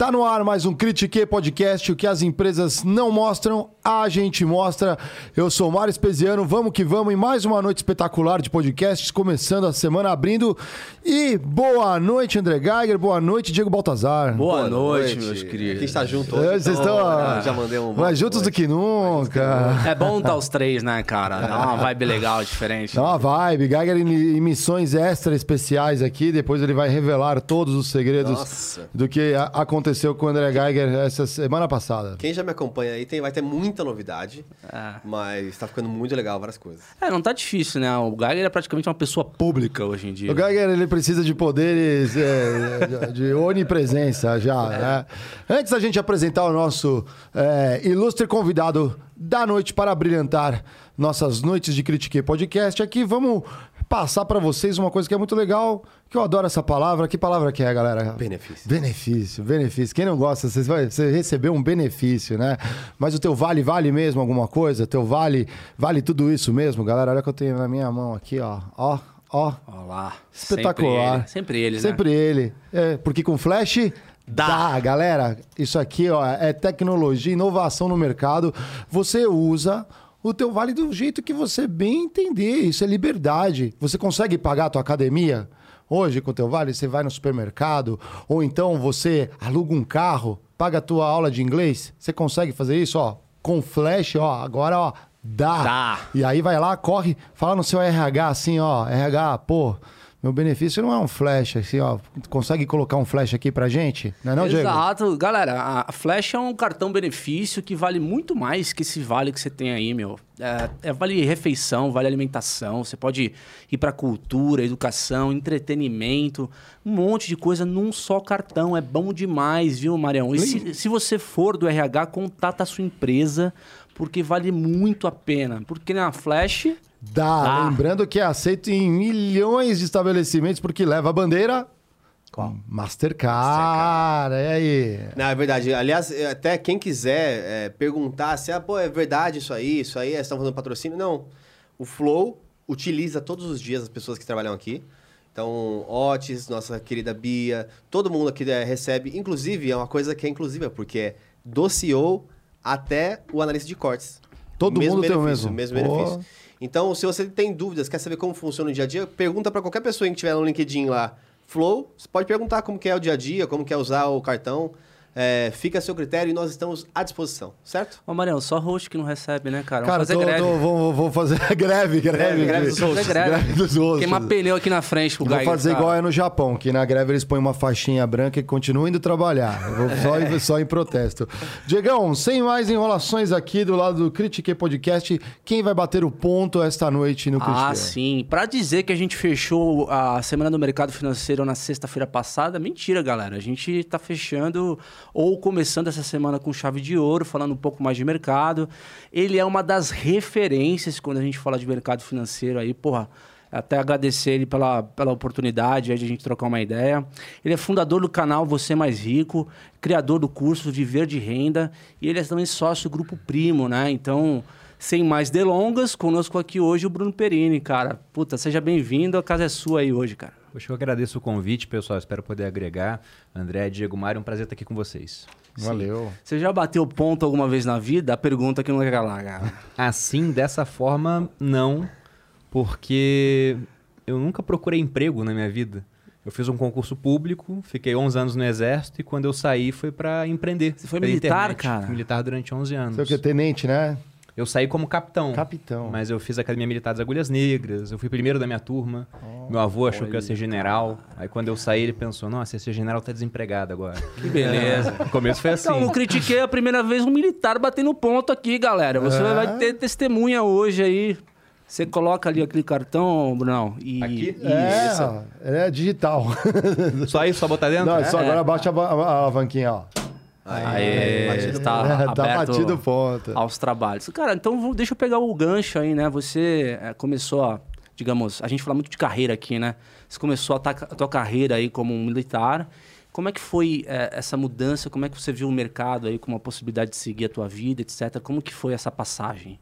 [0.00, 4.46] Tá no ar mais um Critique Podcast, o que as empresas não mostram, a gente
[4.46, 4.96] mostra.
[5.36, 9.10] Eu sou o Mário Espesiano, vamos que vamos em mais uma noite espetacular de podcasts,
[9.10, 10.56] começando a semana abrindo.
[11.04, 14.34] E boa noite, André Geiger, boa noite, Diego Baltazar.
[14.34, 15.76] Boa, boa noite, noite, meus queridos.
[15.76, 16.62] Aqui está junto hoje.
[16.62, 19.82] Vocês então, estão ah, já mandei um mais juntos do que nunca.
[19.86, 21.42] É bom estar os três, né, cara?
[21.42, 22.96] Dá uma vibe legal, diferente.
[22.96, 23.68] Dá uma vibe.
[23.68, 28.88] Geiger em missões extra especiais aqui, depois ele vai revelar todos os segredos Nossa.
[28.94, 32.16] do que aconteceu aconteceu com o André Geiger essa semana passada.
[32.18, 34.94] Quem já me acompanha aí tem, vai ter muita novidade, é.
[35.04, 36.82] mas tá ficando muito legal várias coisas.
[37.00, 37.96] É, não tá difícil, né?
[37.98, 40.32] O Geiger é praticamente uma pessoa pública hoje em dia.
[40.32, 44.72] O Geiger ele precisa de poderes é, de onipresença já.
[44.72, 44.78] É.
[44.78, 45.06] Né?
[45.48, 50.64] Antes da gente apresentar o nosso é, ilustre convidado da noite para brilhantar
[50.96, 53.42] nossas noites de Critique Podcast, aqui vamos
[53.90, 57.08] passar para vocês uma coisa que é muito legal, que eu adoro essa palavra.
[57.08, 58.12] Que palavra que é, galera?
[58.12, 58.68] Benefício.
[58.68, 59.94] Benefício, benefício.
[59.96, 62.56] Quem não gosta, você vai você recebeu um benefício, né?
[62.96, 64.86] Mas o teu vale vale mesmo alguma coisa?
[64.86, 67.10] Teu vale vale tudo isso mesmo, galera?
[67.10, 68.60] Olha o que eu tenho na minha mão aqui, ó.
[68.78, 69.54] Ó, ó.
[69.66, 70.14] Olá.
[70.32, 71.26] Espetacular.
[71.26, 71.82] Sempre ele, Sempre ele, né?
[71.82, 72.52] Sempre ele.
[72.72, 73.90] É, porque com flash
[74.24, 74.46] Dá.
[74.46, 75.36] Dá, galera.
[75.58, 78.54] Isso aqui ó, é tecnologia, inovação no mercado.
[78.88, 79.84] Você usa
[80.22, 82.58] o teu vale do jeito que você bem entender.
[82.60, 83.74] Isso é liberdade.
[83.80, 85.48] Você consegue pagar a tua academia?
[85.88, 90.38] Hoje, com o teu vale, você vai no supermercado, ou então você aluga um carro,
[90.56, 91.92] paga a tua aula de inglês.
[91.98, 95.62] Você consegue fazer isso, ó, com flash, ó, agora, ó, dá.
[95.64, 96.00] Dá.
[96.14, 99.74] E aí vai lá, corre, fala no seu RH assim, ó, RH, pô,
[100.22, 101.98] meu benefício não é um flash, assim, ó.
[102.28, 104.14] Consegue colocar um flash aqui pra gente?
[104.22, 104.68] Não é não, Diego?
[104.68, 105.16] Exato.
[105.16, 109.40] Galera, a flash é um cartão benefício que vale muito mais que esse vale que
[109.40, 110.18] você tem aí, meu.
[110.38, 112.84] É, é vale refeição, vale alimentação.
[112.84, 113.32] Você pode
[113.72, 116.50] ir pra cultura, educação, entretenimento,
[116.84, 118.76] um monte de coisa num só cartão.
[118.76, 120.34] É bom demais, viu, Marião?
[120.34, 123.54] E se, se você for do RH, contata a sua empresa,
[123.94, 125.62] porque vale muito a pena.
[125.66, 126.68] Porque na Flash
[127.00, 127.42] Dá.
[127.42, 127.64] Dá.
[127.68, 131.66] Lembrando que é aceito em milhões de estabelecimentos porque leva a bandeira.
[132.30, 132.54] Qual?
[132.68, 133.46] Mastercard.
[133.46, 134.34] Mastercard.
[134.34, 135.00] É aí.
[135.16, 135.74] Não, é verdade.
[135.74, 140.14] Aliás, até quem quiser é, perguntar se ah, pô, é verdade isso aí, isso aí,
[140.14, 140.96] estão fazendo patrocínio.
[140.96, 141.24] Não.
[141.76, 144.82] O Flow utiliza todos os dias as pessoas que trabalham aqui.
[145.32, 149.16] Então, Otis, nossa querida Bia, todo mundo aqui é, recebe.
[149.16, 152.26] Inclusive, é uma coisa que é inclusiva, porque é do CEO
[152.62, 154.20] até o analista de cortes.
[154.58, 155.50] Todo mesmo mundo tem o mesmo.
[155.50, 156.20] Mesmo benefício.
[156.60, 159.62] Então, se você tem dúvidas, quer saber como funciona o dia a dia, pergunta para
[159.62, 161.16] qualquer pessoa que tiver no LinkedIn lá,
[161.46, 164.06] Flow, você pode perguntar como que é o dia a dia, como que é usar
[164.06, 164.70] o cartão.
[165.14, 168.00] É, fica a seu critério e nós estamos à disposição, certo?
[168.06, 169.84] Ô, Marião, só host que não recebe, né, cara?
[169.84, 170.38] Vamos cara, fazer tô, greve.
[170.38, 172.18] Tô, vou, vou, fazer greve, greve.
[172.18, 173.06] Greve, greve dos hosts.
[173.08, 173.30] Greve.
[173.30, 173.98] greve dos hosts.
[173.98, 177.12] Queimar pneu aqui na frente pro Vou fazer igual é no Japão, que na greve
[177.12, 179.60] eles põem uma faixinha branca e continuam indo trabalhar.
[179.68, 180.38] Eu vou só, é.
[180.38, 181.28] só em protesto.
[181.66, 186.62] Diegão, sem mais enrolações aqui do lado do Critique Podcast, quem vai bater o ponto
[186.62, 187.60] esta noite no Critique?
[187.60, 188.26] Ah, sim.
[188.30, 193.02] Pra dizer que a gente fechou a Semana do Mercado Financeiro na sexta-feira passada, mentira,
[193.02, 193.36] galera.
[193.36, 194.78] A gente tá fechando
[195.12, 198.68] ou começando essa semana com chave de ouro, falando um pouco mais de mercado.
[199.12, 203.08] Ele é uma das referências quando a gente fala de mercado financeiro aí, porra.
[203.52, 207.04] Até agradecer ele pela, pela oportunidade de a gente trocar uma ideia.
[207.44, 209.48] Ele é fundador do canal Você Mais Rico,
[209.80, 213.90] criador do curso Viver de Renda e ele é também sócio do Grupo Primo, né?
[213.90, 214.44] Então,
[214.78, 218.00] sem mais delongas, conosco aqui hoje o Bruno Perini, cara.
[218.12, 220.39] Puta, seja bem-vindo, a casa é sua aí hoje, cara.
[220.52, 221.98] Poxa, eu agradeço o convite, pessoal.
[221.98, 223.00] Espero poder agregar.
[223.34, 225.26] André, Diego, Mário, um prazer estar aqui com vocês.
[225.56, 226.06] Valeu.
[226.06, 226.12] Sim.
[226.24, 228.14] Você já bateu ponto alguma vez na vida?
[228.14, 229.52] A pergunta que não quer calar, cara.
[229.76, 231.88] Assim, dessa forma, não.
[232.50, 233.56] Porque
[234.06, 235.84] eu nunca procurei emprego na minha vida.
[236.24, 239.90] Eu fiz um concurso público, fiquei 11 anos no exército e quando eu saí foi
[239.90, 240.74] para empreender.
[240.76, 241.62] Você foi militar, internet.
[241.62, 241.80] cara?
[241.82, 242.96] Fui militar durante 11 anos.
[242.96, 243.18] Você é o que?
[243.18, 243.96] Tenente, né?
[244.36, 245.32] Eu saí como capitão.
[245.32, 245.88] Capitão.
[245.90, 249.08] Mas eu fiz a Academia Militar das Agulhas Negras, eu fui primeiro da minha turma.
[249.22, 250.98] Oh, Meu avô achou olha, que eu ia ser general.
[251.16, 254.00] Aí quando eu saí, ele pensou: nossa, esse general tá desempregado agora.
[254.20, 254.94] Que beleza.
[254.98, 255.04] É.
[255.04, 255.68] No começo foi assim.
[255.68, 259.00] Então, eu critiquei a primeira vez um militar batendo ponto aqui, galera.
[259.00, 259.34] Você é.
[259.34, 261.18] vai ter testemunha hoje aí.
[261.66, 264.02] Você coloca ali aquele cartão, Brunão, e...
[264.02, 264.36] Aqui?
[264.42, 266.26] É, é digital.
[267.06, 267.86] só isso, só botar dentro?
[267.86, 269.84] Não, é só agora baixa a, a, a alavanquinha, ó.
[270.50, 273.32] Aí, está é, aberto tá batido ponto.
[273.34, 274.08] aos trabalhos.
[274.08, 276.08] Cara, então deixa eu pegar o gancho aí, né?
[276.10, 277.60] Você é, começou a,
[277.94, 279.76] digamos, a gente fala muito de carreira aqui, né?
[280.08, 282.68] Você começou a, a tua carreira aí como um militar.
[283.12, 284.90] Como é que foi é, essa mudança?
[284.90, 287.48] Como é que você viu o mercado aí com uma possibilidade de seguir a tua
[287.48, 288.20] vida, etc?
[288.20, 289.58] Como que foi essa passagem?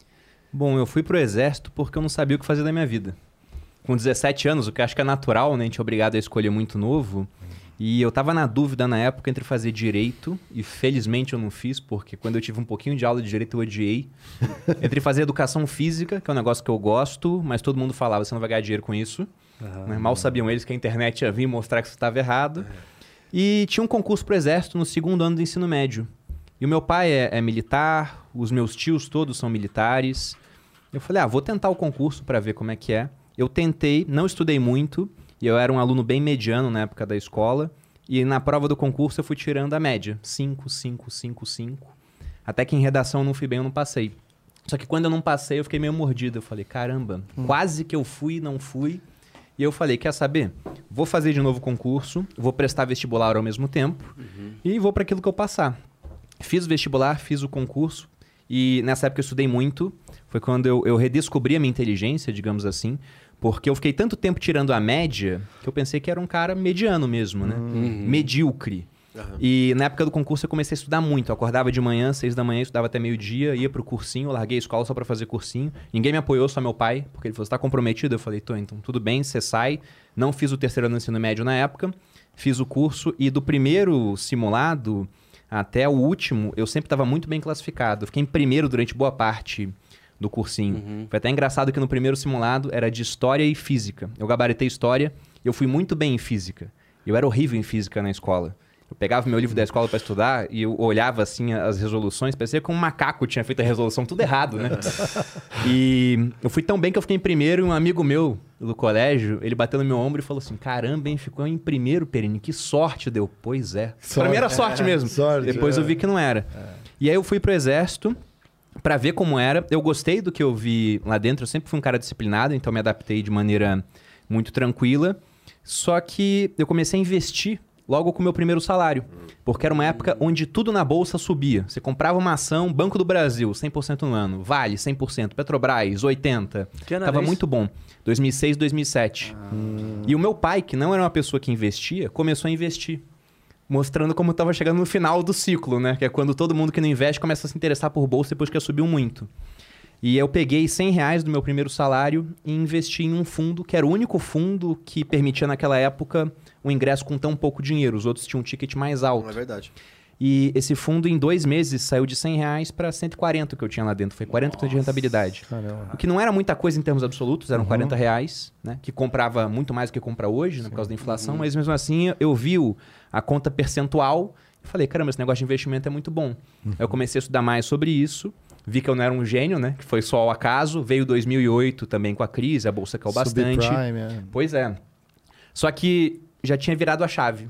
[0.51, 3.15] Bom, eu fui pro exército porque eu não sabia o que fazer da minha vida.
[3.83, 5.63] Com 17 anos, o que eu acho que é natural, né?
[5.63, 7.27] A gente é obrigado a escolher muito novo.
[7.79, 11.79] E eu tava na dúvida na época entre fazer direito, e felizmente eu não fiz,
[11.79, 14.09] porque quando eu tive um pouquinho de aula de direito eu odiei.
[14.83, 18.25] entre fazer educação física, que é um negócio que eu gosto, mas todo mundo falava,
[18.25, 19.25] você não vai ganhar dinheiro com isso.
[19.87, 19.97] Né?
[19.97, 22.65] Mal sabiam eles que a internet ia vir mostrar que isso estava errado.
[23.31, 26.05] E tinha um concurso pro exército no segundo ano do ensino médio.
[26.59, 30.35] E o meu pai é, é militar, os meus tios todos são militares.
[30.91, 33.09] Eu falei, ah, vou tentar o concurso para ver como é que é.
[33.37, 35.09] Eu tentei, não estudei muito,
[35.41, 37.71] e eu era um aluno bem mediano na época da escola.
[38.07, 40.19] E na prova do concurso eu fui tirando a média.
[40.21, 41.97] 5, 5, 5, 5.
[42.45, 44.13] Até que em redação eu não fui bem, eu não passei.
[44.65, 46.39] Só que quando eu não passei, eu fiquei meio mordido.
[46.39, 47.45] Eu falei, caramba, hum.
[47.45, 48.99] quase que eu fui não fui.
[49.57, 50.51] E eu falei, quer saber?
[50.89, 54.53] Vou fazer de novo o concurso, vou prestar vestibular ao mesmo tempo uhum.
[54.63, 55.77] e vou para aquilo que eu passar.
[56.39, 58.07] Fiz o vestibular, fiz o concurso
[58.49, 59.93] e nessa época eu estudei muito.
[60.29, 62.97] Foi quando eu, eu redescobri a minha inteligência, digamos assim.
[63.39, 66.53] Porque eu fiquei tanto tempo tirando a média que eu pensei que era um cara
[66.53, 67.55] mediano mesmo, né?
[67.55, 68.05] Uhum.
[68.05, 68.85] Medíocre.
[69.15, 69.23] Uhum.
[69.39, 71.29] E na época do concurso eu comecei a estudar muito.
[71.29, 74.59] Eu acordava de manhã, seis da manhã, estudava até meio-dia, ia pro cursinho, larguei a
[74.59, 75.71] escola só para fazer cursinho.
[75.91, 78.15] Ninguém me apoiou, só meu pai, porque ele falou: você tá comprometido?
[78.15, 79.79] Eu falei, tô, então tudo bem, você sai.
[80.15, 81.93] Não fiz o terceiro ano do ensino médio na época,
[82.35, 85.07] fiz o curso e do primeiro simulado
[85.49, 88.05] até o último, eu sempre estava muito bem classificado.
[88.05, 89.69] fiquei em primeiro durante boa parte
[90.19, 90.75] do cursinho.
[90.75, 91.07] Uhum.
[91.09, 94.09] Foi até engraçado que no primeiro simulado era de história e física.
[94.17, 95.13] Eu gabaritei história
[95.43, 96.71] e eu fui muito bem em física.
[97.05, 98.55] Eu era horrível em física na escola.
[98.89, 102.59] Eu pegava meu livro da escola para estudar e eu olhava assim as resoluções, parecia
[102.59, 104.71] que um macaco tinha feito a resolução tudo errado, né?
[105.67, 108.73] e eu fui tão bem que eu fiquei em primeiro e um amigo meu do
[108.73, 112.39] colégio, ele bateu no meu ombro e falou assim: "Caramba, hein, ficou em primeiro, Perini,
[112.39, 113.29] que sorte deu".
[113.41, 113.93] Pois é.
[114.01, 114.19] Sorte.
[114.21, 115.07] Pra mim era sorte mesmo.
[115.07, 115.81] Sorte, Depois é.
[115.81, 116.47] eu vi que não era.
[116.55, 116.89] É.
[116.99, 118.17] E aí eu fui pro exército
[118.81, 119.65] para ver como era.
[119.69, 121.43] Eu gostei do que eu vi lá dentro.
[121.43, 123.83] Eu sempre fui um cara disciplinado, então me adaptei de maneira
[124.29, 125.19] muito tranquila.
[125.63, 129.03] Só que eu comecei a investir logo com o meu primeiro salário.
[129.43, 131.65] Porque era uma época onde tudo na bolsa subia.
[131.67, 134.43] Você comprava uma ação, Banco do Brasil, 100% no ano.
[134.43, 135.33] Vale, 100%.
[135.33, 136.67] Petrobras, 80%.
[136.85, 137.67] Que Tava muito bom.
[138.05, 139.35] 2006, 2007.
[139.35, 139.49] Ah.
[140.07, 143.01] E o meu pai, que não era uma pessoa que investia, começou a investir
[143.69, 145.95] mostrando como estava chegando no final do ciclo, né?
[145.95, 148.49] Que é quando todo mundo que não investe começa a se interessar por bolsa depois
[148.49, 149.29] que subiu muito.
[150.01, 153.75] E eu peguei 100 reais do meu primeiro salário e investi em um fundo que
[153.75, 156.31] era o único fundo que permitia naquela época
[156.63, 157.97] o ingresso com tão pouco dinheiro.
[157.97, 159.29] Os outros tinham um ticket mais alto.
[159.29, 159.71] É verdade.
[160.21, 163.85] E esse fundo, em dois meses, saiu de 100 reais para 140 que eu tinha
[163.85, 164.17] lá dentro.
[164.17, 165.45] Foi 40% Nossa, de rentabilidade.
[165.49, 165.91] Caramba.
[165.93, 167.67] O que não era muita coisa em termos absolutos, eram uhum.
[167.69, 168.77] 40 reais, né?
[168.81, 170.67] Que comprava muito mais do que compra hoje, né?
[170.67, 171.35] por causa da inflação.
[171.35, 171.39] Uhum.
[171.39, 172.55] Mas mesmo assim, eu vi
[173.09, 176.35] a conta percentual e falei, caramba, esse negócio de investimento é muito bom.
[176.65, 176.73] Uhum.
[176.77, 178.33] Eu comecei a estudar mais sobre isso.
[178.67, 179.75] Vi que eu não era um gênio, né?
[179.77, 180.83] Que foi só ao acaso.
[180.83, 183.63] Veio 2008 também com a crise, a bolsa caiu bastante.
[183.63, 184.23] Subprime, é.
[184.29, 184.75] Pois é.
[185.53, 187.49] Só que já tinha virado a chave.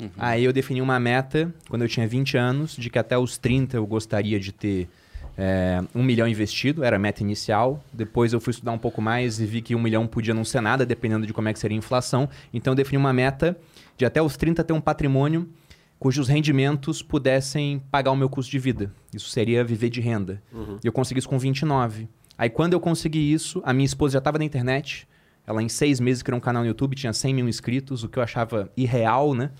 [0.00, 0.10] Uhum.
[0.16, 3.76] Aí eu defini uma meta, quando eu tinha 20 anos, de que até os 30
[3.76, 4.88] eu gostaria de ter
[5.36, 7.82] é, um milhão investido, era a meta inicial.
[7.92, 10.60] Depois eu fui estudar um pouco mais e vi que um milhão podia não ser
[10.60, 12.28] nada, dependendo de como é que seria a inflação.
[12.52, 13.56] Então eu defini uma meta
[13.96, 15.48] de até os 30 ter um patrimônio
[15.98, 18.92] cujos rendimentos pudessem pagar o meu custo de vida.
[19.12, 20.40] Isso seria viver de renda.
[20.52, 20.78] Uhum.
[20.82, 22.08] E eu consegui isso com 29.
[22.36, 25.08] Aí quando eu consegui isso, a minha esposa já estava na internet.
[25.46, 28.18] Ela em seis meses criou um canal no YouTube, tinha 100 mil inscritos, o que
[28.18, 29.50] eu achava irreal, né?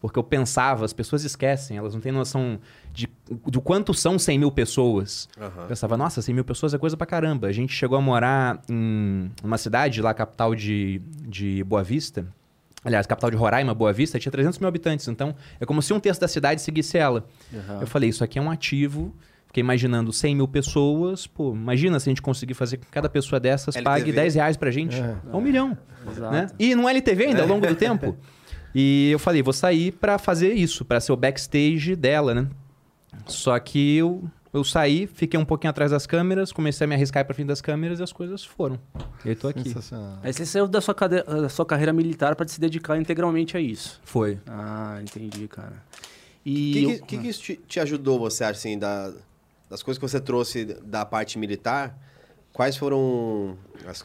[0.00, 2.60] Porque eu pensava, as pessoas esquecem, elas não têm noção
[2.92, 3.08] de,
[3.46, 5.28] do quanto são 100 mil pessoas.
[5.38, 5.62] Uhum.
[5.62, 7.46] Eu pensava, nossa, 100 mil pessoas é coisa pra caramba.
[7.46, 12.26] A gente chegou a morar em uma cidade, lá, capital de, de Boa Vista.
[12.84, 15.08] Aliás, capital de Roraima, Boa Vista, tinha 300 mil habitantes.
[15.08, 17.26] Então, é como se um terço da cidade seguisse ela.
[17.52, 17.80] Uhum.
[17.80, 19.14] Eu falei, isso aqui é um ativo.
[19.46, 21.26] Fiquei imaginando 100 mil pessoas.
[21.26, 23.84] Pô, imagina se a gente conseguir fazer com que cada pessoa dessas LTV.
[23.84, 25.00] pague 10 reais pra gente.
[25.00, 25.76] É, é um milhão.
[26.30, 26.48] Né?
[26.58, 28.14] E no LTV ainda, ao longo do tempo.
[28.78, 32.46] E eu falei, vou sair para fazer isso, para ser o backstage dela, né?
[33.26, 37.24] Só que eu, eu saí, fiquei um pouquinho atrás das câmeras, comecei a me arriscar
[37.24, 38.78] para fim das câmeras e as coisas foram.
[39.24, 39.74] E eu tô aqui.
[40.22, 41.22] Aí você saiu da sua, cade...
[41.22, 43.98] da sua carreira militar para se dedicar integralmente a isso.
[44.04, 44.38] Foi.
[44.46, 45.82] Ah, entendi, cara.
[46.44, 47.06] E o que, eu...
[47.06, 49.10] que, que, isso te, te, ajudou, você acha, assim, da,
[49.70, 51.98] das coisas que você trouxe da parte militar?
[52.52, 53.56] Quais foram
[53.86, 54.04] as,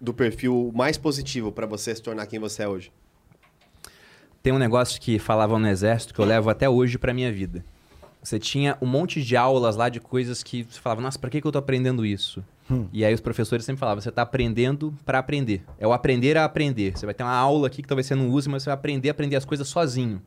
[0.00, 2.90] do perfil mais positivo para você se tornar quem você é hoje?
[4.42, 7.64] Tem um negócio que falavam no exército que eu levo até hoje para minha vida.
[8.22, 11.40] Você tinha um monte de aulas lá de coisas que você falava, nossa, para que,
[11.40, 12.44] que eu tô aprendendo isso?
[12.70, 12.86] Hum.
[12.92, 15.62] E aí os professores sempre falavam, você está aprendendo para aprender.
[15.78, 16.96] É o aprender a aprender.
[16.96, 19.08] Você vai ter uma aula aqui que talvez você não use, mas você vai aprender
[19.08, 20.20] a aprender as coisas sozinho.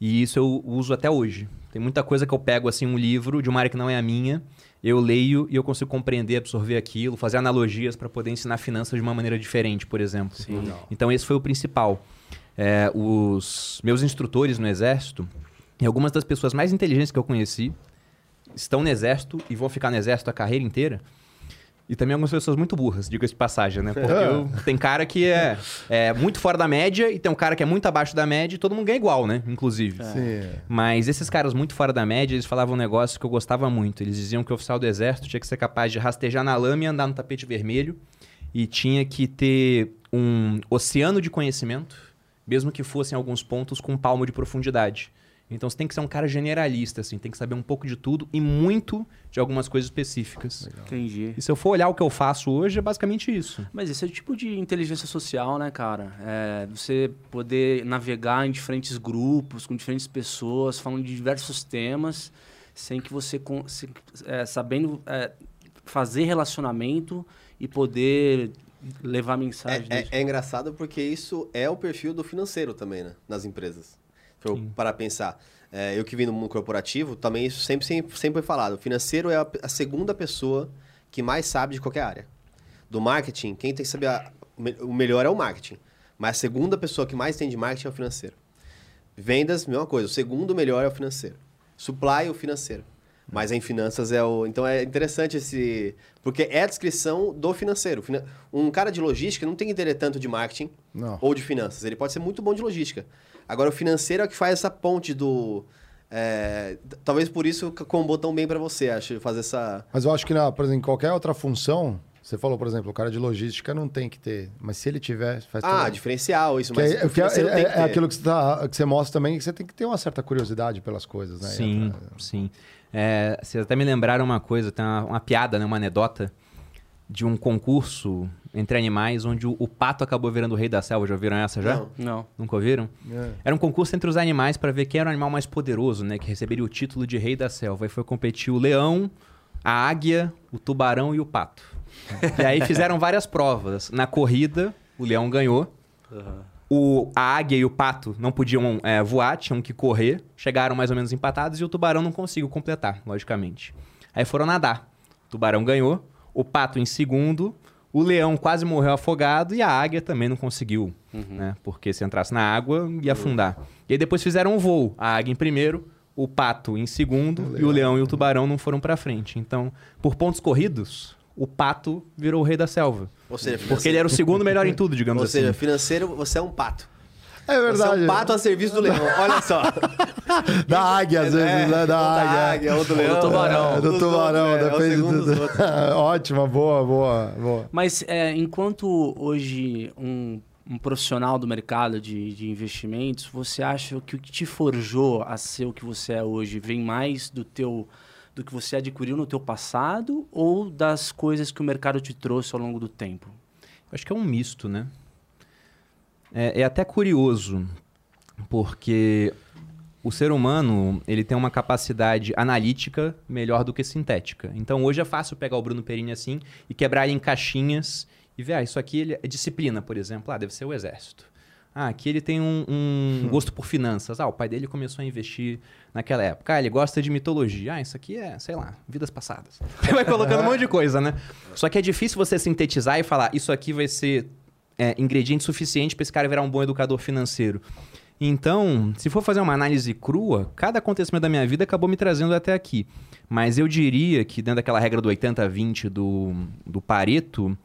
[0.00, 1.48] E isso eu uso até hoje.
[1.72, 3.96] Tem muita coisa que eu pego assim um livro de uma área que não é
[3.96, 4.42] a minha,
[4.82, 9.02] eu leio e eu consigo compreender, absorver aquilo, fazer analogias para poder ensinar finanças de
[9.02, 10.36] uma maneira diferente, por exemplo.
[10.36, 10.72] Sim.
[10.90, 12.00] Então esse foi o principal.
[12.60, 15.28] É, os meus instrutores no Exército
[15.80, 17.72] e algumas das pessoas mais inteligentes que eu conheci
[18.54, 21.00] estão no Exército e vão ficar no Exército a carreira inteira.
[21.88, 23.94] E também algumas pessoas muito burras, diga-se de passagem, né?
[23.94, 25.56] Porque eu- tem cara que é,
[25.88, 28.56] é muito fora da média e tem um cara que é muito abaixo da média
[28.56, 29.42] e todo mundo ganha igual, né?
[29.46, 30.04] Inclusive.
[30.04, 30.50] Sim.
[30.68, 34.02] Mas esses caras muito fora da média, eles falavam um negócio que eu gostava muito.
[34.02, 36.84] Eles diziam que o oficial do exército tinha que ser capaz de rastejar na lama
[36.84, 37.96] e andar no tapete vermelho.
[38.52, 41.96] E tinha que ter um oceano de conhecimento,
[42.48, 45.12] mesmo que fossem alguns pontos com um palmo de profundidade.
[45.50, 47.96] Então você tem que ser um cara generalista, assim, tem que saber um pouco de
[47.96, 50.68] tudo e muito de algumas coisas específicas.
[50.86, 51.32] Entendi.
[51.38, 53.66] E se eu for olhar o que eu faço hoje, é basicamente isso.
[53.72, 56.12] Mas esse é o tipo de inteligência social, né, cara?
[56.20, 62.30] É você poder navegar em diferentes grupos, com diferentes pessoas, falando de diversos temas,
[62.74, 63.88] sem que você, se-
[64.26, 65.32] é, sabendo é,
[65.86, 67.26] fazer relacionamento
[67.58, 68.50] e poder
[69.02, 69.86] levar mensagem.
[69.90, 73.14] É, é- é engraçado porque isso é o perfil do financeiro também, né?
[73.28, 73.98] Nas empresas.
[74.40, 75.40] Se eu parar a pensar.
[75.70, 78.74] É, eu que vim do mundo corporativo, também isso sempre, sempre, sempre foi falado.
[78.74, 80.70] O financeiro é a, a segunda pessoa
[81.10, 82.26] que mais sabe de qualquer área.
[82.88, 84.32] Do marketing, quem tem que saber a-
[84.80, 85.76] o melhor é o marketing.
[86.16, 88.36] Mas a segunda pessoa que mais tem de marketing é o financeiro.
[89.16, 90.06] Vendas, mesma coisa.
[90.06, 91.36] O segundo melhor é o financeiro.
[91.76, 92.84] Supply, o financeiro.
[93.30, 94.46] Mas em finanças é o.
[94.46, 95.94] Então é interessante esse.
[96.22, 98.00] Porque é a descrição do financeiro.
[98.02, 101.18] Fina- Um cara de logística não tem que entender tanto de marketing Não.
[101.20, 101.84] ou de finanças.
[101.84, 103.04] Ele pode ser muito bom de logística.
[103.46, 105.64] Agora, o financeiro é o que faz essa ponte do.
[106.10, 109.84] é, talvez por isso combou tão bem para você, acho, fazer essa.
[109.92, 112.90] Mas eu acho que, na, por exemplo, em qualquer outra função, você falou, por exemplo,
[112.90, 114.50] o cara de logística não tem que ter.
[114.60, 115.94] Mas se ele tiver, faz Ah, tudo.
[115.94, 116.72] diferencial, isso.
[116.74, 117.80] Que Mas é, o que é- é- que é ter.
[117.80, 120.22] aquilo que você, tá- que você mostra também, que você tem que ter uma certa
[120.22, 121.48] curiosidade pelas coisas, né?
[121.48, 122.50] Sim, sim.
[122.92, 126.32] É, vocês até me lembraram uma coisa, tem uma, uma piada, né, uma anedota
[127.08, 131.06] de um concurso entre animais onde o, o pato acabou virando o rei da selva.
[131.06, 131.76] Já ouviram essa já?
[131.76, 131.88] Não.
[131.96, 132.26] Não.
[132.36, 132.88] Nunca ouviram?
[133.10, 133.30] É.
[133.46, 136.18] Era um concurso entre os animais para ver quem era o animal mais poderoso, né,
[136.18, 137.86] que receberia o título de rei da selva.
[137.86, 139.10] E foi competir o leão,
[139.64, 141.62] a águia, o tubarão e o pato.
[142.38, 143.90] E aí fizeram várias provas.
[143.90, 145.72] Na corrida, o leão ganhou.
[146.70, 150.22] O, a águia e o pato não podiam é, voar, tinham que correr.
[150.36, 153.74] Chegaram mais ou menos empatados e o tubarão não conseguiu completar, logicamente.
[154.14, 154.88] Aí foram nadar.
[155.26, 157.54] O tubarão ganhou, o pato em segundo,
[157.92, 161.56] o leão quase morreu afogado e a águia também não conseguiu, né?
[161.62, 163.56] Porque se entrasse na água, ia afundar.
[163.88, 164.94] E aí depois fizeram um voo.
[164.98, 168.58] A águia em primeiro, o pato em segundo e o leão e o tubarão não
[168.58, 169.38] foram pra frente.
[169.38, 169.72] Então,
[170.02, 173.08] por pontos corridos, o pato virou o rei da selva.
[173.30, 175.38] Ou seja, Porque ele era o segundo melhor em tudo, digamos Ou assim.
[175.40, 176.88] seja, financeiro, você é um pato.
[177.46, 178.02] É Você é verdade.
[178.02, 178.96] um pato a serviço do leão.
[179.18, 179.62] Olha só.
[180.68, 181.86] Da águia, às vezes, É, né?
[181.86, 182.06] Da ou
[182.52, 182.76] águia.
[182.76, 183.14] ou do leão.
[183.14, 183.76] do tubarão.
[183.76, 185.24] É, do tubarão, outros, é, é o depende do...
[185.24, 185.58] dos outros.
[185.96, 187.68] Ótima, boa, boa, boa.
[187.72, 194.16] Mas é, enquanto hoje um, um profissional do mercado de, de investimentos, você acha que
[194.16, 197.88] o que te forjou a ser o que você é hoje vem mais do teu
[198.38, 202.54] do que você adquiriu no teu passado ou das coisas que o mercado te trouxe
[202.54, 203.28] ao longo do tempo?
[203.90, 204.86] Acho que é um misto, né?
[206.32, 207.66] É, é até curioso,
[208.48, 209.34] porque
[210.04, 214.52] o ser humano ele tem uma capacidade analítica melhor do que sintética.
[214.54, 216.40] Então hoje é fácil pegar o Bruno Perini assim
[216.70, 220.32] e quebrar ele em caixinhas e ver, ah, isso aqui é disciplina, por exemplo.
[220.32, 221.27] Ah, deve ser o exército.
[221.80, 224.18] Ah, aqui ele tem um, um gosto por finanças.
[224.18, 225.60] Ah, o pai dele começou a investir
[225.94, 226.54] naquela época.
[226.54, 227.74] Ah, ele gosta de mitologia.
[227.74, 229.60] Ah, isso aqui é, sei lá, vidas passadas.
[229.80, 231.14] Você vai colocando um monte de coisa, né?
[231.54, 234.26] Só que é difícil você sintetizar e falar, isso aqui vai ser
[234.76, 237.62] é, ingrediente suficiente para esse cara virar um bom educador financeiro.
[238.20, 242.34] Então, se for fazer uma análise crua, cada acontecimento da minha vida acabou me trazendo
[242.34, 242.88] até aqui.
[243.28, 246.34] Mas eu diria que dentro daquela regra do 80-20 do,
[246.66, 247.56] do Pareto,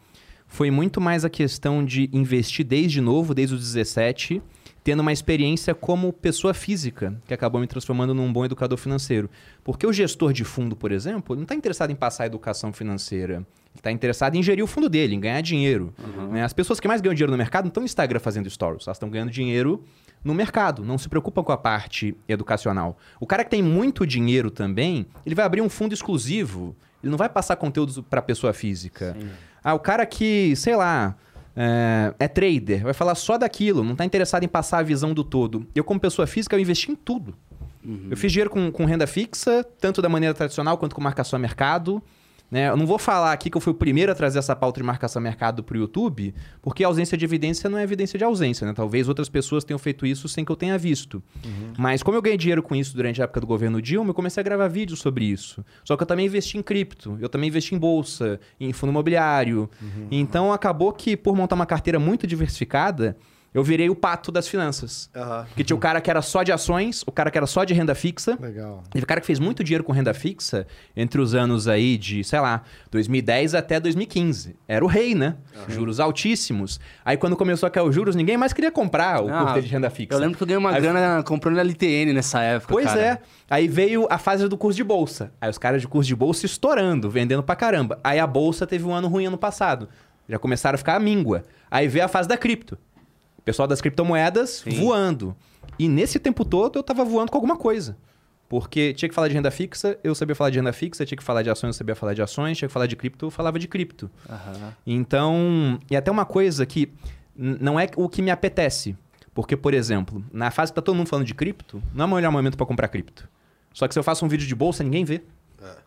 [0.53, 4.39] foi muito mais a questão de investir desde novo, desde os 17,
[4.83, 9.31] tendo uma experiência como pessoa física, que acabou me transformando num bom educador financeiro.
[9.63, 13.38] Porque o gestor de fundo, por exemplo, não está interessado em passar a educação financeira.
[13.38, 13.45] Ele
[13.77, 15.91] está interessado em gerir o fundo dele, em ganhar dinheiro.
[16.29, 16.43] né?
[16.43, 18.98] As pessoas que mais ganham dinheiro no mercado não estão no Instagram fazendo stories, elas
[18.98, 19.83] estão ganhando dinheiro
[20.24, 22.95] no mercado, não se preocupam com a parte educacional.
[23.19, 27.17] O cara que tem muito dinheiro também, ele vai abrir um fundo exclusivo, ele não
[27.17, 29.17] vai passar conteúdos para pessoa física.
[29.63, 31.15] Ah, o cara que, sei lá,
[31.55, 35.24] é, é trader, vai falar só daquilo, não está interessado em passar a visão do
[35.24, 35.65] todo.
[35.74, 37.36] Eu, como pessoa física, eu investi em tudo.
[38.10, 41.39] Eu fiz dinheiro com, com renda fixa, tanto da maneira tradicional quanto com marcação a
[41.39, 42.01] mercado.
[42.53, 42.69] Né?
[42.69, 44.86] Eu não vou falar aqui que eu fui o primeiro a trazer essa pauta de
[44.86, 48.67] marcação mercado para o YouTube, porque a ausência de evidência não é evidência de ausência.
[48.67, 48.74] Né?
[48.74, 51.24] Talvez outras pessoas tenham feito isso sem que eu tenha visto.
[51.79, 54.39] Mas como eu ganhei dinheiro com isso durante a época do governo Dilma, eu comecei
[54.39, 55.65] a gravar vídeos sobre isso.
[55.83, 59.67] Só que eu também investi em cripto, eu também investi em bolsa, em fundo imobiliário.
[60.12, 63.17] Então acabou que, por montar uma carteira muito diversificada,
[63.53, 65.10] Eu virei o pato das finanças.
[65.15, 65.45] Aham.
[65.55, 67.74] Que tinha o cara que era só de ações, o cara que era só de
[67.74, 68.36] renda fixa.
[68.41, 68.83] Legal.
[68.89, 70.65] Teve cara que fez muito dinheiro com renda fixa
[70.98, 74.55] entre os anos aí de, sei lá, 2010 até 2015.
[74.67, 75.36] Era o rei, né?
[75.67, 76.79] Juros altíssimos.
[77.05, 79.67] Aí quando começou a cair os juros, ninguém mais queria comprar o Ah, curso de
[79.67, 80.13] renda fixa.
[80.15, 82.74] Eu lembro que eu ganhei uma Aí- grana comprando LTN nessa época.
[82.74, 83.01] Pois cara.
[83.01, 83.17] é.
[83.50, 85.31] Aí veio a fase do curso de bolsa.
[85.39, 88.00] Aí os caras de curso de bolsa estourando, vendendo pra caramba.
[88.03, 89.89] Aí a bolsa teve um ano ruim ano passado.
[90.27, 91.43] Já começaram a ficar míngua.
[91.69, 92.77] Aí veio a fase da cripto.
[93.45, 95.35] Pessoal das criptomoedas voando.
[95.77, 97.97] E nesse tempo todo eu tava voando com alguma coisa.
[98.47, 101.23] Porque tinha que falar de renda fixa, eu sabia falar de renda fixa, tinha que
[101.23, 103.57] falar de ações, eu sabia falar de ações, tinha que falar de cripto, eu falava
[103.57, 104.12] de cripto.
[104.29, 104.73] Aham.
[104.85, 106.93] Então, e até uma coisa que
[107.35, 108.95] não é o que me apetece.
[109.33, 112.15] Porque, por exemplo, na fase que tá todo mundo falando de cripto, não é o
[112.15, 113.27] melhor momento para comprar cripto.
[113.73, 115.23] Só que se eu faço um vídeo de bolsa, ninguém vê.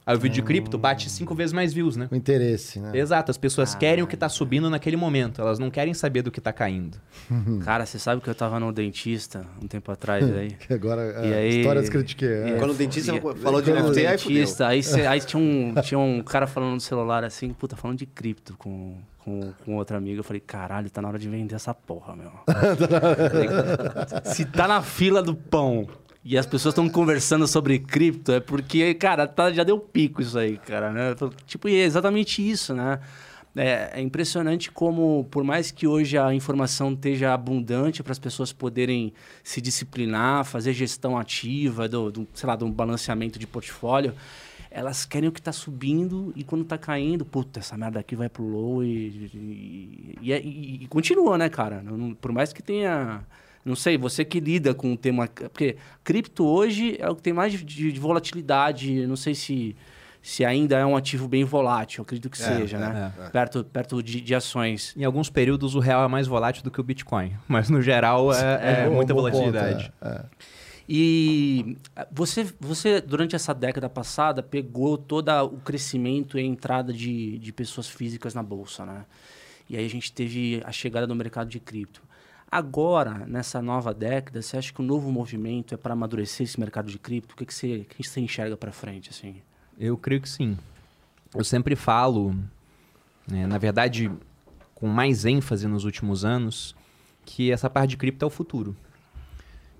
[0.04, 2.08] Aí o vídeo de cripto bate cinco vezes mais views, né?
[2.10, 2.90] O interesse, né?
[2.94, 6.30] Exato, as pessoas querem o que tá subindo naquele momento, elas não querem saber do
[6.30, 6.98] que tá caindo.
[7.64, 10.52] Cara, você sabe que eu tava no dentista um tempo atrás aí.
[10.66, 12.28] Que agora, E é, aí- histórias critiquei.
[12.28, 12.56] é.
[12.58, 15.74] Quando o dentista e- falou de quando- NFT, aí dentista, aí, cê- aí tinha, um,
[15.82, 19.96] tinha um cara falando no celular assim, puta, falando de cripto com, com, com outro
[19.96, 20.20] amigo.
[20.20, 22.30] Eu falei, caralho, tá na hora de vender essa porra, meu.
[24.24, 25.86] Se tá na fila do pão
[26.28, 30.36] e as pessoas estão conversando sobre cripto, é porque, cara, tá- já deu pico isso
[30.36, 31.14] aí, cara, né?
[31.46, 32.98] Tipo, e é exatamente isso, né?
[33.54, 38.52] É, é impressionante como, por mais que hoje a informação esteja abundante para as pessoas
[38.52, 44.12] poderem se disciplinar, fazer gestão ativa, do, do, sei lá, de um balanceamento de portfólio,
[44.70, 48.28] elas querem o que está subindo e quando está caindo, puta, essa merda aqui vai
[48.28, 49.30] pro low e,
[50.20, 51.82] e, e, e- continua, né, cara?
[51.82, 53.22] Não- por mais que tenha.
[53.66, 55.26] Não sei, você que lida com o tema.
[55.26, 59.04] Porque cripto hoje é o que tem mais de, de- de volatilidade.
[59.06, 59.74] Não sei se,
[60.22, 63.12] se ainda é um ativo bem volátil, eu acredito que É, seja, é, né?
[63.18, 63.28] é.
[63.30, 64.94] Perto, perto de, de ações.
[64.96, 68.32] Em alguns períodos o real é mais volátil do que o Bitcoin, mas no geral
[68.32, 69.92] é, é Bom- muita ponto, volatilidade.
[70.00, 70.24] é, é.
[70.88, 71.76] E
[72.12, 77.52] você, você, durante essa década passada, pegou todo o crescimento e a entrada de, de
[77.52, 79.04] pessoas físicas na Bolsa, né?
[79.68, 82.00] E aí a gente teve a chegada do mercado de cripto.
[82.50, 86.90] Agora, nessa nova década, você acha que o novo movimento é para amadurecer esse mercado
[86.90, 87.34] de cripto?
[87.34, 89.42] O que, que, você, que você enxerga para frente, assim?
[89.78, 90.56] Eu creio que sim.
[91.34, 92.34] Eu sempre falo,
[93.28, 94.10] né, na verdade,
[94.74, 96.74] com mais ênfase nos últimos anos,
[97.24, 98.76] que essa parte de cripto é o futuro.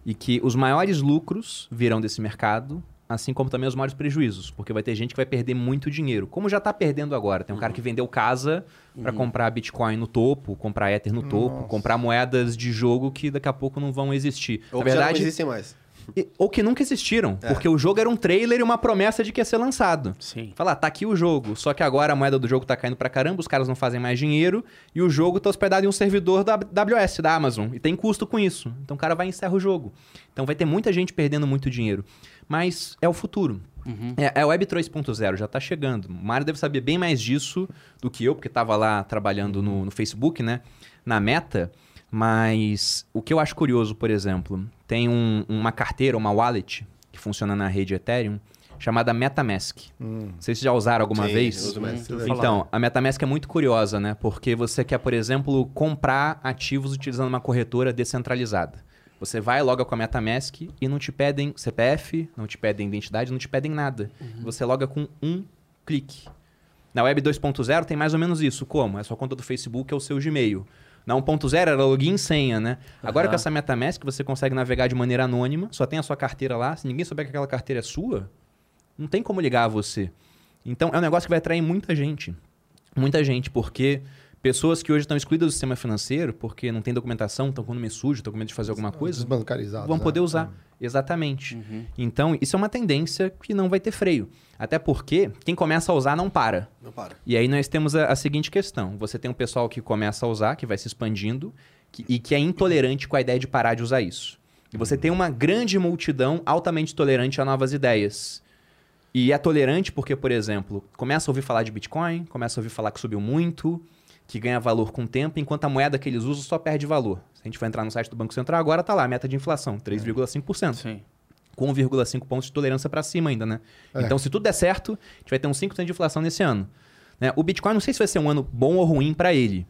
[0.05, 4.73] E que os maiores lucros virão desse mercado, assim como também os maiores prejuízos, porque
[4.73, 7.45] vai ter gente que vai perder muito dinheiro, como já está perdendo agora.
[7.45, 8.65] Tem um cara que vendeu casa
[9.01, 13.49] para comprar Bitcoin no topo, comprar Ether no topo, comprar moedas de jogo que daqui
[13.49, 14.63] a pouco não vão existir.
[14.73, 15.77] Ou na que já não verdade, existem mais.
[16.17, 17.49] e- ou que nunca existiram, É.
[17.53, 20.15] porque o jogo era um trailer e uma promessa de que ia ser lançado.
[20.21, 20.53] Sim.
[20.55, 21.57] Fala, tá aqui o jogo.
[21.57, 23.99] Só que agora a moeda do jogo tá caindo pra caramba, os caras não fazem
[24.01, 24.65] mais dinheiro
[24.95, 27.69] e o jogo tá hospedado em um servidor da AWS, da Amazon.
[27.75, 28.73] E tem custo com isso.
[28.85, 29.93] Então o cara vai e encerra o jogo.
[30.33, 32.05] Então vai ter muita gente perdendo muito dinheiro.
[32.49, 33.61] Mas é o futuro.
[34.17, 36.07] É, é a Web 3.0, já tá chegando.
[36.07, 37.69] O Mário deve saber bem mais disso
[38.03, 40.61] do que eu, porque tava lá trabalhando no, no Facebook, né?
[41.05, 41.71] Na meta.
[42.11, 47.19] Mas o que eu acho curioso, por exemplo, tem um- uma carteira, uma wallet, que
[47.19, 48.41] funciona na rede Ethereum,
[48.79, 49.79] chamada MetaMask.
[50.39, 51.77] Vocês já usaram alguma Sim, vez?
[51.77, 51.83] Hum.
[52.29, 54.15] Então, a MetaMask é muito curiosa, né?
[54.15, 58.85] Porque você quer, por exemplo, comprar ativos utilizando uma corretora descentralizada.
[59.19, 63.31] Você vai, loga com a MetaMask e não te pedem CPF, não te pedem identidade,
[63.33, 64.11] não te pedem nada.
[64.43, 65.45] Você loga com um
[65.87, 66.29] clique.
[66.93, 68.67] Na Web 2.0 tem mais ou menos isso.
[68.67, 68.99] Como?
[68.99, 70.67] É sua conta do Facebook, é o seu Gmail.
[71.07, 72.79] Na 1.0 era login e senha, né?
[73.03, 73.33] Agora Aham.
[73.33, 76.75] com essa MetaMask você consegue navegar de maneira anônima, só tem a sua carteira lá.
[76.75, 78.31] Se ninguém souber que aquela carteira é sua,
[78.99, 80.11] não tem como ligar a você.
[80.65, 82.35] Então é um negócio que vai atrair muita gente.
[82.97, 84.03] Muita gente, porque
[84.47, 87.75] pessoas que hoje estão excluídas do sistema financeiro, porque não tem documentação, estão com o
[87.75, 89.89] nome sujo, estão com medo de fazer alguma coisa, Desbancarizados.
[89.89, 90.03] vão né?
[90.05, 90.53] poder usar.
[90.81, 91.59] Exatamente.
[91.99, 94.29] Então, isso é uma tendência que não vai ter freio.
[94.57, 96.69] Até porque quem começa a usar não para.
[96.81, 97.17] Não para.
[97.27, 100.29] E aí nós temos a, a seguinte questão: você tem um pessoal que começa a
[100.29, 101.53] usar, que vai se expandindo,
[101.91, 104.39] que- e que é intolerante com a ideia de parar de usar isso.
[104.73, 108.43] E você tem uma grande multidão altamente tolerante a novas ideias.
[109.13, 112.71] E é tolerante porque, por exemplo, começa a ouvir falar de Bitcoin, começa a ouvir
[112.71, 113.81] falar que subiu muito,
[114.27, 117.21] que ganha valor com o tempo, enquanto a moeda que eles usam só perde valor.
[117.35, 119.29] Se a gente for entrar no site do Banco Central, agora tá lá, a meta
[119.29, 121.01] de inflação, 3,5% Sim.
[121.55, 123.61] com 1,5 pontos de tolerância para cima ainda, né?
[123.95, 124.03] É.
[124.03, 126.69] Então, se tudo der certo, a gente vai ter uns 5% de inflação nesse ano.
[127.21, 127.33] Né?
[127.37, 129.67] O Bitcoin, não sei se vai ser um ano bom ou ruim para ele,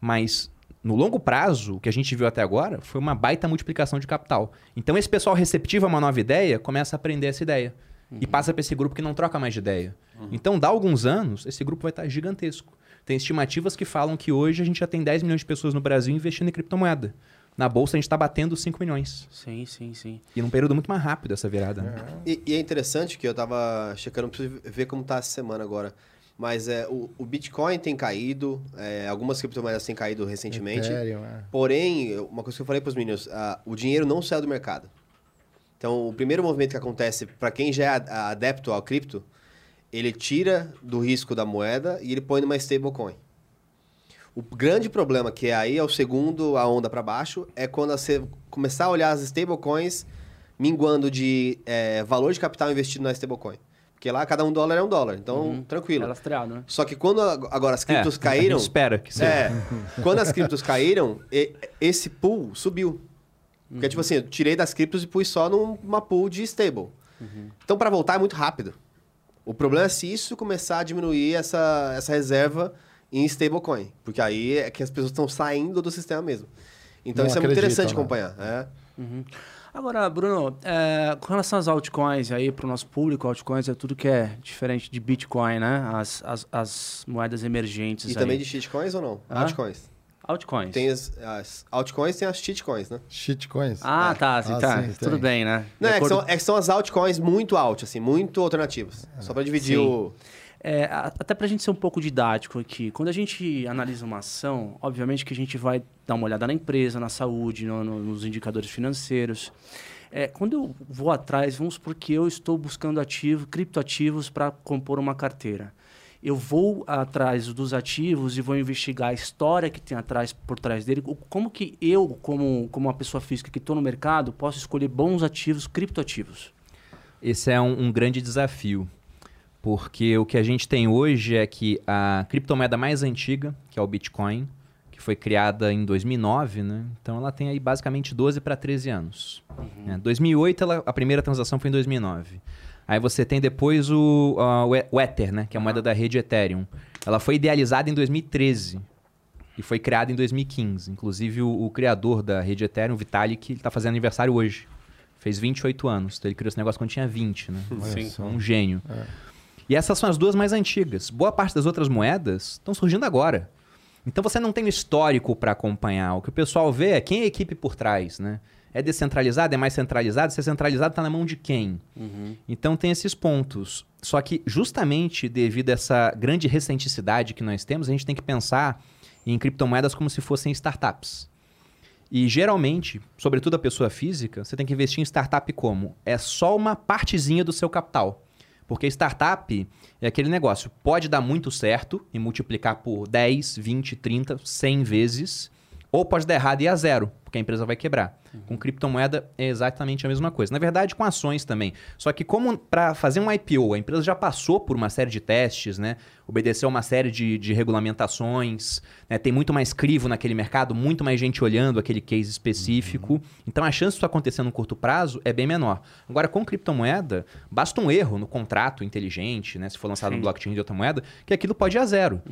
[0.00, 0.50] mas
[0.82, 4.06] no longo prazo, o que a gente viu até agora foi uma baita multiplicação de
[4.06, 4.52] capital.
[4.74, 7.74] Então, esse pessoal receptivo a uma nova ideia começa a aprender essa ideia.
[8.22, 9.94] E passa para esse grupo que não troca mais de ideia.
[10.32, 12.77] Então, dá alguns anos, esse grupo vai estar gigantesco.
[13.08, 15.80] Tem estimativas que falam que hoje a gente já tem 10 milhões de pessoas no
[15.80, 17.14] Brasil investindo em criptomoeda.
[17.56, 19.26] Na bolsa a gente está batendo 5 milhões.
[19.30, 20.20] Sim, sim, sim.
[20.36, 21.80] E num período muito mais rápido essa virada.
[21.80, 21.96] né?
[22.26, 25.94] E, e é interessante que eu tava checando, preciso ver como tá essa semana agora.
[26.36, 30.90] Mas é, o, o Bitcoin tem caído, é, algumas criptomoedas têm caído recentemente.
[30.90, 31.44] Ethereum, é.
[31.50, 34.48] Porém, uma coisa que eu falei para os meninos, ah, o dinheiro não saiu do
[34.48, 34.86] mercado.
[35.78, 39.24] Então, o primeiro movimento que acontece para quem já é adepto ao cripto,
[39.92, 43.14] ele tira do risco da moeda e ele põe numa stablecoin.
[44.34, 47.90] O grande problema, que é aí é o segundo a onda para baixo, é quando
[47.90, 50.06] você começar a olhar as stablecoins
[50.58, 53.56] minguando de é, valor de capital investido na stablecoin.
[53.94, 56.04] Porque lá cada um dólar é um dólar, então tranquilo.
[56.04, 56.64] É lastreado, né?
[56.68, 58.56] Só que quando ag- agora as criptos É, caíram.
[58.56, 59.28] A gente espera que seja.
[59.28, 59.50] É.
[60.04, 63.00] Quando as criptos caíram, e- esse pool subiu.
[63.68, 66.86] Porque, tipo assim, eu tirei das criptos e pus só numa pool de stable.
[67.64, 68.72] Então, para voltar é muito rápido.
[69.48, 72.74] O problema é se isso começar a diminuir essa, essa reserva
[73.10, 73.90] em stablecoin.
[74.04, 76.46] Porque aí é que as pessoas estão saindo do sistema mesmo.
[77.02, 77.92] Então, Não isso é muito interessante né?
[77.94, 78.34] acompanhar.
[78.38, 78.66] É.
[79.72, 83.96] Agora, Bruno, é, com relação às altcoins aí, para o nosso público, altcoins é tudo
[83.96, 85.90] que é diferente de Bitcoin, né?
[85.94, 88.14] As, as, as moedas emergentes E aí.
[88.16, 89.20] também de shitcoins ou não?
[89.30, 89.44] Hã?
[89.44, 89.90] Altcoins.
[90.28, 90.72] Altcoins.
[90.72, 93.00] Tem as, as altcoins tem as shitcoins, né?
[93.08, 93.80] Shitcoins.
[93.82, 94.82] Ah, tá, sim, Ah, tá.
[94.82, 95.20] sim, tudo tem.
[95.20, 95.64] bem, né?
[95.80, 99.08] Não, é que, são, é que são as altcoins muito alt, assim, muito alternativas.
[99.20, 99.82] Só para dividir Sim.
[99.86, 100.12] o...
[100.60, 104.18] É, até para a gente ser um pouco didático aqui, quando a gente analisa uma
[104.18, 108.00] ação, obviamente que a gente vai dar uma olhada na empresa, na saúde, no- no-
[108.00, 109.50] nos indicadores financeiros.
[110.10, 114.98] É, quando eu vou atrás, vamos supor que eu estou buscando ativos, criptoativos para compor
[114.98, 115.72] uma carteira.
[116.22, 120.84] Eu vou atrás dos ativos e vou investigar a história que tem atrás por trás
[120.84, 121.02] dele.
[121.28, 125.22] Como que eu, como, como uma pessoa física que estou no mercado, posso escolher bons
[125.22, 126.52] ativos, criptoativos?
[127.22, 128.88] Esse é um, um grande desafio.
[129.62, 133.82] Porque o que a gente tem hoje é que a criptomoeda mais antiga, que é
[133.82, 134.48] o Bitcoin,
[134.90, 136.84] que foi criada em 2009, né?
[137.02, 139.42] Então ela tem aí basicamente 12 para 13 anos.
[139.84, 139.98] Né?
[139.98, 142.40] 2008, ela- a primeira transação foi em 2009.
[142.88, 145.46] Aí você tem depois o, ah, o o Ether, né?
[145.48, 146.66] que é a moeda da rede Ethereum.
[147.04, 148.80] Ela foi idealizada em 2013
[149.58, 150.90] e foi criada em 2015.
[150.90, 154.66] Inclusive o, o criador da rede Ethereum, Vitalik, está fazendo aniversário hoje.
[155.18, 156.16] Fez 28 anos.
[156.16, 157.62] Então ele criou esse negócio quando tinha 20, né?
[157.82, 158.10] Sim.
[158.18, 158.80] É um gênio.
[159.68, 161.10] E essas são as duas mais antigas.
[161.10, 163.50] Boa parte das outras moedas estão surgindo agora.
[164.06, 166.14] Então você não tem um histórico para acompanhar.
[166.14, 168.40] O que o pessoal vê é quem é a equipe por trás, né?
[168.72, 170.32] É descentralizado, é mais centralizado?
[170.32, 171.80] Se é centralizado, está na mão de quem?
[172.48, 173.86] Então tem esses pontos.
[174.02, 178.22] Só que justamente devido a essa grande recenticidade que nós temos, a gente tem que
[178.22, 178.82] pensar
[179.26, 181.28] em criptomoedas como se fossem startups.
[182.10, 185.94] E geralmente, sobretudo a pessoa física, você tem que investir em startup como?
[186.06, 188.24] É só uma partezinha do seu capital.
[188.66, 189.68] Porque startup
[190.00, 195.50] é aquele negócio, pode dar muito certo e multiplicar por 10, 20, 30, 100 vezes,
[195.90, 198.18] ou pode dar errado e ir a zero, porque a empresa vai quebrar.
[198.46, 200.50] Com criptomoeda é exatamente a mesma coisa.
[200.50, 201.74] Na verdade, com ações também.
[201.98, 205.20] Só que como para fazer um IPO, a empresa já passou por uma série de
[205.20, 205.96] testes, né?
[206.26, 209.18] Obedeceu uma série de, de regulamentações, né?
[209.18, 213.20] tem muito mais crivo naquele mercado, muito mais gente olhando aquele case específico.
[213.46, 215.82] Então a chance disso acontecer no curto prazo é bem menor.
[216.08, 219.68] Agora, com criptomoeda, basta um erro no contrato inteligente, né?
[219.68, 220.16] Se for lançado Sim.
[220.16, 222.22] no blockchain de outra moeda, que aquilo pode ir a zero.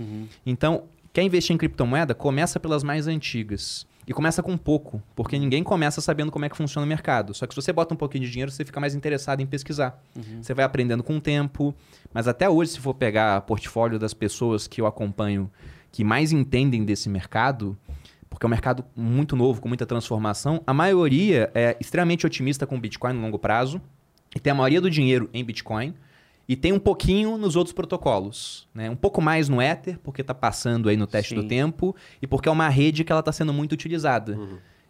[0.45, 3.87] Então, quer investir em criptomoeda, começa pelas mais antigas.
[4.07, 7.35] E começa com pouco, porque ninguém começa sabendo como é que funciona o mercado.
[7.35, 10.01] Só que se você bota um pouquinho de dinheiro, você fica mais interessado em pesquisar.
[10.41, 11.75] Você vai aprendendo com o tempo.
[12.15, 15.51] Mas até hoje, se for pegar portfólio das pessoas que eu acompanho
[15.91, 17.77] que mais entendem desse mercado,
[18.31, 22.77] porque é um mercado muito novo, com muita transformação, a maioria é extremamente otimista com
[22.77, 23.81] o Bitcoin no longo prazo
[24.35, 25.95] e tem a maioria do dinheiro em Bitcoin
[26.49, 28.69] e tem um pouquinho nos outros protocolos.
[28.75, 28.89] Né?
[28.89, 31.43] Um pouco mais no Ether, porque está passando aí no teste Sim.
[31.43, 34.39] do tempo, e porque é uma rede que ela está sendo muito utilizada.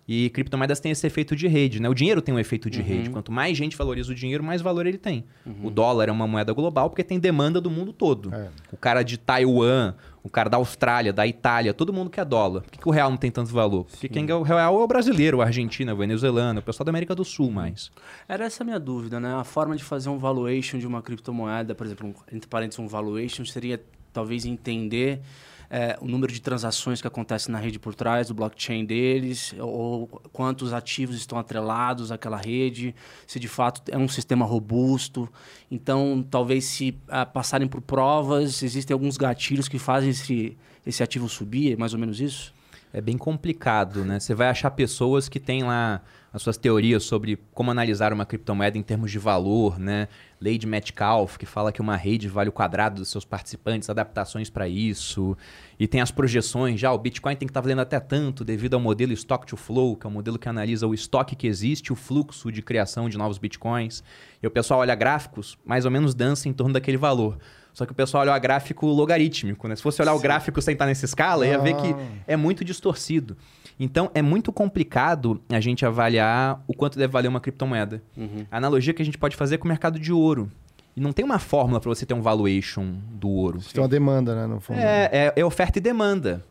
[0.08, 1.88] E criptomoedas têm esse efeito de rede, né?
[1.88, 3.10] O dinheiro tem um efeito de rede.
[3.10, 5.24] Quanto mais gente valoriza o dinheiro, mais valor ele tem.
[5.62, 8.32] O dólar é uma moeda global porque tem demanda do mundo todo.
[8.32, 8.48] É.
[8.70, 12.62] O cara de Taiwan, o cara da Austrália, da Itália, todo mundo quer dólar.
[12.62, 13.84] Por que, que o real não tem tanto valor?
[13.84, 16.90] Porque quem ganha o real é o brasileiro, o argentino, o venezuelano, o pessoal da
[16.90, 17.90] América do Sul mais.
[18.28, 19.34] Era essa a minha dúvida, né?
[19.34, 22.86] A forma de fazer um valuation de uma criptomoeda, por exemplo, um, entre parênteses, um
[22.86, 23.80] valuation, seria
[24.12, 25.20] talvez entender
[25.70, 30.06] é, o número de transações que acontece na rede por trás do blockchain deles, ou
[30.32, 32.94] quantos ativos estão atrelados àquela rede,
[33.26, 35.28] se de fato é um sistema robusto.
[35.70, 41.28] Então, talvez se ah, passarem por provas, existem alguns gatilhos que fazem esse, esse ativo
[41.28, 42.54] subir, é mais ou menos isso?
[42.96, 44.18] é bem complicado, né?
[44.18, 46.00] Você vai achar pessoas que têm lá
[46.36, 50.06] as suas teorias sobre como analisar uma criptomoeda em termos de valor, né?
[50.38, 54.50] Lei de Metcalfe, que fala que uma rede vale o quadrado dos seus participantes, adaptações
[54.50, 55.34] para isso.
[55.80, 58.74] E tem as projeções, já o Bitcoin tem que estar tá valendo até tanto devido
[58.74, 61.46] ao modelo Stock to Flow, que é o um modelo que analisa o estoque que
[61.46, 64.04] existe, o fluxo de criação de novos Bitcoins.
[64.42, 67.38] E o pessoal olha gráficos, mais ou menos dança em torno daquele valor.
[67.72, 69.76] Só que o pessoal olha o gráfico logarítmico, né?
[69.76, 70.18] Se fosse olhar Sim.
[70.18, 72.06] o gráfico sem estar nessa escala, ia ver que ah.
[72.26, 73.38] é muito distorcido.
[73.78, 78.02] Então, é muito complicado a gente avaliar o quanto deve valer uma criptomoeda.
[78.16, 78.46] Uhum.
[78.50, 80.50] A analogia que a gente pode fazer é com o mercado de ouro.
[80.96, 83.60] E não tem uma fórmula para você ter um valuation do ouro.
[83.60, 84.46] Você tem uma demanda, né?
[84.46, 84.80] No fundo.
[84.80, 86.42] É, é, é oferta e demanda.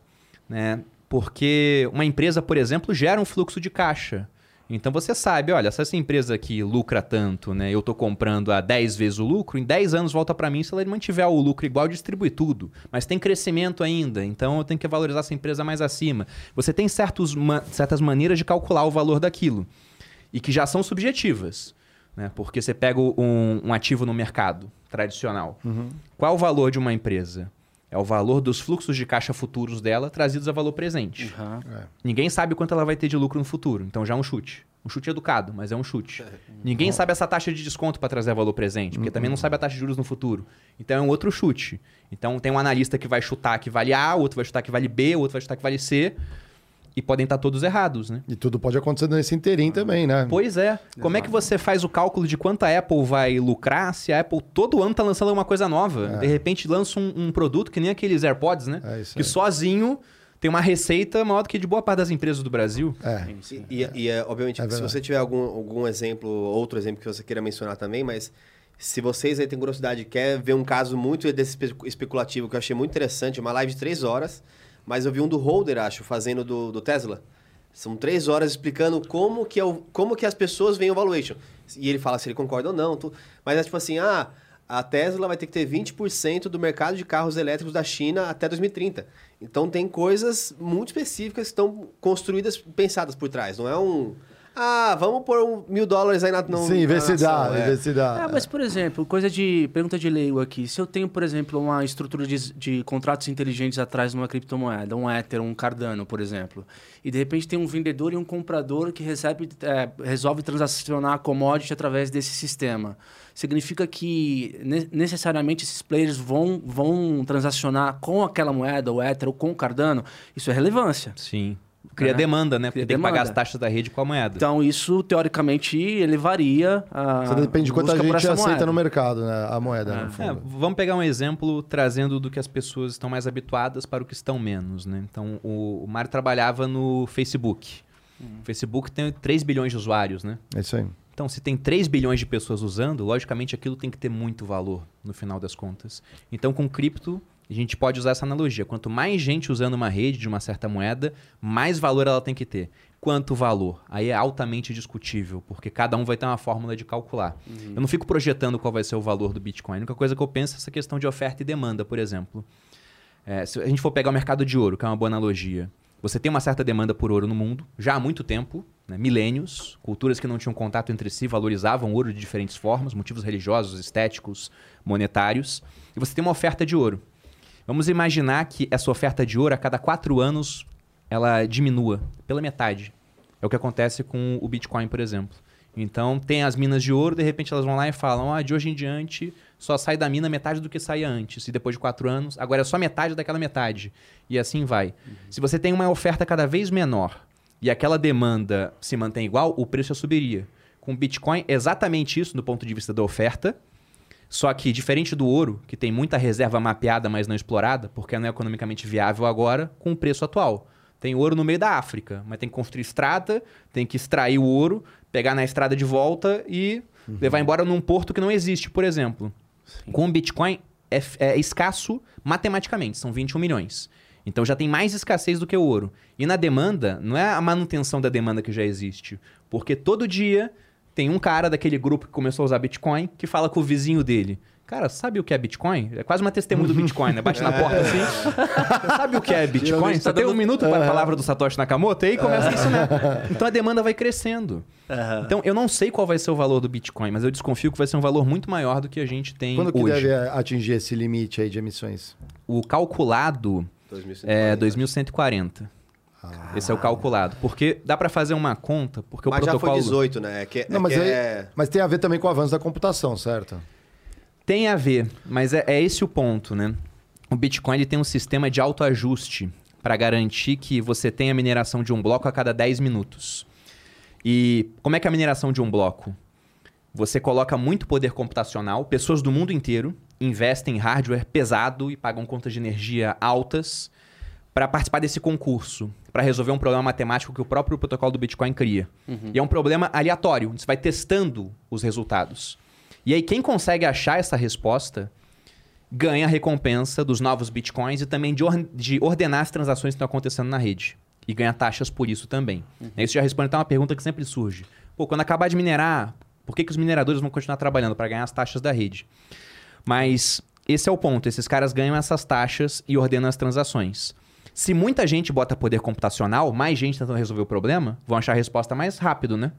[0.48, 0.80] Né?
[1.08, 4.28] Porque uma empresa, por exemplo, gera um fluxo de caixa.
[4.68, 7.70] Então você sabe, olha, se essa empresa aqui lucra tanto, né?
[7.70, 10.74] Eu estou comprando a 10 vezes o lucro, em 10 anos volta para mim se
[10.74, 12.70] ela mantiver o lucro igual, distribui tudo.
[12.90, 16.26] Mas tem crescimento ainda, então eu tenho que valorizar essa empresa mais acima.
[16.54, 17.34] Você tem certos,
[17.70, 19.66] certas maneiras de calcular o valor daquilo.
[20.32, 21.74] E que já são subjetivas.
[22.16, 22.30] Né?
[22.34, 25.58] Porque você pega um, um ativo no mercado tradicional.
[25.64, 25.90] Uhum.
[26.18, 27.52] Qual o valor de uma empresa?
[27.90, 31.32] É o valor dos fluxos de caixa futuros dela trazidos a valor presente.
[31.38, 31.78] Uhum.
[31.78, 31.84] É.
[32.02, 34.66] Ninguém sabe quanto ela vai ter de lucro no futuro, então já é um chute.
[34.84, 36.22] Um chute educado, mas é um chute.
[36.22, 36.26] É.
[36.62, 39.12] Ninguém sabe essa taxa de desconto para trazer valor presente, porque uhum.
[39.12, 40.46] também não sabe a taxa de juros no futuro.
[40.78, 41.80] Então é um outro chute.
[42.10, 44.86] Então tem um analista que vai chutar que vale A, outro vai chutar que vale
[44.86, 46.14] B, outro vai chutar que vale C.
[46.96, 48.22] E podem estar todos errados, né?
[48.26, 50.26] E tudo pode acontecer nesse inteirinho também, né?
[50.30, 50.78] Pois é.
[50.98, 54.20] Como é que você faz o cálculo de quanto a Apple vai lucrar se a
[54.20, 56.14] Apple todo ano está lançando uma coisa nova?
[56.14, 56.18] É.
[56.20, 58.80] De repente lança um, um, produto que nem aqueles AirPods, né?
[58.82, 60.00] É que sozinho
[60.40, 62.96] tem uma receita maior do que de boa parte das empresas do Brasil.
[63.04, 63.26] É.
[63.70, 67.06] E, e, e é, obviamente, é se você tiver algum, algum exemplo, outro exemplo que
[67.06, 68.32] você queira mencionar também, mas
[68.78, 72.74] se vocês aí têm curiosidade quer ver um caso muito desse especulativo que eu achei
[72.74, 74.42] muito interessante, uma live de três horas
[74.86, 77.22] mas eu vi um do Holder, acho, fazendo do, do Tesla.
[77.72, 81.34] São três horas explicando como que, é o, como que as pessoas veem o valuation.
[81.76, 82.96] E ele fala se ele concorda ou não.
[82.96, 83.12] Tu...
[83.44, 84.30] Mas é tipo assim, ah,
[84.68, 88.48] a Tesla vai ter que ter 20% do mercado de carros elétricos da China até
[88.48, 89.06] 2030.
[89.40, 93.58] Então tem coisas muito específicas que estão construídas, pensadas por trás.
[93.58, 94.14] Não é um
[94.58, 97.66] ah, vamos pôr um mil dólares aí na no, Sim, vê se dá, é.
[97.66, 98.24] vê se dá.
[98.24, 99.68] Ah, mas, por exemplo, coisa de.
[99.70, 100.66] Pergunta de leigo aqui.
[100.66, 104.96] Se eu tenho, por exemplo, uma estrutura de, de contratos inteligentes atrás de uma criptomoeda,
[104.96, 106.66] um Ether, um Cardano, por exemplo,
[107.04, 111.18] e de repente tem um vendedor e um comprador que recebe, é, resolve transacionar a
[111.18, 112.96] commodity através desse sistema.
[113.34, 114.58] Significa que
[114.90, 120.02] necessariamente esses players vão, vão transacionar com aquela moeda, o Ether ou com o Cardano?
[120.34, 121.12] Isso é relevância.
[121.16, 121.58] Sim.
[121.94, 122.18] Cria né?
[122.18, 122.68] demanda, né?
[122.68, 123.12] Porque Cria tem demanda.
[123.12, 124.34] que pagar as taxas da rede com a moeda.
[124.36, 127.24] Então, isso, teoricamente, elevaria a.
[127.24, 128.66] Isso depende de quanta gente aceita moeda.
[128.66, 129.48] no mercado, né?
[129.50, 130.26] A moeda, é.
[130.26, 134.06] É, vamos pegar um exemplo trazendo do que as pessoas estão mais habituadas para o
[134.06, 135.04] que estão menos, né?
[135.10, 137.80] Então, o, o Mário trabalhava no Facebook.
[138.20, 138.24] Hum.
[138.42, 140.38] O Facebook tem 3 bilhões de usuários, né?
[140.54, 140.86] É isso aí.
[141.16, 144.82] Então, se tem 3 bilhões de pessoas usando, logicamente aquilo tem que ter muito valor
[145.02, 146.02] no final das contas.
[146.30, 148.64] Então, com cripto, a gente pode usar essa analogia.
[148.64, 152.44] Quanto mais gente usando uma rede de uma certa moeda, mais valor ela tem que
[152.44, 152.70] ter.
[153.00, 153.84] Quanto valor?
[153.88, 157.36] Aí é altamente discutível, porque cada um vai ter uma fórmula de calcular.
[157.46, 157.72] Uhum.
[157.76, 159.76] Eu não fico projetando qual vai ser o valor do Bitcoin.
[159.76, 162.44] A única coisa que eu penso é essa questão de oferta e demanda, por exemplo.
[163.24, 165.70] É, se a gente for pegar o mercado de ouro, que é uma boa analogia,
[166.02, 168.96] você tem uma certa demanda por ouro no mundo, já há muito tempo, né?
[168.96, 173.80] milênios, culturas que não tinham contato entre si valorizavam ouro de diferentes formas, motivos religiosos,
[173.80, 174.50] estéticos,
[174.84, 175.62] monetários,
[175.96, 177.02] e você tem uma oferta de ouro.
[177.66, 180.66] Vamos imaginar que essa oferta de ouro a cada quatro anos
[181.10, 182.92] ela diminua pela metade.
[183.40, 185.36] É o que acontece com o Bitcoin, por exemplo.
[185.76, 188.54] Então, tem as minas de ouro, de repente elas vão lá e falam: ah, de
[188.54, 191.46] hoje em diante só sai da mina metade do que saía antes.
[191.48, 193.92] E depois de quatro anos, agora é só metade daquela metade.
[194.28, 194.94] E assim vai.
[195.06, 195.14] Uhum.
[195.30, 197.20] Se você tem uma oferta cada vez menor
[197.60, 200.46] e aquela demanda se mantém igual, o preço subiria.
[200.80, 203.56] Com o Bitcoin, exatamente isso do ponto de vista da oferta.
[204.28, 208.26] Só que, diferente do ouro, que tem muita reserva mapeada, mas não explorada, porque não
[208.26, 210.68] é economicamente viável agora, com o preço atual.
[210.98, 214.44] Tem ouro no meio da África, mas tem que construir estrada, tem que extrair o
[214.44, 217.18] ouro, pegar na estrada de volta e uhum.
[217.20, 219.32] levar embora num porto que não existe, por exemplo.
[219.64, 219.92] Sim.
[219.92, 220.58] Com o Bitcoin,
[220.90, 223.88] é, é escasso matematicamente, são 21 milhões.
[224.24, 225.92] Então já tem mais escassez do que o ouro.
[226.18, 229.20] E na demanda, não é a manutenção da demanda que já existe.
[229.48, 230.50] Porque todo dia
[230.96, 234.02] tem um cara daquele grupo que começou a usar Bitcoin que fala com o vizinho
[234.02, 234.38] dele.
[234.66, 235.92] Cara, sabe o que é Bitcoin?
[235.94, 237.22] É quase uma testemunha do Bitcoin, né?
[237.22, 237.98] Bate na porta assim.
[238.96, 239.94] sabe o que é Bitcoin?
[239.94, 242.68] Você tá tem um minuto para a palavra do Satoshi Nakamoto e aí começa isso,
[242.70, 242.88] né?
[243.30, 244.64] Então a demanda vai crescendo.
[244.88, 245.24] Uhum.
[245.24, 247.78] Então eu não sei qual vai ser o valor do Bitcoin, mas eu desconfio que
[247.78, 249.72] vai ser um valor muito maior do que a gente tem Quando hoje.
[249.72, 252.16] Quando que deve atingir esse limite aí de emissões?
[252.48, 254.26] O calculado 2140.
[254.26, 255.70] é 2140.
[256.54, 257.36] Esse é o calculado.
[257.40, 259.74] Porque dá para fazer uma conta, porque Mas o protocolo...
[259.74, 260.42] já foi 18, né?
[260.42, 262.30] É que, Não, é mas, que aí- é- mas tem a ver também com o
[262.30, 263.60] avanço da computação, certo?
[264.44, 266.74] Tem a ver, mas é, é esse o ponto, né?
[267.30, 269.50] O Bitcoin ele tem um sistema de autoajuste
[269.82, 273.46] para garantir que você tenha mineração de um bloco a cada 10 minutos.
[274.24, 276.14] E como é que é a mineração de um bloco?
[276.94, 282.24] Você coloca muito poder computacional, pessoas do mundo inteiro investem em hardware pesado e pagam
[282.24, 283.90] contas de energia altas
[284.56, 288.54] para participar desse concurso, para resolver um problema matemático que o próprio protocolo do Bitcoin
[288.54, 288.88] cria.
[289.34, 292.56] E é um problema aleatório, você vai testando os resultados.
[293.04, 295.12] E aí quem consegue achar essa resposta
[295.92, 299.96] ganha a recompensa dos novos Bitcoins e também de, or- de ordenar as transações que
[299.96, 300.96] estão acontecendo na rede.
[301.28, 302.64] E ganha taxas por isso também.
[302.96, 304.64] Isso já responde até uma pergunta que sempre surge.
[304.96, 306.14] Pô, quando acabar de minerar,
[306.46, 309.06] por que, que os mineradores vão continuar trabalhando para ganhar as taxas da rede?
[309.84, 311.28] Mas esse é o ponto.
[311.28, 314.14] Esses caras ganham essas taxas e ordenam as transações.
[314.56, 318.34] Se muita gente bota poder computacional, mais gente tentando resolver o problema, vão achar a
[318.34, 319.52] resposta mais rápido, né?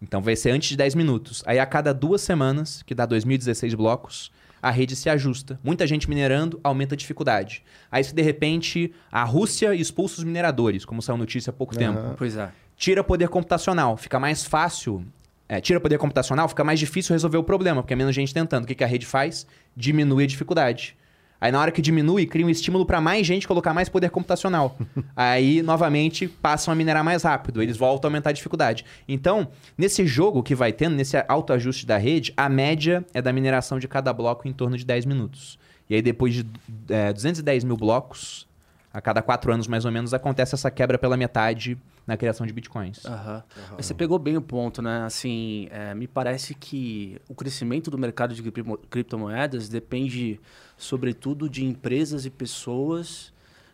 [0.00, 1.42] Então vai ser antes de 10 minutos.
[1.44, 5.60] Aí a cada duas semanas, que dá 2016 blocos, a rede se ajusta.
[5.62, 7.62] Muita gente minerando, aumenta a dificuldade.
[7.92, 12.14] Aí se de repente a Rússia expulsa os mineradores, como saiu notícia há pouco tempo
[12.16, 12.50] Pois é.
[12.78, 15.04] tira poder computacional, fica mais fácil.
[15.50, 18.64] é, tira poder computacional, fica mais difícil resolver o problema, porque é menos gente tentando.
[18.64, 19.46] O que, que a rede faz?
[19.76, 20.96] Diminui a dificuldade.
[21.40, 24.76] Aí na hora que diminui, cria um estímulo para mais gente colocar mais poder computacional.
[25.16, 27.62] Aí, novamente, passam a minerar mais rápido.
[27.62, 28.84] Eles voltam a aumentar a dificuldade.
[29.08, 29.48] Então,
[29.78, 33.88] nesse jogo que vai tendo, nesse autoajuste da rede, a média é da mineração de
[33.88, 35.58] cada bloco em torno de 10 minutos.
[35.88, 36.46] E aí, depois de
[36.88, 38.46] é, 210 mil blocos,
[38.92, 42.52] a cada quatro anos mais ou menos, acontece essa quebra pela metade na criação de
[42.52, 43.04] bitcoins.
[43.06, 43.42] Aham.
[43.76, 45.04] Mas Você pegou bem o ponto, né?
[45.04, 48.42] Assim, é, me parece que o crescimento do mercado de
[48.90, 50.40] criptomoedas depende,
[50.80, 53.32] sobretudo, de empresas e pessoas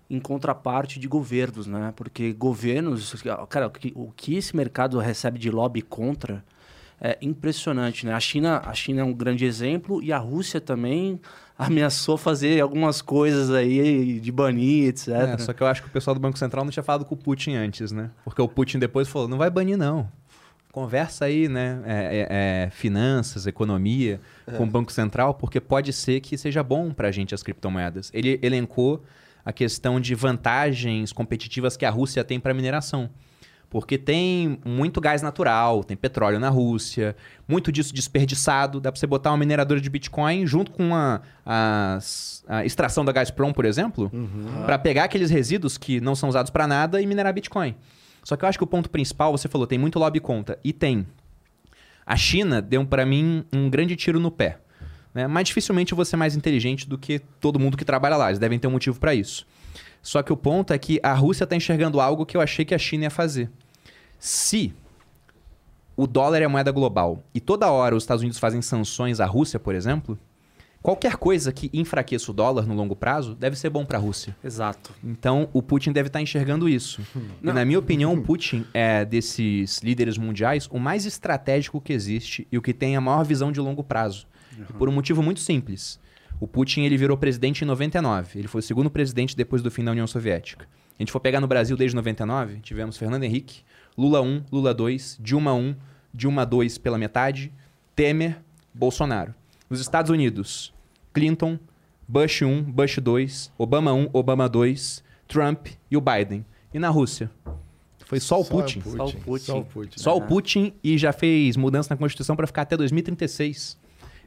[0.09, 1.93] em contraparte de governos, né?
[1.97, 6.45] Porque governos, cara, o que, esse mercado recebe de lobby contra
[7.01, 8.15] é impressionante, né?
[8.15, 11.21] A China, a China é um grande exemplo e a Rússia também
[11.59, 15.09] ameaçou fazer algumas coisas aí de banir, etc.
[15.09, 17.15] É, só que eu acho que o pessoal do Banco Central não tinha falado com
[17.15, 18.11] o Putin antes, né?
[18.25, 20.09] Porque o Putin depois falou, não vai banir não.
[20.77, 21.81] Conversa aí, né?
[21.87, 22.27] É, é,
[22.67, 24.21] é, finanças, economia
[24.59, 28.11] com o Banco Central, porque pode ser que seja bom pra gente as criptomoedas.
[28.13, 29.03] Ele elencou
[29.43, 33.09] a questão de vantagens competitivas que a Rússia tem para mineração.
[33.71, 37.17] Porque tem muito gás natural, tem petróleo na Rússia,
[37.49, 38.79] muito disso desperdiçado.
[38.79, 43.13] Dá para você botar uma mineradora de Bitcoin junto com a, as- a extração da
[43.13, 44.11] Gazprom, por exemplo,
[44.67, 47.75] para pegar aqueles resíduos que não são usados para nada e minerar Bitcoin.
[48.27, 50.59] Só que eu acho que o ponto principal, você falou, tem muito lobby contra.
[50.65, 51.07] E tem.
[52.05, 54.59] A China deu para mim um grande tiro no pé.
[55.15, 55.29] Né?
[55.29, 58.27] Mas dificilmente eu vou ser mais inteligente do que todo mundo que trabalha lá.
[58.27, 59.47] Eles devem ter um motivo para isso.
[60.03, 62.75] Só que o ponto é que a Rússia está enxergando algo que eu achei que
[62.75, 63.49] a China ia fazer.
[64.19, 64.75] Se
[65.97, 69.25] o dólar é a moeda global e toda hora os Estados Unidos fazem sanções à
[69.25, 70.19] Rússia, por exemplo,
[70.87, 74.37] qualquer coisa que enfraqueça o dólar no longo prazo deve ser bom para a Rússia.
[74.45, 74.95] Exato.
[75.03, 77.03] Então, o Putin deve estar enxergando isso.
[77.43, 82.47] E, na minha opinião, o Putin é desses líderes mundiais o mais estratégico que existe
[82.53, 84.29] e o que tem a maior visão de longo prazo.
[84.57, 85.99] E Por um motivo muito simples.
[86.39, 88.39] O Putin ele virou presidente em 99.
[88.39, 90.69] Ele foi o segundo presidente depois do fim da União Soviética.
[90.99, 93.63] A gente for pegar no Brasil desde 99, tivemos Fernando Henrique,
[93.99, 95.75] Lula 1, Lula 2, Dilma 1,
[96.15, 97.53] Dilma 2 pela metade,
[97.97, 98.39] Temer,
[98.73, 99.35] Bolsonaro.
[99.69, 100.73] Nos Estados Unidos,
[101.21, 101.59] Clinton,
[102.07, 106.45] Bush 1, Bush 2, Obama 1, Obama 2, Trump e o Biden.
[106.75, 107.31] E na Rússia?
[108.05, 108.83] Foi só o Putin.
[108.83, 109.45] Só o Putin.
[109.47, 109.99] Só o Putin.
[109.99, 113.79] Só o Putin e já fez mudança na Constituição para ficar até 2036.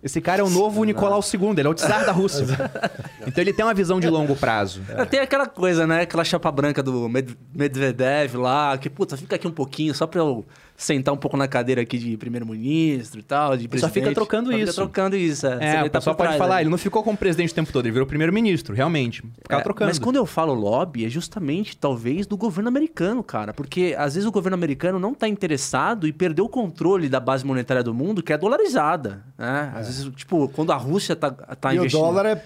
[0.02, 2.46] Esse cara é o novo Nicolau II, ele é o czar da Rússia.
[3.28, 4.82] então ele tem uma visão de longo prazo.
[5.12, 6.02] Tem aquela coisa, né?
[6.02, 10.22] Aquela chapa branca do Med- Medvedev lá, que, puta, fica aqui um pouquinho só pra
[10.22, 10.44] eu
[10.80, 13.94] sentar um pouco na cadeira aqui de primeiro-ministro e tal, de Só presidente.
[13.94, 14.72] fica trocando Só isso.
[14.72, 15.50] Fica trocando isso, é.
[15.52, 16.62] É, Você o tá por pode trás, falar, né?
[16.62, 19.22] ele não ficou como presidente o tempo todo, ele virou primeiro-ministro, realmente.
[19.42, 19.90] Ficava É, trocando.
[19.90, 23.54] Mas quando eu falo lobby, é justamente, talvez, do governo americano, cara.
[23.54, 27.46] Porque, às vezes, o governo americano não tá interessado e perdeu o controle da base
[27.46, 29.74] monetária do mundo, que é dolarizada, né?
[29.76, 32.00] Às vezes, tipo, quando a Rússia tá, tá E o investindo...
[32.02, 32.44] dólar é...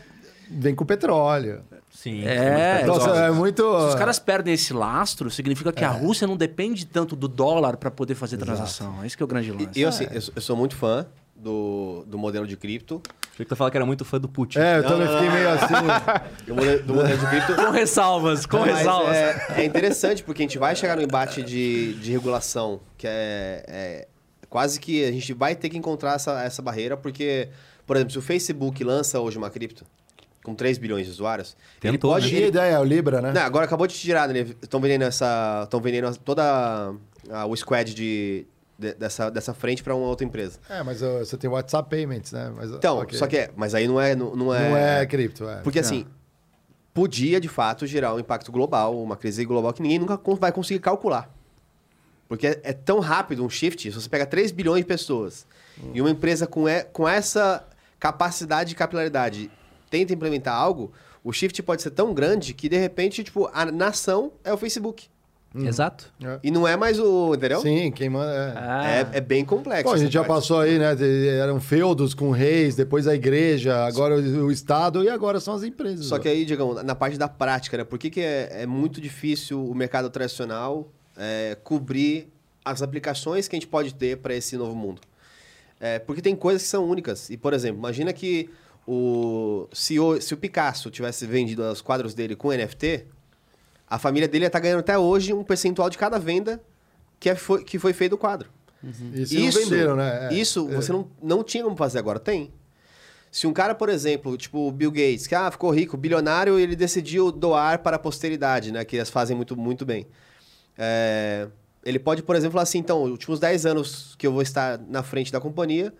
[0.49, 1.61] vem com petróleo.
[1.91, 2.25] Sim.
[2.25, 3.61] É, Então, então, é muito...
[3.81, 7.77] Se os caras perdem esse lastro, significa que a Rússia não depende tanto do dólar
[7.77, 9.01] para poder fazer transação.
[9.03, 9.69] É isso que é o grande lance.
[9.75, 13.01] E eu, assim, eu, sou- eu sou muito fã do, do modelo de cripto.
[13.31, 14.59] Achei que tu falou que era muito fã do Putin.
[14.59, 15.35] É, eu Não, também não, fiquei não.
[15.35, 15.73] meio assim.
[16.45, 17.55] Do modelo, do modelo de cripto.
[17.55, 19.15] Com ressalvas, com Mas ressalvas.
[19.15, 23.63] é, é interessante porque a gente vai chegar no embate de, de regulação, que é,
[23.67, 24.07] é
[24.49, 27.49] quase que a gente vai ter que encontrar essa, essa barreira, porque,
[27.87, 29.83] por exemplo, se o Facebook lança hoje uma cripto,
[30.43, 32.31] com 3 bilhões de usuários, ele Tentou, pode.
[32.33, 32.47] né?
[32.47, 33.31] Ideia, é o Libra, né?
[33.33, 34.39] Não, agora acabou de tirar, né?
[34.61, 35.61] Estão vendendo essa.
[35.63, 36.93] Estão vendendo toda
[37.31, 38.45] a- o squad de,
[38.77, 40.59] de- dessa, dessa frente para uma outra empresa.
[40.69, 42.51] É, mas uh, você tem o WhatsApp Payments, né?
[42.55, 43.17] Mas, uh, Então, ok.
[43.17, 43.51] só que é.
[43.55, 44.15] Mas aí não é.
[44.15, 45.61] Não, não é, Não é cripto, é.
[45.61, 46.05] Porque assim,
[46.93, 50.79] podia de fato gerar um impacto global, uma crise global que ninguém nunca vai conseguir
[50.79, 51.29] calcular.
[52.27, 55.45] Porque é, é tão rápido um shift, se você pega 3 bilhões de pessoas
[55.93, 57.65] e uma empresa com, e- com essa
[57.99, 59.49] capacidade de capilaridade
[59.93, 60.91] tenta implementar algo,
[61.23, 65.07] o shift pode ser tão grande que de repente, tipo, a nação é o Facebook.
[65.55, 66.11] Exato.
[66.19, 66.39] É.
[66.41, 67.35] E não é mais o.
[67.35, 67.61] Entendeu?
[67.61, 68.33] Sim, quem manda.
[68.33, 68.53] É.
[68.57, 69.83] Ah, É, é bem complexo.
[69.83, 70.33] Pô, a gente já parte.
[70.33, 70.95] passou aí, né?
[71.39, 75.61] Eram feudos com reis, depois a igreja, agora o, o Estado e agora são as
[75.61, 76.07] empresas.
[76.07, 77.83] Só que aí, Diegão, na parte da prática, né?
[77.83, 82.29] Por que, que é, é muito difícil o mercado tradicional é, cobrir
[82.65, 85.01] as aplicações que a gente pode ter para esse novo mundo?
[85.79, 87.29] É, porque tem coisas que são únicas.
[87.29, 88.49] E, por exemplo, imagina que
[88.87, 93.05] o, se, o, se o Picasso tivesse vendido os quadros dele com NFT,
[93.87, 96.61] a família dele ia estar ganhando até hoje um percentual de cada venda
[97.19, 98.49] que, é, foi, que foi feito o quadro.
[99.13, 100.29] E se não venderam, né?
[100.29, 100.33] É.
[100.33, 100.75] Isso É.
[100.75, 102.51] você não, não tinha como fazer agora, tem.
[103.31, 106.75] Se um cara, por exemplo, tipo o Bill Gates, que ah, ficou rico, bilionário, ele
[106.75, 108.83] decidiu doar para a posteridade, né?
[108.83, 110.05] Que eles fazem muito, muito bem.
[110.77, 111.47] É,
[111.85, 114.77] ele pode, por exemplo, falar assim, então, os últimos 10 anos que eu vou estar
[114.87, 115.93] na frente da companhia,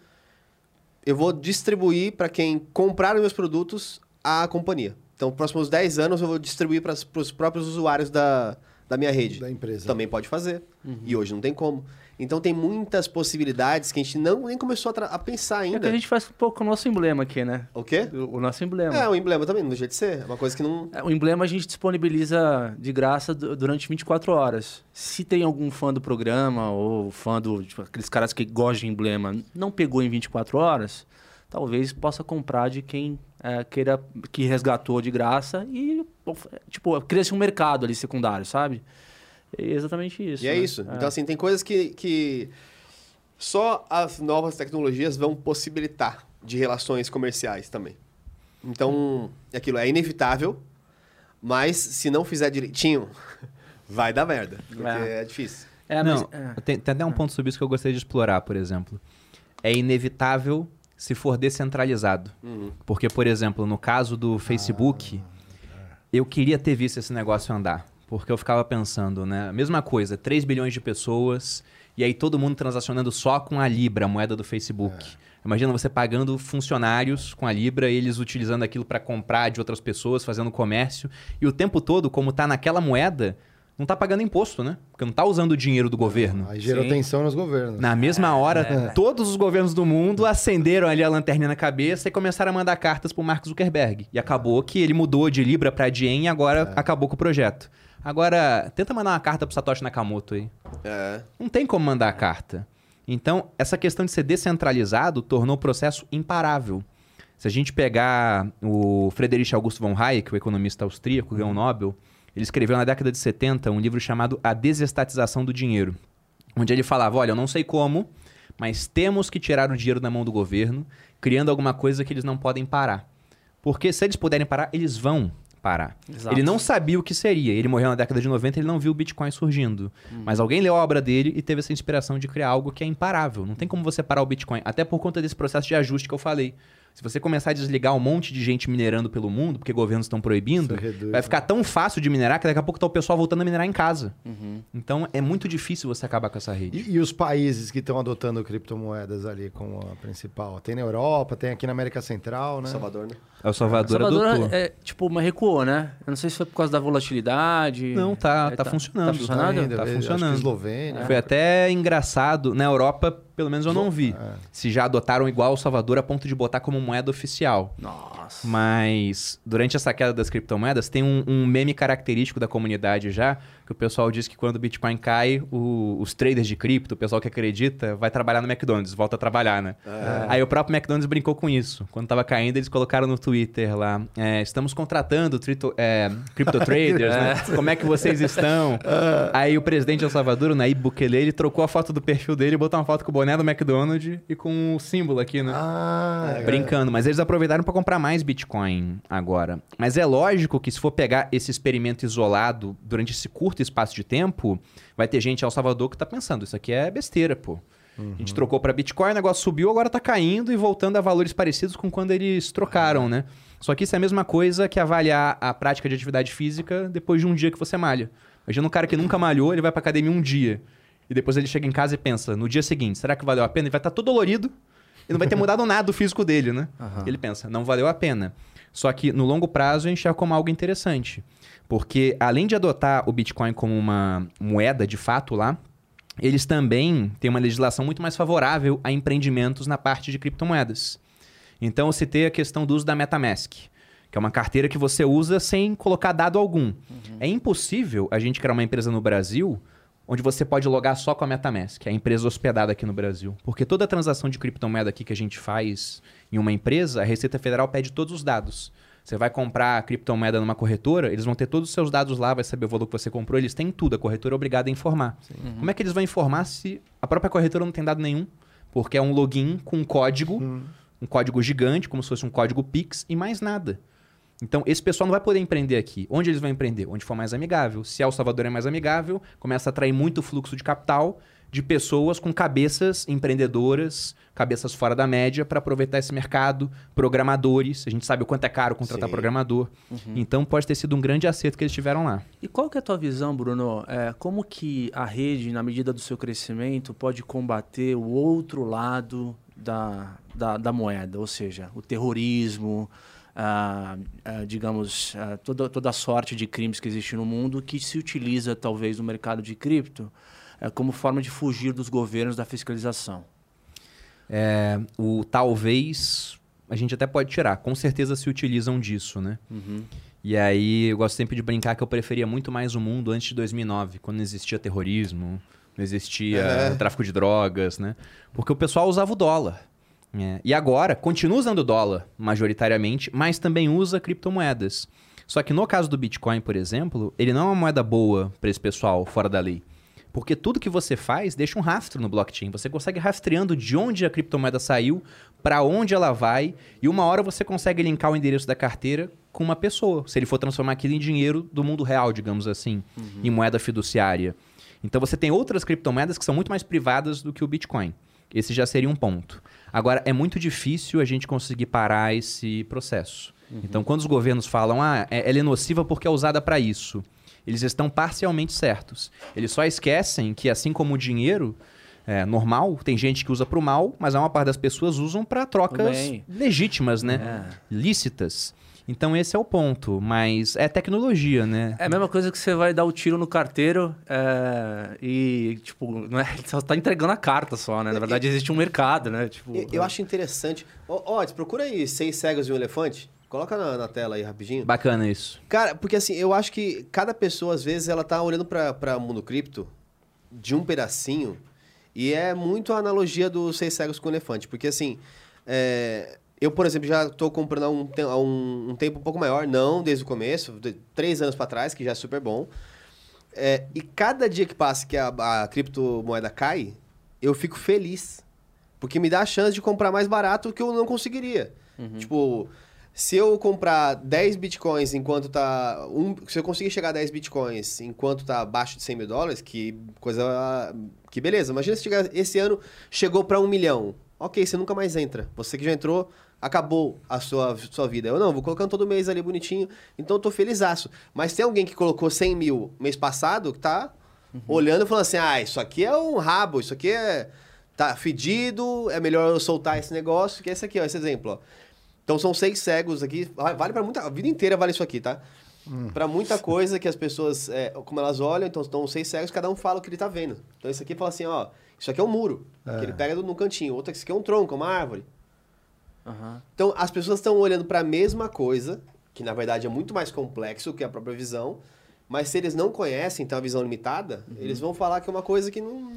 [1.06, 4.96] eu vou distribuir para quem comprar os meus produtos a companhia.
[5.16, 9.12] Então, nos próximos 10 anos eu vou distribuir para os próprios usuários da, da minha
[9.12, 9.40] rede.
[9.40, 9.86] Da empresa.
[9.86, 10.64] Também pode fazer.
[11.06, 11.86] E hoje não tem como.
[12.20, 15.76] Então tem muitas possibilidades que a gente não nem começou a, a pensar É que
[15.76, 15.88] ainda.
[15.88, 17.68] a gente faz um pouco o nosso emblema aqui, né?
[17.74, 18.08] O quê?
[18.14, 18.96] O, o nosso emblema.
[18.96, 20.20] É, o emblema também, do jeito de ser.
[20.22, 20.90] É uma coisa que não.
[20.94, 24.84] É, O emblema a gente disponibiliza de graça du- durante 24 horas.
[24.94, 27.64] Se tem algum fã do programa ou fã do.
[27.64, 31.08] Tipo, aqueles caras que gostam de emblema, não pegou em 24 horas,
[31.50, 34.00] talvez possa comprar de quem é, queira.
[34.32, 36.06] que resgatou de graça e.
[36.70, 38.82] Tipo, cria-se um mercado ali secundário, sabe?
[39.58, 40.44] É exatamente isso.
[40.44, 40.60] e é né?
[40.60, 40.82] isso.
[40.82, 42.50] Então, assim, tem coisas que, que
[43.38, 47.96] só as novas tecnologias vão possibilitar de relações comerciais também.
[48.64, 50.60] Então, é aquilo é inevitável,
[51.42, 53.10] mas se não fizer direitinho,
[53.90, 54.60] vai dar merda.
[54.68, 55.22] Porque É.
[55.22, 55.68] é, difícil.
[55.90, 56.54] É, mas- Não, é.
[56.62, 59.00] tem, tem até um ponto sobre isso que eu gostaria de explorar, por exemplo.
[59.62, 62.32] É inevitável se for descentralizado.
[62.42, 62.72] Uhum.
[62.86, 65.22] Porque, por exemplo, no caso do Facebook,
[66.12, 67.86] eu queria ter visto esse negócio andar.
[68.08, 69.52] Porque eu ficava pensando, né?
[69.52, 71.64] Mesma coisa, 3 bilhões de pessoas,
[71.98, 75.06] e aí todo mundo transacionando só com a Libra, a moeda do Facebook.
[75.46, 80.24] Imagina você pagando funcionários com a Libra, eles utilizando aquilo para comprar de outras pessoas,
[80.24, 81.10] fazendo comércio,
[81.42, 83.38] e o tempo todo, como tá naquela moeda,
[83.78, 84.78] não tá pagando imposto, né?
[84.92, 86.46] Porque não tá usando o dinheiro do governo.
[86.48, 86.90] Aí gerou Sim.
[86.90, 87.80] tensão nos governos.
[87.80, 92.12] Na mesma hora, todos os governos do mundo acenderam ali a lanterninha na cabeça e
[92.12, 94.08] começaram a mandar cartas pro Mark Zuckerberg.
[94.14, 97.70] E acabou que ele mudou de Libra pra Diem e agora acabou com o projeto.
[98.04, 100.50] Agora, tenta mandar uma carta pro Satoshi Nakamoto aí.
[100.84, 101.22] É.
[101.40, 102.68] Não tem como mandar a carta.
[103.08, 106.84] Então, essa questão de ser descentralizado tornou o processo imparável.
[107.38, 111.96] Se a gente pegar o Friedrich August von Hayek, o economista austríaco, ganhou o Nobel,
[112.36, 115.96] ele escreveu na década de 70 um livro chamado A Desestatização do Dinheiro,
[116.56, 118.10] onde ele falava, olha, eu não sei como,
[118.60, 120.86] mas temos que tirar o dinheiro da mão do governo,
[121.20, 123.10] criando alguma coisa que eles não podem parar.
[123.62, 125.32] Porque se eles puderem parar, eles vão
[125.64, 125.98] parar.
[126.10, 126.36] Exato.
[126.36, 127.54] Ele não sabia o que seria.
[127.54, 129.90] Ele morreu na década de 90 ele não viu o Bitcoin surgindo.
[130.26, 132.88] Mas alguém leu a obra dele e teve essa inspiração de criar algo que é
[132.88, 133.46] imparável.
[133.46, 134.62] Não tem como você parar o Bitcoin.
[134.66, 136.54] Até por conta desse processo de ajuste que eu falei.
[136.94, 140.22] Se você começar a desligar um monte de gente minerando pelo mundo, porque governos estão
[140.22, 143.18] proibindo, reduz, vai ficar tão fácil de minerar que daqui a pouco tá o pessoal
[143.18, 144.14] voltando a minerar em casa.
[144.24, 144.62] Uhum.
[144.74, 146.78] Então é muito difícil você acabar com essa rede.
[146.88, 150.60] E, e os países que estão adotando criptomoedas ali como a principal?
[150.60, 152.70] Tem na Europa, tem aqui na América Central, né?
[152.70, 153.16] Salvador, né?
[153.44, 154.50] É o Salvador, Salvador adotou.
[154.58, 155.92] é, tipo, mas recuou, né?
[156.08, 157.94] Eu não sei se foi por causa da volatilidade.
[157.94, 159.08] Não, tá- É, tá funcionando.
[159.08, 159.60] Tá funcionando?
[159.60, 160.36] ainda, Tá acho que funcionando.
[160.36, 161.06] Eslovênia.
[161.06, 162.54] Foi até engraçado.
[162.56, 164.16] Na Europa, pelo menos eu não vi.
[164.20, 164.34] É.
[164.52, 167.74] Se já adotaram igual o Salvador a ponto de botar como moeda oficial.
[167.78, 168.48] Nossa.
[168.48, 173.72] Mas durante essa queda das criptomoedas, tem um, um meme característico da comunidade já, que
[173.72, 177.22] o pessoal diz que quando o Bitcoin cai, o- os traders de cripto, o pessoal
[177.22, 179.76] que acredita, vai trabalhar no McDonald's, volta a trabalhar, né?
[180.28, 181.88] Aí o próprio McDonald's brincou com isso.
[181.92, 187.14] Quando tava caindo, eles colocaram no Twitter lá, é, estamos contratando trito, é, crypto traders,
[187.16, 187.36] né?
[187.56, 188.78] Como é que vocês estão?
[189.34, 192.36] Aí o presidente de El Salvador, o Nayib Bukele, ele trocou a foto do perfil
[192.36, 195.42] dele e botou uma foto com o boné do McDonald's e com o símbolo aqui,
[195.42, 195.54] né?
[195.56, 196.44] Ah, é.
[196.44, 199.60] Brincando, mas eles aproveitaram para comprar mais Bitcoin agora.
[199.78, 204.04] Mas é lógico que se for pegar esse experimento isolado durante esse curto espaço de
[204.04, 204.60] tempo,
[204.96, 207.60] vai ter gente em El Salvador que tá pensando, isso aqui é besteira, pô.
[207.98, 211.32] A gente trocou para Bitcoin, o negócio subiu, agora está caindo e voltando a valores
[211.32, 213.24] parecidos com quando eles trocaram, né?
[213.60, 217.22] Só que isso é a mesma coisa que avaliar a prática de atividade física depois
[217.22, 218.10] de um dia que você malha.
[218.48, 220.62] Imagina um cara que nunca malhou, ele vai para academia um dia.
[221.10, 223.50] E depois ele chega em casa e pensa, no dia seguinte, será que valeu a
[223.50, 223.68] pena?
[223.68, 224.52] Ele vai estar tá todo dolorido
[225.08, 226.68] e não vai ter mudado nada do físico dele, né?
[226.80, 227.04] Uhum.
[227.06, 228.34] Ele pensa, não valeu a pena.
[228.72, 231.24] Só que no longo prazo eu enxergo como algo interessante.
[231.74, 235.58] Porque além de adotar o Bitcoin como uma moeda de fato lá,
[236.22, 241.00] eles também têm uma legislação muito mais favorável a empreendimentos na parte de criptomoedas.
[241.60, 243.70] Então eu citei a questão do uso da MetaMask, que
[244.16, 246.66] é uma carteira que você usa sem colocar dado algum.
[246.66, 247.18] Uhum.
[247.20, 249.60] É impossível a gente criar uma empresa no Brasil
[250.08, 253.36] onde você pode logar só com a MetaMask, a empresa hospedada aqui no Brasil.
[253.44, 257.40] Porque toda transação de criptomoeda aqui que a gente faz em uma empresa, a Receita
[257.40, 258.72] Federal pede todos os dados.
[259.04, 262.44] Você vai comprar criptomoeda numa corretora, eles vão ter todos os seus dados lá, vai
[262.44, 265.18] saber o valor que você comprou, eles têm tudo, a corretora é obrigada a informar.
[265.44, 265.56] Uhum.
[265.56, 268.26] Como é que eles vão informar se a própria corretora não tem dado nenhum?
[268.72, 270.62] Porque é um login com um código, uhum.
[271.02, 273.80] um código gigante, como se fosse um código Pix e mais nada.
[274.42, 276.08] Então, esse pessoal não vai poder empreender aqui.
[276.10, 276.88] Onde eles vão empreender?
[276.88, 277.84] Onde for mais amigável.
[277.84, 281.20] Se El Salvador é mais amigável, começa a atrair muito fluxo de capital
[281.54, 287.86] de pessoas com cabeças empreendedoras, cabeças fora da média, para aproveitar esse mercado, programadores.
[287.86, 289.12] A gente sabe o quanto é caro contratar Sim.
[289.12, 289.70] programador.
[289.92, 290.14] Uhum.
[290.16, 292.24] Então pode ter sido um grande acerto que eles tiveram lá.
[292.42, 293.86] E qual que é a tua visão, Bruno?
[293.88, 299.36] É, como que a rede, na medida do seu crescimento, pode combater o outro lado
[299.56, 301.20] da, da, da moeda?
[301.20, 302.90] Ou seja, o terrorismo,
[303.36, 303.96] ah,
[304.26, 308.00] ah, digamos, ah, toda, toda a sorte de crimes que existe no mundo que se
[308.00, 310.12] utiliza talvez no mercado de cripto
[310.74, 313.26] como forma de fugir dos governos da fiscalização.
[314.30, 316.40] É, o talvez
[316.70, 317.58] a gente até pode tirar.
[317.58, 319.38] Com certeza se utilizam disso, né?
[319.50, 319.84] Uhum.
[320.24, 323.28] E aí eu gosto sempre de brincar que eu preferia muito mais o mundo antes
[323.30, 325.42] de 2009, quando não existia terrorismo,
[325.78, 326.76] não existia é.
[326.76, 327.96] tráfico de drogas, né?
[328.32, 329.68] Porque o pessoal usava o dólar.
[330.18, 330.40] É.
[330.44, 334.88] E agora continua usando o dólar majoritariamente, mas também usa criptomoedas.
[335.28, 338.50] Só que no caso do Bitcoin, por exemplo, ele não é uma moeda boa para
[338.50, 339.62] esse pessoal fora da lei.
[340.14, 342.52] Porque tudo que você faz deixa um rastro no blockchain.
[342.52, 345.02] Você consegue rastreando de onde a criptomoeda saiu,
[345.42, 349.44] para onde ela vai, e uma hora você consegue linkar o endereço da carteira com
[349.44, 353.22] uma pessoa, se ele for transformar aquilo em dinheiro do mundo real, digamos assim, uhum.
[353.24, 354.36] em moeda fiduciária.
[354.84, 357.92] Então você tem outras criptomoedas que são muito mais privadas do que o Bitcoin.
[358.32, 359.42] Esse já seria um ponto.
[359.72, 363.34] Agora, é muito difícil a gente conseguir parar esse processo.
[363.50, 363.62] Uhum.
[363.64, 367.04] Então, quando os governos falam, ah, é, ela é nociva porque é usada para isso
[367.46, 369.12] eles estão parcialmente certos.
[369.36, 371.56] Eles só esquecem que, assim como o dinheiro
[372.06, 374.98] é, normal, tem gente que usa para o mal, mas a maior parte das pessoas
[374.98, 377.16] usam para trocas legítimas, né?
[377.50, 377.54] É.
[377.72, 378.54] Lícitas.
[378.88, 381.76] Então esse é o ponto, mas é tecnologia, né?
[381.80, 385.90] É a mesma coisa que você vai dar o tiro no carteiro é, e, tipo,
[385.90, 387.94] não é, só está entregando a carta só, né?
[387.94, 389.30] Na verdade, existe um mercado, né?
[389.30, 390.66] Tipo, eu, eu acho interessante.
[390.88, 393.10] Ó, oh, procura aí seis cegos e um elefante.
[393.34, 394.64] Coloca na, na, tela aí rapidinho.
[394.64, 395.42] Bacana isso.
[395.50, 399.00] Cara, porque assim, eu acho que cada pessoa, às vezes, ela tá olhando para o
[399.00, 399.68] mundo cripto
[400.32, 401.36] de um pedacinho
[401.96, 404.48] e é muito a analogia dos seis cegos com o elefante.
[404.48, 405.00] Porque assim,
[405.48, 409.18] é, eu, por exemplo, já estou comprando há um, há um, um, tempo um pouco
[409.18, 412.48] maior, não desde o começo, de, três anos para trás, que já é super bom.
[413.36, 416.76] É, e cada dia que passa que a, a criptomoeda cai,
[417.20, 418.24] eu fico feliz.
[418.80, 421.52] Porque me dá a chance de comprar mais barato que eu não conseguiria.
[421.80, 421.98] Uhum.
[421.98, 422.48] Tipo,
[422.94, 425.88] se eu comprar 10 bitcoins enquanto tá.
[425.90, 429.42] Um, se eu conseguir chegar a 10 bitcoins enquanto tá abaixo de 100 mil dólares,
[429.42, 430.76] que coisa.
[431.10, 431.52] Que beleza.
[431.52, 432.60] Imagina se chegar, esse ano
[432.92, 433.96] chegou para um milhão.
[434.20, 435.28] Ok, você nunca mais entra.
[435.36, 438.10] Você que já entrou, acabou a sua, sua vida.
[438.10, 439.68] Eu não, vou colocando todo mês ali bonitinho.
[439.98, 440.88] Então eu tô felizaço.
[441.16, 443.92] Mas tem alguém que colocou 100 mil mês passado que tá
[444.32, 444.42] uhum.
[444.48, 447.30] olhando e falando assim: ah, isso aqui é um rabo, isso aqui é.
[447.76, 451.32] Tá fedido, é melhor eu soltar esse negócio, que é esse aqui, ó, esse exemplo,
[451.32, 451.63] ó.
[452.04, 453.30] Então são seis cegos aqui.
[453.36, 454.02] Vale para muita.
[454.02, 455.22] A vida inteira vale isso aqui, tá?
[455.68, 455.90] Hum.
[455.90, 459.50] Para muita coisa que as pessoas, é, como elas olham, então estão seis cegos, cada
[459.50, 460.38] um fala o que ele tá vendo.
[460.60, 461.48] Então esse aqui fala assim, ó,
[461.80, 462.78] isso aqui é um muro, é.
[462.78, 463.74] que ele pega no cantinho.
[463.74, 465.06] Outro, esse aqui é um tronco, é uma árvore.
[466.06, 466.42] Uhum.
[466.54, 468.82] Então as pessoas estão olhando para a mesma coisa,
[469.14, 471.60] que na verdade é muito mais complexo que a própria visão,
[472.10, 474.38] mas se eles não conhecem, então a visão limitada, uhum.
[474.40, 475.94] eles vão falar que é uma coisa que não.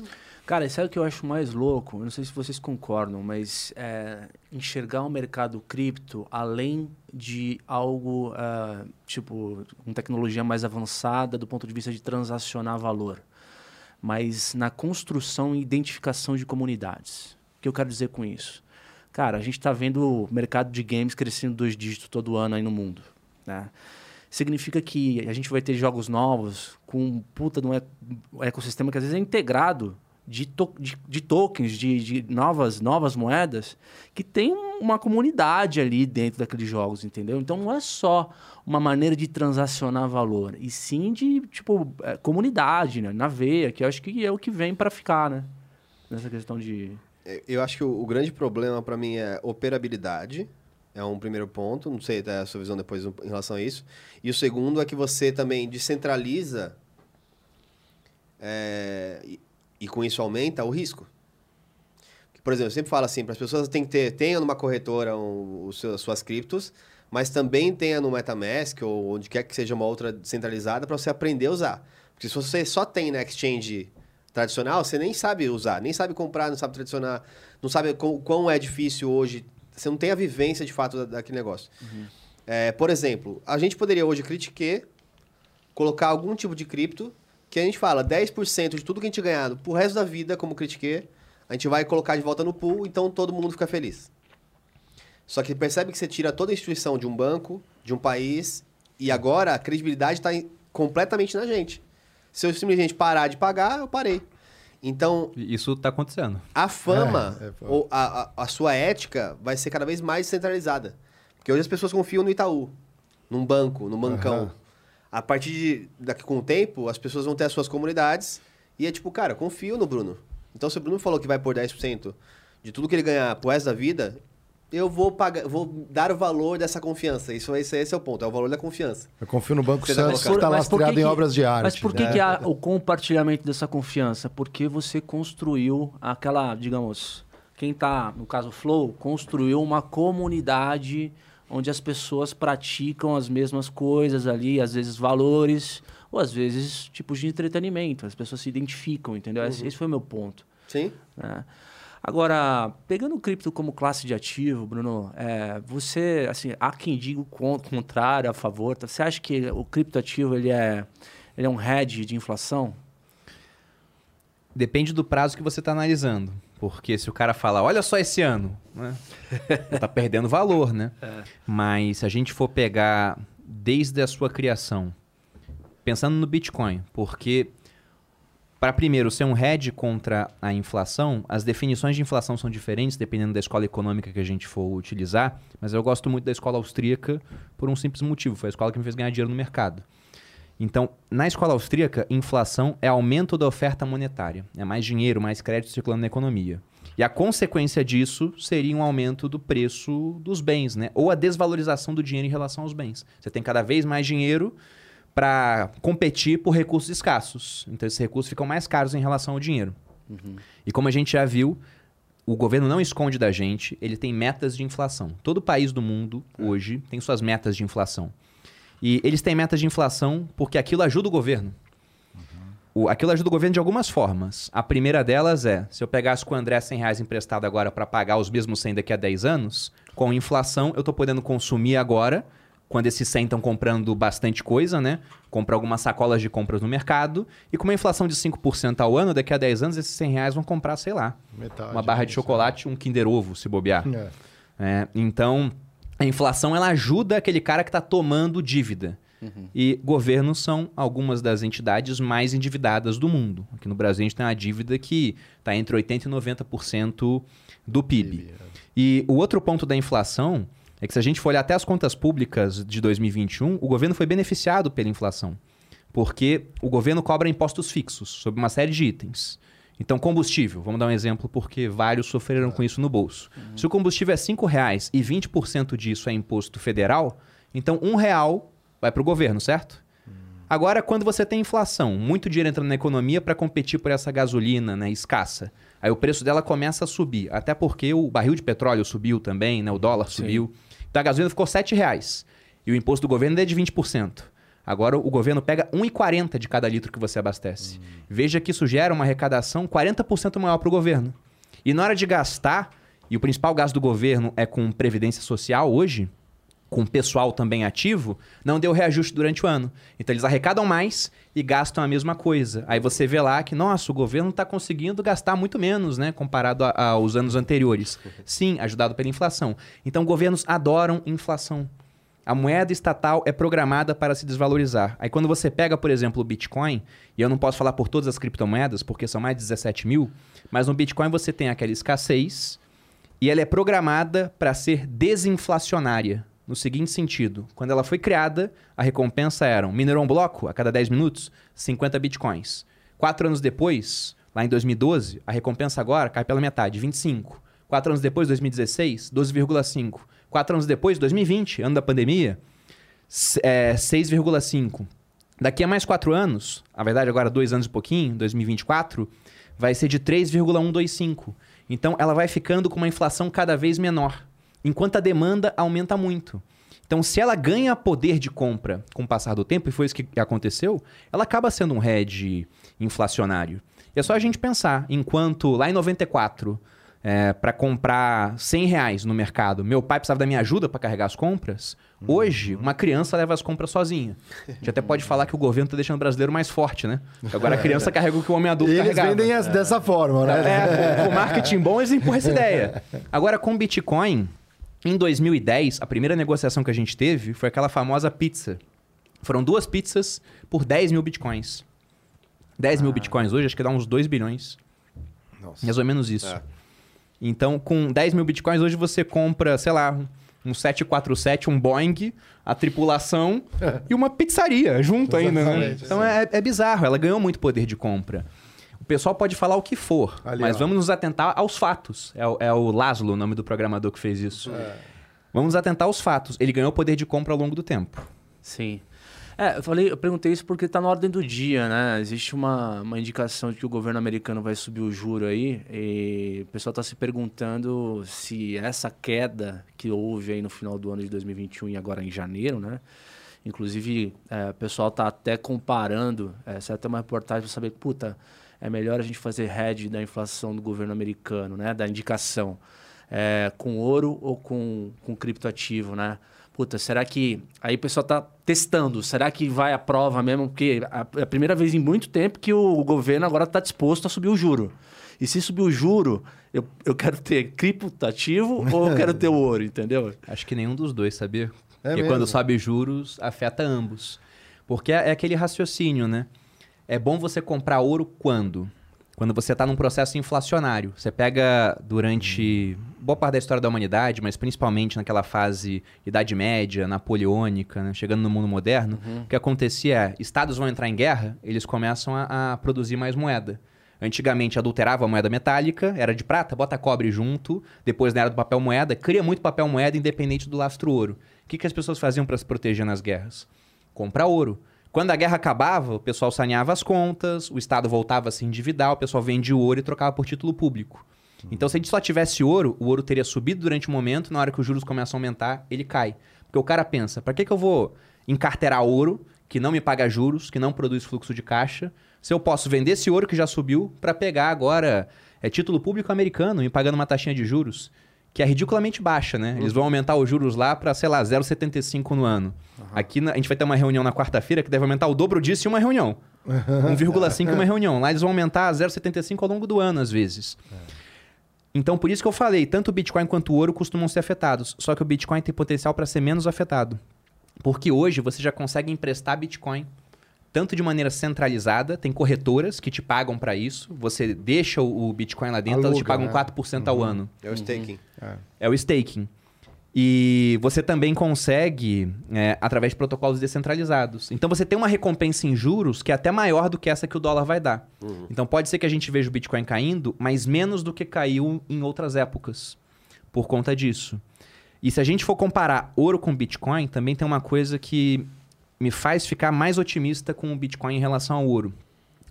[0.46, 1.96] Cara, sabe o que eu acho mais louco?
[1.96, 8.30] Eu não sei se vocês concordam, mas é, enxergar o mercado cripto além de algo,
[8.30, 13.20] uh, tipo, com tecnologia mais avançada do ponto de vista de transacionar valor,
[14.00, 17.32] mas na construção e identificação de comunidades.
[17.58, 18.62] O que eu quero dizer com isso?
[19.12, 22.62] Cara, a gente está vendo o mercado de games crescendo dois dígitos todo ano aí
[22.62, 23.02] no mundo,
[23.44, 23.68] né?
[24.30, 29.02] significa que a gente vai ter jogos novos com puta de um ecossistema que às
[29.02, 29.96] vezes é integrado
[30.26, 33.76] de, to de, de, tokens, de, de, novas, novas moedas,
[34.14, 37.40] que tem uma comunidade ali dentro daqueles jogos, entendeu?
[37.40, 38.30] Então não é só
[38.66, 43.12] uma maneira de transacionar valor, e sim de, tipo, é, comunidade, né?
[43.12, 45.44] Na veia, que eu acho que é o que vem para ficar, né?
[46.10, 46.92] Nessa questão de...
[47.24, 50.48] É, eu acho que o, o grande problema para mim é operabilidade,
[50.94, 53.84] é um primeiro ponto, não sei a sua visão depois em relação a isso.
[54.24, 56.74] E o segundo é que você também descentraliza
[58.40, 59.38] é,
[59.80, 61.06] e, com isso aumenta o risco.
[62.42, 65.16] Por exemplo, eu sempre falo assim, para as pessoas tem que ter, tenha numa corretora
[65.16, 66.72] um, os seus, suas criptos,
[67.10, 71.10] mas também tenha no MetaMask ou onde quer que seja uma outra descentralizada para você
[71.10, 71.88] aprender a usar.
[72.14, 73.92] Porque se você só tem na exchange
[74.32, 77.24] tradicional, você nem sabe usar, nem sabe comprar, não sabe tradicionar,
[77.60, 81.38] não sabe quão, quão é difícil hoje, você não tem a vivência de fato daquele
[81.38, 81.68] negócio.
[81.82, 82.06] Uhum.
[82.46, 84.82] É, por exemplo, a gente poderia hoje criticar,
[85.74, 87.12] colocar algum tipo de cripto
[87.56, 90.36] que a gente fala 10% de tudo que a gente ganhar pro resto da vida
[90.36, 91.08] como critique,
[91.48, 94.10] a gente vai colocar de volta no pool, então todo mundo fica feliz.
[95.26, 98.62] Só que percebe que você tira toda a instituição de um banco, de um país,
[99.00, 100.28] e agora a credibilidade está
[100.70, 101.82] completamente na gente.
[102.30, 104.20] Se eu simplesmente parar de pagar, eu parei.
[104.82, 105.32] Então.
[105.34, 106.38] Isso está acontecendo.
[106.54, 110.26] A fama, é, é, ou a, a, a, sua ética, vai ser cada vez mais
[110.26, 110.94] centralizada.
[111.38, 112.68] Porque hoje as pessoas confiam no Itaú,
[113.30, 114.42] num banco, no bancão.
[114.42, 114.65] Uhum.
[115.16, 118.38] A partir de daqui com o tempo, as pessoas vão ter as suas comunidades.
[118.78, 120.18] E é tipo, cara, confio no Bruno.
[120.54, 122.12] Então, se o Bruno falou que vai por 10%
[122.62, 124.18] de tudo que ele ganhar pro resto da vida,
[124.70, 127.32] eu vou pagar, vou dar o valor dessa confiança.
[127.32, 129.08] Isso esse, esse é o ponto, é o valor da confiança.
[129.18, 131.62] Eu confio no Banco Santos que está lastreado que, em obras de arte.
[131.62, 132.12] Mas por que, é.
[132.12, 134.28] que há o compartilhamento dessa confiança?
[134.28, 137.24] Porque você construiu aquela, digamos,
[137.56, 141.10] quem está, no caso Flow, construiu uma comunidade
[141.48, 147.18] onde as pessoas praticam as mesmas coisas ali, às vezes valores, ou às vezes tipos
[147.18, 148.06] de entretenimento.
[148.06, 149.42] As pessoas se identificam, entendeu?
[149.42, 149.48] Uhum.
[149.48, 150.46] Esse, esse foi o meu ponto.
[150.66, 150.92] Sim.
[151.18, 151.44] É.
[152.02, 157.20] Agora, pegando o cripto como classe de ativo, Bruno, é, você, assim, há quem diga
[157.20, 158.76] o contrário, a favor.
[158.76, 158.86] Tá?
[158.86, 160.86] Você acha que o criptoativo ele é,
[161.36, 162.74] ele é um hedge de inflação?
[164.54, 166.32] Depende do prazo que você está analisando.
[166.58, 168.96] Porque se o cara fala, olha só esse ano, né?
[169.78, 170.90] tá perdendo valor, né?
[171.02, 171.22] É.
[171.46, 174.92] Mas se a gente for pegar desde a sua criação,
[175.84, 177.50] pensando no Bitcoin, porque
[178.58, 183.34] para primeiro ser um hedge contra a inflação, as definições de inflação são diferentes dependendo
[183.34, 187.20] da escola econômica que a gente for utilizar, mas eu gosto muito da escola austríaca
[187.56, 189.82] por um simples motivo, foi a escola que me fez ganhar dinheiro no mercado.
[190.58, 195.70] Então, na escola austríaca, inflação é aumento da oferta monetária, é mais dinheiro, mais crédito
[195.70, 196.62] circulando na economia.
[196.96, 200.90] E a consequência disso seria um aumento do preço dos bens, né?
[200.94, 203.04] Ou a desvalorização do dinheiro em relação aos bens.
[203.20, 204.56] Você tem cada vez mais dinheiro,
[205.16, 207.64] para competir por recursos escassos.
[207.68, 209.74] Então, esses recursos ficam mais caros em relação ao dinheiro.
[210.10, 210.36] Uhum.
[210.66, 211.58] E como a gente já viu,
[212.26, 215.10] o governo não esconde da gente, ele tem metas de inflação.
[215.22, 216.42] Todo país do mundo, é.
[216.44, 218.12] hoje, tem suas metas de inflação.
[218.82, 221.54] E eles têm metas de inflação porque aquilo ajuda o governo.
[222.14, 222.22] Uhum.
[222.74, 224.50] O, aquilo ajuda o governo de algumas formas.
[224.52, 227.86] A primeira delas é, se eu pegasse com o André 100 reais emprestado agora para
[227.86, 232.24] pagar os mesmos 100 daqui a 10 anos, com inflação eu estou podendo consumir agora
[232.68, 234.98] quando esses 100 estão comprando bastante coisa, né?
[235.30, 237.26] Compra algumas sacolas de compras no mercado.
[237.52, 240.34] E com uma inflação de 5% ao ano, daqui a 10 anos, esses 100 reais
[240.34, 243.84] vão comprar, sei lá, Metade uma barra de chocolate, um Kinder Ovo, se bobear.
[243.88, 244.08] É.
[244.58, 245.52] É, então,
[245.98, 248.98] a inflação ela ajuda aquele cara que está tomando dívida.
[249.20, 249.48] Uhum.
[249.54, 253.46] E governos são algumas das entidades mais endividadas do mundo.
[253.54, 257.22] Aqui no Brasil a gente tem uma dívida que está entre 80% e 90%
[257.66, 258.28] do PIB.
[258.28, 258.46] É.
[258.76, 260.46] E o outro ponto da inflação
[260.80, 263.94] é que se a gente for olhar até as contas públicas de 2021, o governo
[263.94, 265.36] foi beneficiado pela inflação.
[265.92, 269.38] Porque o governo cobra impostos fixos sobre uma série de itens.
[269.78, 273.28] Então, combustível, vamos dar um exemplo porque vários sofreram com isso no bolso.
[273.36, 273.58] Uhum.
[273.58, 277.18] Se o combustível é R$ reais e 20% disso é imposto federal,
[277.52, 279.84] então um real vai para o governo, certo?
[280.06, 280.12] Uhum.
[280.48, 284.74] Agora, quando você tem inflação, muito dinheiro entrando na economia para competir por essa gasolina
[284.74, 287.30] né, escassa, aí o preço dela começa a subir.
[287.30, 290.22] Até porque o barril de petróleo subiu também, né, o dólar Sim.
[290.22, 290.52] subiu.
[290.90, 292.24] Então a gasolina ficou R$ reais
[292.66, 294.24] e o imposto do governo é de 20%.
[294.66, 297.80] Agora o governo pega 1,40 de cada litro que você abastece.
[298.10, 301.14] Veja que isso gera uma arrecadação 40% maior para o governo.
[301.64, 302.70] E na hora de gastar,
[303.08, 306.08] e o principal gasto do governo é com previdência social hoje,
[306.68, 309.70] com pessoal também ativo, não deu reajuste durante o ano.
[309.98, 312.64] Então eles arrecadam mais e gastam a mesma coisa.
[312.66, 316.64] Aí você vê lá que, nossa, o governo está conseguindo gastar muito menos, né, comparado
[316.64, 317.98] aos anos anteriores.
[318.24, 319.56] Sim, ajudado pela inflação.
[319.84, 321.70] Então governos adoram inflação.
[322.26, 324.96] A moeda estatal é programada para se desvalorizar.
[324.98, 326.82] Aí quando você pega, por exemplo, o Bitcoin,
[327.16, 330.10] e eu não posso falar por todas as criptomoedas, porque são mais de 17 mil,
[330.50, 332.58] mas no Bitcoin você tem aquela escassez
[333.20, 336.26] e ela é programada para ser desinflacionária.
[336.48, 340.72] No seguinte sentido, quando ela foi criada, a recompensa era: minerou um bloco a cada
[340.72, 342.66] 10 minutos, 50 bitcoins.
[342.98, 347.40] Quatro anos depois, lá em 2012, a recompensa agora cai pela metade, 25.
[347.68, 350.00] Quatro anos depois, 2016, 12,5.
[350.36, 352.38] Quatro anos depois, 2020, ano da pandemia,
[353.42, 354.86] é, 6,5.
[355.40, 359.08] Daqui a mais quatro anos, na verdade agora dois anos e pouquinho, 2024,
[359.56, 361.34] vai ser de 3,125.
[361.70, 364.26] Então ela vai ficando com uma inflação cada vez menor,
[364.62, 366.42] enquanto a demanda aumenta muito.
[366.86, 369.94] Então, se ela ganha poder de compra com o passar do tempo, e foi isso
[369.94, 372.46] que aconteceu, ela acaba sendo um hedge
[372.78, 373.62] inflacionário.
[373.96, 376.60] E é só a gente pensar, enquanto lá em 94
[377.04, 381.04] é, para comprar 100 reais no mercado, meu pai precisava da minha ajuda para carregar
[381.06, 381.76] as compras.
[382.06, 384.16] Hoje, uma criança leva as compras sozinha.
[384.48, 387.00] A gente até pode falar que o governo está deixando o brasileiro mais forte, né?
[387.20, 389.08] Porque agora a criança carrega o que o homem adulto eles carregava.
[389.10, 390.40] vendem as- dessa forma, né?
[390.40, 392.82] É, com, com marketing bom, eles empurram essa ideia.
[393.10, 394.28] Agora, com Bitcoin,
[394.84, 398.58] em 2010, a primeira negociação que a gente teve foi aquela famosa pizza.
[399.22, 400.20] Foram duas pizzas
[400.50, 401.64] por 10 mil Bitcoins.
[402.58, 404.58] 10 mil Bitcoins hoje, acho que dá uns 2 bilhões.
[405.40, 405.64] Nossa.
[405.64, 406.26] Mais ou menos isso.
[406.34, 406.42] É.
[407.20, 409.98] Então, com 10 mil bitcoins, hoje você compra, sei lá,
[410.44, 412.12] um 747, um Boeing,
[412.44, 413.42] a tripulação
[413.88, 415.76] e uma pizzaria junto ainda, né?
[415.82, 418.24] Então é, é bizarro, ela ganhou muito poder de compra.
[418.80, 420.58] O pessoal pode falar o que for, Ali, mas ó.
[420.60, 422.12] vamos nos atentar aos fatos.
[422.14, 424.52] É, o- é o Laszlo, o nome do programador que fez isso.
[425.32, 426.36] Vamos nos atentar aos fatos.
[426.38, 428.00] Ele ganhou poder de compra ao longo do tempo.
[428.40, 428.80] Sim.
[429.38, 432.00] É, eu falei, eu perguntei isso porque tá na ordem do dia, né?
[432.00, 436.40] Existe uma, uma indicação de que o governo americano vai subir o juro aí, e
[436.44, 441.02] o pessoal tá se perguntando se essa queda que houve aí no final do ano
[441.02, 442.80] de 2021 e agora em janeiro, né?
[443.44, 448.16] Inclusive, é, o pessoal tá até comparando, é, saiu até uma reportagem para saber, puta,
[448.58, 451.74] é melhor a gente fazer hedge da inflação do governo americano, né?
[451.74, 452.58] Da indicação,
[453.10, 456.18] é, com ouro ou com, com criptoativo, né?
[456.56, 457.42] Puta, será que.
[457.60, 459.02] Aí o pessoal tá testando.
[459.02, 460.48] Será que vai a prova mesmo?
[460.48, 464.06] Porque a- é a primeira vez em muito tempo que o governo agora está disposto
[464.06, 464.72] a subir o juro.
[465.20, 469.34] E se subir o juro, eu, eu quero ter criptativo ou eu quero ter o
[469.34, 470.14] ouro, entendeu?
[470.26, 471.50] Acho que nenhum dos dois, sabia?
[471.84, 472.08] É Porque mesmo?
[472.08, 474.18] quando sobe juros, afeta ambos.
[474.66, 476.26] Porque é é aquele raciocínio, né?
[476.88, 478.70] É bom você comprar ouro quando?
[479.14, 480.92] Quando você está num processo inflacionário.
[480.96, 482.76] Você pega durante
[483.06, 487.94] boa parte da história da humanidade, mas principalmente naquela fase Idade Média, napoleônica, né?
[487.94, 492.16] chegando no mundo moderno, o que acontecia é, estados vão entrar em guerra, eles começam
[492.16, 493.60] a, a produzir mais moeda.
[494.02, 497.62] Antigamente adulterava a moeda metálica, era de prata, bota cobre junto.
[497.84, 501.16] Depois na era do papel moeda, cria muito papel moeda independente do lastro ouro.
[501.44, 503.46] O que, que as pessoas faziam para se proteger nas guerras?
[503.94, 504.60] Comprar ouro.
[504.90, 508.92] Quando a guerra acabava, o pessoal saneava as contas, o Estado voltava a se endividar,
[508.92, 511.06] o pessoal vendia o ouro e trocava por título público.
[511.50, 514.40] Então, se a gente só tivesse ouro, o ouro teria subido durante um momento, na
[514.40, 516.16] hora que os juros começam a aumentar, ele cai.
[516.46, 517.94] Porque o cara pensa, para que, que eu vou
[518.26, 522.40] encarterar ouro, que não me paga juros, que não produz fluxo de caixa, se eu
[522.40, 525.08] posso vender esse ouro que já subiu para pegar agora
[525.40, 527.92] é título público americano e pagando uma taxinha de juros,
[528.34, 529.56] que é ridiculamente baixa, né?
[529.60, 532.52] Eles vão aumentar os juros lá para, sei lá, 0,75 no ano.
[532.92, 535.40] Aqui na- a gente vai ter uma reunião na quarta-feira que deve aumentar o dobro
[535.40, 536.16] disso em uma reunião.
[536.46, 538.00] 1,5 em uma reunião.
[538.00, 540.56] Lá eles vão aumentar 0,75 ao longo do ano, às vezes.
[541.76, 544.74] Então, por isso que eu falei, tanto o Bitcoin quanto o ouro costumam ser afetados.
[544.78, 546.98] Só que o Bitcoin tem potencial para ser menos afetado.
[547.62, 549.86] Porque hoje você já consegue emprestar Bitcoin
[550.52, 553.94] tanto de maneira centralizada, tem corretoras que te pagam para isso.
[554.00, 556.32] Você deixa o Bitcoin lá dentro, elas te Aluga, pagam né?
[556.32, 557.28] 4% ao ano.
[557.42, 557.98] É o staking.
[558.58, 559.28] É o staking.
[559.98, 564.30] E você também consegue é, através de protocolos descentralizados.
[564.30, 567.16] Então você tem uma recompensa em juros que é até maior do que essa que
[567.16, 567.88] o dólar vai dar.
[568.30, 571.62] Então pode ser que a gente veja o Bitcoin caindo, mas menos do que caiu
[571.66, 572.76] em outras épocas
[573.32, 574.20] por conta disso.
[574.82, 578.26] E se a gente for comparar ouro com Bitcoin, também tem uma coisa que
[578.78, 581.72] me faz ficar mais otimista com o Bitcoin em relação ao ouro.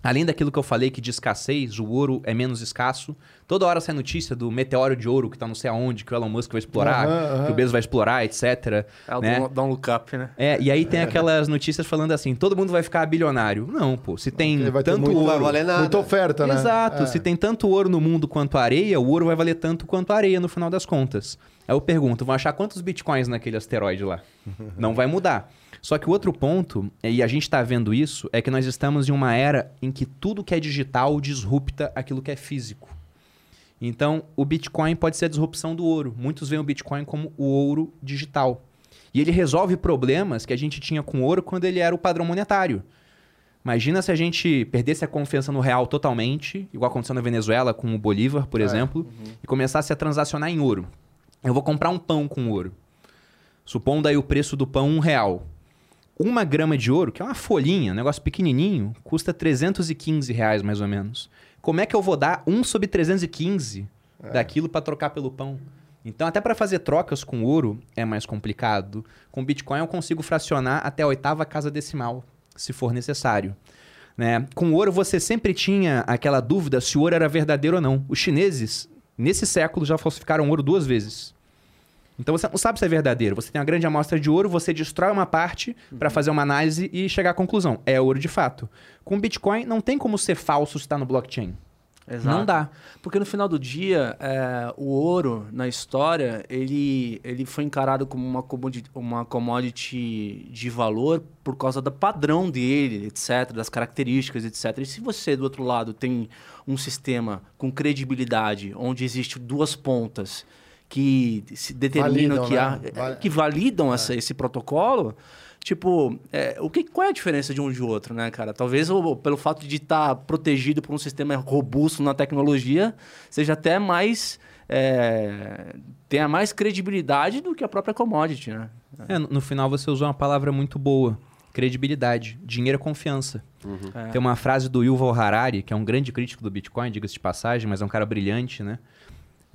[0.04, 3.16] Além daquilo que eu falei que de escassez, o ouro é menos escasso.
[3.46, 6.16] Toda hora sai notícia do meteoro de ouro que tá não sei aonde, que o
[6.16, 7.46] Elon Musk vai explorar, Aham, aham.
[7.46, 8.84] que o Bezos vai explorar, etc.
[9.06, 9.48] É o né?
[9.52, 10.30] dá um look up, né?
[10.36, 13.68] É, e aí tem aquelas notícias falando assim, todo mundo vai ficar bilionário.
[13.72, 15.44] Não, pô, se tem tanto muito, Não vai ouro...
[15.44, 15.78] valer nada.
[15.80, 16.54] muita oferta, né?
[16.54, 17.06] Exato, É.
[17.06, 20.40] se tem tanto ouro no mundo quanto areia, o ouro vai valer tanto quanto areia
[20.40, 21.38] no final das contas.
[21.68, 24.20] Aí eu pergunto, vão achar quantos bitcoins naquele asteroide lá?
[24.76, 25.52] Não vai mudar.
[25.80, 29.08] Só que o outro ponto, e a gente está vendo isso, é que nós estamos
[29.08, 32.88] em uma era em que tudo que é digital disrupta aquilo que é físico.
[33.80, 36.14] Então, o Bitcoin pode ser a disrupção do ouro.
[36.16, 38.64] Muitos veem o Bitcoin como o ouro digital.
[39.12, 42.24] E ele resolve problemas que a gente tinha com ouro quando ele era o padrão
[42.24, 42.82] monetário.
[43.64, 47.92] Imagina se a gente perdesse a confiança no real totalmente, igual aconteceu na Venezuela com
[47.94, 49.32] o Bolívar, por é, exemplo, uhum.
[49.42, 50.86] e começasse a transacionar em ouro.
[51.42, 52.72] Eu vou comprar um pão com ouro.
[53.64, 55.46] Supondo aí o preço do pão um real.
[56.18, 60.80] Uma grama de ouro, que é uma folhinha, um negócio pequenininho, custa 315 reais mais
[60.80, 61.28] ou menos.
[61.66, 63.88] Como é que eu vou dar 1 sobre 315
[64.22, 64.30] é.
[64.30, 65.58] daquilo para trocar pelo pão?
[66.04, 69.04] Então, até para fazer trocas com ouro é mais complicado.
[69.32, 72.22] Com Bitcoin eu consigo fracionar até a oitava casa decimal,
[72.54, 73.56] se for necessário.
[74.16, 74.46] Né?
[74.54, 78.04] Com ouro você sempre tinha aquela dúvida se o ouro era verdadeiro ou não.
[78.08, 78.88] Os chineses,
[79.18, 81.34] nesse século, já falsificaram ouro duas vezes.
[82.18, 83.36] Então você não sabe se é verdadeiro.
[83.36, 85.98] Você tem uma grande amostra de ouro, você destrói uma parte uhum.
[85.98, 87.80] para fazer uma análise e chegar à conclusão.
[87.84, 88.68] É ouro de fato.
[89.04, 91.54] Com Bitcoin não tem como ser falso se está no blockchain.
[92.08, 92.36] Exato.
[92.36, 92.70] Não dá.
[93.02, 98.24] Porque no final do dia, é, o ouro, na história, ele, ele foi encarado como
[98.24, 104.78] uma commodity, uma commodity de valor por causa do padrão dele, etc., das características, etc.
[104.78, 106.28] E se você, do outro lado, tem
[106.66, 110.46] um sistema com credibilidade, onde existe duas pontas
[110.88, 112.70] que se determinam validam, que, há,
[113.10, 113.16] né?
[113.20, 113.94] que validam é.
[113.94, 115.16] essa, esse protocolo,
[115.62, 118.54] tipo, é, o que, qual é a diferença de um de outro, né, cara?
[118.54, 122.94] Talvez o, pelo fato de estar tá protegido por um sistema robusto na tecnologia,
[123.30, 124.38] seja até mais.
[124.68, 125.76] É,
[126.08, 128.68] tenha mais credibilidade do que a própria commodity, né?
[129.08, 131.18] É, no final você usou uma palavra muito boa.
[131.52, 132.38] Credibilidade.
[132.44, 133.42] Dinheiro é confiança.
[133.64, 133.90] Uhum.
[133.94, 134.08] É.
[134.08, 137.20] Tem uma frase do Yuval Harari, que é um grande crítico do Bitcoin, diga-se de
[137.20, 138.78] passagem, mas é um cara brilhante, né?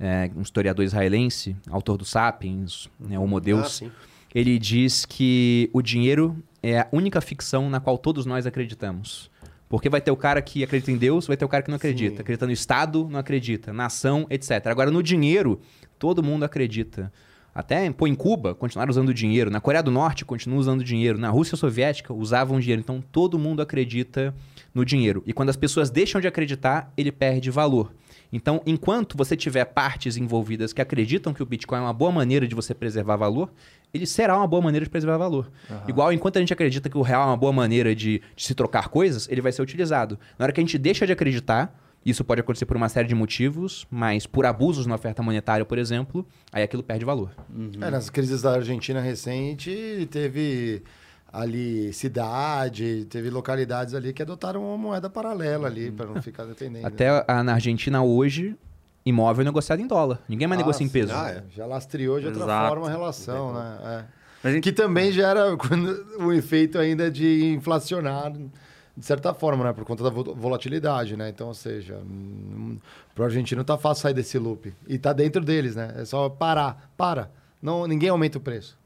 [0.02, 3.90] É, um historiador israelense, autor do Sapiens, né, Homo Deus, ah,
[4.34, 9.30] ele diz que o dinheiro é a única ficção na qual todos nós acreditamos.
[9.68, 11.76] Porque vai ter o cara que acredita em Deus, vai ter o cara que não
[11.76, 12.16] acredita.
[12.16, 12.20] Sim.
[12.20, 13.72] Acredita no Estado, não acredita.
[13.72, 14.66] Nação, etc.
[14.66, 15.60] Agora, no dinheiro,
[15.98, 17.10] todo mundo acredita.
[17.54, 19.50] Até pô, em Cuba, continuaram usando dinheiro.
[19.50, 21.18] Na Coreia do Norte, continuam usando dinheiro.
[21.18, 22.80] Na Rússia Soviética, usavam dinheiro.
[22.80, 24.34] Então, todo mundo acredita
[24.74, 25.22] no dinheiro.
[25.26, 27.92] E quando as pessoas deixam de acreditar, ele perde valor.
[28.32, 32.48] Então, enquanto você tiver partes envolvidas que acreditam que o Bitcoin é uma boa maneira
[32.48, 33.52] de você preservar valor,
[33.92, 35.52] ele será uma boa maneira de preservar valor.
[35.68, 35.76] Uhum.
[35.86, 38.54] Igual, enquanto a gente acredita que o real é uma boa maneira de, de se
[38.54, 40.18] trocar coisas, ele vai ser utilizado.
[40.38, 43.14] Na hora que a gente deixa de acreditar, isso pode acontecer por uma série de
[43.14, 47.32] motivos, mas por abusos na oferta monetária, por exemplo, aí aquilo perde valor.
[47.54, 47.70] Uhum.
[47.80, 50.82] É, nas crises da Argentina recente, teve
[51.32, 56.86] ali cidade, teve localidades ali que adotaram uma moeda paralela ali para não ficar dependendo.
[56.86, 58.54] Até a, na Argentina hoje,
[59.04, 60.20] imóvel é negociado em dólar.
[60.28, 61.12] Ninguém mais ah, negocia em peso.
[61.14, 61.42] Ah, é.
[61.56, 62.68] Já lastreou de outra Exato.
[62.68, 63.78] forma a relação, né?
[63.82, 64.04] É.
[64.44, 64.64] Mas gente...
[64.64, 68.32] Que também gera quando, o efeito ainda de inflacionar
[68.94, 69.72] de certa forma, né?
[69.72, 71.30] Por conta da volatilidade, né?
[71.30, 72.78] Então, ou seja, hum,
[73.14, 74.72] para o argentino tá fácil sair desse loop.
[74.86, 75.94] E tá dentro deles, né?
[75.96, 76.92] É só parar.
[76.94, 77.30] Para.
[77.60, 78.76] Não, ninguém aumenta o preço.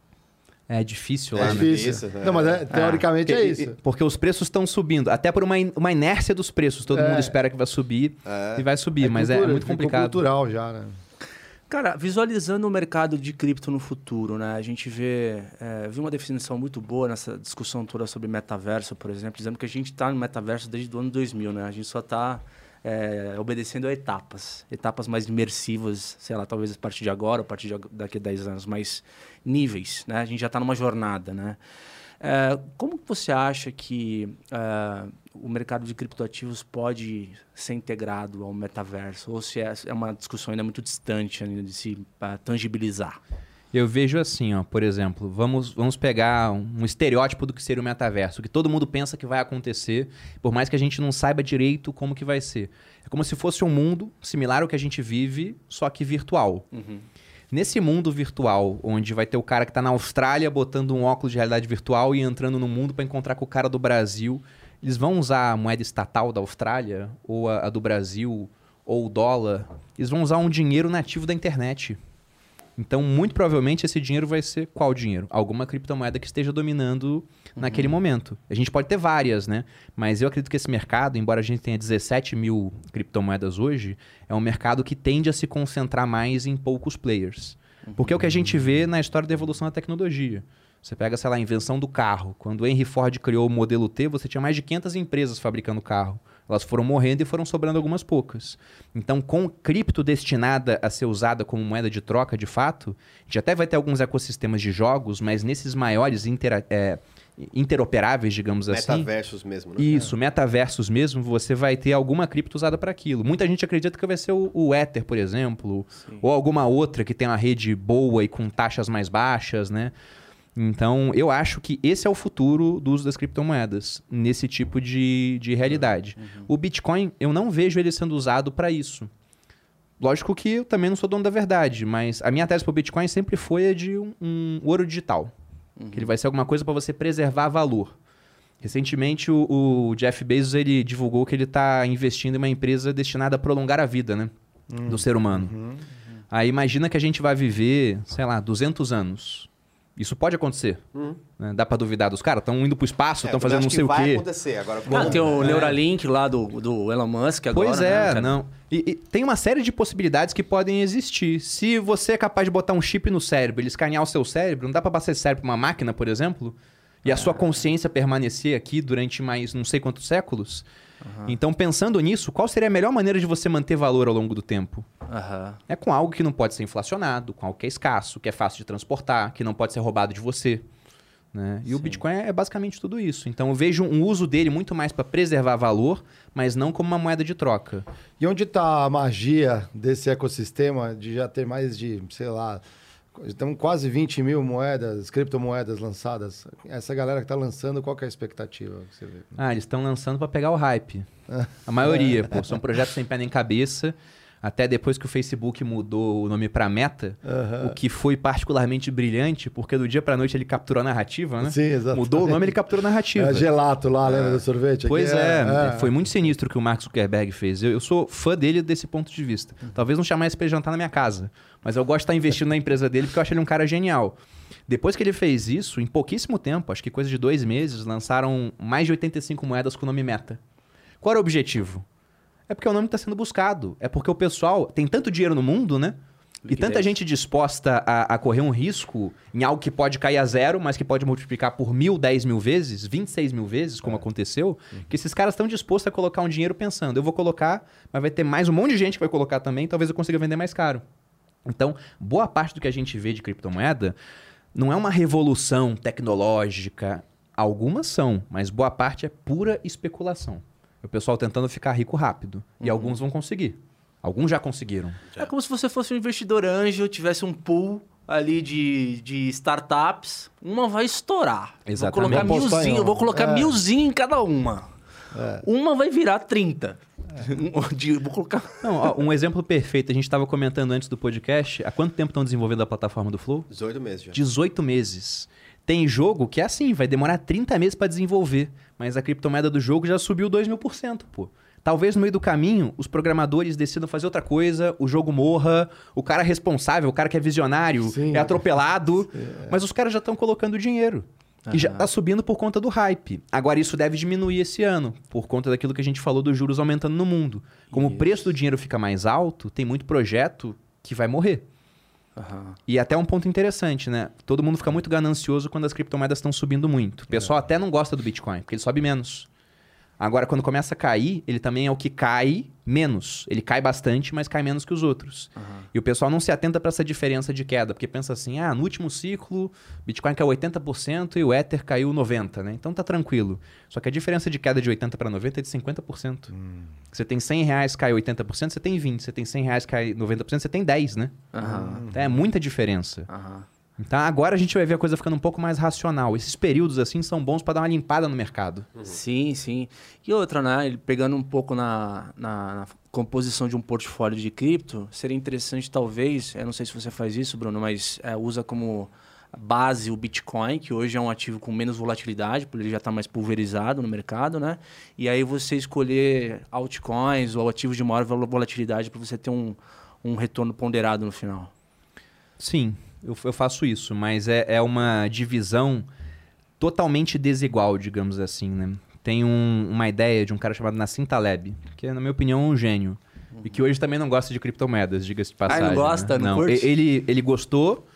[0.69, 2.09] É difícil é lá, é difícil.
[2.09, 2.25] Né?
[2.25, 3.77] Não, mas é, teoricamente é, é isso.
[3.83, 5.09] Porque os preços estão subindo.
[5.09, 6.85] Até por uma, uma inércia dos preços.
[6.85, 7.09] Todo é.
[7.09, 8.17] mundo espera que vai subir
[8.59, 10.03] e vai subir, mas cultura, é, muito complicado.
[10.03, 10.85] cultural já, né?
[11.69, 14.55] Cara, visualizando o mercado de cripto no futuro, né?
[14.55, 19.11] A gente vê, é, viu uma definição muito boa nessa discussão toda sobre metaverso, por
[19.11, 21.65] exemplo, dizendo que a gente está no metaverso desde o ano 2000, né?
[21.65, 22.41] A gente só está
[22.85, 27.45] é, obedecendo a etapas, etapas mais imersivas, sei lá, talvez a partir de agora, a
[27.45, 29.03] partir de daqui a 10 anos, mas
[29.47, 30.17] níveis, né?
[30.17, 31.57] A gente já está numa jornada, né?
[32.19, 39.31] É, como você acha que é, o mercado de criptoativos pode ser integrado ao metaverso?
[39.31, 43.21] Ou se é, é uma discussão ainda muito distante ainda de se uh, tangibilizar?
[43.75, 47.81] Eu vejo assim, ó, por exemplo, vamos, vamos pegar um, um, estereótipo do que seria
[47.81, 50.09] o metaverso, que todo mundo pensa que vai acontecer,
[50.41, 52.71] por mais que a gente não saiba direito como que vai ser.
[53.05, 56.67] É como se fosse um mundo similar ao que a gente vive, só que virtual.
[56.73, 57.01] Uhum.
[57.51, 61.31] Nesse mundo virtual, onde vai ter o cara que está na Austrália botando um óculos
[61.31, 64.43] de realidade virtual e entrando no mundo para encontrar com o cara do Brasil,
[64.83, 68.51] eles vão usar a moeda estatal da Austrália, ou a, a do Brasil,
[68.85, 69.69] ou o dólar.
[69.97, 71.97] Eles vão usar um dinheiro nativo da internet.
[72.79, 75.27] Então, muito provavelmente, esse dinheiro vai ser qual dinheiro?
[75.31, 77.63] Alguma criptomoeda que esteja dominando uhum.
[77.63, 78.37] naquele momento.
[78.51, 79.65] A gente pode ter várias, né?
[79.95, 83.97] Mas eu acredito que esse mercado, embora a gente tenha 17 mil criptomoedas hoje,
[84.29, 87.57] é um mercado que tende a se concentrar mais em poucos players.
[87.87, 87.95] Uhum.
[87.95, 90.45] Porque é o que a gente vê na história da evolução da tecnologia.
[90.83, 92.37] Você pega, sei lá, a invenção do carro.
[92.39, 96.21] Quando Henry Ford criou o modelo T, você tinha mais de 500 empresas fabricando carro.
[96.49, 98.57] Elas foram morrendo e foram sobrando algumas poucas.
[98.95, 103.39] Então, com cripto destinada a ser usada como moeda de troca de fato, a gente
[103.39, 106.99] até vai ter alguns ecossistemas de jogos, mas nesses maiores intera é,
[107.53, 109.01] interoperáveis, digamos metaversos assim.
[109.01, 109.85] Metaversos mesmo, né?
[109.85, 110.19] Isso, é.
[110.19, 113.25] metaversos mesmo, você vai ter alguma cripto usada para aquilo.
[113.25, 116.19] Muita gente acredita que vai ser o, o Ether, por exemplo, Sim.
[116.23, 119.93] ou alguma outra que tem uma rede boa e com taxas mais baixas, né?
[120.57, 125.39] Então, eu acho que esse é o futuro do uso das criptomoedas, nesse tipo de,
[125.41, 126.17] de realidade.
[126.19, 126.45] Uhum.
[126.49, 129.09] O Bitcoin, eu não vejo ele sendo usado para isso.
[130.01, 132.75] Lógico que eu também não sou dono da verdade, mas a minha tese para o
[132.75, 135.31] Bitcoin sempre foi a de um, um ouro digital.
[135.79, 135.91] Uhum.
[135.91, 137.97] Que ele vai ser alguma coisa para você preservar valor.
[138.59, 143.37] Recentemente, o, o, Jeff Bezos ele divulgou que ele está investindo em uma empresa destinada
[143.37, 144.31] a prolongar a vida né,
[144.73, 144.89] uhum.
[144.89, 145.49] do ser humano.
[145.53, 145.77] Uhum.
[146.31, 149.49] Aí imagina que a gente vai viver, sei lá, 200 anos.
[149.97, 150.79] Isso pode acontecer.
[150.93, 151.17] Uhum.
[151.39, 151.55] Né?
[151.55, 152.43] Dá para duvidar dos caras?
[152.43, 153.95] Estão indo pro espaço, estão é, fazendo não sei o quê.
[153.95, 154.59] Vai acontecer.
[154.59, 155.47] Agora, ah, tem o é.
[155.47, 157.69] Neuralink lá do, do Elon Musk agora.
[157.69, 158.21] Pois é, né?
[158.21, 158.47] não.
[158.71, 161.41] E, e, tem uma série de possibilidades que podem existir.
[161.41, 164.67] Se você é capaz de botar um chip no cérebro, ele escanear o seu cérebro,
[164.67, 166.55] não dá para passar esse cérebro pra uma máquina, por exemplo,
[167.03, 167.35] e a sua é.
[167.35, 170.63] consciência permanecer aqui durante mais não sei quantos séculos?
[171.05, 171.25] Uhum.
[171.29, 174.43] Então, pensando nisso, qual seria a melhor maneira de você manter valor ao longo do
[174.43, 174.85] tempo?
[175.03, 175.55] Uhum.
[175.69, 178.33] É com algo que não pode ser inflacionado, com algo que é escasso, que é
[178.33, 180.63] fácil de transportar, que não pode ser roubado de você.
[181.37, 181.61] Né?
[181.65, 181.75] E Sim.
[181.75, 183.29] o Bitcoin é basicamente tudo isso.
[183.29, 186.03] Então eu vejo um uso dele muito mais para preservar valor,
[186.35, 187.85] mas não como uma moeda de troca.
[188.19, 192.61] E onde está a magia desse ecossistema de já ter mais de, sei lá,
[193.25, 196.47] Estamos quase 20 mil moedas, criptomoedas lançadas.
[196.69, 198.81] Essa galera que está lançando, qual é a expectativa?
[198.91, 199.19] Que você vê?
[199.37, 201.05] Ah, eles estão lançando para pegar o hype.
[201.67, 202.43] A maioria, pô.
[202.45, 203.95] São projetos sem pé nem cabeça.
[204.43, 207.67] Até depois que o Facebook mudou o nome para Meta, uhum.
[207.67, 211.51] o que foi particularmente brilhante, porque do dia para noite ele capturou a narrativa, né?
[211.51, 211.97] Sim, exato.
[211.97, 213.29] Mudou o nome, ele capturou a narrativa.
[213.29, 214.87] É gelato lá, lembra do sorvete?
[214.87, 217.63] Pois é, é, é, foi muito sinistro o que o Mark Zuckerberg fez.
[217.63, 219.55] Eu, eu sou fã dele desse ponto de vista.
[219.75, 221.31] Talvez não chamasse para jantar na minha casa,
[221.65, 223.67] mas eu gosto de estar investindo na empresa dele porque eu acho ele um cara
[223.67, 224.17] genial.
[224.69, 228.53] Depois que ele fez isso, em pouquíssimo tempo, acho que coisa de dois meses, lançaram
[228.59, 230.39] mais de 85 moedas com o nome Meta.
[231.01, 231.85] Qual era o objetivo?
[232.49, 233.77] É porque o nome está sendo buscado.
[233.81, 235.95] É porque o pessoal tem tanto dinheiro no mundo, né?
[236.49, 240.25] E tanta gente disposta a, a, correr um risco em algo que pode cair a
[240.25, 243.99] zero, mas que pode multiplicar por mil, dez mil vezes, 26 mil vezes, como é.
[243.99, 244.85] aconteceu, uhum.
[244.89, 248.11] que esses caras estão dispostos a colocar um dinheiro pensando, eu vou colocar, mas vai
[248.11, 250.55] ter mais um monte de gente que vai colocar também, talvez eu consiga vender mais
[250.55, 250.81] caro.
[251.45, 253.95] Então, boa parte do que a gente vê de criptomoeda
[254.55, 257.05] não é uma revolução tecnológica.
[257.37, 260.43] Algumas são, mas boa parte é pura especulação.
[260.87, 262.43] O pessoal tentando ficar rico rápido.
[262.61, 262.73] E uhum.
[262.73, 263.59] alguns vão conseguir.
[264.01, 264.93] Alguns já conseguiram.
[265.17, 270.31] É como se você fosse um investidor anjo, tivesse um pool ali de, de startups.
[270.41, 271.57] Uma vai estourar.
[271.67, 272.13] Exatamente.
[272.13, 273.35] Vou colocar milzinho, vou colocar é.
[273.35, 274.69] milzinho em cada uma.
[275.17, 275.43] É.
[275.45, 276.79] Uma vai virar 30.
[277.75, 278.43] De, vou colocar...
[278.63, 279.91] Não, ó, um exemplo perfeito.
[279.91, 281.65] A gente estava comentando antes do podcast.
[281.65, 283.45] Há quanto tempo estão desenvolvendo a plataforma do Flow?
[283.49, 284.13] 18 meses já.
[284.13, 285.29] 18 meses.
[285.67, 288.51] Tem jogo que é assim, vai demorar 30 meses para desenvolver.
[288.79, 291.29] Mas a criptomoeda do jogo já subiu 2 mil por cento, pô.
[291.65, 296.03] Talvez no meio do caminho os programadores decidam fazer outra coisa, o jogo morra, o
[296.05, 298.15] cara responsável, o cara que é visionário, Sim.
[298.15, 299.11] é atropelado.
[299.13, 299.49] Sim, é.
[299.51, 301.05] Mas os caras já estão colocando dinheiro.
[301.45, 301.55] Uhum.
[301.55, 303.21] E já está subindo por conta do hype.
[303.33, 306.61] Agora, isso deve diminuir esse ano, por conta daquilo que a gente falou dos juros
[306.61, 307.43] aumentando no mundo.
[307.69, 307.95] Como isso.
[307.97, 311.49] o preço do dinheiro fica mais alto, tem muito projeto que vai morrer.
[312.17, 312.55] Uhum.
[312.67, 314.11] E até um ponto interessante, né?
[314.25, 317.03] Todo mundo fica muito ganancioso quando as criptomoedas estão subindo muito.
[317.03, 317.41] O pessoal é.
[317.41, 319.29] até não gosta do Bitcoin, porque ele sobe menos.
[319.99, 323.25] Agora, quando começa a cair, ele também é o que cai menos.
[323.31, 325.31] Ele cai bastante, mas cai menos que os outros.
[325.35, 325.43] Uhum.
[325.73, 328.55] E o pessoal não se atenta para essa diferença de queda, porque pensa assim: ah,
[328.55, 329.51] no último ciclo,
[329.87, 332.53] Bitcoin caiu 80% e o Ether caiu 90%, né?
[332.53, 333.41] Então tá tranquilo.
[333.69, 336.31] Só que a diferença de queda de 80% para 90% é de 50%.
[336.31, 336.65] Hum.
[336.93, 339.01] Você tem 100 reais, cai 80%, você tem 20%.
[339.01, 341.11] Você tem 100 reais, cai 90%, você tem 10%, né?
[341.33, 341.89] Uhum.
[341.89, 343.07] Então é muita diferença.
[343.09, 343.56] Uhum.
[343.79, 346.17] Então agora a gente vai ver a coisa ficando um pouco mais racional.
[346.17, 348.65] Esses períodos assim são bons para dar uma limpada no mercado.
[348.75, 348.85] Uhum.
[348.85, 349.69] Sim, sim.
[350.07, 350.79] E outra, né?
[350.87, 356.35] Pegando um pouco na, na, na, composição de um portfólio de cripto, seria interessante talvez,
[356.35, 358.89] eu não sei se você faz isso, Bruno, mas é, usa como
[359.37, 362.91] base o Bitcoin, que hoje é um ativo com menos volatilidade, porque ele já está
[362.91, 364.59] mais pulverizado no mercado, né?
[364.97, 369.55] E aí você escolher altcoins ou ativos de maior volatilidade para você ter um,
[370.03, 371.53] um retorno ponderado no final.
[372.39, 375.85] Sim, eu, eu faço isso, mas é, é uma divisão
[376.59, 378.73] totalmente desigual, digamos assim, né?
[379.03, 382.49] Tem um, uma ideia de um cara chamado Nassim Taleb, que é, na minha opinião,
[382.49, 382.99] um gênio.
[383.45, 385.65] E que hoje também não gosta de criptomoedas, diga-se de passagem.
[385.65, 386.19] Ah, não gosta?
[386.19, 386.25] Né?
[386.25, 387.87] Não, não ele, ele gostou,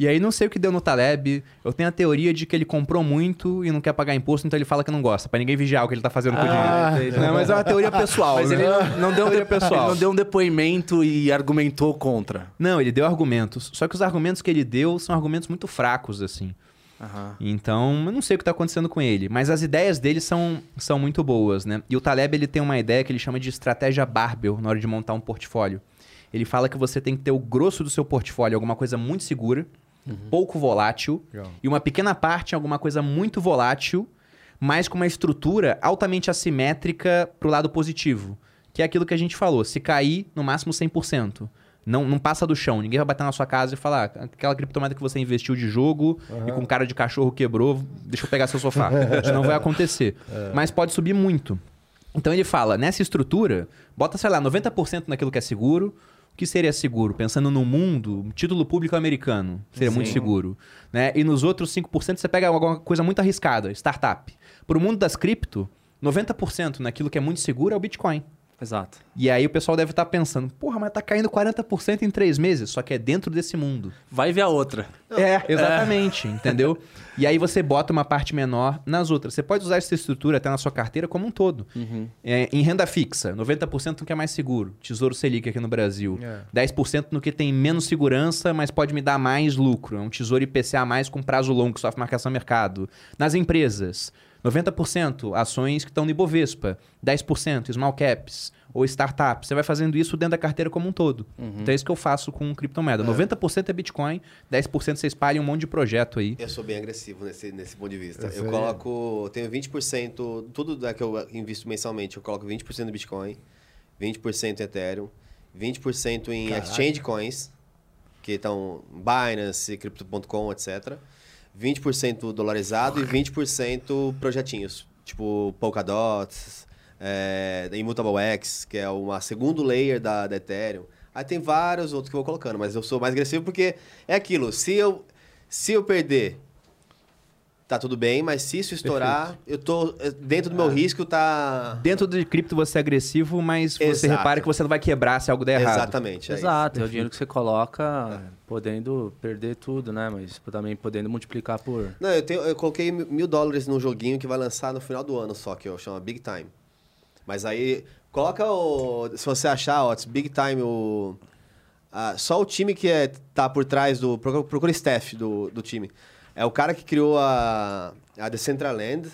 [0.00, 1.44] e aí não sei o que deu no Taleb.
[1.62, 4.56] Eu tenho a teoria de que ele comprou muito e não quer pagar imposto, então
[4.56, 6.50] ele fala que não gosta, para ninguém vigiar o que ele tá fazendo com o
[6.50, 7.20] ah, dinheiro.
[7.20, 8.36] Não, mas é uma teoria pessoal.
[8.36, 8.56] mas né?
[8.56, 9.72] ele não, não deu teoria pessoal.
[9.72, 12.46] Ele não deu um depoimento e argumentou contra.
[12.58, 13.70] Não, ele deu argumentos.
[13.74, 16.54] Só que os argumentos que ele deu são argumentos muito fracos, assim.
[16.98, 17.34] Uhum.
[17.38, 20.62] Então, eu não sei o que está acontecendo com ele, mas as ideias dele são,
[20.78, 21.82] são muito boas, né?
[21.90, 24.80] E o Taleb ele tem uma ideia que ele chama de estratégia Barbell na hora
[24.80, 25.78] de montar um portfólio.
[26.32, 29.24] Ele fala que você tem que ter o grosso do seu portfólio, alguma coisa muito
[29.24, 29.66] segura,
[30.30, 31.50] pouco volátil, Legal.
[31.62, 34.08] e uma pequena parte em alguma coisa muito volátil,
[34.58, 38.36] mas com uma estrutura altamente assimétrica pro lado positivo.
[38.72, 39.64] Que é aquilo que a gente falou.
[39.64, 41.48] Se cair, no máximo 100%.
[41.84, 42.80] Não, não passa do chão.
[42.82, 45.68] Ninguém vai bater na sua casa e falar "Ah, aquela criptomoeda que você investiu de
[45.68, 48.90] jogo e com cara de cachorro quebrou, deixa eu pegar seu sofá.
[49.24, 50.14] Isso não vai acontecer.
[50.54, 51.58] Mas pode subir muito.
[52.14, 55.94] Então ele fala, nessa estrutura, bota, sei lá, 90% naquilo que é seguro.
[56.40, 57.12] Que seria seguro?
[57.12, 60.14] Pensando no mundo, título público americano seria muito Sim.
[60.14, 60.56] seguro.
[60.90, 61.12] Né?
[61.14, 64.34] E nos outros 5% você pega alguma coisa muito arriscada, startup.
[64.66, 65.68] Para o mundo das cripto,
[66.02, 68.24] 90% naquilo que é muito seguro é o Bitcoin.
[68.60, 68.98] Exato.
[69.16, 72.70] E aí o pessoal deve estar pensando, porra, mas tá caindo 40% em três meses,
[72.70, 73.92] só que é dentro desse mundo.
[74.10, 74.86] Vai ver a outra.
[75.10, 76.78] É, exatamente, entendeu?
[77.18, 79.34] E aí você bota uma parte menor nas outras.
[79.34, 81.66] Você pode usar essa estrutura até na sua carteira como um todo.
[82.22, 84.74] É, em renda fixa, 90% no que é mais seguro.
[84.80, 86.18] Tesouro Selic aqui no Brasil.
[86.22, 86.66] É.
[86.66, 89.96] 10% no que tem menos segurança, mas pode me dar mais lucro.
[89.96, 92.88] É um tesouro IPCA mais com prazo longo, que sofre marcação mercado.
[93.18, 94.12] Nas empresas,
[94.44, 96.78] 90% ações que estão no Ibovespa.
[97.04, 99.48] 10% small caps ou startups.
[99.48, 101.26] Você vai fazendo isso dentro da carteira como um todo.
[101.38, 103.04] Então é isso que eu faço com criptomoeda.
[103.04, 104.20] 90% é Bitcoin,
[104.50, 106.36] 10% você espalha um monte de projeto aí.
[106.38, 108.26] Eu sou bem agressivo nesse, nesse ponto de vista.
[108.28, 109.22] Eu coloco.
[109.24, 110.46] eu Tenho 20%.
[110.52, 113.36] Tudo da que eu invisto mensalmente, eu coloco 20% no Bitcoin,
[114.00, 115.08] 20% em Ethereum,
[115.58, 116.66] 20% em Caraca.
[116.68, 117.50] exchange coins,
[118.22, 120.98] que estão Binance, Crypto.com, etc.
[121.58, 124.86] 20% dolarizado e 20% projetinhos.
[125.04, 126.34] Tipo Polkadot,
[127.00, 130.84] é, Immutable X, que é uma segundo layer da, da Ethereum.
[131.14, 133.74] Aí tem vários outros que eu vou colocando, mas eu sou mais agressivo porque
[134.06, 134.52] é aquilo.
[134.52, 135.04] Se eu,
[135.48, 136.38] se eu perder,
[137.70, 141.78] tá tudo bem, mas se isso estourar, eu tô eh, dentro do meu risco, tá.
[141.80, 144.12] Dentro de cripto você é agressivo, mas você Exato.
[144.12, 145.76] repara que você não vai quebrar se algo der errado.
[145.76, 146.32] Exatamente.
[146.32, 146.44] é isso.
[146.44, 150.10] Exato, é o dinheiro que você coloca podendo perder tudo, né?
[150.10, 151.94] Mas também podendo multiplicar por.
[152.00, 155.04] Não, eu, tenho, eu coloquei mil mil dólares num joguinho que vai lançar no final
[155.04, 156.46] do ano só, que eu chamo Big Time.
[157.24, 159.10] Mas aí, coloca o.
[159.16, 161.14] Se você achar, ó, Big Time, o.
[161.92, 164.18] ah, só o time que é, tá por trás do.
[164.18, 165.88] Procura, procura staff do, do time.
[166.34, 169.08] É o cara que criou a, a Decentraland,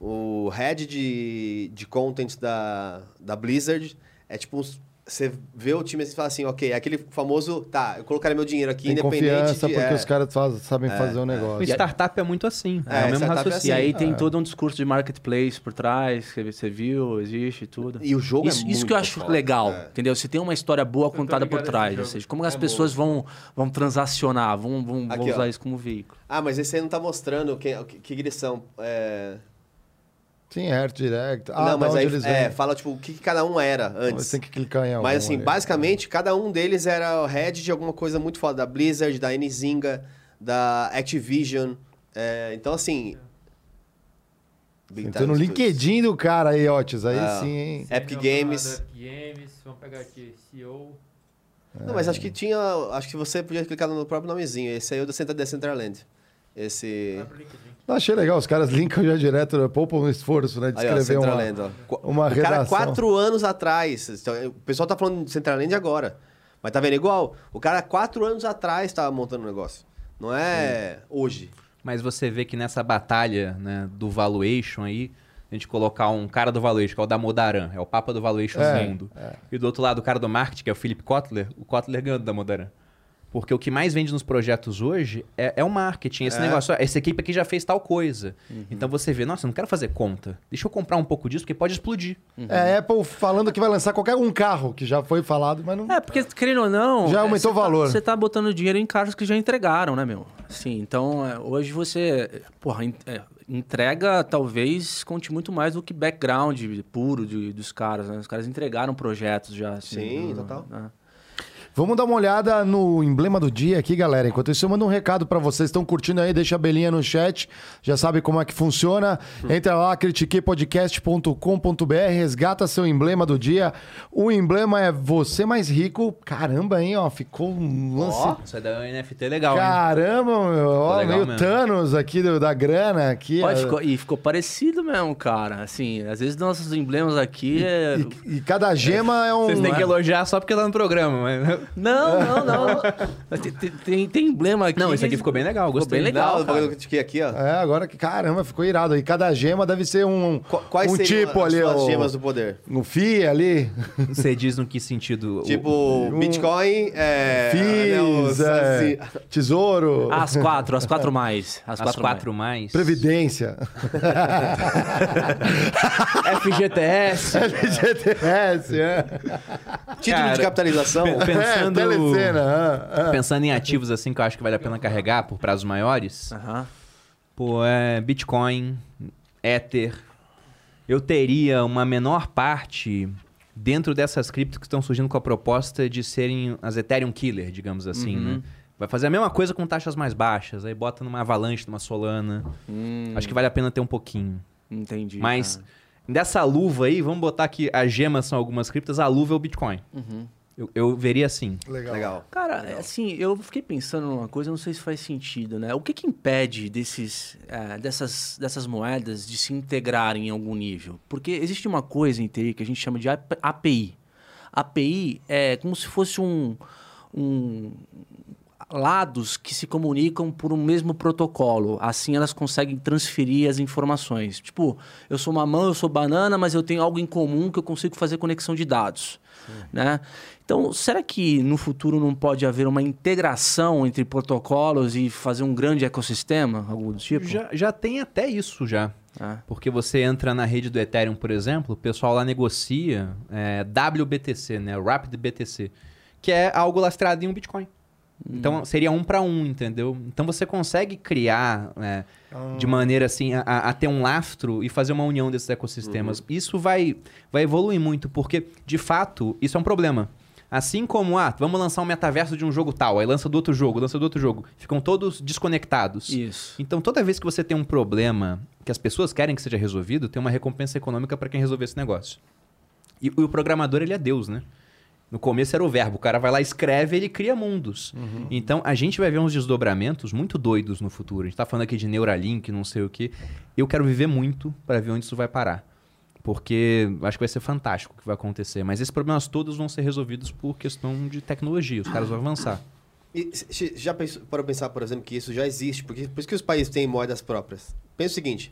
[0.00, 3.96] o head de, de content da, da Blizzard.
[4.28, 4.60] É tipo
[5.06, 7.60] Você vê o time e fala assim, ok, é aquele famoso.
[7.70, 9.20] Tá, eu colocaria meu dinheiro aqui, Tem independente.
[9.28, 11.62] confiança de, porque é, os caras faz- sabem fazer o O negócio.
[11.64, 12.82] startup é muito assim.
[12.86, 13.76] É, É, o mesmo startup é E raciocínio.
[13.76, 13.86] assim.
[13.86, 17.98] aí tem todo um discurso de marketplace por trás, que você viu, existe tudo.
[18.02, 19.88] E o jogo isso, é isso que eu muito acho foda, legal, é.
[19.90, 20.14] entendeu?
[20.16, 23.26] Você tem uma história boa contada por trás, ou seja, como as É pessoas vão,
[23.54, 25.34] vão transacionar, vão, vão, vão Aqui, ó.
[25.34, 26.18] usar isso como veículo.
[26.26, 28.62] Ah, mas esse aí não tá mostrando quem, o que, que eles são.
[28.78, 29.36] É...
[30.54, 31.50] Sim, Art Direct.
[31.52, 34.24] Ah, não, mas aí eles é, fala tipo o que, que cada um era antes.
[34.26, 35.42] Você tem que clicar em algum Mas assim, ali.
[35.42, 38.58] basicamente, cada um deles era o head de alguma coisa muito foda.
[38.58, 40.04] Da Blizzard, da Nzinga,
[40.40, 41.72] da Activision.
[42.14, 43.16] É, então, assim...
[44.96, 47.04] Então no LinkedIn do cara aí, Otis.
[47.04, 47.40] Aí Ah.
[47.42, 47.86] sim, hein?
[47.90, 48.74] Epic Games.
[48.78, 50.96] Epic Games, vamos pegar aqui, CEO.
[51.84, 52.56] Não, mas acho que tinha...
[52.92, 54.70] Acho que você podia clicar no próprio nomezinho.
[54.70, 56.06] Esse aí é o da Central Decentraland.
[56.56, 57.22] Esse...
[57.86, 58.38] Não, achei legal.
[58.38, 59.68] Os caras linkam já direto, né?
[59.68, 60.72] poupam um esforço, né?
[60.72, 61.34] De Aí, ó, escrever uma...
[61.66, 61.70] Ó.
[61.86, 62.66] Qu- uma O cara, redação.
[62.66, 64.08] quatro anos atrás.
[64.08, 66.16] então, O pessoal tá falando de Centraland agora.
[66.62, 67.34] Mas tá vendo igual?
[67.52, 69.84] O cara, quatro anos atrás, tava montando um negócio.
[70.18, 71.50] Não é hoje.
[71.82, 75.10] Mas você vê que nessa batalha né, do valuation aí,
[75.52, 78.22] a gente colocar um cara do valuation, que é o Damodaran, é o papa do
[78.22, 79.10] valuation É, do mundo.
[79.52, 82.02] E do outro lado, o cara do marketing, que é o Philip Kotler, o Kotler
[82.02, 82.68] ganhou do Damodaran.
[83.34, 86.26] Porque o que mais vende nos projetos hoje é, é o marketing.
[86.26, 86.40] Esse É.
[86.40, 88.36] negócio, ó, essa equipe aqui já fez tal coisa.
[88.48, 88.64] Uhum.
[88.70, 90.38] Então você vê, nossa, eu não quero fazer conta.
[90.48, 92.16] Deixa eu comprar um pouco disso, porque pode explodir.
[92.48, 95.90] É, Apple falando que vai lançar qualquer um carro, que já foi falado, mas não...
[95.90, 97.08] É, porque, querendo ou não.
[97.08, 97.86] Já é, aumentou você o valor.
[97.86, 100.28] Tá, você tá botando dinheiro em carros que já entregaram, né, meu?
[100.48, 102.40] Sim, então é, hoje você.
[102.60, 106.62] Porra, é, entrega talvez conte muito mais do que background
[106.92, 108.16] puro de, dos caras, né?
[108.16, 109.72] Os caras entregaram projetos já.
[109.72, 110.34] Assim, Sim, né?
[110.36, 110.66] total.
[110.72, 111.03] É.
[111.76, 114.28] Vamos dar uma olhada no emblema do dia aqui, galera.
[114.28, 115.68] Enquanto isso, eu mando um recado pra vocês.
[115.68, 116.32] Estão curtindo aí?
[116.32, 117.48] Deixa a belinha no chat.
[117.82, 119.18] Já sabe como é que funciona.
[119.50, 123.72] Entra lá, critiquepodcast.com.br, resgata seu emblema do dia.
[124.12, 126.12] O emblema é você mais rico.
[126.24, 126.96] Caramba, hein?
[126.96, 128.18] Ó, ficou um lance...
[128.20, 129.60] Ó, isso aí um NFT legal, hein?
[129.62, 130.68] Caramba, meu.
[130.70, 131.38] Ó, legal meio mesmo.
[131.40, 133.10] Thanos aqui do- da grana.
[133.10, 133.56] Aqui, ó.
[133.56, 135.62] ficou- e ficou parecido mesmo, cara.
[135.62, 137.98] Assim, às vezes nossos emblemas aqui é.
[138.24, 139.46] E, e cada gema é um...
[139.46, 142.80] Vocês têm que elogiar só porque tá no programa, mas Não, não, não.
[143.38, 143.52] tem,
[143.84, 144.78] tem- tem, emblema aqui.
[144.78, 145.98] Não, esse aqui ficou bem legal, Ficou gostei.
[145.98, 146.36] bem legal.
[146.36, 146.52] Não, o cara.
[146.54, 147.30] bagulho que eu tiquei aqui, ó.
[147.30, 148.96] É, agora que caramba, ficou irado.
[148.96, 152.12] E cada gema deve ser um, Qu- Quais um tipo as ali, suas o, gemas
[152.12, 152.56] do poder?
[152.70, 153.70] um FI ali,
[154.08, 155.42] Você diz no que sentido?
[155.44, 157.50] Tipo, Bitcoin, é...
[157.52, 158.98] FIIs, é,
[159.30, 161.62] tesouro, As quatro, as quatro mais.
[161.66, 162.72] As, as quatro, quatro mais.
[162.72, 163.56] previdência,
[166.42, 167.38] FGTS.
[167.38, 169.04] LGTS, é.
[170.00, 171.04] Título Cara, de capitalização.
[171.18, 173.10] Pe- Pensando, É, telecena, ah, ah.
[173.10, 176.32] pensando em ativos assim que eu acho que vale a pena carregar por prazos maiores,
[176.32, 176.66] Aham.
[177.34, 178.78] pô, é Bitcoin,
[179.42, 179.94] Ether.
[180.88, 183.08] Eu teria uma menor parte
[183.56, 187.86] dentro dessas criptos que estão surgindo com a proposta de serem as Ethereum Killer, digamos
[187.86, 188.42] assim, né?
[188.78, 192.44] Vai fazer a mesma coisa com taxas mais baixas, aí bota numa Avalanche, numa Solana.
[192.68, 194.40] Hum, Acho que vale a pena ter um pouquinho.
[194.68, 195.18] entendi.
[195.20, 195.66] Mas cara.
[196.08, 199.38] dessa luva aí, vamos botar que as gemas são algumas criptas, a luva é o
[199.38, 199.78] Bitcoin.
[199.92, 200.26] Uhum.
[200.56, 201.58] Eu, eu veria assim.
[201.66, 201.94] Legal.
[201.94, 202.24] Legal.
[202.30, 205.74] Cara, assim, eu fiquei pensando numa coisa, não sei se faz sentido, né?
[205.74, 211.00] O que que impede desses, eh, dessas, dessas moedas de se integrarem em algum nível?
[211.08, 213.96] Porque existe uma coisa em TI que a gente chama de AP- API.
[214.52, 216.56] API é como se fosse um,
[217.12, 217.72] um
[218.70, 221.78] lados que se comunicam por um mesmo protocolo.
[221.80, 224.40] Assim elas conseguem transferir as informações.
[224.40, 224.78] Tipo,
[225.10, 227.96] eu sou mamão, eu sou banana, mas eu tenho algo em comum que eu consigo
[227.96, 229.18] fazer conexão de dados.
[229.72, 230.00] Né?
[230.44, 235.54] Então, será que no futuro não pode haver uma integração entre protocolos e fazer um
[235.54, 236.66] grande ecossistema?
[236.68, 237.26] Algo do tipo?
[237.26, 238.92] Já, já tem até isso já.
[239.18, 243.64] Ah, Porque você entra na rede do Ethereum, por exemplo, o pessoal lá negocia é,
[243.64, 244.78] WBTC, né?
[244.78, 245.70] Rapid BTC,
[246.20, 247.66] que é algo lastreado em um Bitcoin.
[248.28, 249.96] Então seria um para um, entendeu?
[250.06, 252.04] Então você consegue criar é,
[252.58, 256.22] de maneira assim a, a ter um lastro e fazer uma união desses ecossistemas.
[256.28, 256.96] Isso vai,
[257.32, 260.08] vai evoluir muito, porque de fato isso é um problema.
[260.54, 263.52] Assim como, ah, vamos lançar um metaverso de um jogo tal, aí lança do outro
[263.52, 264.44] jogo, lança do outro jogo.
[264.56, 266.08] Ficam todos desconectados.
[266.10, 266.54] isso.
[266.60, 270.08] Então, toda vez que você tem um problema que as pessoas querem que seja resolvido,
[270.08, 272.20] tem uma recompensa econômica para quem resolver esse negócio.
[273.02, 274.42] E, o programador, ele é Deus, né?
[275.10, 277.92] No começo era o verbo, o cara vai lá, escreve, ele cria mundos.
[278.30, 281.22] Então, a gente vai ver uns desdobramentos muito doidos no futuro.
[281.22, 283.10] A gente tá falando aqui de Neuralink, não sei o quê.
[283.56, 285.66] Eu quero viver muito para ver onde isso vai parar.
[286.24, 288.64] Porque acho que vai ser fantástico o que vai acontecer.
[288.64, 291.82] Mas esses problemas todos vão ser resolvidos por questão de tecnologia.
[291.82, 292.60] Os caras vão avançar.
[293.14, 293.30] E
[293.76, 296.70] já para pensar, por exemplo, que isso já existe, porque por isso que os países
[296.70, 297.76] têm moedas próprias.
[297.96, 298.50] Pensa o seguinte,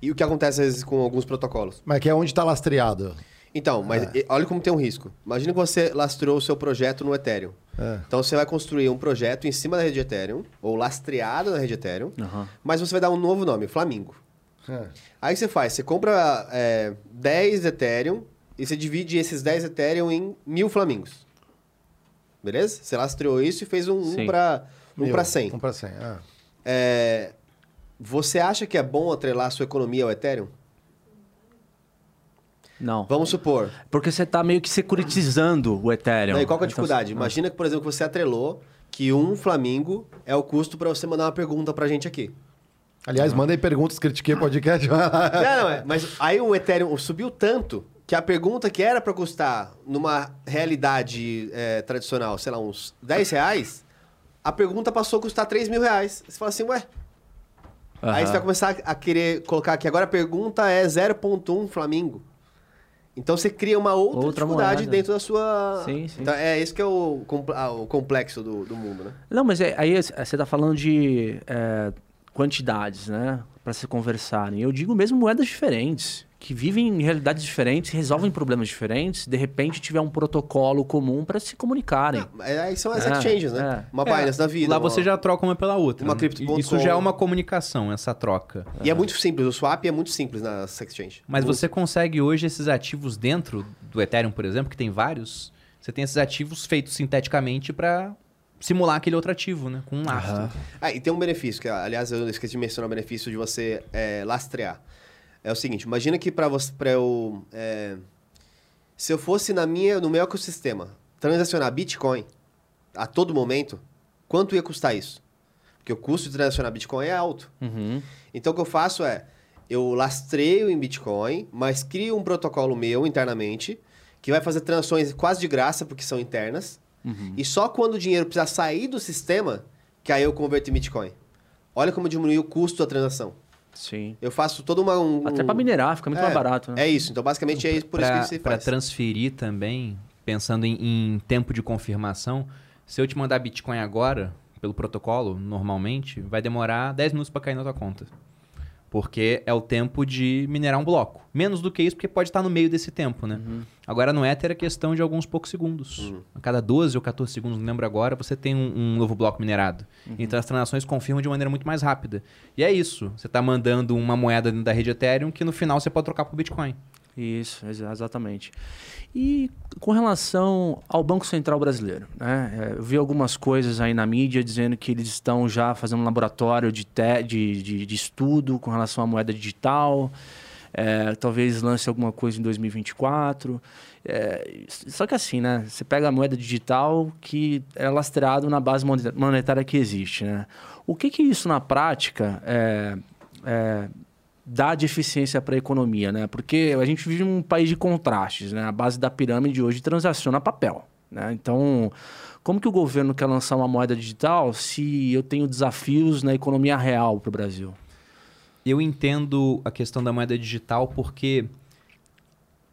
[0.00, 1.82] e o que acontece às vezes com alguns protocolos.
[1.84, 3.14] Mas que é onde está lastreado.
[3.54, 5.12] Então, mas e- olha como tem um risco.
[5.24, 7.52] Imagina que você lastreou o seu projeto no Ethereum.
[7.78, 8.00] É.
[8.06, 11.74] Então você vai construir um projeto em cima da rede Ethereum, ou lastreado na rede
[11.74, 12.48] Ethereum, Aham.
[12.64, 14.14] mas você vai dar um novo nome, Flamingo.
[14.68, 14.88] É.
[15.20, 18.24] Aí você faz, você compra é, 10 Ethereum
[18.58, 21.26] e você divide esses 10 Ethereum em mil Flamingos.
[22.42, 22.80] Beleza?
[22.82, 24.66] Você lastreou isso e fez um, um para
[24.98, 25.52] um pra 100.
[25.54, 26.18] Um para 100, é.
[26.64, 27.32] É,
[27.98, 30.48] você acha que é bom atrelar a sua economia ao Ethereum?
[32.80, 33.06] Não.
[33.06, 33.70] Vamos supor.
[33.90, 36.34] Porque você está meio que securitizando o Ethereum.
[36.34, 37.12] Né, e qual que é a Então, dificuldade?
[37.12, 38.60] Imagina que, por exemplo, você atrelou
[38.90, 42.34] que um Flamingo é o custo para você mandar uma pergunta pra gente aqui.
[43.06, 44.86] Aliás, manda aí perguntas, critiquei o podcast.
[44.88, 45.82] Não, não, é.
[45.84, 51.50] Mas aí o Ethereum subiu tanto que a pergunta que era para custar numa realidade
[51.52, 53.84] é, tradicional, sei lá, uns 10 reais,
[54.44, 56.22] a pergunta passou a custar 3 mil reais.
[56.28, 56.84] Você fala assim, ué.
[58.02, 58.12] aham.
[58.14, 59.88] Aí você vai começar a querer colocar aqui.
[59.88, 62.22] Agora a pergunta é 0.1 Flamingo.
[63.16, 64.90] Então você cria uma outra, Outra dificuldade moeda.
[64.90, 65.82] dentro da sua.
[65.84, 66.22] Sim, sim.
[66.22, 67.22] Então, é esse que é o,
[67.54, 69.12] ah, o complexo do, do mundo, né?
[69.28, 71.92] Não, mas é- aí você está falando de é,
[72.32, 73.40] quantidades, né?
[73.62, 74.60] Para se conversarem.
[74.60, 79.80] Eu digo mesmo moedas diferentes, que vivem em realidades diferentes, resolvem problemas diferentes, de repente
[79.80, 82.24] tiver um protocolo comum para se comunicarem.
[82.40, 83.84] É, Aí são as É, exchanges, né?
[83.86, 83.92] é.
[83.92, 84.68] Uma É, Binance da vida.
[84.68, 86.04] Lá uma- você já troca uma pela outra.
[86.04, 86.18] Uma né?
[86.18, 86.58] Crypto.com.
[86.58, 88.66] Isso já é uma comunicação, essa troca.
[88.82, 91.22] E é muito simples, o swap é muito simples nas exchanges.
[91.28, 95.52] Mas Muito você consegue hoje esses ativos dentro do Ethereum, por exemplo, que tem vários.
[95.80, 98.12] Você tem esses ativos feitos sinteticamente para
[98.62, 99.82] simular aquele outro ativo, né?
[99.86, 100.50] Com um lastro.
[100.80, 103.82] Ah, e tem um benefício, que aliás eu esqueci de mencionar o benefício de você
[103.92, 104.80] é, lastrear.
[105.42, 107.96] É o seguinte, imagina que para você, para eu, é,
[108.96, 112.24] se eu fosse na minha, no meu ecossistema, transacionar Bitcoin
[112.94, 113.80] a todo momento,
[114.28, 115.20] quanto ia custar isso?
[115.78, 117.50] Porque o custo de transacionar Bitcoin é alto.
[117.60, 118.00] Uhum.
[118.32, 119.24] Então o que eu faço é,
[119.68, 123.80] eu lastreio em Bitcoin, mas crio um protocolo meu internamente,
[124.20, 127.34] que vai fazer transações quase de graça, porque são internas, Uhum.
[127.36, 129.64] e só quando o dinheiro precisar sair do sistema,
[130.04, 131.10] que aí eu converto em Bitcoin.
[131.74, 133.32] Olha como diminuiu o custo da transação.
[133.74, 134.16] Sim.
[134.20, 134.98] Eu faço todo uma...
[134.98, 136.82] Um, Até para minerar, fica muito É, mais barato, né?
[136.82, 137.10] É isso.
[137.10, 138.64] Então, basicamente, é isso, por isso que Pra- pra faz.
[138.64, 140.76] transferir também, pensando em,
[141.14, 142.46] em tempo de confirmação,
[142.86, 147.54] se eu te mandar Bitcoin agora, pelo protocolo, normalmente, vai demorar 10 minutos para cair
[147.54, 148.06] na tua conta.
[148.92, 151.22] Porque é o tempo de minerar um bloco.
[151.32, 153.40] Menos do que isso, porque pode estar no meio desse tempo, né?
[153.86, 156.12] Agora no Ether é questão de alguns poucos segundos.
[156.34, 159.40] A cada 12 ou 14 segundos, não lembro agora, você tem um, um novo bloco
[159.40, 159.86] minerado.
[160.18, 162.22] Então as transações confirmam de maneira muito mais rápida.
[162.54, 163.10] E é isso.
[163.16, 166.26] Você está mandando uma moeda dentro da rede Ethereum que no final você pode trocar
[166.26, 166.76] por Bitcoin.
[167.16, 168.52] Isso, exa- exatamente.
[169.14, 172.70] E com relação ao Banco Central Brasileiro, né?
[172.72, 176.04] É, Eu vi algumas coisas aí na mídia dizendo que eles estão já fazendo um
[176.04, 180.10] laboratório de, te- de, de, de estudo com relação à moeda digital.
[180.74, 183.60] É, talvez lance alguma coisa em 2024.
[184.04, 185.64] É, só que assim, né?
[185.68, 188.84] Você pega a moeda digital que é lastreado na base
[189.14, 190.46] monetária que existe, né?
[190.86, 192.96] O que que isso na prática é,
[193.44, 193.88] é,
[194.44, 196.26] dá de eficiência para a economia, né?
[196.26, 198.64] Porque a gente vive um país de contrastes, né?
[198.64, 201.32] A base da pirâmide hoje transaciona papel, né?
[201.32, 201.92] Então,
[202.42, 206.76] como que o governo quer lançar uma moeda digital se eu tenho desafios na economia
[206.76, 207.72] real para o Brasil?
[208.66, 211.46] Eu entendo a questão da moeda digital porque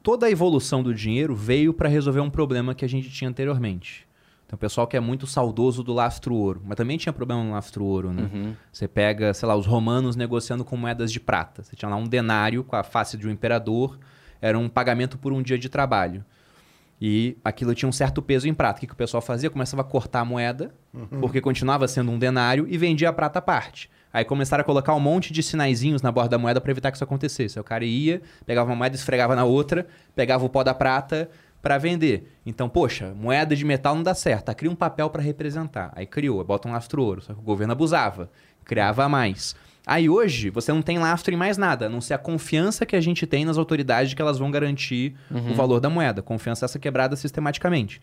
[0.02, 4.09] toda a evolução do dinheiro veio para resolver um problema que a gente tinha anteriormente.
[4.50, 7.52] Então, o pessoal que é muito saudoso do lastro ouro, mas também tinha problema no
[7.52, 8.56] lastro ouro, né?
[8.72, 11.62] Você pega, sei lá, os romanos negociando com moedas de prata.
[11.62, 14.00] Você tinha lá um denário com a face de um imperador,
[14.42, 16.26] era um pagamento por um dia de trabalho.
[17.00, 18.78] E aquilo tinha um certo peso em prata.
[18.78, 19.52] O que, que o pessoal fazia?
[19.52, 20.74] Começava a cortar a moeda,
[21.20, 23.88] porque continuava sendo um denário, e vendia a prata à parte.
[24.12, 26.98] Aí começaram a colocar um monte de sinaizinhos na borda da moeda para evitar que
[26.98, 27.60] isso acontecesse.
[27.60, 29.86] Aí o cara ia, pegava uma moeda, esfregava na outra,
[30.16, 31.30] pegava o pó da prata
[31.62, 32.32] para vender.
[32.46, 34.46] Então, poxa, moeda de metal não dá certo.
[34.46, 35.92] Tá, cria um papel para representar.
[35.96, 37.22] Aí criou, bota um lastro ouro.
[37.22, 38.30] Só que o governo abusava,
[38.64, 39.56] criava mais.
[39.86, 42.96] Aí hoje você não tem lastro em mais nada, a não ser a confiança que
[42.96, 46.22] a gente tem nas autoridades de que elas vão garantir o valor da moeda.
[46.22, 48.02] Confiança essa quebrada sistematicamente.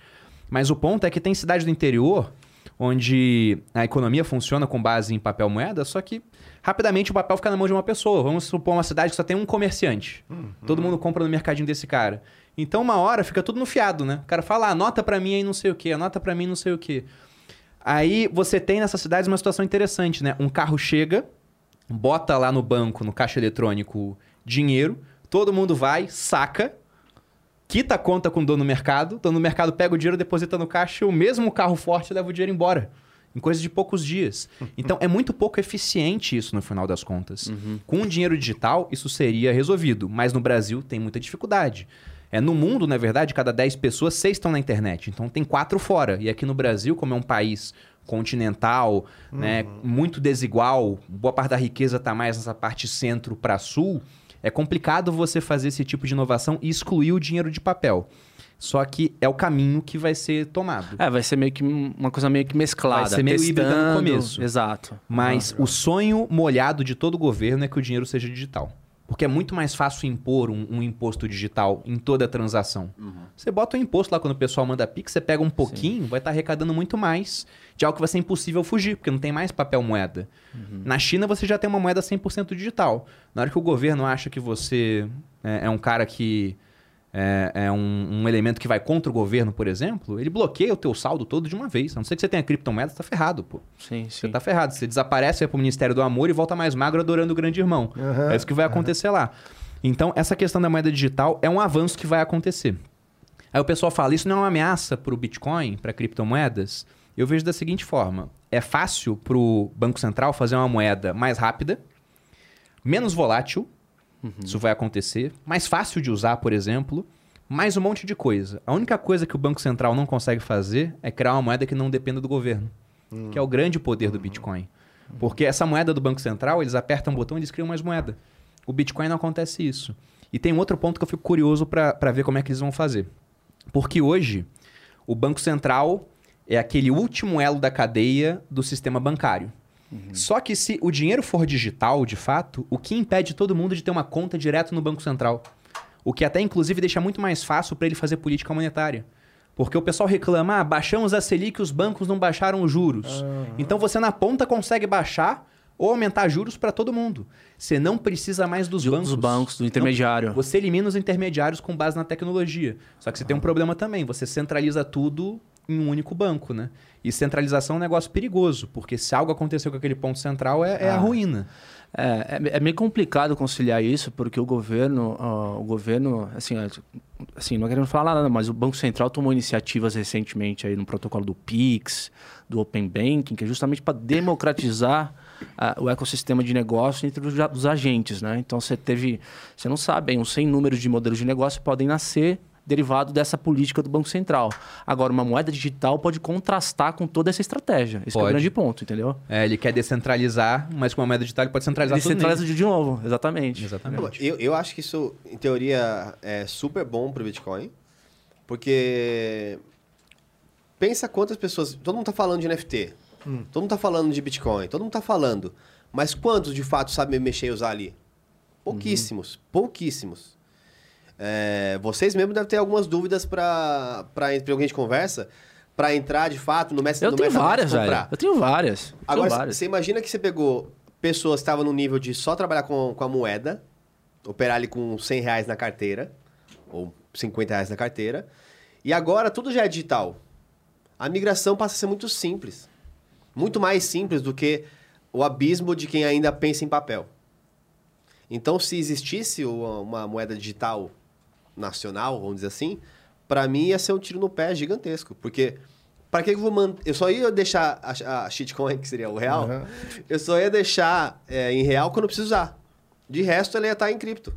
[0.50, 2.32] Mas o ponto é que tem cidade do interior
[2.78, 6.20] onde a economia funciona com base em papel moeda, só que
[6.62, 8.22] rapidamente o papel fica na mão de uma pessoa.
[8.22, 10.24] Vamos supor uma cidade que só tem um comerciante.
[10.66, 12.22] Todo mundo compra no mercadinho desse cara.
[12.56, 14.20] Então uma hora fica tudo no fiado, né?
[14.22, 16.46] O cara fala, ah, anota pra mim aí não sei o quê, anota pra mim
[16.46, 17.04] não sei o quê.
[17.80, 20.34] Aí você tem nessas cidades uma situação interessante, né?
[20.40, 21.24] Um carro chega,
[21.88, 26.74] bota lá no banco, no caixa eletrônico, dinheiro, todo mundo vai, saca,
[27.68, 30.16] quita a conta com o dono do mercado, o dono do mercado pega o dinheiro,
[30.16, 32.90] deposita no caixa e o mesmo carro forte leva o dinheiro embora.
[33.34, 34.48] Em coisa de poucos dias.
[34.78, 37.52] Então é muito pouco eficiente isso no final das contas.
[37.86, 40.08] Com o dinheiro digital, isso seria resolvido.
[40.08, 41.86] Mas no Brasil tem muita dificuldade.
[42.30, 45.10] É, no mundo, na verdade, cada 10 pessoas, 6 estão na internet.
[45.10, 46.18] Então tem quatro fora.
[46.20, 47.72] E aqui no Brasil, como é um país
[48.04, 54.00] continental, né, muito desigual, boa parte da riqueza está mais nessa parte centro para sul,
[54.42, 58.08] é complicado você fazer esse tipo de inovação e excluir o dinheiro de papel.
[58.58, 60.96] Só que é o caminho que vai ser tomado.
[60.98, 63.02] É, vai ser meio que um- uma coisa meio que mesclada.
[63.02, 63.96] Vai ser meio híbrida no testando.
[63.98, 64.42] começo.
[64.42, 64.98] Exato.
[65.08, 68.72] Mas o sonho molhado de todo governo é que o dinheiro seja digital.
[69.06, 72.92] Porque é muito mais fácil impor um, um imposto digital em toda transação.
[73.36, 76.18] Você bota o imposto lá quando o pessoal manda Pix, você pega um pouquinho, vai
[76.18, 77.46] estar arrecadando muito mais
[77.76, 80.28] de algo que vai ser impossível fugir, porque não tem mais papel moeda.
[80.84, 83.06] Na China você já tem uma moeda 100% digital.
[83.34, 85.08] Na hora que o governo acha que você
[85.44, 86.56] é, é um cara que
[87.12, 90.76] é, é um, um elemento que vai contra o governo, por exemplo, ele bloqueia o
[90.76, 91.92] teu saldo todo de uma vez.
[91.92, 93.60] A não ser que você tenha criptomoeda, você tá ferrado, pô.
[93.78, 94.30] Sim, Você sim.
[94.30, 94.74] tá ferrado.
[94.74, 97.92] Você desaparece, vai pro Ministério do Amor e volta mais magro adorando o grande irmão.
[97.96, 99.30] Aham, é isso que vai acontecer lá.
[99.82, 102.76] Então, essa questão da moeda digital é um avanço que vai acontecer.
[103.52, 106.84] Aí o pessoal fala, isso não é uma ameaça pro Bitcoin, para criptomoedas?
[107.16, 108.28] Eu vejo da seguinte forma.
[108.50, 111.80] É fácil pro Banco Central fazer uma moeda mais rápida,
[112.84, 113.66] menos volátil,
[114.44, 117.06] isso vai acontecer, mais fácil de usar, por exemplo,
[117.48, 118.60] mais um monte de coisa.
[118.66, 121.74] A única coisa que o Banco Central não consegue fazer é criar uma moeda que
[121.74, 122.70] não dependa do governo,
[123.30, 124.68] que é o grande poder do Bitcoin.
[125.18, 128.18] Porque essa moeda do Banco Central, eles apertam um botão e eles criam mais moeda.
[128.66, 129.94] O Bitcoin não acontece isso.
[130.32, 132.60] E tem um outro ponto que eu fico curioso para ver como é que eles
[132.60, 133.06] vão fazer.
[133.72, 134.44] Porque hoje,
[135.06, 136.08] o Banco Central
[136.48, 139.52] é aquele último elo da cadeia do sistema bancário.
[140.12, 143.82] Só que se o dinheiro for digital, de fato, o que impede todo mundo de
[143.82, 145.42] ter uma conta direto no Banco Central?
[146.04, 149.04] O que até, inclusive, deixa muito mais fácil para ele fazer política monetária.
[149.54, 153.24] Porque o pessoal reclama, ah, baixamos a Selic e os bancos não baixaram os juros.
[153.58, 155.48] Então você na ponta consegue baixar
[155.78, 157.26] ou aumentar juros para todo mundo.
[157.56, 159.08] Você não precisa mais dos De- bancos.
[159.10, 160.32] Dos bancos, do Não intermediário.
[160.34, 162.76] você elimina os intermediários com base na tecnologia.
[163.00, 164.04] Só que você tem um problema também.
[164.04, 166.70] Você centraliza tudo em um único banco, né?
[167.02, 170.84] E centralização é um negócio perigoso, porque se algo aconteceu com aquele ponto central, é,
[170.84, 170.98] é a Ah.
[170.98, 171.46] ruína.
[171.96, 176.54] É, é, é meio complicado conciliar isso, porque o governo, ó, o governo, assim,
[177.34, 181.24] assim, não querendo falar nada, mas o Banco Central tomou iniciativas recentemente aí no protocolo
[181.24, 182.10] do Pix,
[182.48, 185.14] do Open Banking, que é justamente para democratizar
[185.56, 188.38] ah, o ecossistema de negócio entre os, a- os agentes, né?
[188.38, 189.20] Então você teve,
[189.56, 193.38] você não sabe, hein, uns 100 números de modelos de negócio podem nascer derivado dessa
[193.38, 194.50] política do Banco Central.
[194.84, 198.02] Agora, uma moeda digital pode contrastar com toda essa estratégia.
[198.04, 199.14] Esse é o grande ponto, entendeu?
[199.28, 202.42] É, ele quer descentralizar, mas com uma moeda digital ele pode centralizar Ele tudo centraliza
[202.42, 202.54] nele.
[202.54, 203.64] de novo, exatamente.
[203.64, 204.26] Exatamente.
[204.26, 207.70] Eu, eu acho que isso, em teoria, é super bom pro Bitcoin.
[208.46, 209.58] Porque.
[210.78, 211.74] Pensa quantas pessoas.
[211.74, 212.92] Todo mundo tá falando de NFT.
[213.50, 214.68] Todo mundo tá falando de Bitcoin.
[214.68, 215.52] Todo mundo tá falando.
[215.92, 217.94] Mas quantos de fato sabem mexer e usar ali?
[218.62, 219.40] Pouquíssimos.
[219.50, 220.35] Pouquíssimos.
[221.18, 225.28] É, vocês mesmos devem ter algumas dúvidas para pelo que a gente conversa.
[225.74, 228.08] Para entrar de fato no Mestre Eu no tenho várias, velho.
[228.10, 228.90] Eu tenho várias.
[228.92, 229.56] Eu Agora, tenho várias.
[229.58, 230.72] você imagina que você pegou
[231.02, 233.62] pessoas que estavam no nível de só trabalhar com, com a moeda,
[234.26, 236.12] operar ali com 100 reais na carteira,
[236.70, 238.26] ou 50 reais na carteira,
[238.82, 240.16] e agora tudo já é digital.
[240.98, 242.70] A migração passa a ser muito simples.
[243.34, 244.64] Muito mais simples do que
[245.12, 247.06] o abismo de quem ainda pensa em papel.
[248.30, 250.90] Então, se existisse uma moeda digital
[251.56, 252.78] nacional, vamos dizer assim,
[253.26, 255.14] para mim ia ser um tiro no pé gigantesco.
[255.14, 255.56] Porque,
[256.10, 256.82] para que eu vou manter.
[256.88, 259.64] Eu só ia deixar a, a shitcoin, que seria o real, Uhum.
[260.08, 262.58] eu só ia deixar é, em real quando eu preciso usar.
[263.08, 264.32] De resto, ela ia estar em cripto.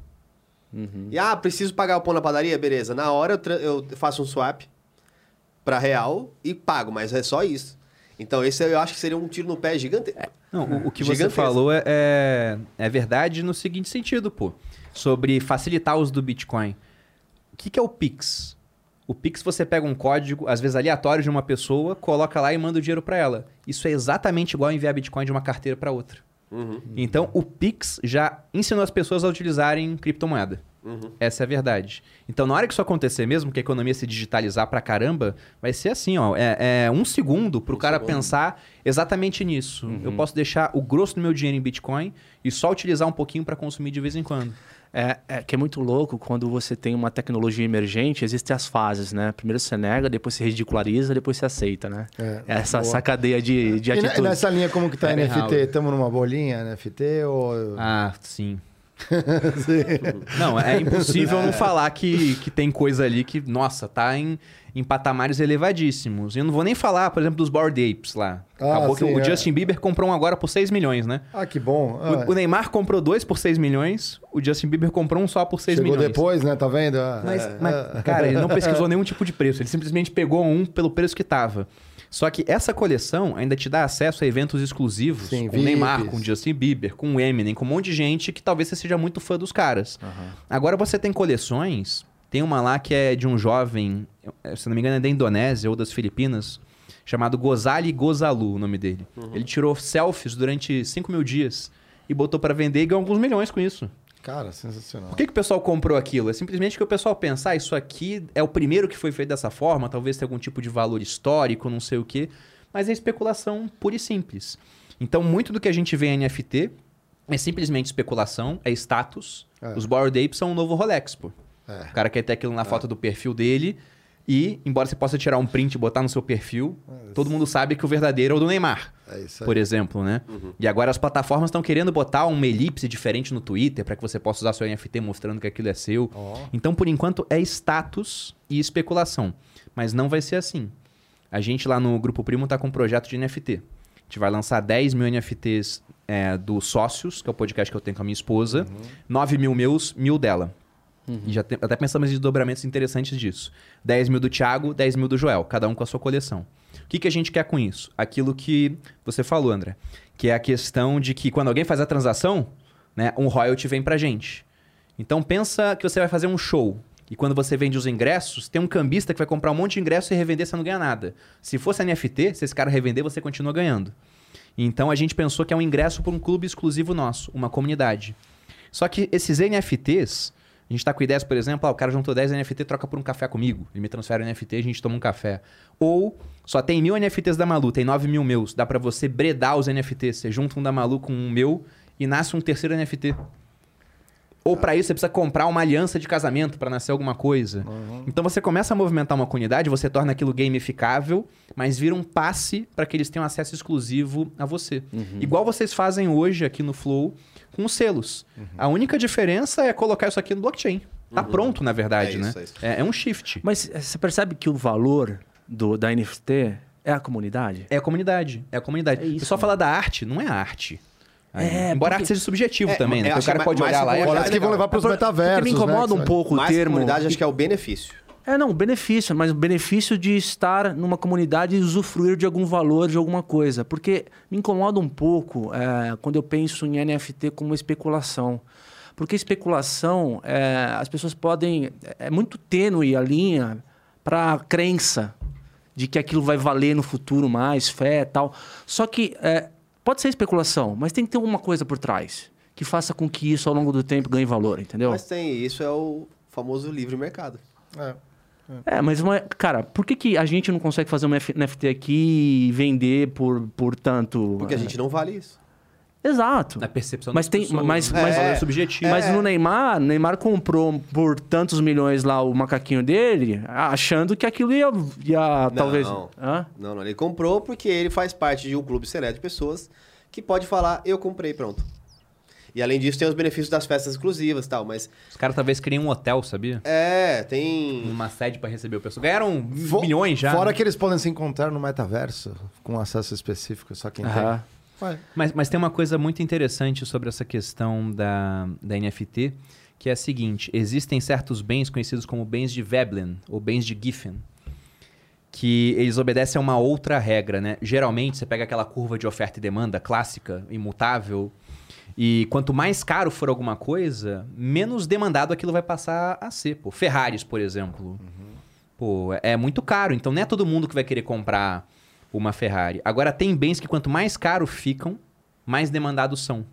[1.09, 2.55] E ah, preciso pagar o pão na padaria?
[2.55, 2.93] Beleza.
[2.93, 4.61] Na hora eu, eu faço um swap
[5.65, 7.75] para real e pago, mas é só isso.
[8.19, 10.21] Então, esse eu acho que seria um tiro no pé gigantesco.
[10.51, 14.53] Não, o, o que você falou é, é, é verdade no seguinte sentido, pô.
[14.93, 16.75] Sobre facilitar o uso do Bitcoin.
[17.59, 18.57] O que, que é o Pix?
[19.05, 22.57] O Pix você pega um código, às vezes aleatório de uma pessoa, coloca lá e
[22.57, 23.47] manda o dinheiro para ela.
[23.67, 26.19] Isso é exatamente igual enviar Bitcoin de uma carteira para outra.
[26.49, 26.81] Uhum.
[26.95, 30.61] Então, o Pix já ensinou as pessoas a utilizarem criptomoeda.
[30.81, 31.11] Uhum.
[31.19, 32.01] Essa é a verdade.
[32.29, 35.73] Então, na hora que isso acontecer mesmo, que a economia se digitalizar pra caramba, vai
[35.73, 36.35] ser assim, ó.
[36.37, 38.15] É, é um segundo pro Um cara segundo.
[38.15, 39.85] pensar exatamente nisso.
[39.85, 39.99] Uhum.
[40.01, 42.13] Eu posso deixar o grosso do meu dinheiro em Bitcoin
[42.43, 44.53] e só utilizar um pouquinho pra consumir de vez em quando.
[44.91, 49.13] É, é que é muito louco quando você tem uma tecnologia emergente, existem as fases,
[49.13, 49.31] né?
[49.31, 52.07] Primeiro você nega, depois você ridiculariza, depois você aceita, né?
[52.17, 52.89] É, essa, boa.
[52.89, 54.19] essa cadeia de, de E atitudes.
[54.21, 55.55] nessa linha, como que tá NFT?
[55.55, 57.75] Estamos numa bolinha NFT ou...
[57.77, 58.59] Ah, sim.
[60.37, 64.37] Não, é impossível não falar que, que tem coisa ali que, nossa, tá em,
[64.75, 66.35] em patamares elevadíssimos.
[66.35, 68.43] E eu não vou nem falar, por exemplo, dos Bored Apes lá.
[68.59, 69.23] Ah, Acabou que sim, o é.
[69.23, 71.21] Justin Bieber comprou um agora por 6 milhões, né?
[71.33, 71.99] Ah, que bom.
[72.01, 75.45] Ah, O, o Neymar comprou dois por 6 milhões, o Justin Bieber comprou um só
[75.45, 76.07] por 6 Chegou milhões.
[76.09, 76.55] depois, né?
[76.55, 76.99] Tá vendo?
[76.99, 79.61] Ah, Mas, é, mas, cara, ele não pesquisou nenhum tipo de preço.
[79.61, 81.67] Ele simplesmente pegou um pelo preço que tava.
[82.09, 86.05] Só que essa coleção ainda te dá acesso a eventos exclusivos Sim, com o Neymar,
[86.05, 88.75] com o Justin Bieber, com o Eminem, com um monte de gente que talvez você
[88.75, 89.99] seja muito fã dos caras.
[90.49, 94.07] Agora você tem coleções, tem uma lá que é de um jovem,
[94.43, 96.59] eh, se não me engano é da Indonésia ou das Filipinas,
[97.05, 99.05] chamado Gozali Gozalu, o nome dele.
[99.33, 101.71] Ele tirou selfies durante 5 mil dias
[102.07, 103.89] e botou pra vender e ganhou alguns milhões com isso.
[104.21, 105.09] Cara, sensacional.
[105.09, 106.29] Por que, que o pessoal comprou aquilo?
[106.29, 109.29] É simplesmente que o pessoal pensar, ah, isso aqui é o primeiro que foi feito
[109.29, 112.29] dessa forma, talvez tenha algum tipo de valor histórico, não sei o quê,
[112.73, 114.57] mas é especulação pura e simples.
[114.99, 116.69] Então, muito do que a gente vê em NFT
[117.27, 119.47] é simplesmente especulação, é status.
[119.61, 119.77] É.
[119.77, 121.31] Os Bored Apes são o novo Rolex, pô.
[121.67, 121.83] É.
[121.83, 123.77] O cara quer ter aquilo na foto do perfil dele
[124.31, 126.77] e, embora você possa tirar um print e botar no seu perfil,
[127.15, 129.45] todo mundo sabe que o verdadeiro é o do Neymar É isso aí.
[129.45, 130.21] por exemplo, né?
[130.59, 134.19] E agora as plataformas estão querendo botar uma elipse diferente no Twitter para que você
[134.19, 136.11] possa usar seu NFT mostrando que aquilo é seu.
[136.13, 136.37] Ó.
[136.53, 139.33] Então, por enquanto, é status e especulação.
[139.75, 140.69] Mas não vai ser assim.
[141.31, 143.53] A gente lá no Grupo Primo tá com um projeto de NFT.
[143.55, 147.75] A gente vai lançar 10 mil NFTs é, do Sócios, que é o podcast que
[147.77, 148.67] eu tenho com a minha esposa.
[149.07, 150.53] 9 mil meus, mil dela.
[151.27, 153.51] E já tem- até pensamos em desdobramentos interessantes disso.
[153.83, 156.45] 10 mil do Thiago, 10 mil do Joel, cada um com a sua coleção.
[156.83, 157.89] O que, que a gente quer com isso?
[157.97, 159.75] Aquilo que você falou, André.
[160.17, 162.49] Que é a questão de que quando alguém faz a transação,
[162.95, 164.45] né, um royalty vem pra gente.
[164.97, 166.79] Então pensa que você vai fazer um show.
[167.09, 169.79] E quando você vende os ingressos, tem um cambista que vai comprar um monte de
[169.79, 171.15] ingressos e revender, você não ganha nada.
[171.41, 173.91] Se fosse NFT, se esse cara revender, você continua ganhando.
[174.57, 178.15] Então a gente pensou que é um ingresso para um clube exclusivo nosso, uma comunidade.
[178.71, 180.31] Só que esses NFTs,
[180.69, 182.99] a gente tá com ideias, por exemplo, ah, o cara juntou 10 NFT, troca por
[182.99, 183.67] um café comigo.
[183.73, 185.41] Ele me transfere o NFT, a gente toma um café.
[185.79, 186.15] Ou
[186.45, 188.53] só tem mil NFTs da Malu, tem 9 mil meus.
[188.53, 190.17] Dá pra você bredar os NFTs.
[190.17, 191.65] Você junta um da Malu com um meu
[191.99, 193.15] e nasce um terceiro NFT.
[194.43, 197.65] Ou pra isso você precisa comprar uma aliança de casamento pra nascer alguma coisa.
[198.07, 202.67] Então você começa a movimentar uma comunidade, você torna aquilo gamificável, mas vira um passe
[202.75, 204.83] pra que eles tenham acesso exclusivo a você.
[205.19, 207.15] Igual vocês fazem hoje aqui no Flow
[207.55, 208.25] com os selos.
[208.57, 210.81] A única diferença é colocar isso aqui no blockchain.
[211.13, 212.29] Tá pronto, na verdade, É né?
[212.29, 212.53] isso, é isso.
[212.61, 213.39] É, é um shift.
[213.43, 216.55] Mas eh, você percebe que o valor do, da NFT
[216.85, 217.65] é a comunidade?
[217.69, 218.45] É a comunidade.
[218.51, 219.01] É a comunidade.
[219.01, 220.79] É isso, o pessoal fala da arte, não é arte.
[221.33, 223.09] É, Embora a porque- arte seja subjetivo É, também, né?
[223.09, 224.93] Porque o cara pode olhar lá e comunidade Olha, achar que vão levar pros Porque
[224.93, 225.43] metaversos.
[225.43, 226.73] me incomoda né, um pouco o Mais termo.
[226.73, 227.93] comunidade, acho que é o benefício.
[228.29, 232.87] É, não, benefício, mas o benefício de estar numa comunidade e usufruir de algum valor,
[232.87, 233.65] de alguma coisa.
[233.65, 238.39] Porque me incomoda um pouco é, quando eu penso em NFT como especulação.
[238.95, 241.71] Porque especulação, é, as pessoas podem.
[241.97, 243.63] É muito tênue a linha
[244.03, 245.15] para a crença
[245.75, 248.35] de que aquilo vai valer no futuro mais, fé e tal.
[248.63, 249.49] Só que é,
[249.83, 253.31] pode ser especulação, mas tem que ter alguma coisa por trás que faça com que
[253.33, 254.91] isso ao longo do tempo ganhe valor, entendeu?
[254.91, 257.39] Mas tem, isso é o famoso livre mercado.
[257.75, 257.95] É.
[258.65, 261.67] É, mas, uma- cara, por que, que a gente não consegue fazer uma F- NFT
[261.67, 264.35] aqui e vender por, por tanto...
[264.39, 265.39] Porque a é, gente não vale isso.
[266.01, 266.59] Exato.
[266.59, 268.01] Na percepção Mas tem- pessoas, mas- né?
[268.01, 268.35] mas- valor É.
[268.37, 268.89] subjetivo.
[268.89, 274.53] Mas no Neymar, Neymar comprou por tantos milhões lá o macaquinho dele, achando que aquilo
[274.53, 274.69] ia,
[275.03, 275.85] ia talvez...
[276.17, 276.45] Hã?
[276.57, 276.81] Não, não.
[276.81, 279.69] Ele comprou porque ele faz parte de um clube seleto de pessoas
[280.09, 281.63] que pode falar, eu comprei, pronto.
[282.53, 284.89] E além disso, tem os benefícios das festas exclusivas e tal, mas...
[285.09, 286.61] Os caras talvez criem um hotel, sabia?
[286.63, 287.83] É, tem...
[287.89, 289.01] Uma sede pra receber o pessoal.
[289.03, 290.31] Ganharam Fo- milhões já.
[290.31, 290.55] Fora né?
[290.55, 294.37] que eles podem se encontrar no metaverso, com acesso específico, só quem Aham.
[294.37, 294.59] tem.
[295.13, 299.33] Mas, mas tem uma coisa muito interessante sobre essa questão da, da NFT,
[299.77, 303.77] que é a seguinte: existem certos bens conhecidos como bens de Veblen ou bens de
[303.81, 304.15] Giffen,
[305.31, 307.57] que eles obedecem a uma outra regra, né?
[307.61, 311.31] Geralmente você pega aquela curva de oferta e demanda clássica, imutável,
[311.97, 316.55] e quanto mais caro for alguma coisa, menos demandado aquilo vai passar a ser.
[316.55, 317.99] Pô, Ferraris, por exemplo.
[318.77, 321.67] Pô, é- muito caro, então não é todo mundo que vai querer comprar
[322.13, 322.81] uma Ferrari.
[322.83, 324.97] Agora, tem bens que quanto mais caro ficam,
[325.45, 326.45] mais demandados são.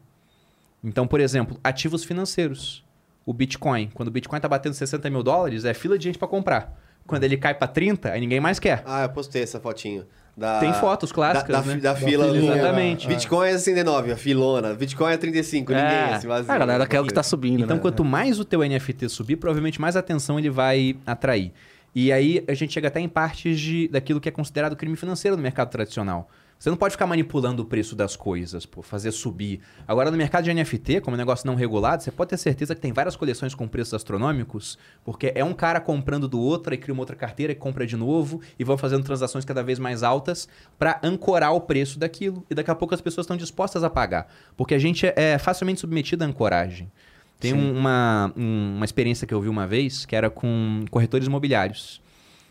[0.83, 2.85] Então, por exemplo, ativos financeiros.
[3.25, 3.91] O Bitcoin.
[3.93, 6.79] Quando o Bitcoin tá batendo 60 mil dólares, é fila de gente para comprar.
[7.07, 8.83] Quando ele cai para 30, aí ninguém mais quer.
[8.85, 10.05] Ah, eu postei essa fotinho.
[10.37, 11.77] Da, Tem fotos clássicas, da, da, né?
[11.81, 12.27] da fila.
[12.27, 13.09] filinha, Exatamente.
[13.09, 14.75] Bitcoin é 69, a filona.
[14.75, 16.53] Bitcoin é 35, ninguém É, assim, vazio.
[16.53, 17.83] a galera quer o que tá subindo, Então, né?
[17.83, 21.53] quanto mais o teu NFT subir, provavelmente mais atenção ele vai atrair.
[21.95, 25.37] E aí a gente chega até em partes de, daquilo que é considerado crime financeiro
[25.39, 26.29] no mercado tradicional.
[26.59, 29.61] Você não pode ficar manipulando o preço das coisas, pô, fazer subir.
[29.87, 32.75] Agora, no mercado de NFT, como é um negócio não regulado, você pode ter certeza
[32.75, 36.79] que tem várias coleções com preços astronômicos, porque é um cara comprando do outro, aí
[36.79, 40.03] cria uma outra carteira e compra de novo, e vão fazendo transações cada vez mais
[40.03, 42.43] altas para ancorar o preço daquilo.
[42.49, 44.27] E daqui a pouco as pessoas estão dispostas a pagar.
[44.57, 46.91] Porque a gente é facilmente submetido à ancoragem.
[47.39, 51.27] Tem um- uma, um- uma experiência que eu vi uma vez, que era com corretores
[51.27, 52.01] imobiliários.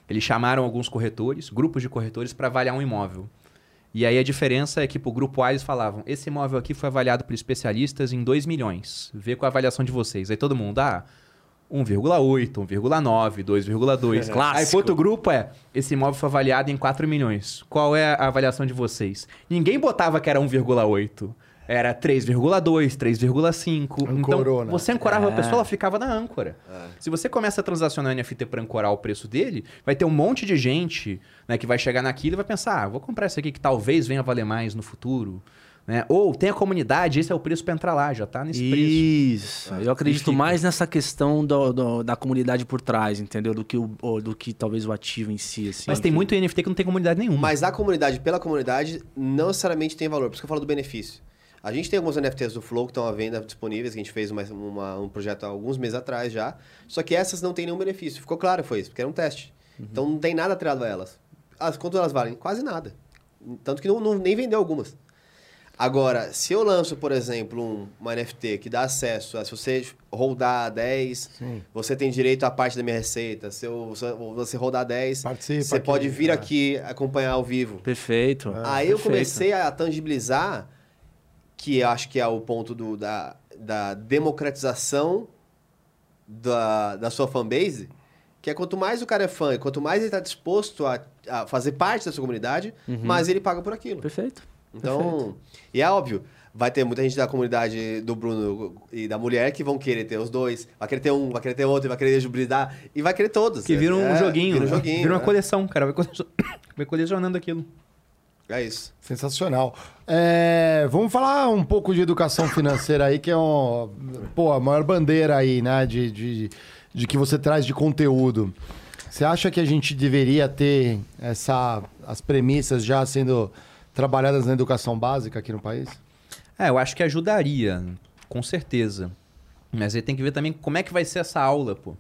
[0.08, 3.28] Eles chamaram alguns corretores, grupos de corretores, para avaliar um imóvel.
[3.96, 6.88] E aí a diferença é que pro grupo A eles falavam: esse imóvel aqui foi
[6.88, 9.10] avaliado por especialistas em 2 milhões.
[9.14, 10.30] Vê com a avaliação de vocês.
[10.30, 11.06] Aí todo mundo, ah,
[11.72, 14.30] 1,8, 1,9, 2,2.
[14.30, 14.58] Clássico.
[14.58, 17.64] Aí pro outro grupo é: esse imóvel foi avaliado em 4 milhões.
[17.70, 19.30] Qual é a avaliação de vocês?
[19.50, 21.34] Ninguém botava que era 1,8.
[21.68, 24.08] Era 3,2, 3,5.
[24.10, 24.72] Ancorou, Então, né?
[24.72, 25.36] você ancorava a É.
[25.36, 26.56] pessoa, ela ficava na âncora.
[27.00, 30.46] Se você começa a transacionar NFT para ancorar o preço dele, vai ter um monte
[30.46, 33.52] de gente né, que vai chegar naquilo e vai pensar: ah, vou comprar isso aqui
[33.52, 35.42] que talvez venha a valer mais no futuro.
[35.88, 36.04] Né?
[36.10, 38.92] Ou tem a comunidade, esse é o preço para entrar lá, já tá nesse preço.
[38.92, 39.74] Isso.
[39.76, 40.32] Eu acredito fica.
[40.36, 43.54] mais nessa questão do- do- da comunidade por trás, entendeu?
[43.54, 43.88] Do que, o,
[44.20, 45.84] do que talvez o ativo em si, assim.
[45.86, 47.38] Mas tem muito NFT que não tem comunidade nenhuma.
[47.40, 50.28] Mas a comunidade, pela comunidade, não necessariamente tem valor.
[50.30, 51.22] Por isso que eu falo do benefício.
[51.66, 54.12] A gente tem alguns NFTs do Flow que estão à venda disponíveis, que a gente
[54.12, 56.56] fez uma- uma- um projeto há alguns meses atrás já.
[56.88, 58.22] Só que essas não têm nenhum benefício.
[58.22, 59.52] Ficou claro, foi isso, porque era um teste.
[59.80, 61.18] Então não tem nada atrelado a elas.
[61.60, 62.36] As, quanto elas valem?
[62.36, 62.94] Quase nada.
[63.64, 64.96] Tanto que não, não- nem vendeu algumas.
[65.78, 69.86] Agora, se eu lanço, por exemplo, um, uma NFT que dá acesso a se você
[70.12, 71.30] rodar 10,
[71.74, 73.52] você tem direito à parte da minha receita.
[73.52, 74.06] Se eu, se
[74.36, 76.34] você rodar 10, Participa você aqui, pode vir é.
[76.34, 77.80] aqui acompanhar ao vivo.
[77.80, 78.54] Perfeito.
[78.64, 79.04] Aí eu Perfeito.
[79.04, 80.70] comecei a tangibilizar,
[81.58, 85.28] que eu acho que é o ponto do, da, da democratização
[86.28, 87.90] da, da sua fanbase,
[88.42, 91.00] que é quanto mais o cara é fã e quanto mais ele está disposto a,
[91.28, 92.74] a fazer parte da sua comunidade,
[93.04, 94.02] mais ele paga por aquilo.
[94.02, 94.44] Perfeito.
[94.74, 95.36] Então,
[95.74, 96.24] e é óbvio,
[96.54, 100.18] vai ter muita gente da comunidade do Bruno e da mulher que vão querer ter
[100.18, 103.14] os dois, vai querer ter um, vai querer ter outro, vai querer jubilizar, e vai
[103.14, 103.66] querer todos.
[103.66, 104.54] Que vira um É, joguinho.
[104.54, 104.76] Vira um né?
[104.76, 104.98] joguinho.
[104.98, 105.26] Vira uma é.
[105.26, 105.94] coleção, cara.
[106.76, 107.66] Vai colecionando aquilo.
[108.48, 108.94] É isso.
[109.02, 109.76] Sensacional.
[110.08, 113.90] É, vamos falar um pouco de educação financeira aí, que é um,
[114.36, 115.86] pô, a maior bandeira aí, né?
[115.86, 116.50] De, de,
[116.94, 118.54] de que você traz de conteúdo.
[119.10, 123.52] Você acha que a gente deveria ter essa, as premissas já sendo
[123.94, 125.90] trabalhadas na educação básica aqui no país?
[126.60, 127.84] É, eu acho que ajudaria,
[128.30, 129.12] com certeza.
[129.72, 131.96] Mas aí tem que ver também como é que vai ser essa aula, pô.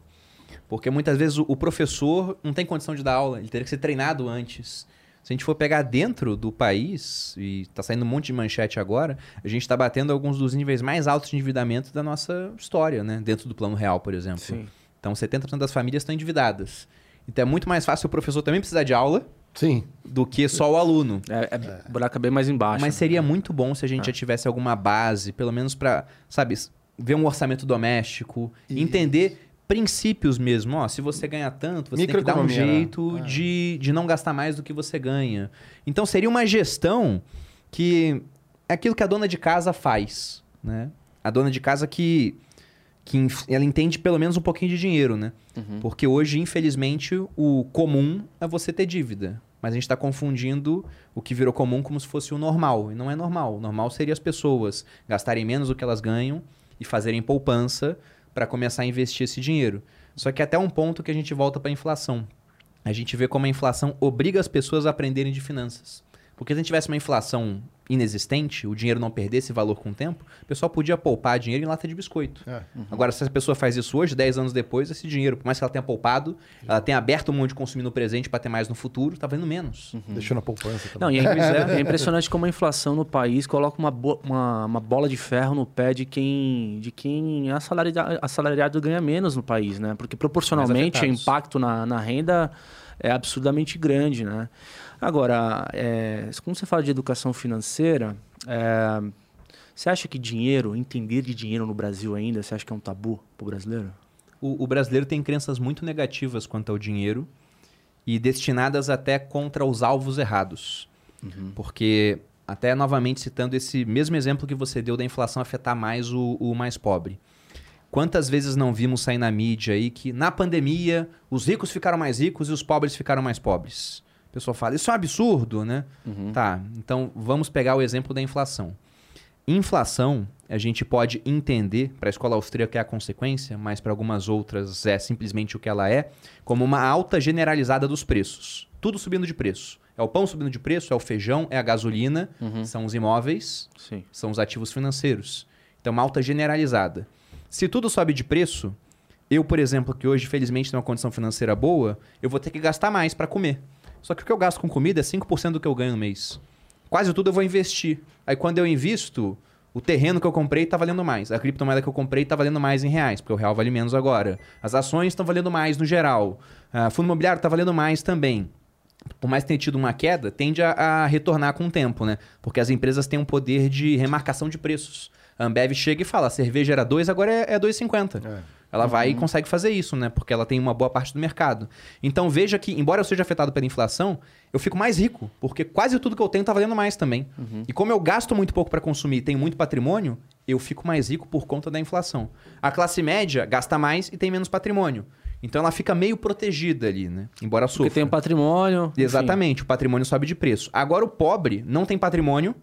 [0.67, 3.69] Porque muitas vezes o o professor não tem condição de dar aula, ele teria que
[3.69, 4.85] ser treinado antes.
[5.25, 8.79] Se a gente for pegar dentro do país, e tá saindo um monte de manchete
[8.79, 13.03] agora, a gente tá batendo alguns dos níveis mais altos de endividamento da nossa história,
[13.03, 13.19] né?
[13.25, 14.41] Dentro do plano real, por exemplo.
[14.41, 14.67] Sim.
[14.99, 16.87] Então 70% das famílias estão endividadas.
[17.27, 19.83] Então é muito mais fácil o professor também precisar de aula Sim.
[20.05, 21.19] do que só o aluno.
[21.27, 22.85] É, é, O buraco é bem mais embaixo.
[22.85, 22.99] Mas né?
[22.99, 26.55] seria muito bom se a gente já tivesse alguma base, pelo menos para, sabe,
[26.99, 28.79] ver um orçamento doméstico, Isso.
[28.79, 30.77] entender princípios mesmo.
[30.77, 32.49] Ó, se você ganha tanto, você tem que dar um né?
[32.49, 33.21] jeito É.
[33.21, 35.49] de, de não gastar mais do que você ganha.
[35.85, 37.21] Então seria uma gestão
[37.71, 38.21] que
[38.69, 40.89] é aquilo que a dona de casa faz, né?
[41.23, 42.35] A dona de casa que,
[43.03, 45.31] que ela entende pelo menos um pouquinho de dinheiro, né?
[45.55, 45.79] Uhum.
[45.79, 49.41] Porque hoje, infelizmente, o comum é você ter dívida.
[49.61, 50.85] Mas a gente está confundindo
[51.15, 52.91] o que virou comum como se fosse o normal.
[52.91, 53.57] E não é normal.
[53.57, 56.43] O normal seria as pessoas gastarem menos do que elas ganham
[56.79, 57.97] e fazerem poupança
[58.35, 59.81] para começar a investir esse dinheiro.
[60.15, 62.27] Só que até um ponto que a gente volta para a inflação.
[62.83, 66.03] A gente vê como a inflação obriga as pessoas a aprenderem de finanças.
[66.35, 69.93] Porque se a gente tivesse uma inflação inexistente, o dinheiro não perdesse valor com o
[69.93, 72.41] tempo, o pessoal podia poupar dinheiro em lata de biscoito.
[72.49, 72.61] É.
[72.91, 75.63] Agora, se a pessoa faz isso hoje, 10 anos depois, esse dinheiro, por mais que
[75.63, 76.35] ela tenha poupado,
[76.67, 79.45] ela tenha aberto mão de consumir no presente para ter mais no futuro, tá valendo
[79.47, 79.95] menos.
[80.07, 81.21] Deixou na poupança Não, também.
[81.21, 85.07] e é, é impressionante como a inflação no país coloca uma, bo- uma, uma bola
[85.07, 89.77] de ferro no pé de quem, de quem é assalariado, assalariado ganha menos no país,
[89.79, 89.93] né?
[89.95, 92.49] Porque proporcionalmente o impacto na, na renda
[92.99, 94.49] é absurdamente grande, né?
[94.99, 98.15] Agora, é, como você fala de educação financeira,
[98.47, 99.01] é,
[99.75, 102.79] você acha que dinheiro, entender de dinheiro no Brasil ainda, você acha que é um
[102.79, 103.91] tabu pro brasileiro?
[104.41, 107.27] O, o brasileiro tem crenças muito negativas quanto ao dinheiro
[108.07, 110.87] e destinadas até contra os alvos errados.
[111.55, 116.37] Porque, até novamente citando esse mesmo exemplo que você deu da inflação afetar mais o,
[116.39, 117.19] o mais pobre.
[117.89, 122.19] Quantas vezes não vimos sair na mídia aí que na pandemia os ricos ficaram mais
[122.19, 124.03] ricos e os pobres ficaram mais pobres?
[124.35, 125.85] O pessoal fala, isso é um absurdo, né?
[126.33, 128.75] Tá, então vamos pegar o exemplo da inflação.
[129.47, 134.27] Inflação, a gente pode entender, para a escola austríaca é a consequência, mas para algumas
[134.27, 136.11] outras é simplesmente o que ela é,
[136.43, 138.67] como uma alta generalizada dos preços.
[138.81, 139.79] Tudo subindo de preço.
[139.97, 142.29] É o pão subindo de preço, é o feijão, é a gasolina,
[142.65, 144.03] são os imóveis, Sim.
[144.11, 145.47] são os ativos financeiros.
[145.79, 147.07] Então, uma alta generalizada.
[147.49, 148.75] Se tudo sobe de preço,
[149.29, 152.59] eu, por exemplo, que hoje felizmente tenho uma condição financeira boa, eu vou ter que
[152.59, 153.61] gastar mais para comer.
[154.05, 155.97] Só que o que eu gasto com comida é 5% do que eu ganho no
[155.97, 156.39] mês.
[156.91, 158.01] Quase tudo eu vou investir.
[158.27, 159.35] Aí quando eu invisto,
[159.73, 161.31] o terreno que eu comprei está valendo mais.
[161.31, 163.95] A criptomoeda que eu comprei está valendo mais em reais, porque o real vale menos
[163.95, 164.37] agora.
[164.61, 166.39] As ações estão valendo mais no geral.
[166.71, 168.47] Ah, fundo imobiliário está valendo mais também
[169.19, 172.17] por mais que tenha tido uma queda, tende a, a retornar com o tempo, né?
[172.41, 175.11] Porque as empresas têm um poder de remarcação de preços.
[175.37, 178.25] A Ambev chega e fala, a cerveja era 2, agora é, é 2,50.
[178.25, 178.39] É.
[178.75, 180.09] Ela vai e consegue fazer isso, né?
[180.09, 181.69] Porque ela tem uma boa parte do mercado.
[182.03, 184.19] Então veja que, embora eu seja afetado pela inflação,
[184.51, 187.25] eu fico mais rico, porque quase tudo que eu tenho tá valendo mais também.
[187.67, 191.09] E como eu gasto muito pouco para consumir e tenho muito patrimônio, eu fico mais
[191.09, 192.29] rico por conta da inflação.
[192.61, 195.05] A classe média gasta mais e tem menos patrimônio.
[195.41, 197.29] Então ela fica meio protegida ali, né?
[197.41, 197.83] Embora sofra.
[197.85, 198.85] Porque tem um patrimônio.
[198.91, 199.03] enfim.
[199.03, 200.69] Exatamente, o patrimônio sobe de preço.
[200.73, 202.53] Agora o pobre não tem patrimônio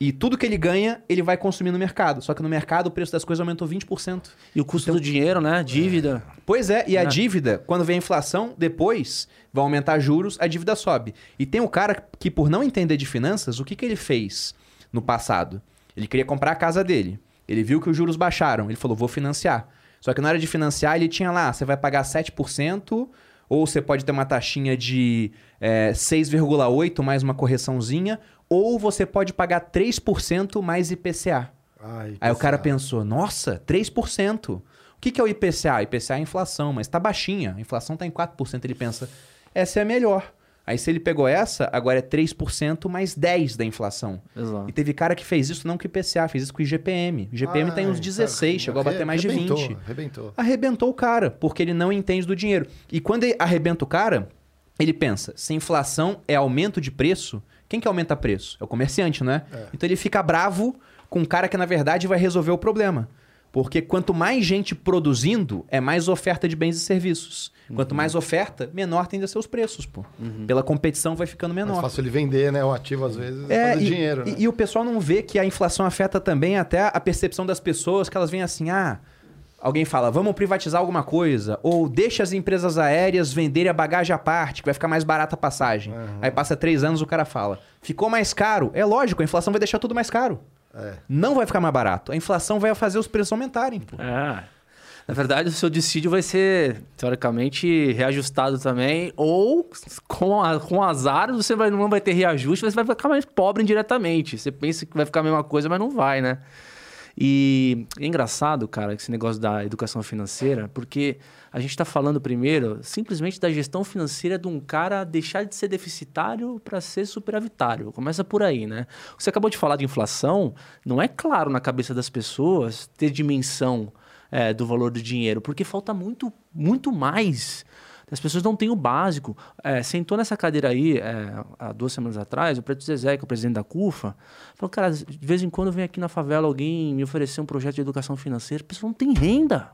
[0.00, 2.22] e tudo que ele ganha, ele vai consumir no mercado.
[2.22, 4.30] Só que no mercado o preço das coisas aumentou 20%.
[4.56, 5.62] E o custo do dinheiro, né?
[5.62, 6.22] Dívida.
[6.46, 7.10] Pois é, e a Né?
[7.10, 11.14] dívida, quando vem a inflação, depois vai aumentar juros, a dívida sobe.
[11.38, 14.54] E tem o cara que, por não entender de finanças, o que, que ele fez
[14.90, 15.60] no passado?
[15.94, 17.20] Ele queria comprar a casa dele.
[17.46, 18.70] Ele viu que os juros baixaram.
[18.70, 19.68] Ele falou, vou financiar.
[20.00, 23.06] Só que na hora de financiar, ele tinha lá, você vai pagar 7%,
[23.50, 28.18] ou você pode ter uma taxinha de é, 6,8% mais uma correçãozinha,
[28.50, 31.50] ou você pode pagar 3% mais IPCA.
[31.82, 34.56] Ai, Aí o cara pensou, nossa, 3%.
[34.56, 34.62] O
[35.00, 35.82] que, que é o IPCA?
[35.82, 37.54] IPCA é a inflação, mas tá baixinha.
[37.56, 38.62] A inflação tá em 4%.
[38.64, 39.08] Ele pensa,
[39.54, 40.30] essa é a melhor.
[40.66, 44.20] Aí se ele pegou essa, agora é 3% mais 10% da inflação.
[44.36, 44.68] Exato.
[44.68, 47.28] E teve cara que fez isso não com o IPCA, fez isso com o IGPM.
[47.32, 49.76] O IGPM tá em uns Ai, 16, tá- chegou a bater mais de 20 arrebentou,
[49.84, 50.34] Arrebentou.
[50.36, 52.66] arrebentou o cara, porque ele não entende do dinheiro.
[52.92, 54.28] E quando ele arrebenta o cara,
[54.78, 58.58] ele pensa: se inflação é aumento de preço, quem que aumenta preço?
[58.60, 59.44] É o comerciante, não é?
[59.72, 60.78] Então ele fica bravo
[61.08, 63.08] com um cara que na verdade vai resolver o problema.
[63.52, 67.50] Porque quanto mais gente produzindo, é mais oferta de bens e serviços.
[67.74, 70.04] Quanto mais oferta, menor tende a ser os preços, pô.
[70.46, 71.80] Pela competição vai ficando Mais menor.
[71.80, 72.64] fácil ele vender, né?
[72.64, 74.34] O ativo, às vezes, É, e, dinheiro, né?
[74.36, 77.58] e- e o pessoal não vê que a inflação afeta também até a percepção das
[77.60, 78.98] pessoas, que elas veem assim, ah,
[79.60, 84.18] alguém fala, vamos privatizar alguma coisa, ou deixa as empresas aéreas venderem a bagagem à
[84.18, 85.92] parte, que vai ficar mais barata a passagem.
[86.22, 88.70] Aí passa três anos o cara fala, ficou mais caro?
[88.74, 90.40] É lógico, a inflação vai deixar tudo mais caro.
[90.74, 90.94] É.
[91.08, 92.12] Não vai ficar mais barato.
[92.12, 93.80] A inflação vai fazer os preços aumentarem.
[93.80, 94.00] Pô.
[94.00, 94.44] É.
[95.08, 99.12] Na verdade, o seu dissídio vai ser, teoricamente, reajustado também.
[99.16, 99.68] Ou,
[100.06, 103.62] com, a, com azar, você vai, não vai ter reajuste, você vai ficar mais pobre
[103.62, 104.38] indiretamente.
[104.38, 106.38] Você pensa que vai ficar a mesma coisa, mas não vai, né?
[107.16, 111.18] E é engraçado, cara, esse negócio da educação financeira, porque
[111.52, 115.68] a gente está falando primeiro simplesmente da gestão financeira de um cara deixar de ser
[115.68, 117.92] deficitário para ser superavitário.
[117.92, 118.86] Começa por aí, né?
[119.18, 120.54] Você acabou de falar de inflação,
[120.84, 123.92] não é claro na cabeça das pessoas ter dimensão
[124.30, 127.64] é, do valor do dinheiro, porque falta muito, muito mais.
[128.10, 129.36] As pessoas não têm o básico.
[129.62, 133.24] É, sentou nessa cadeira aí, é, há duas semanas atrás, o Preto Zezé, que é
[133.24, 134.16] o presidente da CUFA,
[134.54, 137.76] falou, cara, de vez em quando vem aqui na favela alguém me oferecer um projeto
[137.76, 139.70] de educação financeira, a pessoa não tem renda.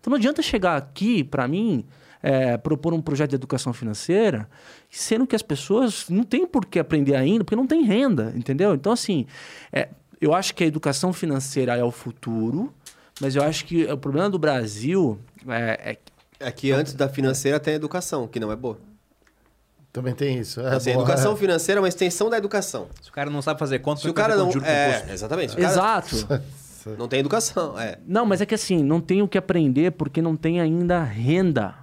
[0.00, 1.84] Então não adianta chegar aqui, para mim,
[2.22, 4.48] é, propor um projeto de educação financeira,
[4.90, 8.74] sendo que as pessoas não têm por que aprender ainda, porque não tem renda, entendeu?
[8.74, 9.26] Então, assim,
[9.72, 9.88] é,
[10.20, 12.72] eu acho que a educação financeira é o futuro,
[13.20, 15.18] mas eu acho que o problema do Brasil
[15.48, 15.98] é,
[16.40, 18.78] é É que antes da financeira tem a educação, que não é boa.
[19.92, 20.60] Também tem isso.
[20.60, 21.36] É, assim, a boa, educação é.
[21.36, 22.88] financeira é uma extensão da educação.
[23.02, 24.66] Se o cara não sabe fazer conta, Se o vai cara fazer não.
[24.66, 25.56] É, exatamente.
[25.56, 26.16] Cara exato.
[26.96, 27.98] não tem educação, é.
[28.06, 31.74] Não, mas é que assim, não tem o que aprender porque não tem ainda renda.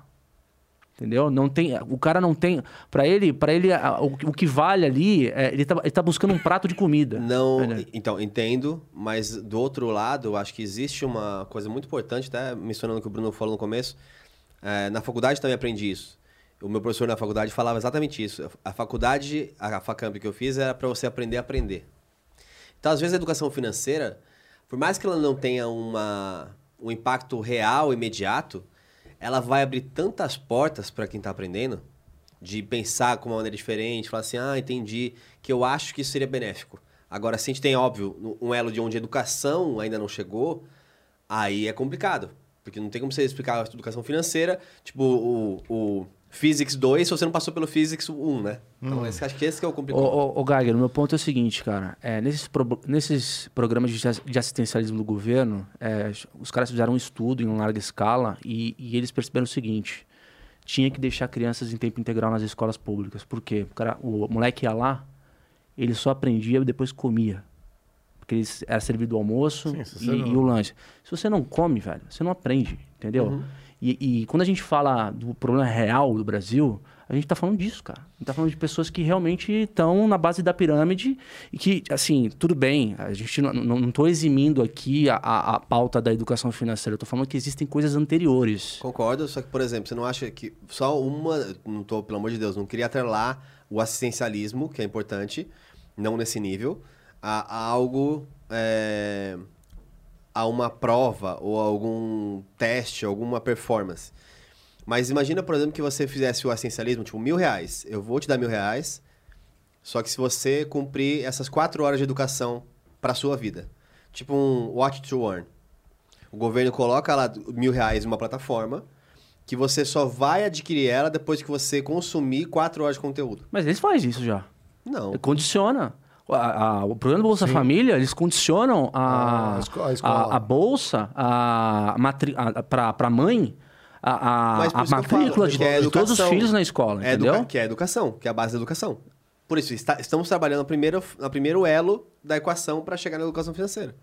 [0.95, 1.29] Entendeu?
[1.29, 4.83] Não tem, o cara não tem, Pra ele, para ele a- o, o que vale
[4.83, 7.19] ali, é, ele, tá, ele tá buscando um prato de comida.
[7.19, 7.85] Não, Olha.
[7.93, 12.55] então, entendo, mas do outro lado, eu acho que existe uma coisa muito importante, até
[12.55, 13.95] mencionando o que o Bruno falou no começo.
[14.61, 16.17] É, na faculdade também aprendi isso.
[16.61, 18.49] O meu professor na faculdade falava exatamente isso.
[18.65, 21.87] A faculdade, a FACAMP que eu fiz, era para você aprender a aprender.
[22.79, 24.19] Então, às vezes, a educação financeira,
[24.67, 28.63] por mais que ela não tenha uma, um impacto real, imediato,
[29.19, 31.81] ela vai abrir tantas portas para quem está aprendendo,
[32.41, 36.11] de pensar com uma maneira diferente, falar assim, ah, entendi, que eu acho que isso
[36.11, 36.79] seria benéfico.
[37.09, 40.65] Agora, se a gente tem, óbvio, um elo de onde a educação ainda não chegou,
[41.27, 42.31] aí é complicado.
[42.67, 47.11] Porque não tem como você explicar a educação financeira, tipo o, o Physics 2, se
[47.11, 48.59] você não passou pelo Physics 1, né?
[48.81, 50.03] Então, esse- acho que esse que é o Ô, complicado.
[50.03, 51.97] ô, ô Geiger, o meu ponto é o seguinte, cara.
[52.01, 56.91] É, nesses, pro- nesses programas de, as- de assistencialismo do governo, é, os caras fizeram
[56.91, 60.05] um estudo em larga escala e, e eles perceberam o seguinte:
[60.65, 63.23] tinha que deixar crianças em tempo integral nas escolas públicas.
[63.23, 63.65] Por quê?
[63.71, 65.05] O, cara, o moleque ia lá,
[65.77, 67.41] ele só aprendia e depois comia.
[68.27, 70.73] Porque ele s- era servido o almoço Sim, e, não- e o lanche.
[71.01, 73.41] Se você não come, velho, você não aprende, entendeu?
[73.81, 77.57] E, e quando a gente fala do problema real do Brasil, a gente tá falando
[77.57, 78.01] disso, cara.
[78.01, 81.17] A gente tá falando de pessoas que realmente estão na base da pirâmide
[81.53, 85.55] e que, assim, tudo bem, a gente não, não, não tô eximindo aqui a, a,
[85.55, 88.77] a pauta da educação financeira, eu tô falando que existem coisas anteriores.
[88.81, 91.55] Concordo, só que, por exemplo, você não acha que só uma.
[91.65, 95.47] Não tô, pelo amor de Deus, não queria atrelar o assistencialismo, que é importante,
[95.95, 96.81] não nesse nível,
[97.21, 98.27] a, a algo.
[98.49, 99.37] é,
[100.37, 104.11] a uma prova ou algum teste, alguma performance.
[104.85, 107.83] Mas imagina, por exemplo, que você fizesse o assistencialismo, tipo, mil reais.
[107.89, 109.01] Eu vou te dar mil reais,
[109.81, 112.63] só que se você cumprir essas quatro horas de educação
[113.01, 113.67] para sua vida.
[114.13, 115.47] Tipo um Watch to Earn.
[116.31, 118.85] O governo coloca lá mil reais em uma plataforma
[119.43, 123.47] que você só vai adquirir ela depois que você consumir quatro horas de conteúdo.
[123.49, 124.45] Mas eles fazem isso já.
[124.85, 125.17] Não.
[125.17, 125.95] Condiciona.
[126.29, 127.53] A- a- o programa do Bolsa Sim.
[127.53, 133.55] Família, eles condicionam a, A esco- a a, a bolsa a, matri, a, mãe
[134.03, 137.01] a, a, a eu falo, matrícula de, que é de todos os filhos na escola,
[137.05, 137.33] É entendeu?
[137.35, 138.97] educa- que é a educação, que é a base da educação.
[139.47, 143.23] Por isso, está- estamos trabalhando no primeiro, no primeiro elo da equação para chegar na
[143.23, 143.95] educação financeira.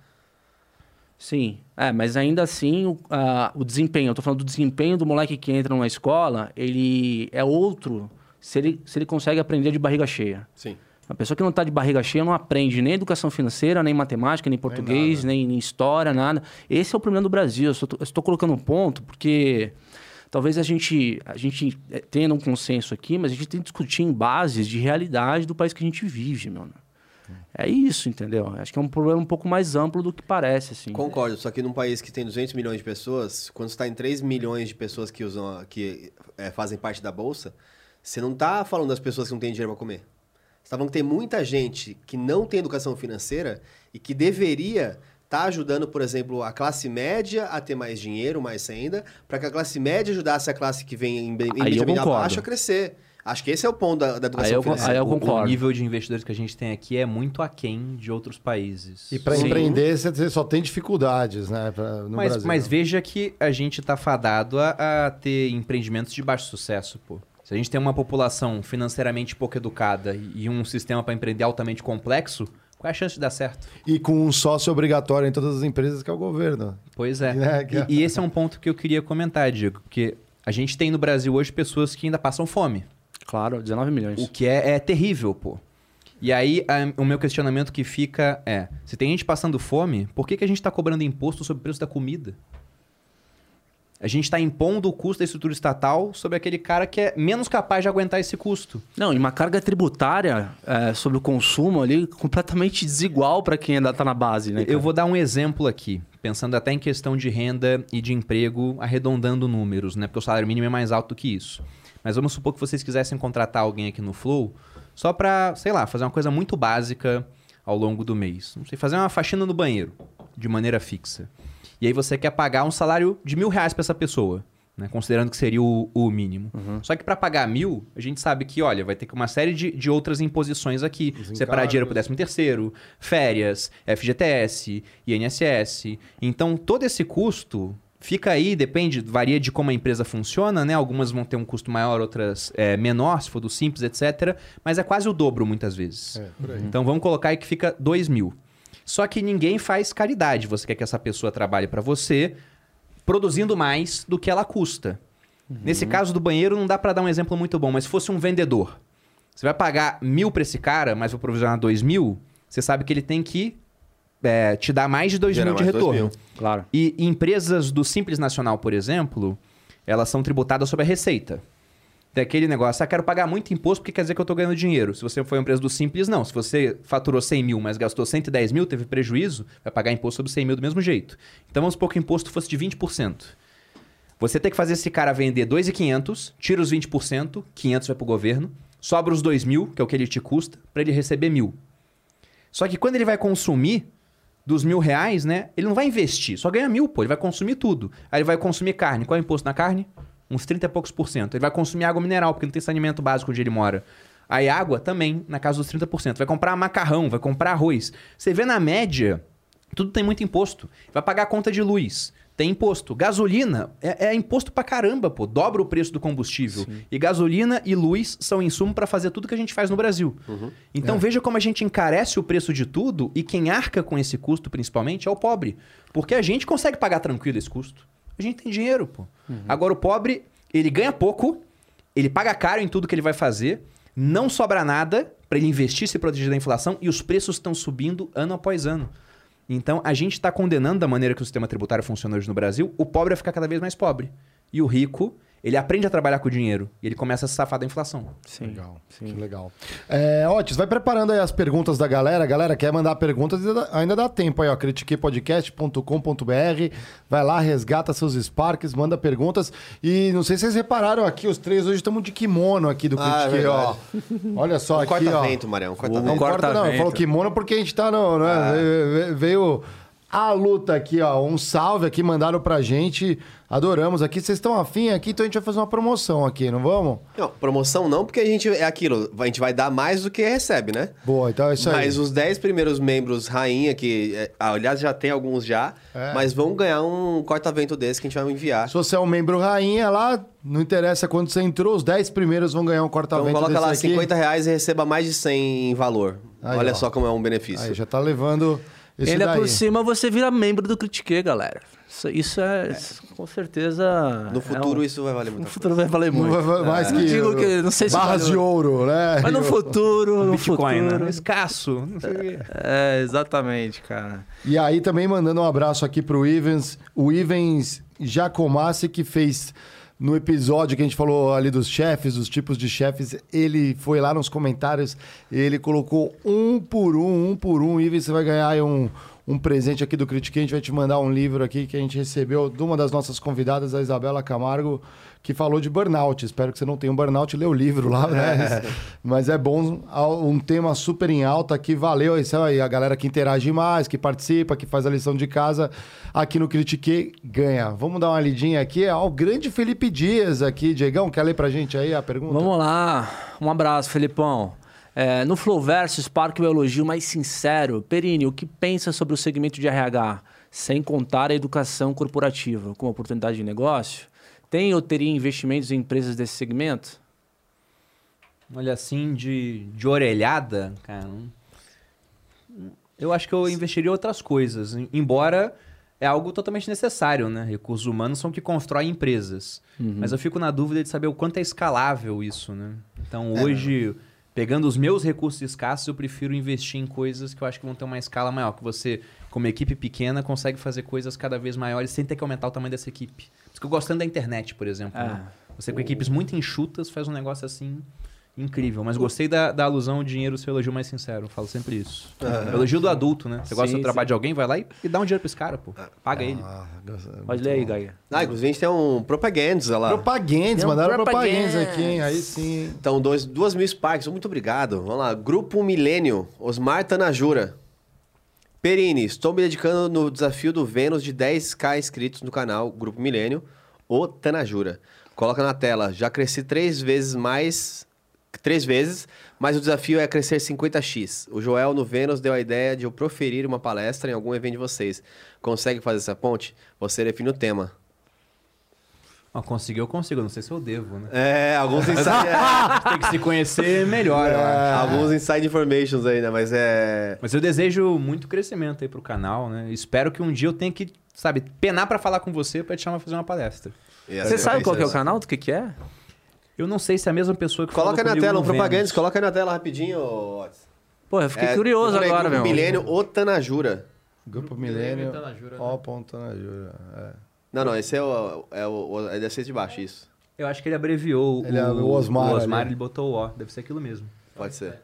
[1.19, 5.07] Sim, é, mas ainda assim o, a- o desempenho, eu tô falando do desempenho do
[5.07, 8.11] moleque que entra numa escola, ele é outro
[8.41, 10.47] se ele, se ele consegue aprender de barriga cheia.
[10.55, 10.77] Sim.
[11.09, 14.49] A pessoa que não está de barriga cheia não aprende nem educação financeira, nem matemática,
[14.49, 16.43] nem português, nem, nem história, nada.
[16.69, 17.73] Esse é o problema do Brasil.
[17.73, 19.73] Eu estou colocando um ponto porque
[20.31, 23.65] talvez a gente, a gente eh, tenha um consenso aqui, mas a gente tem que
[23.65, 26.69] discutir em bases de realidade do país que a gente vive, meu.
[27.57, 28.53] É isso, entendeu?
[28.59, 30.93] Acho que é um problema um pouco mais amplo do que parece, assim.
[30.93, 33.95] Concordo, só que num país que tem 200 milhões de pessoas, quando você está em
[33.95, 37.55] 3 milhões de pessoas que usam, que eh, fazem parte da bolsa,
[38.03, 40.03] você não está falando das pessoas que não têm dinheiro para comer.
[40.65, 43.61] Você está falando que tem muita gente que não tem educação financeira
[43.93, 48.41] e que deveria estar tá ajudando, por exemplo, a classe média a ter mais dinheiro,
[48.41, 52.39] mais renda, para que a classe média ajudasse a classe que vem em, em acho
[52.39, 52.97] a crescer.
[53.23, 54.93] Acho que esse é o ponto da, da educação Aí eu- financeira.
[54.93, 55.43] aí eu O- concordo.
[55.45, 59.11] O nível de investidores que a gente tem aqui é muito aquém de outros países.
[59.13, 61.71] E para empreender, você- só tem dificuldades, né?
[61.73, 62.47] pra- no mas, Brasil.
[62.47, 67.19] mas veja que a gente tá fadado a, a ter empreendimentos de baixo sucesso, pô.
[67.45, 71.83] Se a gente tem uma população financeiramente pouco educada e um sistema para empreender altamente
[71.83, 72.47] complexo,
[72.79, 73.69] qual é a chance de dar certo?
[73.87, 76.79] E com um sócio obrigatório em todas as empresas, que é o governo.
[76.97, 77.33] Pois é.
[77.61, 80.51] É, que- E, e esse é um ponto que eu queria comentar, Diego, porque a
[80.51, 82.85] gente tem no Brasil hoje pessoas que ainda passam fome.
[83.27, 84.23] Claro, 19 milhões.
[84.23, 85.59] O que é, é terrível, pô.
[86.23, 90.27] E aí, a- o meu questionamento que fica é: se tem gente passando fome, por
[90.27, 92.35] que, que a gente está cobrando imposto sobre o preço da comida?
[94.01, 97.49] A gente está impondo o custo da estrutura estatal sobre aquele cara que é menos
[97.49, 98.83] capaz de aguentar esse custo.
[98.97, 103.95] Não, e uma carga tributária é, sobre o consumo ali completamente desigual para quem ainda
[103.95, 104.65] tá na base, né?
[104.67, 108.77] Eu vou dar um exemplo aqui, pensando até em questão de renda e de emprego,
[108.81, 110.07] arredondando números, né?
[110.07, 111.63] Porque o salário mínimo é mais alto do que isso.
[112.03, 114.55] Mas vamos supor que vocês quisessem contratar alguém aqui no Flow
[114.95, 117.27] só para, sei lá, fazer uma coisa muito básica
[117.65, 118.55] ao longo do mês.
[118.57, 119.93] Não sei, fazer uma faxina no banheiro
[120.37, 121.29] de maneira fixa.
[121.81, 124.45] E aí você quer pagar um salário de mil reais para essa pessoa.
[124.77, 126.51] Né, considerando que seria o, o mínimo.
[126.83, 129.55] Só que para pagar mil, a gente sabe que, olha, vai ter que uma série
[129.55, 131.15] de, de outras imposições aqui.
[131.33, 135.97] Separar dinheiro para 13 terceiro, férias, FGTS, INSS.
[136.21, 140.75] Então, todo esse custo fica aí, depende, varia de como a empresa funciona, né?
[140.75, 144.37] Algumas vão ter um custo maior, outras é, menor, se for do Simples, etc.
[144.65, 146.17] Mas é quase o dobro muitas vezes.
[146.17, 146.29] É.
[146.59, 148.35] Então, vamos colocar aí que fica 2 mil.
[148.85, 150.47] Só que ninguém faz caridade.
[150.47, 152.37] Você quer que essa pessoa trabalhe para você
[153.07, 155.01] produzindo mais do que ela custa.
[155.49, 158.11] Nesse caso do banheiro, não dá para dar um exemplo muito bom, mas se fosse
[158.11, 158.81] um vendedor,
[159.35, 162.93] você vai pagar mil para esse cara, mas vai provisionar dois mil, você sabe que
[162.93, 163.57] ele tem que
[164.23, 165.93] é, te dar mais de dois Gerar mil de retorno.
[165.93, 166.11] mil.
[166.37, 166.65] Claro.
[166.73, 169.39] E empresas do Simples Nacional, por exemplo,
[169.87, 171.43] elas são tributadas sobre a receita.
[172.15, 174.55] Tem aquele negócio, ah, quero pagar muito imposto porque quer dizer que eu estou ganhando
[174.55, 174.95] dinheiro.
[174.95, 176.25] Se você foi uma empresa do Simples, não.
[176.25, 180.31] Se você faturou 100 mil, mas gastou 110 mil, teve prejuízo, vai pagar imposto sobre
[180.31, 181.19] 100 mil do mesmo jeito.
[181.51, 183.25] Então vamos supor que o imposto fosse de 20%.
[184.21, 188.53] Você tem que fazer esse cara vender 2,500, tira os 20%, 500 vai pro governo,
[188.81, 191.53] sobra os 2 mil, que é o que ele te custa, para ele receber mil.
[192.53, 193.89] Só que quando ele vai consumir
[194.47, 195.51] dos mil reais, né?
[195.57, 197.03] Ele não vai investir, só ganha mil, pô.
[197.03, 197.91] Ele vai consumir tudo.
[198.13, 199.05] Aí ele vai consumir carne.
[199.05, 199.89] Qual é o imposto na carne?
[200.31, 201.35] Uns 30 e poucos por cento.
[201.35, 203.85] Ele vai consumir água mineral, porque não tem saneamento básico onde ele mora.
[204.29, 206.19] Aí água também, na casa dos 30%.
[206.19, 207.93] Vai comprar macarrão, vai comprar arroz.
[208.17, 209.23] Você vê na média,
[209.75, 210.69] tudo tem muito imposto.
[210.93, 212.13] Vai pagar a conta de luz.
[212.37, 212.97] Tem imposto.
[212.97, 215.25] Gasolina é, é imposto pra caramba, pô.
[215.25, 216.67] Dobra o preço do combustível.
[216.91, 220.17] E gasolina e luz são insumo pra fazer tudo que a gente faz no Brasil.
[220.75, 224.19] Então veja como a gente encarece o preço de tudo e quem arca com esse
[224.19, 225.57] custo, principalmente, é o pobre.
[225.93, 227.87] Porque a gente consegue pagar tranquilo esse custo.
[228.19, 229.07] A gente tem dinheiro, pô.
[229.49, 231.43] Agora o pobre, ele ganha pouco,
[231.95, 233.63] ele paga caro em tudo que ele vai fazer,
[233.97, 237.55] não sobra nada pra ele investir e se proteger da inflação e os preços estão
[237.55, 238.89] subindo ano após ano.
[239.49, 242.75] Então a gente está condenando da maneira que o sistema tributário funciona hoje no Brasil,
[242.79, 244.11] o pobre a ficar cada vez mais pobre.
[244.53, 247.35] E o rico, ele aprende a trabalhar com o dinheiro e ele começa a se
[247.35, 248.07] safar da inflação.
[248.27, 248.47] Sim.
[248.47, 249.05] Legal, Sim.
[249.05, 249.53] que legal.
[249.89, 252.25] É, Otis, vai preparando aí as perguntas da galera.
[252.27, 253.41] Galera, quer mandar perguntas?
[253.73, 254.57] Ainda dá- tempo aí, ó.
[254.57, 256.75] critiquepodcast.com.br.
[257.09, 259.53] Vai lá, resgata seus Sparks, manda perguntas.
[259.83, 262.97] E não sei se vocês repararam aqui, os três hoje estamos de kimono aqui do
[262.99, 263.75] Ah, é ó.
[264.37, 264.99] Olha só Um aqui, ó.
[265.11, 265.73] corta-vento, Marião.
[265.73, 266.19] Um Não, corta-vento.
[266.19, 268.19] corta não, eu falo kimono porque a gente tá no.
[268.19, 269.63] Né, veio- Veio
[270.11, 271.21] a luta aqui, ó.
[271.23, 273.19] Um salve aqui, mandaram pra gente.
[273.55, 274.21] Adoramos aqui.
[274.21, 276.99] Vocês estão afim aqui, então a gente vai fazer uma promoção aqui, não vamos?
[277.17, 279.09] Não, promoção não, porque a gente é aquilo.
[279.17, 280.89] A gente vai dar mais do que recebe, né?
[281.05, 281.77] Boa, então é isso aí.
[281.77, 286.13] Mas os 10 primeiros membros rainha, que é, aliás já tem alguns já, É.
[286.13, 288.67] mas vão ganhar um corta-vento desse que a gente vai enviar.
[288.67, 292.53] Se você é um membro rainha lá, não interessa quando você entrou, os 10 primeiros
[292.53, 293.89] vão ganhar um Então corta-vento coloca desse lá aqui.
[293.89, 296.19] 50 reais e receba mais de 100 em valor.
[296.43, 296.75] Aí, Olha ó.
[296.75, 297.65] só como é um benefício.
[297.69, 298.61] Aí já tá levando
[298.99, 299.39] esse Ainda daí.
[299.39, 301.61] por cima você vira membro do Critique, galera.
[301.89, 302.77] Isso, isso é,
[303.17, 304.29] com certeza.
[304.33, 305.51] No futuro é um- isso vai valer No muito.
[305.51, 306.33] futuro vai valer muito.
[306.33, 309.21] vai- vai- mais Não que, digo que- não sei se barras vale- de ouro, né?
[309.23, 311.05] Mas no futuro, no Bitcoin, futuro.
[311.05, 311.11] né?
[311.11, 311.87] Escasso.
[311.89, 312.39] Não sei o quê.
[312.53, 314.27] É, exatamente, cara.
[314.45, 319.55] E aí também mandando um abraço aqui pro Ivens, o Ivens Jacomassi que fez
[320.05, 324.03] no episódio que a gente falou ali dos chefes, dos tipos de chefes, ele foi
[324.03, 324.95] lá nos comentários,
[325.33, 328.91] ele colocou um por um, um por um, Ivens, você vai ganhar um,
[329.27, 330.39] um presente aqui do Critique.
[330.39, 332.93] A gente vai te mandar um livro aqui que a gente recebeu de uma das
[332.93, 334.83] nossas convidadas, a Isabela Camargo,
[335.25, 336.23] que falou de burnout.
[336.23, 338.63] Espero que você não tenha um burnout, lê o livro lá, né?
[339.03, 339.81] Mas é bom,
[340.23, 342.19] um tema super em alta que valeu.
[342.19, 345.71] Isso aí, a galera que interage mais, que participa, que faz a lição de casa
[346.13, 347.71] aqui no Critique ganha.
[347.71, 348.87] Vamos dar uma lidinha aqui.
[348.87, 350.75] Ó, o grande Felipe Dias aqui.
[350.75, 352.35] Diegão, quer ler pra gente aí a pergunta?
[352.35, 353.11] Vamos lá.
[353.41, 354.53] Um abraço, Felipão.
[354.95, 357.81] É, no Flowverso, Spark o elogio mais sincero.
[357.81, 360.21] Perini, o que pensa sobre o segmento de RH,
[360.51, 364.13] sem contar a educação corporativa como oportunidade de negócio?
[364.55, 367.01] Tem ou teria investimentos em empresas desse segmento?
[368.55, 371.11] Olha, assim, de, de orelhada, cara.
[372.97, 374.77] Eu acho que eu investiria em outras coisas.
[374.93, 375.57] Embora
[376.01, 377.43] é algo totalmente necessário, né?
[377.43, 379.61] Recursos humanos são que constroem empresas.
[379.81, 379.97] Uhum.
[379.99, 382.75] Mas eu fico na dúvida de saber o quanto é escalável isso, né?
[383.01, 383.97] Então, hoje...
[384.11, 387.65] É Pegando os meus recursos escassos, eu prefiro investir em coisas que eu acho que
[387.65, 388.51] vão ter uma escala maior.
[388.51, 389.01] Que você,
[389.31, 392.73] como equipe pequena, consegue fazer coisas cada vez maiores sem ter que aumentar o tamanho
[392.73, 393.31] dessa equipe.
[393.69, 395.01] Gosto tanto da internet, por exemplo.
[395.01, 395.27] Né?
[395.59, 397.83] Você com equipes muito enxutas faz um negócio assim
[398.37, 398.83] incrível.
[398.83, 401.27] Mas gostei da, da alusão ao dinheiro, seu elogio mais sincero.
[401.27, 402.13] Eu falo sempre isso.
[402.21, 402.55] É.
[402.55, 403.41] Elogio do adulto, né?
[403.45, 404.09] Você gosta do trabalho sim.
[404.09, 405.73] de alguém, vai lá e, e, dá um dinheiro pra esse cara, pô.
[406.03, 406.43] Paga ah, ele.
[407.25, 407.95] Pode ler aí, Gaia.
[408.11, 409.91] Ah, inclusive a gente tem um Propagandas lá.
[409.91, 412.03] Propagandas, um mandaram Propagandas aqui, hein?
[412.03, 412.73] Aí sim.
[412.79, 414.81] Então, dois, duas mil Sparks, muito obrigado.
[414.83, 415.15] Vamos lá.
[415.15, 417.57] Grupo Milênio, Osmar Tanajura.
[418.65, 423.45] Perini, estou me dedicando no desafio do Vênus de 10k inscritos no canal Grupo Milênio,
[423.87, 424.81] o Tanajura.
[425.15, 427.87] Coloca na tela, já cresci três vezes mais
[428.43, 429.07] três vezes,
[429.39, 431.29] mas o desafio é crescer 50x.
[431.31, 434.53] O Joel no Vênus deu a ideia de eu proferir uma palestra em algum evento
[434.53, 435.03] de vocês.
[435.43, 436.57] Consegue fazer essa ponte?
[436.81, 437.71] Você define o tema.
[439.43, 441.09] Conseguir eu consigo, não sei se eu devo, né?
[441.13, 442.09] É, alguns inside...
[442.89, 446.31] Tem que se conhecer melhor, é, Alguns inside informations aí, né?
[446.31, 447.19] Mas é...
[447.21, 449.71] Mas eu desejo muito crescimento aí pro canal, né?
[449.71, 452.83] Espero que um dia eu tenha que, sabe, penar para falar com você para te
[452.83, 453.73] chamar pra fazer uma palestra.
[454.09, 455.19] Você sabe qual é o canal?
[455.19, 455.75] Do que que é?
[456.57, 459.21] Eu não sei se é a mesma pessoa que Coloca na tela, um propaganda, coloca
[459.21, 460.69] na tela rapidinho, Otis.
[461.11, 462.43] Pô, eu fiquei é, curioso agora, meu.
[462.43, 463.87] Milênio Otanajura.
[464.27, 465.13] Grupo Milênio O.
[465.13, 466.75] Tanajura.
[466.97, 467.24] É.
[467.55, 470.11] Não, não, esse é o, é o, é deve ser de baixo, isso.
[470.37, 472.33] Eu acho que ele abreviou ele é o, é o Osmar.
[472.33, 472.71] O Osmar, ali.
[472.71, 473.29] ele botou o O.
[473.29, 474.11] Deve ser aquilo mesmo.
[474.35, 474.81] Pode ser.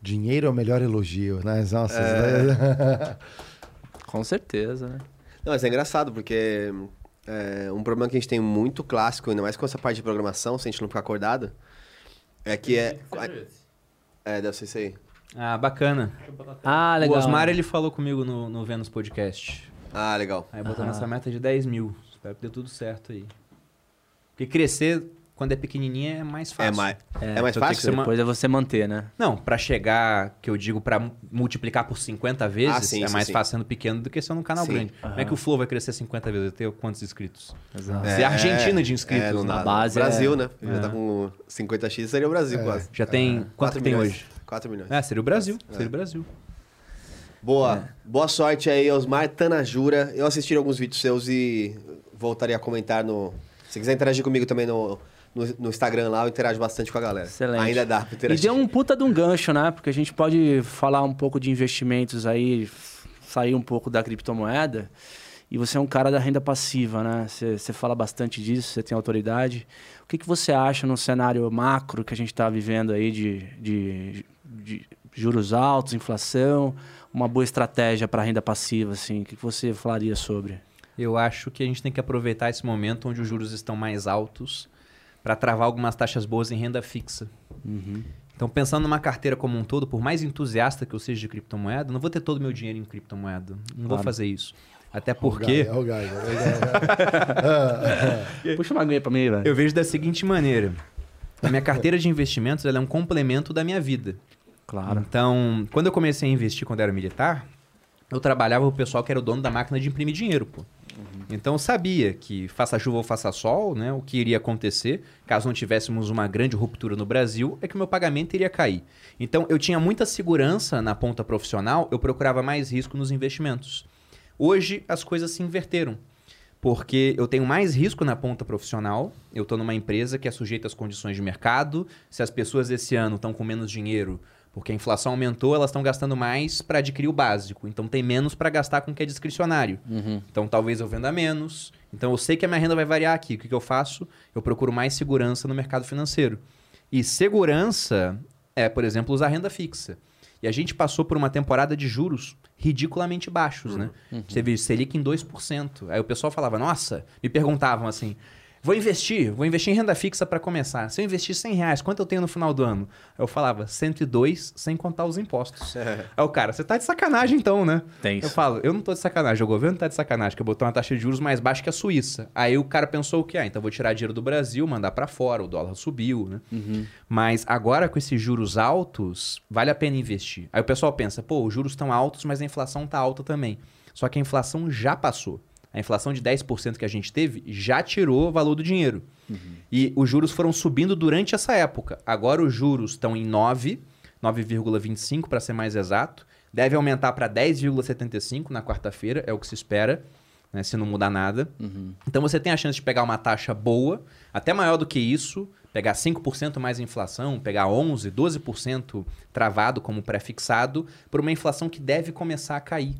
[0.00, 1.62] Dinheiro é o melhor elogio, né?
[1.70, 3.16] Nossa, é...
[4.08, 4.98] Com certeza, né?
[5.44, 6.72] Não, mas é engraçado, porque
[7.26, 10.02] é, um problema que a gente tem muito clássico, ainda mais com essa parte de
[10.02, 11.52] programação, se a gente não ficar acordado,
[12.46, 12.98] é que é.
[14.24, 14.94] É, deve ser isso aí.
[15.36, 16.14] Ah, bacana.
[16.62, 17.16] Ah, legal.
[17.16, 19.73] O Osmar ele falou comigo no, no Vênus Podcast.
[19.94, 20.48] Ah, legal.
[20.52, 21.94] Aí botando essa meta de 10 mil.
[22.10, 23.24] Espero que dê tudo certo aí.
[24.32, 25.04] Porque crescer
[25.36, 26.72] quando é pequenininha é mais fácil.
[26.72, 27.92] É mais, é, é mais fácil?
[27.92, 28.02] Uma...
[28.02, 29.06] Depois é você manter, né?
[29.18, 33.12] Não, para chegar, que eu digo, para multiplicar por 50 vezes, ah, sim, é sim,
[33.12, 33.32] mais sim.
[33.32, 34.92] fácil sendo pequeno do que sendo um canal grande.
[35.02, 35.10] Uhum.
[35.10, 36.52] Como é que o Flow vai crescer 50 vezes?
[36.52, 37.54] Ter quantos inscritos?
[37.76, 38.06] Exato.
[38.06, 39.42] É, Argentina de inscritos.
[39.42, 39.94] É, na base.
[39.96, 40.36] Brasil, é...
[40.36, 40.50] né?
[40.62, 42.62] Já tá com 50x, seria o Brasil é.
[42.62, 42.88] quase.
[42.92, 43.46] Já tem.
[43.56, 44.24] Quanto tem hoje?
[44.46, 44.90] 4 milhões.
[44.90, 45.58] É, seria o Brasil.
[45.70, 46.24] Seria o Brasil.
[47.44, 47.90] Boa.
[48.02, 50.10] Boa sorte aí, Osmar Tanajura.
[50.14, 51.76] Eu assisti alguns vídeos seus e
[52.14, 53.34] voltaria a comentar no.
[53.68, 54.98] Se quiser interagir comigo também no
[55.34, 57.26] no, no, Instagram lá, eu interajo bastante com a galera.
[57.26, 57.60] Excelente.
[57.60, 58.42] Ainda dá pra interagir.
[58.44, 59.70] E deu um puta de um gancho, né?
[59.72, 62.70] Porque a gente pode falar um pouco de investimentos aí,
[63.26, 64.90] sair um pouco da criptomoeda.
[65.50, 67.26] E você é um cara da renda passiva, né?
[67.28, 69.66] Você, você fala bastante disso, você tem autoridade.
[70.02, 73.40] O que, que você acha no cenário macro que a gente está vivendo aí de,
[73.60, 76.74] de, de, juros altos, inflação,
[77.14, 79.22] uma boa estratégia para renda passiva, assim?
[79.22, 80.58] O que, você falaria sobre?
[80.98, 84.08] Eu acho que a gente tem que aproveitar esse momento onde os juros estão mais
[84.08, 84.68] altos
[85.22, 87.30] para travar algumas taxas boas em renda fixa.
[87.64, 88.02] Uhum.
[88.34, 91.92] Então, pensando numa carteira como um todo, por mais entusiasta que eu seja de criptomoeda,
[91.92, 93.54] não vou ter todo o meu dinheiro em criptomoeda.
[93.54, 93.88] Não claro.
[93.88, 94.52] vou fazer isso.
[94.92, 95.66] Até porque.
[95.68, 96.10] É o Gai,
[98.56, 99.46] Puxa uma aguinha para mim, velho.
[99.46, 100.72] Eu vejo da seguinte maneira:
[101.40, 104.16] a minha carteira de investimentos é um complemento da minha vida.
[104.66, 105.00] Claro.
[105.00, 107.46] Então, quando eu comecei a investir quando eu era militar,
[108.10, 110.62] eu trabalhava com o pessoal que era o dono da máquina de imprimir dinheiro, pô.
[110.96, 111.24] Uhum.
[111.30, 115.48] Então eu sabia que faça chuva ou faça sol, né, o que iria acontecer, caso
[115.48, 118.84] não tivéssemos uma grande ruptura no Brasil, é que o meu pagamento iria cair.
[119.18, 123.84] Então eu tinha muita segurança na ponta profissional, eu procurava mais risco nos investimentos.
[124.38, 125.98] Hoje as coisas se inverteram.
[126.60, 130.66] Porque eu tenho mais risco na ponta profissional, eu estou numa empresa que é sujeita
[130.66, 131.86] às condições de mercado.
[132.08, 134.18] Se as pessoas esse ano estão com menos dinheiro,
[134.54, 137.66] porque a inflação aumentou, elas estão gastando mais para adquirir o básico.
[137.66, 139.80] Então tem menos para gastar com o que é discricionário.
[139.90, 140.22] Uhum.
[140.30, 141.72] Então talvez eu venda menos.
[141.92, 143.34] Então eu sei que a minha renda vai variar aqui.
[143.34, 144.06] O que, que eu faço?
[144.32, 146.38] Eu procuro mais segurança no mercado financeiro.
[146.90, 148.16] E segurança
[148.54, 149.98] é, por exemplo, usar renda fixa.
[150.40, 153.90] E a gente passou por uma temporada de juros ridiculamente baixos, né?
[154.28, 155.88] Você vê Selic em 2%.
[155.88, 158.14] Aí o pessoal falava, nossa, me perguntavam assim,
[158.64, 160.88] vou investir, vou investir em renda fixa para começar.
[160.88, 162.88] Se eu investir 100 reais, quanto eu tenho no final do ano?
[163.18, 165.76] Eu falava, 102 sem contar os impostos.
[166.16, 167.82] Aí o cara, você tá de sacanagem então, né?
[168.00, 168.30] Tem Eu isso.
[168.34, 170.72] falo, eu não tô de sacanagem, o governo tá de sacanagem, que eu botou uma
[170.72, 172.30] taxa de juros mais baixa que a Suíça.
[172.34, 173.36] Aí o cara pensou o quê?
[173.36, 176.40] Ah, então vou tirar dinheiro do Brasil, mandar para fora, o dólar subiu, né?
[177.08, 180.48] Mas agora com esses juros altos, vale a pena investir.
[180.52, 183.58] Aí o pessoal pensa, pô, os juros estão altos, mas a inflação tá alta também.
[183.92, 185.40] Só que a inflação já passou.
[185.74, 189.02] A inflação de 10% que a gente teve já tirou o valor do dinheiro.
[189.72, 191.98] E os juros foram subindo durante essa época.
[192.06, 193.80] Agora os juros estão em 9,
[194.22, 196.24] 9,25 para ser mais exato.
[196.52, 200.04] Deve aumentar para 10,75 na quarta-feira, é o que se espera,
[200.52, 201.48] né, se não mudar nada.
[202.06, 205.48] Então você tem a chance de pegar uma taxa boa, até maior do que isso,
[205.72, 212.12] pegar 5% mais inflação, pegar 11, 12% travado como pré-fixado, por uma inflação que deve
[212.12, 212.94] começar a cair.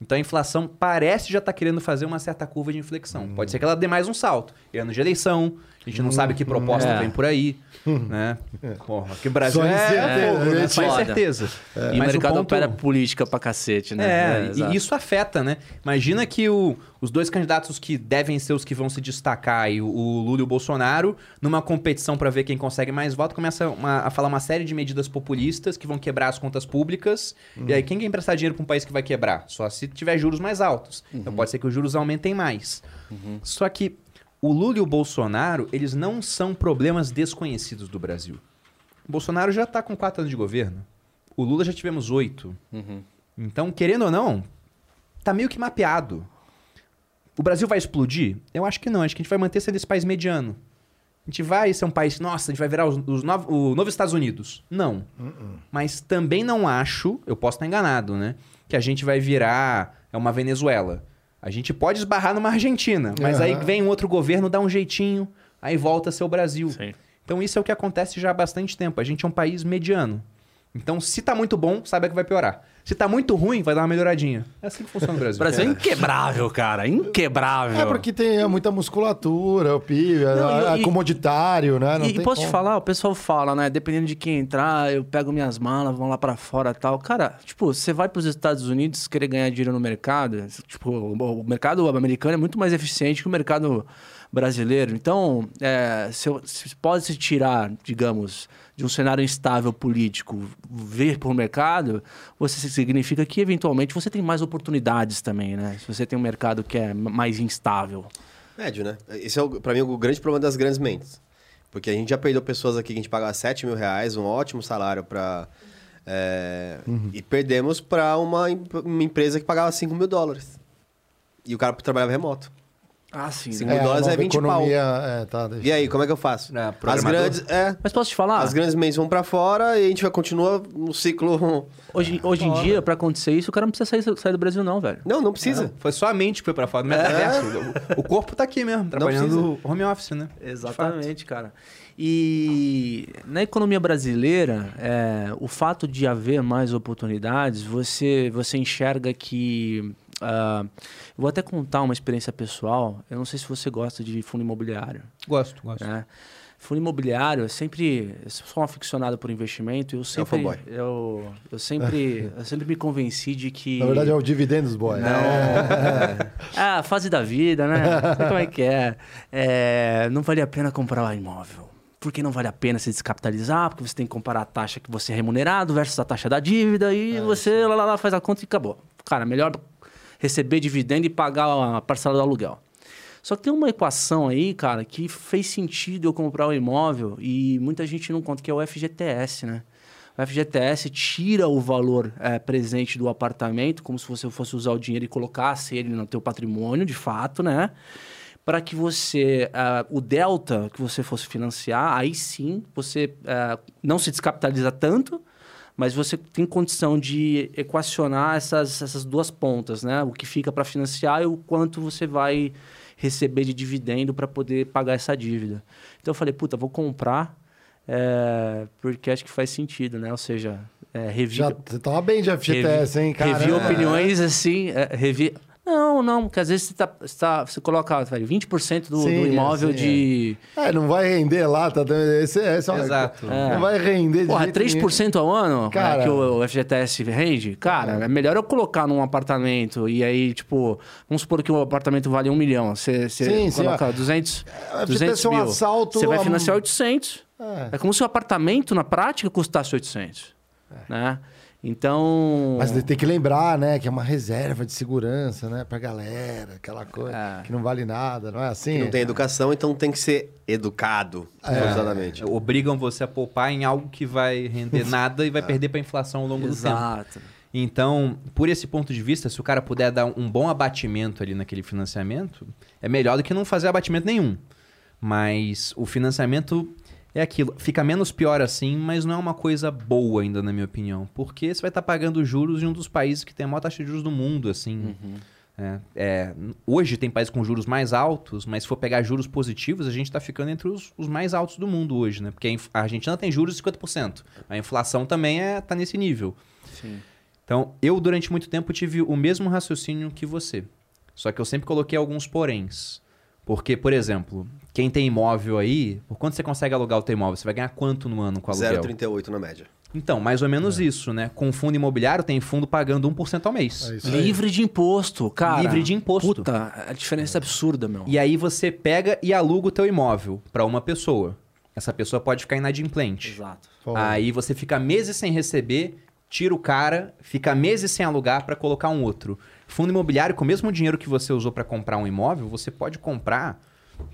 [0.00, 3.28] Então a inflação parece já estar querendo fazer uma certa curva de inflexão.
[3.34, 4.54] Pode ser que ela dê mais um salto.
[4.72, 5.56] E ano de eleição,
[5.88, 6.98] a gente não sabe que proposta É.
[7.00, 7.56] vem por aí,
[7.86, 8.36] né?
[8.86, 10.54] Porra, que o Brasil é, fogo, né?
[10.60, 10.68] né?
[10.68, 11.02] Só Foda.
[11.02, 11.48] incerteza.
[11.76, 14.04] E o Mas mercado ponto- opera política pra cacete, né?
[14.08, 14.72] é, exato.
[14.72, 15.56] e isso afeta, né?
[15.82, 19.80] Imagina que o- os dois candidatos que devem ser os que vão se destacar, aí,
[19.80, 23.68] o, o Lula e o Bolsonaro, numa competição para ver quem consegue mais voto, começa
[23.70, 27.34] uma- a falar uma série de medidas populistas que vão quebrar as contas públicas.
[27.66, 29.44] E aí, quem quer emprestar dinheiro para um país que vai quebrar?
[29.46, 31.02] Só se tiver juros mais altos.
[31.14, 32.82] Então pode ser que os juros aumentem mais.
[33.42, 33.96] Só que
[34.40, 38.36] o Lula e o Bolsonaro, eles não são problemas desconhecidos do Brasil.
[39.08, 40.84] O Bolsonaro já está com quatro anos de governo.
[41.36, 42.54] O Lula já tivemos oito.
[43.36, 44.42] Então, querendo ou não,
[45.24, 46.26] tá meio que mapeado.
[47.36, 48.36] O Brasil vai explodir?
[48.52, 49.02] Eu acho que não.
[49.02, 50.56] Acho que a gente vai manter sendo esse país mediano.
[51.26, 53.74] A gente vai ser um país, nossa, a gente vai virar os, os novo- o
[53.74, 54.64] novo Estados Unidos.
[54.70, 55.04] Não.
[55.70, 58.34] Mas também não acho, eu posso estar enganado, né?
[58.68, 61.04] Que a gente vai virar é uma Venezuela.
[61.40, 63.64] A gente pode esbarrar numa Argentina, mas aí Aham.
[63.64, 65.28] vem um outro governo, dá um jeitinho,
[65.62, 66.70] aí volta a ser o Brasil.
[66.70, 66.92] Sim.
[67.24, 69.00] Então isso é o que acontece já há bastante tempo.
[69.00, 70.22] A gente é um país mediano.
[70.74, 72.62] Então, se tá muito bom, saiba que vai piorar.
[72.88, 74.46] Se tá muito ruim, vai dar uma melhoradinha.
[74.62, 75.38] É assim que funciona o O Brasil.
[75.38, 76.88] Brasil é inquebrável, cara.
[76.88, 77.78] Inquebrável.
[77.78, 81.98] É porque tem muita musculatura, o PIB, Não, é, e- comoditário, né?
[81.98, 82.50] Não e, tem posso te como.
[82.52, 83.68] falar, o pessoal fala, né?
[83.68, 86.98] Dependendo de quem entrar, eu pego minhas malas, vão lá pra fora e tal.
[86.98, 91.44] Cara, tipo, você vai pros Estados Unidos querer ganhar dinheiro no mercado, tipo, o o
[91.44, 93.84] mercado americano é muito mais eficiente que o mercado
[94.32, 94.94] brasileiro.
[94.94, 98.48] Então, é, se, eu- se pode se tirar, digamos,
[98.78, 100.40] de um cenário instável político,
[100.70, 102.00] vir pro mercado,
[102.38, 105.76] você significa que eventualmente você tem mais oportunidades também, né?
[105.80, 108.06] Se você tem um mercado que é mais instável.
[108.56, 108.96] Médio, né?
[109.08, 111.20] Esse é, o, pra mim, o grande problema das grandes mentes.
[111.72, 114.24] Porque a gente já perdeu pessoas aqui que a gente pagava 7 mil reais, um
[114.24, 115.48] ótimo salário pra...
[116.06, 116.78] é,
[117.12, 118.46] E perdemos pra uma,
[118.84, 120.56] uma empresa que pagava 5 mil dólares.
[121.44, 122.52] E o cara trabalhava remoto.
[123.10, 123.52] Ah, sim.
[123.52, 123.64] Sim.
[123.64, 123.72] né?
[123.72, 124.42] mil a dólares é nova 20 pau.
[124.42, 126.56] economia, É, tá, E aí, como é que eu faço?
[126.56, 127.44] É, As grandes...
[127.48, 128.40] É, Mas posso te falar?
[128.40, 131.66] as grandes mentes vão pra fora e a gente vai continua no ciclo...
[131.94, 134.62] Hoje, hoje em dia, pra acontecer isso, o cara não precisa sair, sair do Brasil,
[134.62, 134.98] não, velho.
[135.06, 135.72] Não, não precisa.
[135.78, 137.46] Foi só a mente que foi pra fora do metaverso.
[137.96, 140.28] O, o corpo tá aqui mesmo, trabalhando home office, né?
[140.40, 141.52] Exatamente, cara.
[142.00, 149.92] E na economia brasileira, é, o fato de haver mais oportunidades, você, você enxerga que.
[150.20, 150.68] Eu
[151.16, 153.00] vou até contar uma experiência pessoal.
[153.10, 155.02] Eu não sei se você gosta de fundo imobiliário.
[155.26, 155.84] Gosto, gosto.
[155.84, 156.04] né?
[156.60, 159.94] Fundo imobiliário, eu sempre eu sou um aficionado por investimento.
[159.94, 160.58] Eu sempre, fanboy.
[160.66, 164.98] eu, eu sempre, eu sempre me convenci de que Na verdade é o dividendos, boy.
[164.98, 165.08] não.
[166.56, 168.00] ah, fase da vida, né?
[168.00, 168.96] Sabe como é que é?
[169.30, 171.68] É, Não vale a pena comprar um imóvel.
[172.00, 174.90] Porque não vale a pena se descapitalizar, porque você tem que comparar a taxa que
[174.90, 178.20] você é remunerado versus a taxa da dívida e você lá, lá, lá faz a
[178.20, 178.78] conta e acabou.
[179.04, 179.52] Cara, melhor
[180.18, 181.46] receber dividendo e pagar
[181.76, 182.60] a parcela do aluguel.
[183.22, 187.58] Só que tem uma equação aí, cara, que fez sentido eu comprar o imóvel e
[187.60, 189.62] muita gente não conta, que é o FGTS, né?
[190.16, 194.78] O FGTS tira o valor eh, presente do apartamento, como se você fosse usar o
[194.78, 197.70] dinheiro e colocasse ele no teu patrimônio, de fato, né?
[198.44, 203.98] Para que você, ah, o delta que você fosse financiar, aí sim você ah, não
[203.98, 205.22] se descapitaliza tanto,
[205.78, 210.02] mas você tem condição de equacionar essas, essas duas pontas, né?
[210.02, 212.52] O que fica para financiar e o quanto você vai
[212.96, 215.62] receber de dividendo para poder pagar essa dívida.
[216.00, 217.38] Então eu falei, puta, vou comprar
[217.86, 220.10] é, porque acho que faz sentido, né?
[220.10, 220.58] Ou seja,
[220.92, 223.38] é, revi, Já, você tava bem de FGTS, hein, cara?
[223.38, 225.32] revi opiniões assim, é, revi...
[225.68, 229.20] Não, não, porque às vezes você, tá, você, tá- você coloca velho, 20% do, Sim,
[229.20, 230.36] do imóvel sim, de.
[230.56, 231.82] É, não vai render lá, tá?
[232.22, 233.26] Esse, esse é uma- Exato.
[233.26, 234.86] Não vai render de Porra, jeito nenhum.
[234.88, 236.00] 3% ao ano Cara.
[236.00, 237.54] é, que o, FGTS rende?
[237.56, 238.08] Cara, é.
[238.08, 242.34] melhor eu colocar num apartamento e aí, tipo, vamos supor que o apartamento vale um
[242.36, 242.74] milhão.
[242.74, 243.92] Você, você Sim, sim, coloca ó.
[243.92, 245.44] 200, FGTS 200 é um mil.
[245.44, 247.22] assalto Você vai a- financiar 800.
[247.38, 247.68] É.
[247.72, 250.34] É como se o apartamento, na prática, custasse 800.
[250.88, 251.18] Né?
[251.68, 252.56] Então...
[252.58, 256.86] Mas tem que lembrar, né, que é uma reserva de segurança, né, pra galera, aquela
[256.86, 257.42] coisa É.
[257.42, 258.78] que não vale nada, não é assim?
[258.78, 262.24] Não tem educação, então tem que ser educado, forçadamente.
[262.24, 266.22] Obrigam você a poupar em algo que vai render nada e vai perder para inflação
[266.22, 266.68] ao longo do tempo.
[266.68, 267.20] Exato.
[267.52, 271.34] Então, por esse ponto de vista, se o cara puder dar um bom abatimento ali
[271.34, 272.46] naquele financiamento,
[272.80, 274.36] é melhor do que não fazer abatimento nenhum.
[275.00, 276.68] Mas o financiamento
[277.18, 277.54] é aquilo.
[277.58, 281.08] Fica menos pior assim, mas não é uma coisa boa ainda, na minha opinião.
[281.14, 283.82] Porque você vai estar pagando juros de um dos países que tem a maior taxa
[283.82, 284.94] de juros do mundo, assim.
[285.60, 286.34] É, é,
[286.64, 290.06] hoje tem países com juros mais altos, mas se for pegar juros positivos, a gente
[290.06, 292.30] está ficando entre os, os mais altos do mundo hoje, né?
[292.30, 294.22] Porque a Argentina tem juros de 50%.
[294.48, 296.36] A inflação também está é, tá nesse nível.
[296.80, 297.00] Sim.
[297.44, 300.62] Então, eu durante muito tempo tive o mesmo raciocínio que você.
[301.14, 303.02] Só que eu sempre coloquei alguns poréns.
[303.48, 307.34] Porque, por exemplo, quem tem imóvel aí, por quanto você consegue alugar o teu imóvel?
[307.34, 308.82] Você vai ganhar quanto no ano com aluguel?
[308.82, 309.64] 0,38 na média.
[309.94, 311.30] Então, mais ou menos isso, né?
[311.34, 313.90] Com fundo imobiliário, tem fundo pagando 1% ao mês.
[314.04, 314.10] É.
[314.10, 315.62] Livre de imposto, cara.
[315.62, 316.34] Livre de imposto.
[316.34, 318.04] Puta, a diferença é absurda, meu.
[318.06, 321.34] E aí você pega e aluga o teu imóvel para uma pessoa.
[321.74, 323.30] Essa pessoa pode ficar inadimplente.
[323.30, 323.66] Exato.
[323.94, 325.96] Aí você fica meses sem receber,
[326.28, 329.38] tira o cara, fica meses sem alugar para colocar um outro.
[329.68, 332.98] Fundo imobiliário, com o mesmo dinheiro que você usou para comprar um imóvel, você pode
[332.98, 333.62] comprar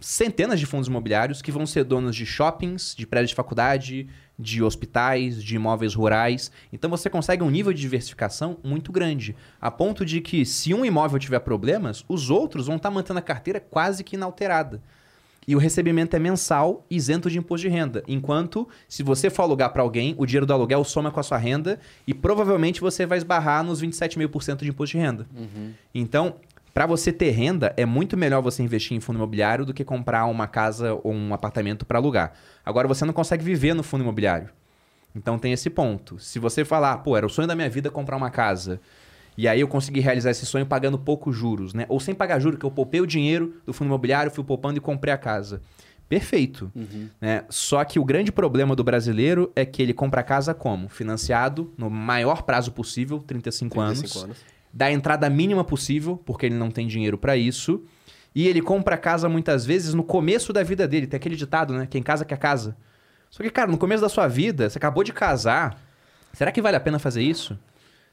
[0.00, 4.62] centenas de fundos imobiliários que vão ser donos de shoppings, de prédios de faculdade, de
[4.62, 6.50] hospitais, de imóveis rurais.
[6.72, 10.84] Então você consegue um nível de diversificação muito grande, a ponto de que se um
[10.84, 14.82] imóvel tiver problemas, os outros vão estar mantendo a carteira quase que inalterada.
[15.46, 18.02] E o recebimento é mensal, isento de imposto de renda.
[18.08, 21.38] Enquanto, se você for alugar para alguém, o dinheiro do aluguel soma com a sua
[21.38, 25.26] renda e provavelmente você vai esbarrar nos 27,5% de imposto de renda.
[25.94, 26.36] Então,
[26.72, 30.24] para você ter renda, é muito melhor você investir em fundo imobiliário do que comprar
[30.26, 32.32] uma casa ou um apartamento para alugar.
[32.64, 34.48] Agora, você não consegue viver no fundo imobiliário.
[35.14, 36.18] Então tem esse ponto.
[36.18, 38.80] Se você falar, pô, era o sonho da minha vida comprar uma casa.
[39.36, 41.86] E aí eu consegui realizar esse sonho pagando poucos juros, né?
[41.88, 44.80] Ou sem pagar juros, que eu poupei o dinheiro do fundo imobiliário, fui poupando e
[44.80, 45.60] comprei a casa.
[46.08, 46.70] Perfeito.
[47.20, 47.44] Né?
[47.48, 50.88] Só que o grande problema do brasileiro é que ele compra a casa como?
[50.88, 54.24] Financiado no maior prazo possível, 35, 35 anos.
[54.24, 54.36] anos.
[54.72, 57.82] Da entrada mínima possível, porque ele não tem dinheiro para isso.
[58.34, 61.06] E ele compra a casa muitas vezes no começo da vida dele.
[61.06, 61.86] Tem aquele ditado, né?
[61.88, 62.76] Quem casa quer casa.
[63.30, 65.80] Só que, cara, no começo da sua vida, você acabou de casar.
[66.32, 67.58] Será que vale a pena fazer isso?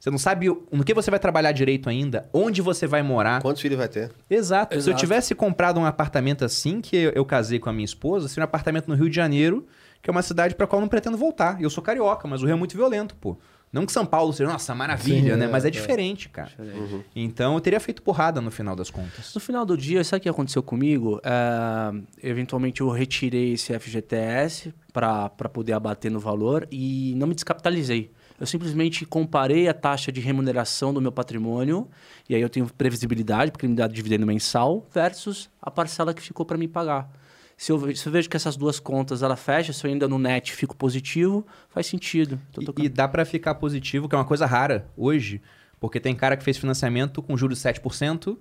[0.02, 3.40] Você não sabe no que você vai trabalhar direito ainda, onde você vai morar.
[3.40, 4.12] Quantos filhos vai ter?
[4.28, 4.74] Exato.
[4.74, 5.00] Se eu Exato.
[5.00, 8.88] tivesse comprado um apartamento assim que eu, casei com a minha esposa, seria um apartamento
[8.88, 9.64] no Rio de Janeiro,
[10.02, 11.62] que é uma cidade para qual eu não pretendo voltar.
[11.62, 13.38] Eu sou carioca, mas o Rio é muito violento, pô.
[13.72, 15.46] Não que São Paulo seja, nossa, maravilha, Sim, né?
[15.46, 15.72] é, mas é, é.
[15.72, 16.50] diferente, cara.
[16.50, 17.06] Diferente.
[17.16, 19.36] Então eu teria feito porrada no final das contas.
[19.36, 21.22] No final do dia, sabe o que aconteceu comigo?
[21.24, 28.12] É, eventualmente eu retirei esse FGTS para poder abater no valor e não me descapitalizei.
[28.42, 31.88] Eu simplesmente comparei a taxa de remuneração do meu patrimônio,
[32.28, 36.24] e aí eu tenho previsibilidade, porque ele me dá dividendo mensal, versus a parcela que
[36.24, 37.08] ficou para me pagar.
[37.56, 40.18] Se eu, se eu vejo que essas duas contas ela fecha, se eu ainda no
[40.18, 42.40] net fico positivo, faz sentido.
[42.60, 42.86] E-.
[42.86, 45.40] E, dá para ficar positivo, que é uma coisa rara hoje,
[45.80, 48.36] porque tem cara que fez financiamento com juros de 7%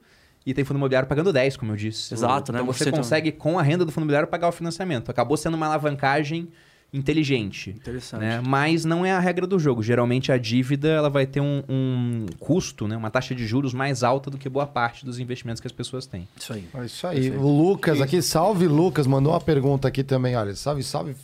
[0.47, 2.14] e tem fundo imobiliário pagando 10, como eu disse.
[2.14, 2.72] Exato, então né?
[2.72, 5.10] você Você tem- consegue com a renda do fundo imobiliário pagar o financiamento.
[5.10, 6.48] Acabou sendo uma alavancagem
[6.93, 7.71] inteligente.
[7.71, 8.21] Interessante.
[8.21, 8.43] né?
[8.45, 9.83] Mas não é a regra do jogo.
[9.83, 12.97] Geralmente a dívida ela vai ter um, um custo, né?
[12.97, 16.07] uma taxa de juros mais alta do que boa parte dos investimentos que as pessoas
[16.07, 16.27] têm.
[16.37, 16.69] Isso aí.
[16.75, 17.31] É isso aí.
[17.31, 20.55] O Lucas aqui, salve Lucas, mandou uma pergunta aqui também, olha.
[20.55, 21.15] Salve, salve,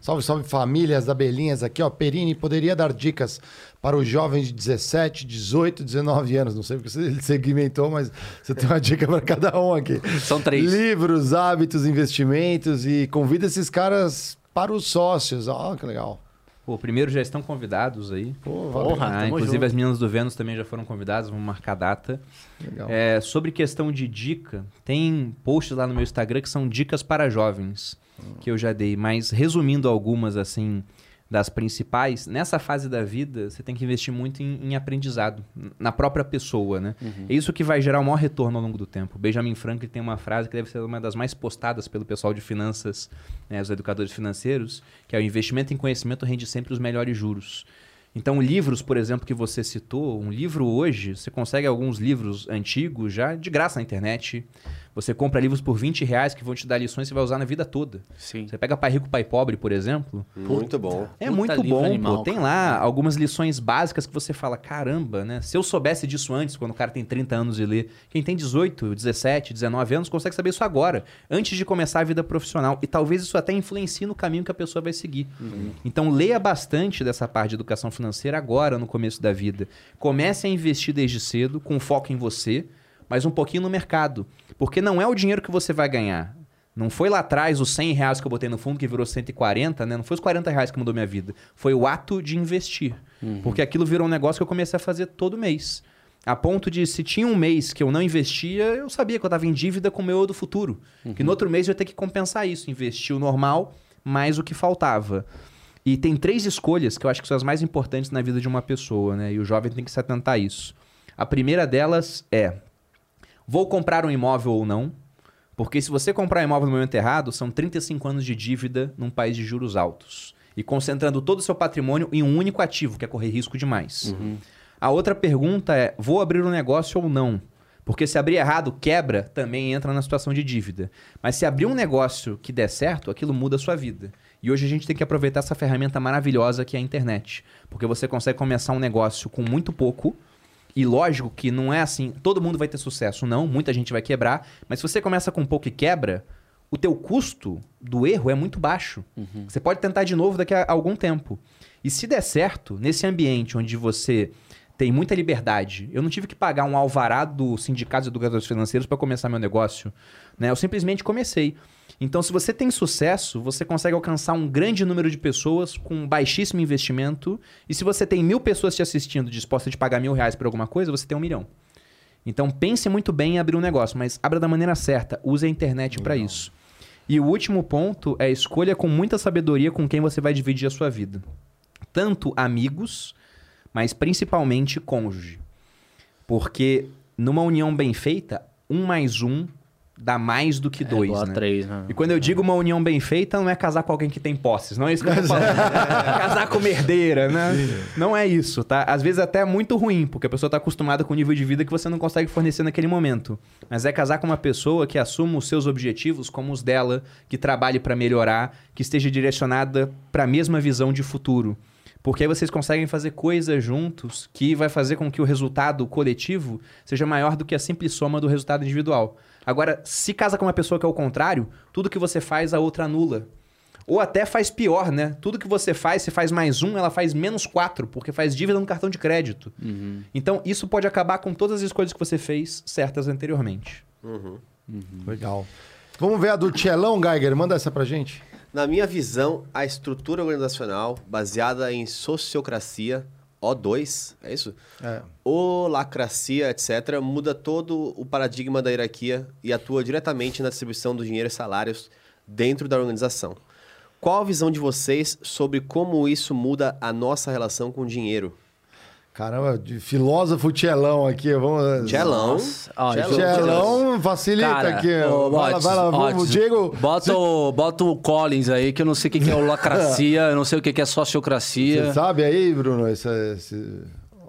[0.00, 1.90] salve, salve famílias da Belinhas aqui, ó.
[1.90, 3.40] Perini, poderia dar dicas
[3.82, 6.54] para os jovens de 17, 18, 19 anos?
[6.54, 8.12] Não sei porque você segmentou, mas
[8.42, 10.00] você tem uma dica para cada um aqui.
[10.20, 10.72] São três.
[10.72, 15.48] Livros, hábitos, investimentos e convida esses caras para os sócios.
[15.48, 16.18] Ó, que legal.
[16.64, 18.34] Pô, primeiro já estão convidados aí.
[18.42, 18.88] Pô, valeu.
[18.88, 19.18] Porra.
[19.18, 19.66] Ah, inclusive junto.
[19.66, 22.22] as meninas do Vênus também já foram convidadas, vamos marcar a data.
[22.58, 22.88] legal.
[22.90, 27.28] É, sobre questão de dica, tem posts lá no meu Instagram que são dicas para
[27.28, 27.98] jovens,
[28.40, 30.82] que eu já dei, mas resumindo algumas assim
[31.28, 35.44] das principais, nessa fase da vida você tem que investir muito em, em aprendizado,
[35.78, 36.94] na própria pessoa, né?
[37.28, 39.18] É isso que vai gerar o maior retorno ao longo do tempo.
[39.18, 42.40] Benjamin Franklin tem uma frase que deve ser uma das mais postadas pelo pessoal de
[42.40, 43.10] finanças,
[43.50, 47.64] né, os educadores financeiros, que é o investimento em conhecimento rende sempre os melhores juros.
[48.16, 53.12] Então, livros, por exemplo, que você citou, um livro hoje, você consegue alguns livros antigos
[53.12, 54.42] já de graça na internet.
[54.96, 57.36] Você compra livros por 20 reais que vão te dar lições que você vai usar
[57.36, 58.02] na vida toda.
[58.16, 58.48] Sim.
[58.48, 60.24] Você pega Pai Rico, Pai Pobre, por exemplo.
[60.34, 61.06] Muito bom.
[61.20, 62.22] É Puta muito bom, animal, pô.
[62.22, 65.42] Tem lá algumas lições básicas que você fala, caramba, né?
[65.42, 67.88] Se eu soubesse disso antes, quando o cara tem 30 anos e lê.
[68.08, 72.24] Quem tem 18, 17, 19 anos consegue saber isso agora, antes de começar a vida
[72.24, 72.78] profissional.
[72.80, 75.26] E talvez isso até influencie no caminho que a pessoa vai seguir.
[75.84, 79.68] Então leia bastante dessa parte de educação financeira agora, no começo da vida.
[79.98, 82.64] Comece a investir desde cedo, com foco em você,
[83.08, 84.26] mas um pouquinho no mercado.
[84.58, 86.36] Porque não é o dinheiro que você vai ganhar.
[86.74, 89.86] Não foi lá atrás os 100 reais que eu botei no fundo que virou 140,
[89.86, 89.96] né?
[89.96, 91.34] Não foi os 40 reais que mudou minha vida.
[91.54, 92.94] Foi o ato de investir.
[93.42, 95.82] Porque aquilo virou um negócio que eu comecei a fazer todo mês.
[96.26, 99.28] A ponto de, se tinha um mês que eu não investia, eu sabia que eu
[99.28, 100.80] estava em dívida com o meu eu do futuro.
[101.14, 102.70] Que no outro mês eu ia ter que compensar isso.
[102.70, 103.74] Investir o normal,
[104.04, 105.24] mais o que faltava.
[105.84, 108.48] E tem três escolhas que eu acho que são as mais importantes na vida de
[108.48, 109.32] uma pessoa, né?
[109.32, 110.74] E o jovem tem que se atentar a isso.
[111.16, 112.54] A primeira delas é:
[113.46, 114.92] vou comprar um imóvel ou não?
[115.56, 119.08] Porque se você comprar um imóvel no momento errado, são 35 anos de dívida num
[119.08, 120.34] país de juros altos.
[120.56, 124.14] E concentrando todo o seu patrimônio em um único ativo, que é correr risco demais.
[124.80, 127.40] A outra pergunta é: vou abrir um negócio ou não?
[127.86, 130.90] Porque se abrir errado, quebra, também entra na situação de dívida.
[131.22, 134.10] Mas se abrir um negócio que der certo, aquilo muda a sua vida.
[134.42, 137.44] E hoje a gente tem que aproveitar essa ferramenta maravilhosa que é a internet.
[137.70, 140.16] Porque você consegue começar um negócio com muito pouco.
[140.76, 143.46] E lógico que não é assim, todo mundo vai ter sucesso, não.
[143.46, 144.46] Muita gente vai quebrar.
[144.68, 146.22] Mas se você começa com pouco e quebra,
[146.70, 149.02] o teu custo do erro é muito baixo.
[149.48, 151.38] Você pode tentar de novo daqui a algum tempo.
[151.82, 154.30] E se der certo, nesse ambiente onde você
[154.76, 158.86] tem muita liberdade, eu não tive que pagar um alvará do Sindicato de Educadores Financeiros
[158.86, 159.90] para começar meu negócio.
[160.38, 160.50] Né?
[160.50, 161.56] Eu simplesmente comecei.
[162.00, 166.60] Então, se você tem sucesso, você consegue alcançar um grande número de pessoas com baixíssimo
[166.60, 167.40] investimento.
[167.68, 170.66] E se você tem mil pessoas te assistindo dispostas a pagar mil reais por alguma
[170.66, 171.46] coisa, você tem um milhão.
[172.24, 175.18] Então pense muito bem em abrir um negócio, mas abra da maneira certa.
[175.22, 176.52] Use a internet para isso.
[177.08, 180.70] E o último ponto é escolha com muita sabedoria com quem você vai dividir a
[180.70, 181.22] sua vida.
[181.92, 183.14] Tanto amigos,
[183.72, 185.38] mas principalmente cônjuge.
[186.26, 189.46] Porque numa união bem feita, um mais um
[189.98, 191.10] dá mais do que É dois.
[191.28, 191.32] né?
[191.34, 191.84] três, né?
[191.88, 194.36] E quando eu digo uma união bem feita, não é casar com alguém que tem
[194.36, 194.76] posses.
[194.76, 195.46] Não é isso que eu tô falando.
[196.18, 197.52] casar com uma herdeira, né?
[197.96, 198.82] Não é isso, tá?
[198.84, 201.44] Às vezes até é muito ruim, porque a pessoa tá acostumada com um nível de
[201.44, 203.38] vida que você não consegue fornecer naquele momento.
[203.70, 207.38] Mas é casar com uma pessoa que assuma os seus objetivos como os dela, que
[207.38, 211.56] trabalhe para melhorar, que esteja direcionada para a mesma visão de futuro.
[212.02, 216.60] Porque aí vocês conseguem fazer coisas juntos que vai fazer com que o resultado coletivo
[216.84, 219.16] seja maior do que a simples soma do resultado individual.
[219.46, 222.58] Agora, se casa com uma pessoa que é o contrário, tudo que você faz, a
[222.58, 223.28] outra anula.
[223.86, 225.16] Ou até faz pior, né?
[225.20, 228.58] Tudo que você faz, se faz mais um, ela faz menos quatro, porque faz dívida
[228.58, 229.52] no cartão de crédito.
[230.12, 233.84] Então, isso pode acabar com todas as escolhas que você fez certas anteriormente.
[235.06, 235.46] Legal.
[236.00, 237.36] Vamos ver a do Tchelão, Geiger.
[237.36, 238.22] Manda essa pra gente.
[238.52, 243.06] Na minha visão, a estrutura organizacional baseada em sociocracia,
[243.42, 244.54] O2, é isso?
[244.82, 245.02] É.
[245.24, 251.28] Holacracia, etc., muda todo o paradigma da hierarquia e atua diretamente na distribuição do dinheiro
[251.28, 251.90] e salários
[252.26, 253.36] dentro da organização.
[254.00, 258.36] Qual a visão de vocês sobre como isso muda a nossa relação com o dinheiro?
[259.16, 261.32] Caramba, de filósofo Tchelão aqui.
[261.32, 261.86] Vamos...
[261.86, 262.36] Tchelão.
[262.76, 263.08] Ó, Tchelão.
[263.08, 264.94] Tchelão facilita Cara, aqui.
[265.04, 265.90] ô, vai lá, vai lá.
[265.90, 266.76] Vamos, Diego.
[266.78, 270.36] Bota o, bota o Collins aí, que eu não sei o que é holacracia, eu
[270.36, 271.86] não sei o que que é sociocracia.
[271.86, 272.86] Você sabe aí, Bruno?
[272.86, 273.84] Esse, esse...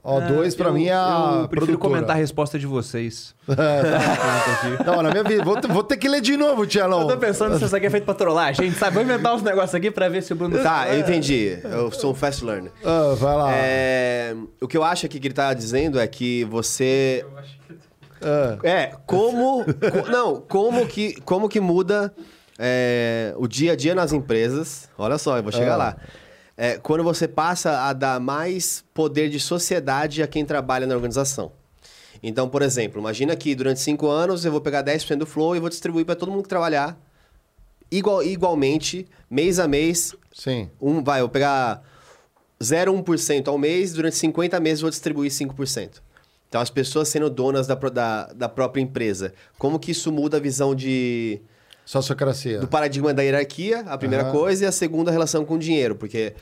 [0.08, 1.78] O2 pra Eu- mim é a Eu prefiro produtora.
[1.78, 3.36] comentar a resposta de vocês.
[4.86, 5.44] Não, na minha vida.
[5.44, 7.02] Vou, ter- vou ter que ler de novo, Tchelão.
[7.02, 8.94] Eu tô pensando se isso aqui é feito pra trollar, gente, sabe?
[8.96, 10.58] Vou inventar uns negócios aqui pra ver se o Bruno...
[10.64, 11.60] Tá, eu entendi.
[11.64, 12.72] Eu sou um fast learner.
[12.84, 13.52] Ah, vai lá.
[13.54, 17.26] É, o que eu acho aqui que ele tá dizendo é que você
[18.22, 19.64] Ah, É, como.
[19.66, 22.14] co- não, como que, como que muda
[22.58, 24.90] é, o dia a dia nas empresas.
[24.98, 25.78] Olha só, eu vou chegar Ah.
[25.78, 25.98] lá.
[26.58, 31.52] É, quando você passa a dar mais poder de sociedade a quem trabalha na organização.
[32.22, 35.60] Então, por exemplo, imagina que durante cinco anos eu vou pegar 10% do flow e
[35.60, 37.00] vou distribuir para todo mundo que trabalhar
[37.92, 40.16] igual, igualmente, mês a mês.
[40.34, 40.70] sim.
[40.82, 41.84] Um, vai, eu vou pegar
[42.62, 46.02] 0,1% ao mês, durante 50 meses eu vou distribuir 5%.
[46.50, 49.34] Então, as pessoas sendo donas da, da, da própria empresa.
[49.58, 51.42] Como que isso muda a visão de,
[51.92, 52.60] Sociocracia.
[52.60, 54.32] do paradigma da hierarquia, a primeira Aham.
[54.34, 55.96] coisa, e a segunda, a relação com o dinheiro.
[55.96, 56.34] Porque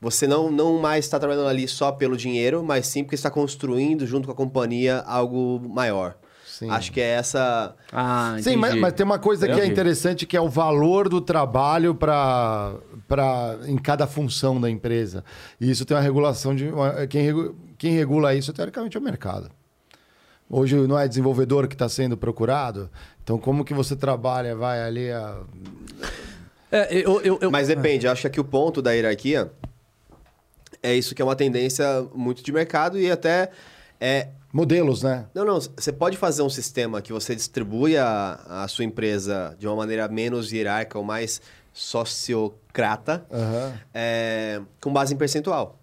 [0.00, 4.06] você não, não mais está trabalhando ali só pelo dinheiro, mas sim porque está construindo,
[4.06, 6.16] junto com a companhia, algo maior.
[6.46, 6.70] Sim.
[6.70, 7.74] Acho que é essa.
[7.92, 8.80] Ah, Sim, mas, entendi.
[8.80, 9.72] mas tem uma coisa que é Entendi.
[9.72, 12.74] interessante que é o valor do trabalho para
[13.08, 15.24] para em cada função da empresa.
[15.60, 19.50] E isso tem uma regulação de uma- quem, quem regula isso teoricamente é o mercado.
[20.48, 22.90] Hoje não é desenvolvedor que está sendo procurado.
[23.22, 25.38] Então como que você trabalha, vai ali a
[26.70, 29.50] É, eu, eu, eu- Mas depende, eu acho que aqui o ponto da hierarquia
[30.82, 33.50] é isso que é uma tendência muito de mercado e até
[34.00, 34.28] é.
[34.52, 35.24] modelos, né?
[35.34, 39.66] Não, não, você pode fazer um sistema que você distribui a, a sua empresa de
[39.66, 41.40] uma maneira menos hierárquica ou mais
[41.72, 43.72] sociocrata, Aham.
[43.94, 45.78] é, com base em percentual.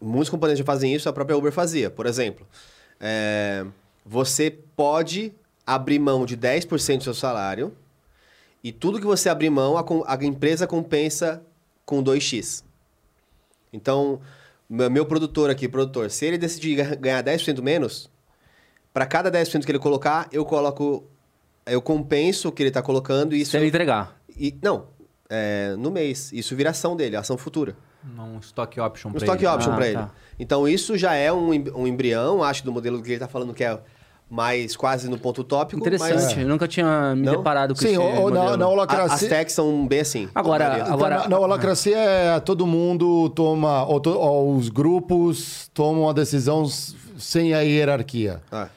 [0.00, 1.90] Muitos componentes já fazem isso, a própria Uber fazia.
[1.90, 2.46] Por exemplo,
[2.98, 3.64] é,
[4.10, 5.32] você pode
[5.64, 7.72] abrir mão de 10% do seu salário
[8.62, 9.84] e tudo que você abrir mão, a,
[10.14, 11.40] a empresa compensa
[11.86, 12.64] com 2x.
[13.72, 14.20] Então,
[14.68, 18.10] meu meu produtor aqui, produtor, se ele decidir ga- ganhar 10% menos,
[18.92, 21.04] para cada 10% que ele colocar, eu coloco.
[21.64, 23.52] Eu compenso o que ele está colocando e isso.
[23.52, 24.20] se ele entregar.
[24.36, 24.88] E, não,
[25.28, 26.32] é, no mês.
[26.32, 27.76] Isso vira ação dele, ação futura.
[28.18, 29.46] Um stock option Um stock ele.
[29.54, 29.90] option Ah, para tá.
[29.90, 30.04] ele.
[30.38, 33.62] Então, isso já é um, um embrião, acho, do modelo que ele está falando que
[33.62, 33.78] é
[34.30, 35.80] mais quase no ponto tópico.
[35.80, 36.12] Interessante.
[36.14, 37.36] Mas Eu nunca tinha me Não?
[37.36, 39.28] deparado com Sim, esse ou, na, na a- as holacracia.
[39.28, 40.28] techs são bem assim.
[40.34, 46.08] Agora- agora- na, na holacracia é todo mundo toma, ou to- ou os grupos tomam
[46.08, 46.64] a decisão
[47.18, 48.40] sem a hierarquia.
[48.52, 48.68] Ah,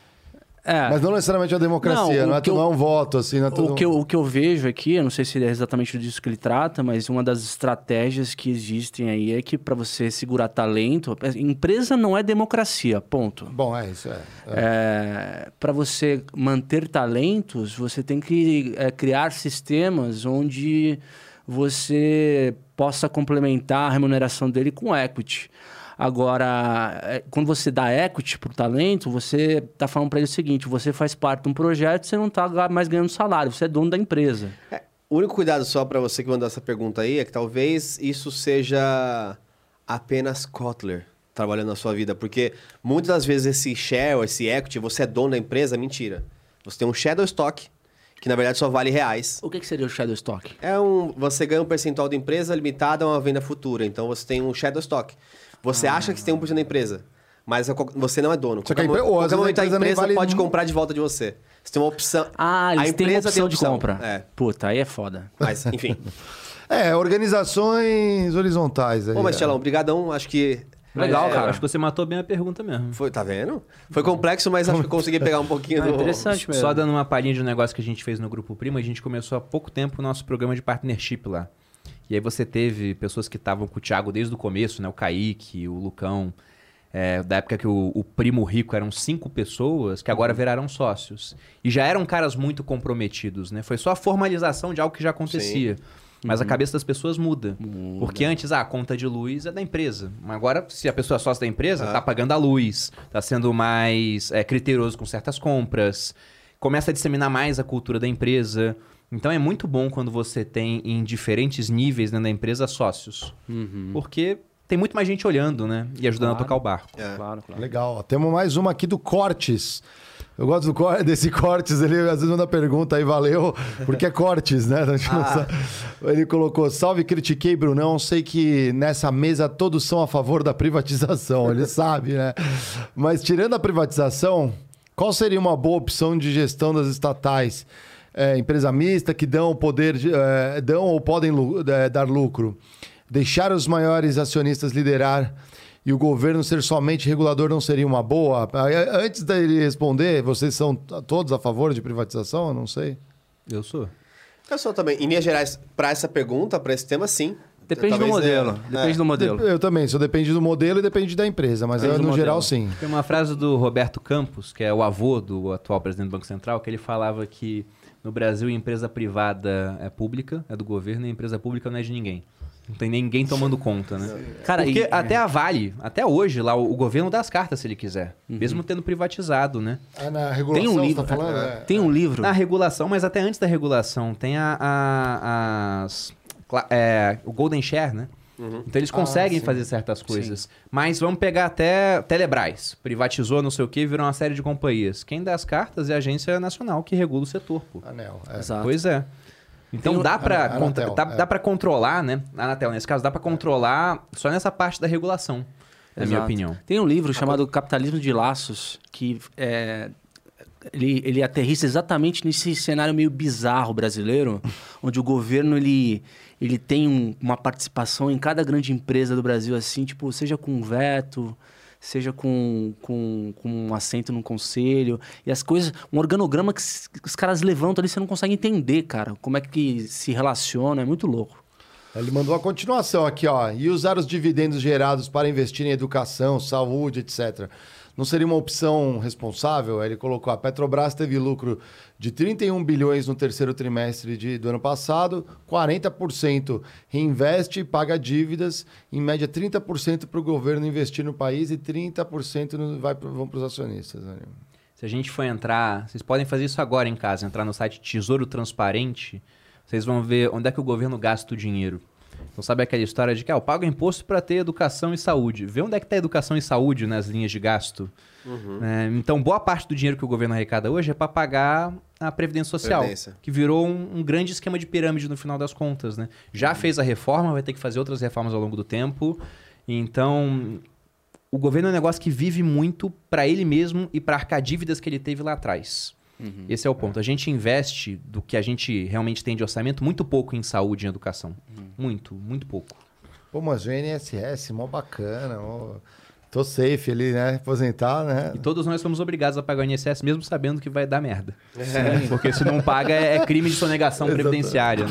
[0.66, 0.90] É.
[0.90, 3.48] Mas não necessariamente a democracia, Não, não, é, que eu- é um voto, assim, não
[3.48, 3.50] é.
[3.50, 6.22] O que, eu, o que eu vejo aqui, eu não sei se é exatamente disso
[6.22, 10.48] que ele trata, mas uma das estratégias que existem aí é que para você segurar
[10.48, 13.46] talento, empresa não é democracia, ponto.
[13.46, 14.22] Bom, é isso, é.
[14.48, 15.52] é.
[15.60, 20.98] para você manter talentos, você tem que é, criar sistemas onde
[21.46, 25.52] você possa complementar a remuneração dele com equity.
[25.98, 30.28] Agora, é, quando você dá equity para o talento, você está falando para ele o
[30.28, 33.68] seguinte: você faz parte de um projeto, você não está mais ganhando salário, você é
[33.68, 34.52] dono da empresa.
[34.72, 38.00] é, o único cuidado só para você que mandou essa pergunta aí é que talvez
[38.00, 39.38] isso seja
[39.88, 42.16] apenas Kotler trabalhando na sua vida.
[42.16, 46.24] Porque muitas das vezes esse share, esse equity, você é dono da empresa, mentira.
[46.64, 47.70] Você tem um shadow stock,
[48.22, 49.40] que na verdade só vale reais.
[49.44, 50.56] O que, que seria o shadow stock?
[50.62, 53.86] É um, você ganha um percentual da empresa limitado a uma venda futura.
[53.86, 55.14] Então você tem um shadow stock.
[55.64, 57.06] Você acha que você tem 1% da empresa,
[57.46, 58.62] mas a você não é dono.
[58.66, 60.36] Só que a Qualquer, empre- ou mo- qualquer a momento a empresa empresa vale pode
[60.36, 61.36] comprar de volta de você.
[61.64, 62.28] Você tem uma opção.
[62.38, 64.00] Ah, eles a têm empresa opção tem de compra.
[64.04, 64.24] É.
[64.36, 65.32] Puta, aí é foda.
[65.40, 65.96] Mas, enfim.
[66.70, 69.14] É, organizações horizontais aí.
[69.14, 69.38] Bom, mas, é.
[69.40, 70.12] Tchelão, brigadão.
[70.12, 70.62] Acho que...
[70.96, 71.50] Legal, É, cara.
[71.50, 72.94] Acho que você matou bem a pergunta mesmo.
[72.94, 73.62] Foi, tá vendo?
[73.92, 75.94] Foi complexo, mas acho que eu consegui pegar um pouquinho Ah, do...
[75.96, 76.62] interessante mesmo.
[76.62, 78.82] Só dando uma palhinha de um negócio que a gente fez no Grupo Primo, a
[78.82, 81.48] gente começou há pouco tempo o nosso programa de partnership lá.
[82.10, 84.88] E aí você teve pessoas que estavam com o Thiago desde o começo, né?
[84.88, 86.34] O Kaique, o Lucão.
[86.94, 91.36] é, da época que o, o Primo Rico eram cinco pessoas, que agora viraram sócios.
[91.64, 93.64] E já eram caras muito comprometidos, né?
[93.64, 95.76] Foi só a formalização de algo que já acontecia.
[96.26, 97.58] Mas a cabeça das pessoas muda.
[98.00, 100.10] Porque antes, ah, a conta de luz é da empresa.
[100.22, 103.52] Mas agora, se a pessoa é sócia da empresa, tá pagando a luz, tá sendo
[103.54, 106.16] mais é, criterioso com certas compras,
[106.60, 108.78] começa a disseminar mais a cultura da empresa.
[109.14, 113.34] Então é muito bom quando você tem em diferentes níveis dentro da empresa sócios.
[113.94, 114.38] Porque
[114.68, 115.88] tem muito mais gente olhando, né?
[116.00, 116.44] E ajudando a Claro.
[116.46, 116.90] tocar o barco.
[116.98, 117.16] É.
[117.16, 117.62] Claro, claro.
[117.62, 118.02] Legal.
[118.04, 119.84] Temos mais uma aqui do Cortes.
[120.36, 124.66] Eu gosto do desse Cortes, ele às vezes manda pergunta aí, valeu, porque é Cortes,
[124.66, 124.80] né?
[124.90, 125.54] A sabe.
[126.02, 131.52] Ele colocou, salve, critiquei, Brunão, sei que nessa mesa todos são a favor da privatização,
[131.52, 132.34] ele sabe, né?
[132.96, 134.52] Mas tirando a privatização,
[134.96, 137.64] qual seria uma boa opção de gestão das estatais?
[138.14, 142.08] É, empresa mista que dão o poder, de- é, dão ou podem lu- é, dar
[142.08, 142.58] lucro?
[143.10, 145.34] Deixar os maiores acionistas liderar
[145.86, 148.48] e o governo ser somente regulador não seria uma boa?
[148.54, 148.76] Aí,
[149.06, 152.50] Antes dele responder, vocês são todos a favor de privatização?
[152.50, 152.98] Eu não sei.
[153.52, 153.88] Eu sou.
[154.50, 154.98] Eu sou também.
[155.04, 157.36] Em linhas gerais, para essa pergunta, para esse tema, sim.
[157.68, 158.50] Depende do Talvez, modelo.
[158.50, 158.98] é, Depende é.
[158.98, 159.40] do modelo.
[159.42, 162.16] Eu também, só depende do modelo e depende da empresa, mas Depende eu, do no
[162.18, 162.42] geral modelo.
[162.68, 162.70] sim.
[162.80, 166.26] Tem uma frase do Roberto Campos, que é o avô do atual presidente do Banco
[166.28, 167.66] Central, que ele falava que
[168.04, 171.78] no Brasil a empresa privada é pública, é do governo, e a empresa pública não
[171.78, 172.24] é de ninguém.
[172.68, 174.24] Não tem ninguém tomando conta, né?
[174.46, 177.60] Cara, Porque e- até a Vale, até hoje, lá o, o governo dá as cartas
[177.60, 178.16] se ele quiser.
[178.28, 179.80] Mesmo tendo privatizado, né?
[179.98, 181.04] Ah, na regulação Tem um você livro.
[181.04, 181.38] tá falando?
[181.38, 181.56] É.
[181.62, 182.22] Tem um livro.
[182.22, 186.14] Na regulação, mas até antes da regulação, tem a, a- as,
[186.70, 188.08] é, o Golden Share, né?
[188.38, 189.46] Então eles conseguem sim.
[189.46, 190.50] fazer certas coisas.
[190.72, 192.76] Mas vamos pegar até Telebrás.
[192.82, 195.04] Privatizou não sei o que, virou uma série de companhias.
[195.04, 197.82] Quem dá as cartas é a Agência Nacional que regula o setor, pô.
[197.86, 198.20] Anel.
[198.30, 198.40] É.
[198.40, 198.64] Exato.
[198.64, 199.06] Pois é.
[199.72, 201.16] Então Tem dá pra, Ana- contra- dá, é.
[201.16, 202.22] dá pra controlar, né?
[202.38, 205.46] A Anatel, nesse caso, dá pra controlar só nessa parte da regulação,
[205.96, 206.58] na minha opinião.
[206.66, 209.90] Tem um livro chamado Capitalismo de Laços, que é,
[210.72, 214.40] ele, ele aterrissa exatamente nesse cenário meio bizarro brasileiro,
[214.82, 216.04] onde o governo ele,
[216.40, 220.62] ele tem um- uma participação em cada grande empresa do Brasil, assim, tipo, seja com
[220.62, 221.36] veto,
[221.80, 226.62] seja com, com, com um assento no conselho, e as coisas, um organograma que
[227.04, 230.86] os caras levantam ali, você não consegue entender, cara, como é que se relaciona, é
[230.86, 231.44] muito louco.
[231.96, 233.52] Ele mandou a continuação aqui, ó.
[233.52, 237.48] E usar os dividendos gerados para investir em educação, saúde, etc.
[237.96, 239.84] Não seria uma opção responsável?
[239.84, 241.60] Ele colocou: a Petrobras teve lucro
[242.00, 248.66] de 31 bilhões no terceiro trimestre de, do ano passado, 40% reinveste e paga dívidas,
[248.92, 253.38] em média 30% para o governo investir no país e 30% no, vai, vão para
[253.38, 254.02] os acionistas.
[254.02, 254.18] Né?
[254.74, 257.80] Se a gente for entrar, vocês podem fazer isso agora em casa, entrar no site
[257.80, 259.22] Tesouro Transparente,
[259.66, 261.80] vocês vão ver onde é que o governo gasta o dinheiro.
[262.32, 265.46] Então sabe aquela história de que ah, eu pago imposto para ter educação e saúde.
[265.46, 267.90] Vê onde é que está educação e saúde nas linhas de gasto.
[268.62, 272.12] É, então boa parte do dinheiro que o governo arrecada hoje é para pagar a
[272.12, 273.18] Previdência Social, Previdência.
[273.22, 275.98] que virou um, um grande esquema de pirâmide no final das contas.
[275.98, 276.08] Né?
[276.32, 279.20] Já fez a reforma, vai ter que fazer outras reformas ao longo do tempo.
[279.68, 280.60] Então,
[281.32, 284.80] o governo é um negócio que vive muito para ele mesmo e para arcar dívidas
[284.80, 285.96] que ele teve lá atrás.
[286.48, 287.00] Esse é o ponto.
[287.00, 290.86] A gente investe do que a gente realmente tem de orçamento muito pouco em saúde
[290.86, 291.36] e em educação.
[291.78, 292.78] Muito, muito pouco.
[293.32, 295.40] Pô, mas o INSS, mó bacana.
[295.40, 295.76] Mó...
[296.34, 297.36] Tô safe ali, né?
[297.36, 298.32] Aposentar, né?
[298.34, 301.36] E todos nós somos obrigados a pagar o INSS mesmo sabendo que vai dar merda.
[302.10, 304.86] Porque se não paga é é crime de sonegação previdenciária.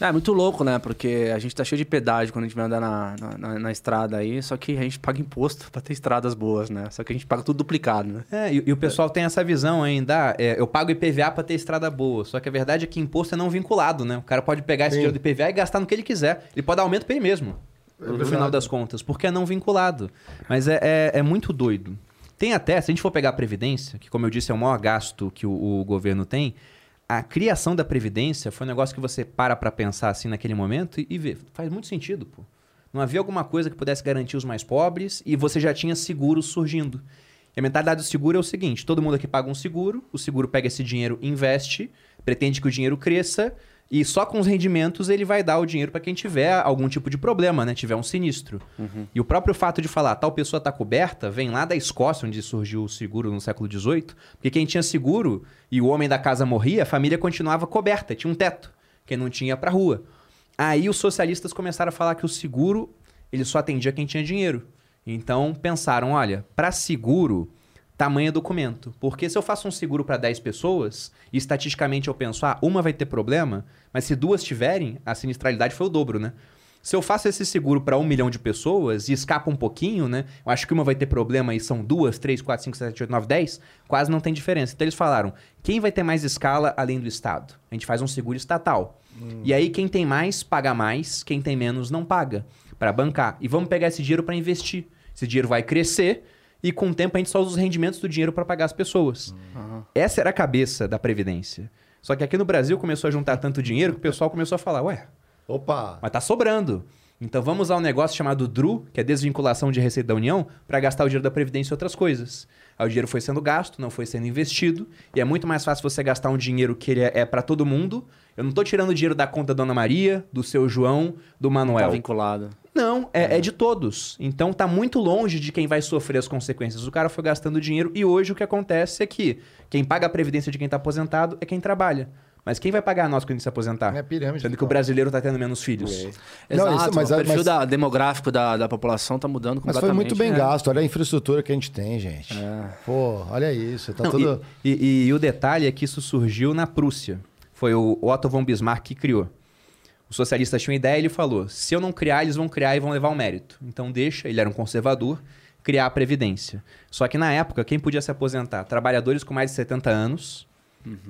[0.00, 0.78] É muito louco, né?
[0.80, 3.58] Porque a gente tá cheio de pedágio quando a gente vai andar na, na, na-
[3.60, 6.86] na estrada aí, só que a gente paga imposto pra ter estradas boas, né?
[6.90, 8.24] Só que a gente paga tudo duplicado, né?
[8.32, 11.44] É, e, e o pessoal tem essa visão ainda, ah, é, eu pago IPVA pra
[11.44, 12.24] ter estrada boa.
[12.24, 14.16] Só que a verdade é que imposto é não vinculado, né?
[14.18, 15.02] O cara pode pegar esse Sim.
[15.02, 16.48] dinheiro do IPVA e gastar no que ele quiser.
[16.56, 17.56] Ele pode dar aumento pra ele mesmo,
[17.98, 18.30] no verdade.
[18.30, 20.10] final das contas, porque é não vinculado.
[20.48, 21.98] Mas é, é, é muito doido.
[22.36, 24.58] Tem até, se a gente for pegar a Previdência, que como eu disse é o
[24.58, 26.54] maior gasto que o, o governo tem,
[27.08, 31.00] a criação da Previdência foi um negócio que você para pra pensar assim naquele momento
[31.00, 32.44] e, e vê, faz muito sentido, pô.
[32.92, 36.46] Não havia alguma coisa que pudesse garantir os mais pobres e você já tinha seguros
[36.46, 37.02] surgindo.
[37.56, 40.18] E a mentalidade do seguro é o seguinte: todo mundo aqui paga um seguro, o
[40.18, 41.90] seguro pega esse dinheiro, investe,
[42.24, 43.54] pretende que o dinheiro cresça
[43.90, 47.08] e só com os rendimentos ele vai dar o dinheiro para quem tiver algum tipo
[47.08, 47.74] de problema, né?
[47.74, 48.60] Tiver um sinistro.
[49.14, 52.42] E o próprio fato de falar tal pessoa está coberta vem lá da Escócia, onde
[52.42, 56.44] surgiu o seguro no século XVIII, porque quem tinha seguro e o homem da casa
[56.44, 58.72] morria, a família continuava coberta, tinha um teto.
[59.06, 60.02] Quem não tinha ia pra rua.
[60.56, 62.92] Aí os socialistas começaram a falar que o seguro
[63.32, 64.66] ele só atendia quem tinha dinheiro.
[65.06, 67.50] Então pensaram, olha, para seguro,
[67.98, 68.94] tamanho documento.
[69.00, 72.80] Porque se eu faço um seguro para 10 pessoas, e estatisticamente eu penso, ah, uma
[72.80, 76.32] vai ter problema, mas se duas tiverem, a sinistralidade foi o dobro, né?
[76.80, 80.24] Se eu faço esse seguro para um milhão de pessoas e escapa um pouquinho, né?
[80.46, 83.10] Eu acho que uma vai ter problema e são duas, três, quatro, cinco, sete, oito,
[83.10, 83.60] nove, dez.
[83.88, 84.74] Quase não tem diferença.
[84.74, 87.54] Então eles falaram: quem vai ter mais escala além do Estado?
[87.68, 89.02] A gente faz um seguro estatal.
[89.42, 92.46] E aí quem tem mais paga mais, quem tem menos não paga
[92.78, 93.36] para bancar.
[93.40, 94.86] E vamos pegar esse dinheiro para investir.
[95.14, 96.24] Esse dinheiro vai crescer
[96.62, 98.72] e com o tempo a gente só usa os rendimentos do dinheiro para pagar as
[98.72, 99.34] pessoas.
[99.94, 101.70] Essa era a cabeça da previdência.
[102.02, 104.58] Só que aqui no Brasil começou a juntar tanto dinheiro que o pessoal começou a
[104.58, 105.06] falar: ué,
[105.46, 105.98] Opa!
[106.00, 106.84] mas tá sobrando.
[107.20, 110.78] Então vamos usar um negócio chamado DRU, que é desvinculação de receita da União, para
[110.78, 112.46] gastar o dinheiro da Previdência em outras coisas.
[112.78, 114.86] Aí o dinheiro foi sendo gasto, não foi sendo investido,
[115.16, 117.66] e é muito mais fácil você gastar um dinheiro que ele é, é para todo
[117.66, 118.06] mundo.
[118.36, 121.54] Eu não tô tirando dinheiro da conta da Dona Maria, do seu João, do Tá
[121.54, 121.90] Manuel.
[121.90, 122.50] vinculado.
[122.78, 124.16] Não, é, é de todos.
[124.20, 126.86] Então tá muito longe de quem vai sofrer as consequências.
[126.86, 130.08] O cara foi gastando dinheiro e hoje o que acontece é que quem paga a
[130.10, 132.08] previdência de quem tá aposentado é quem trabalha.
[132.44, 133.94] Mas quem vai pagar a nós quando a gente se aposentar?
[133.94, 134.40] É pirâmide.
[134.40, 136.02] Sendo que o brasileiro tá tendo menos filhos.
[136.02, 136.10] Não,
[136.48, 139.88] Exato, isso- mas- o perfil mas- da- demográfico da, da população tá mudando Mas completamente.
[139.88, 140.38] foi muito bem né?
[140.38, 140.68] gasto.
[140.68, 142.32] Olha a infraestrutura que a gente tem, gente.
[142.32, 142.64] É.
[142.86, 143.92] Pô, olha isso.
[143.92, 144.40] Tá Não, tudo.
[144.64, 147.20] e, e- e o detalhe é que isso surgiu na Prússia.
[147.52, 149.28] Foi o Otto von Bismarck que criou.
[150.08, 152.76] Os socialistas tinham uma ideia e ele falou: se eu não criar, eles vão criar
[152.76, 153.58] e vão levar o mérito.
[153.62, 155.22] Então deixa, ele era um conservador,
[155.62, 156.64] criar a Previdência.
[156.90, 158.64] Só que na época, quem podia se aposentar?
[158.64, 160.46] Trabalhadores com mais de 70 anos.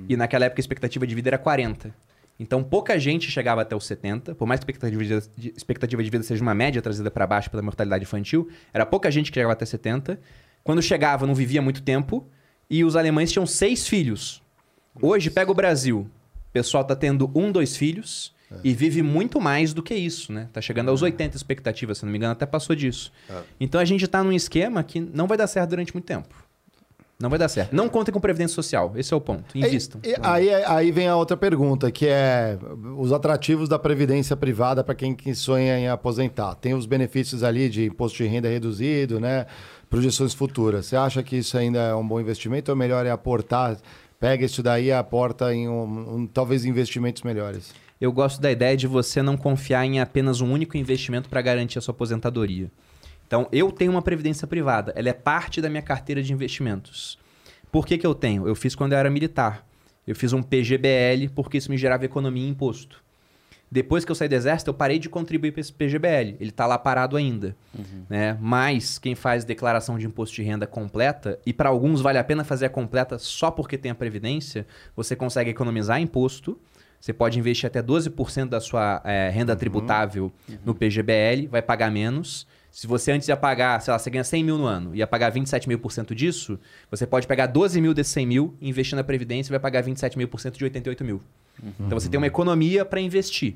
[0.09, 1.93] E naquela época a expectativa de vida era 40.
[2.37, 4.69] Então pouca gente chegava até os 70, por mais que a
[5.55, 9.31] expectativa de vida, seja uma média trazida para baixo pela mortalidade infantil, era pouca gente
[9.31, 10.19] que chegava até 70.
[10.63, 12.27] Quando chegava, não vivia muito tempo.
[12.69, 14.43] E os alemães tinham seis filhos.
[15.01, 16.09] Hoje, pega o Brasil.
[16.49, 20.47] O pessoal tá tendo um, dois filhos e vive muito mais do que isso, né?
[20.51, 23.11] Tá chegando aos 80 expectativas, se não me engano, até passou disso.
[23.59, 26.27] Então a gente tá num esquema que não vai dar certo durante muito tempo.
[27.21, 27.75] Não vai dar certo.
[27.75, 28.93] Não contem com previdência social.
[28.95, 29.43] Esse é o ponto.
[29.57, 29.99] Invistam.
[30.05, 32.57] E- e aí, aí vem a outra pergunta, que é
[32.97, 36.55] os atrativos da previdência privada para quem que sonha em aposentar.
[36.55, 39.47] Tem os benefícios ali de imposto de renda reduzido, né?
[39.89, 40.85] Projeções futuras.
[40.85, 43.77] Você acha que isso ainda é um bom investimento ou melhor é aportar
[44.17, 47.73] pega isso daí e aporta em um, um- talvez investimentos melhores.
[47.99, 51.77] Eu gosto da ideia de você não confiar em apenas um único investimento para garantir
[51.77, 52.71] a sua aposentadoria.
[53.27, 57.19] Então, eu tenho uma previdência privada, ela é parte da minha carteira de investimentos.
[57.69, 58.47] Por que, que eu tenho?
[58.47, 59.67] Eu fiz quando eu era militar.
[60.07, 63.03] Eu fiz um PGBL porque isso me gerava economia e imposto.
[63.71, 66.37] Depois que eu saí do exército, eu parei de contribuir para esse PGBL.
[66.39, 67.55] Ele está lá parado ainda.
[68.09, 68.35] Né?
[68.41, 72.43] Mas quem faz declaração de imposto de renda completa, e para alguns vale a pena
[72.43, 74.65] fazer a completa só porque tem a previdência,
[74.95, 76.59] você consegue economizar imposto.
[76.99, 80.31] Você pode investir até 12% da sua eh, renda tributável
[80.65, 82.45] no PGBL, vai pagar menos.
[82.71, 85.29] Se você antes ia pagar, sei lá, você ganha 100 mil no ano, ia pagar
[85.29, 86.59] 27 mil por cento disso,
[86.91, 90.17] você pode pegar 12 mil desses 100 mil, investir na Previdência e vai pagar 27
[90.17, 91.21] mil por cento de 88 mil.
[91.87, 93.55] Então você tem uma economia para investir.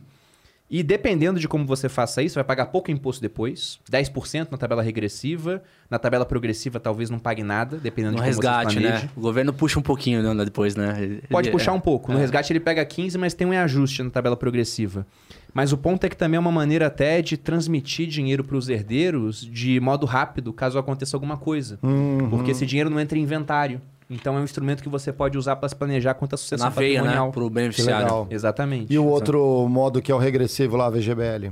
[0.76, 4.82] E dependendo de como você faça isso, vai pagar pouco imposto depois, 10% na tabela
[4.82, 9.04] regressiva, na tabela progressiva talvez não pague nada, dependendo No de como resgate, você planeje.
[9.06, 9.10] né?
[9.16, 10.96] O governo puxa um pouquinho né, depois, né?
[11.00, 12.12] Ele- Pode ele- puxar um pouco.
[12.12, 15.06] No resgate ele pega 15, mas tem um ajuste na tabela progressiva.
[15.54, 18.68] Mas o ponto é que também é uma maneira até de transmitir dinheiro para os
[18.68, 21.78] herdeiros de modo rápido, caso aconteça alguma coisa.
[21.84, 22.28] Uhum.
[22.32, 23.80] Porque esse dinheiro não entra em inventário.
[24.14, 26.70] Então é um instrumento que você pode usar para se planejar quanto à sucessão Na
[26.70, 27.08] veia, né?
[27.08, 27.32] patrimonial.
[27.32, 28.04] Pro Que beneficiário.
[28.06, 28.28] legal.
[28.30, 28.94] Exatamente.
[28.94, 31.52] E o outro modo que é o regressivo lá, VGBL.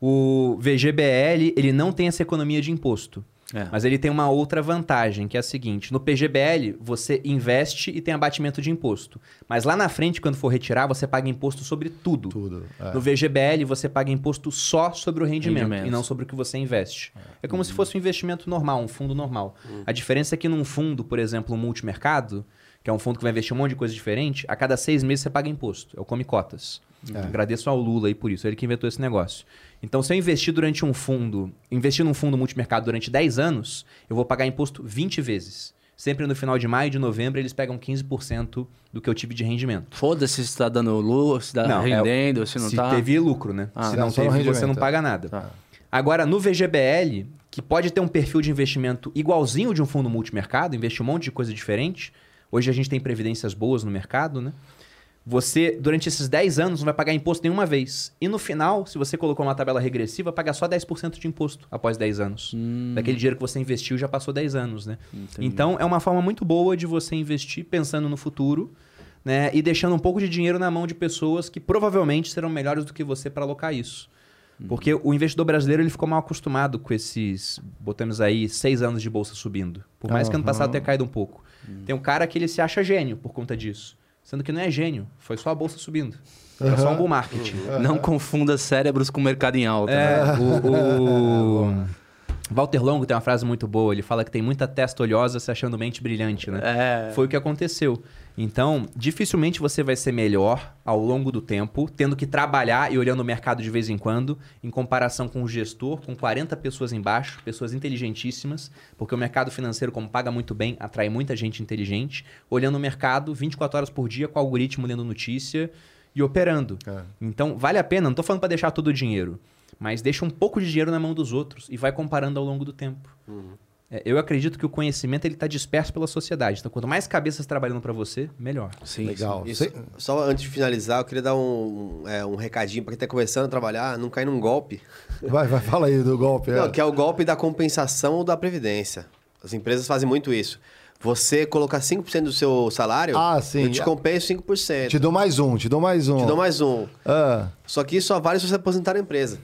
[0.00, 3.24] O VGBL, ele não tem essa economia de imposto.
[3.54, 3.66] É.
[3.72, 8.00] Mas ele tem uma outra vantagem, que é a seguinte: no PGBL, você investe e
[8.00, 9.18] tem abatimento de imposto.
[9.48, 12.28] Mas lá na frente, quando for retirar, você paga imposto sobre tudo.
[12.28, 12.64] Tudo.
[12.78, 12.92] é.
[12.92, 15.88] No VGBL, você paga imposto só sobre o rendimento Rendimentos.
[15.88, 17.12] e não sobre o que você investe.
[17.42, 19.54] É como se fosse um investimento normal, um fundo normal.
[19.86, 22.44] A diferença é que num fundo, por exemplo, um multimercado,
[22.84, 25.02] que é um fundo que vai investir um monte de coisa diferente, a cada seis
[25.02, 25.96] meses você paga imposto.
[25.96, 26.80] É o Come Cotas.
[27.14, 29.46] Agradeço ao Lula aí por isso, ele que inventou esse negócio.
[29.82, 34.16] Então, se eu investir durante um fundo, investir num fundo multimercado durante 10 anos, eu
[34.16, 35.72] vou pagar imposto 20 vezes.
[35.96, 39.34] Sempre no final de maio e de novembro, eles pegam 15% do que eu tive
[39.34, 39.96] de rendimento.
[39.96, 42.90] Foda-se se tá dando luz, se tá Não, é- rendendo, se não se tá.
[42.90, 43.68] teve lucro, né?
[43.74, 44.76] Ah, se não, não teve, você não é.
[44.76, 45.28] paga nada.
[45.28, 45.50] Tá.
[45.90, 50.76] Agora, no VGBL, que pode ter um perfil de investimento igualzinho de um fundo multimercado,
[50.76, 52.12] investe um monte de coisa diferente.
[52.50, 54.52] Hoje a gente tem previdências boas no mercado, né?
[55.30, 58.16] Você, durante esses 10 anos, não vai pagar imposto nenhuma vez.
[58.18, 61.68] E no final, se você colocou uma tabela regressiva, vai pagar só 10% de imposto
[61.70, 62.54] após 10 anos.
[62.94, 64.96] Daquele dinheiro que você investiu já passou 10 anos, né?
[65.38, 68.72] Então, é uma forma muito boa de você investir pensando no futuro,
[69.22, 69.50] né?
[69.52, 72.94] E deixando um pouco de dinheiro na mão de pessoas que provavelmente serão melhores do
[72.94, 74.08] que você para alocar isso.
[74.66, 79.10] Porque o investidor brasileiro ele ficou mal acostumado com esses, botamos aí, seis anos de
[79.10, 79.84] bolsa subindo.
[80.00, 81.44] Por mais que ano passado tenha caído um pouco.
[81.84, 83.94] Tem um cara que ele se acha gênio por conta disso.
[84.28, 86.14] Sendo que não é gênio, foi só a bolsa subindo.
[86.58, 87.56] Foi só um bull marketing.
[87.80, 89.90] Não confunda cérebros com mercado em alta.
[89.94, 90.18] né?
[90.18, 91.84] É, o, o-
[92.52, 93.94] Walter Longo tem uma frase muito boa.
[93.94, 96.60] Ele fala que tem muita testa olhosa se achando mente brilhante, né?
[97.08, 97.12] É.
[97.14, 98.02] Foi o que aconteceu.
[98.40, 103.18] Então, dificilmente você vai ser melhor ao longo do tempo, tendo que trabalhar e olhando
[103.18, 107.42] o mercado de vez em quando, em comparação com o gestor, com 40 pessoas embaixo,
[107.44, 112.76] pessoas inteligentíssimas, porque o mercado financeiro, como paga muito bem, atrai muita gente inteligente, olhando
[112.76, 115.68] o mercado 24 horas por dia com o algoritmo lendo notícia
[116.14, 116.78] e operando.
[116.86, 117.02] É.
[117.20, 119.40] Então, vale a pena, não estou falando para deixar todo o dinheiro,
[119.80, 122.64] mas deixa um pouco de dinheiro na mão dos outros e vai comparando ao longo
[122.64, 123.08] do tempo.
[123.28, 123.32] É,
[124.04, 126.60] eu acredito que o conhecimento ele está disperso pela sociedade.
[126.60, 128.70] Então, quanto mais cabeças trabalhando para você, melhor.
[128.84, 129.44] Sim, Legal.
[129.46, 132.92] E Cê- só, antes de finalizar, eu queria dar um, um, é, um recadinho para
[132.92, 134.82] quem está começando a trabalhar, não cair num golpe.
[135.22, 136.50] Vai, vai, fala aí do golpe.
[136.50, 136.68] Não, é.
[136.68, 139.06] que é o golpe da compensação ou da previdência.
[139.42, 140.60] As empresas fazem muito isso.
[141.00, 143.62] Você colocar 5% do seu salário, Ah, sim.
[143.62, 144.88] eu te compenso 5%.
[144.88, 146.18] Te dou mais um, te dou mais um.
[146.18, 146.86] Te dou mais um.
[147.06, 149.38] Ah, Só que isso só vale se você aposentar na empresa.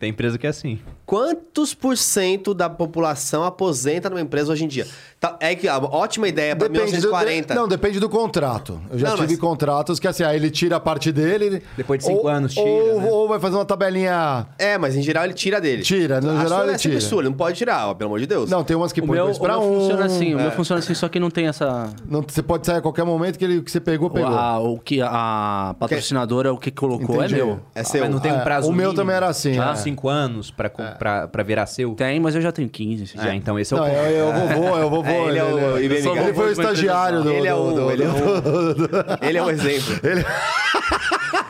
[0.00, 0.78] Tem empresa que é assim.
[1.04, 4.86] Quantos por cento da população aposenta numa empresa hoje em dia?
[5.18, 7.54] Tá, é que a ótima ideia para depende do, 1940.
[7.54, 8.80] não, depende do contrato.
[8.90, 11.62] Eu já Não, tive mas- contratos que assim, aí ele tira a parte dele.
[11.76, 13.08] Depois de cinco ou- anos, tira, Ou, né?
[13.10, 14.46] ou vai fazer uma tabelinha.
[14.58, 15.82] É, mas em geral ele tira dele.
[15.82, 16.94] Tira, no a geral ele é tira.
[16.96, 18.48] ele não pode tirar, ó, pelo amor de Deus.
[18.48, 19.80] Não, tem umas que O põe meu, dois o pra meu um.
[19.80, 20.42] funciona assim, o É.
[20.44, 21.90] meu funciona assim, só que não tem essa.
[22.08, 24.30] Não, você pode sair a qualquer momento que ele que você pegou, pegou.
[24.34, 27.34] A, o que a patrocinadora, o que colocou Entendi.
[27.34, 27.60] é meu.
[27.74, 28.00] É seu.
[28.00, 28.94] Mas não tem um É, prazo o meu mínimo?
[28.94, 29.89] também era assim, Ah, é.
[29.90, 31.94] Cinco anos pra, com- pra, pra virar seu?
[31.94, 33.02] Tem, mas eu já tenho 15.
[33.04, 33.18] assim.
[33.18, 33.98] Ah, então esse é o Não, ponto.
[34.00, 35.10] eu, eu vovô, eu vovô.
[35.10, 36.34] É, ele é o ele, ele Gato.
[36.34, 37.30] foi o estagiário do.
[37.30, 38.12] ele é o, ele é o,
[39.22, 39.42] ele é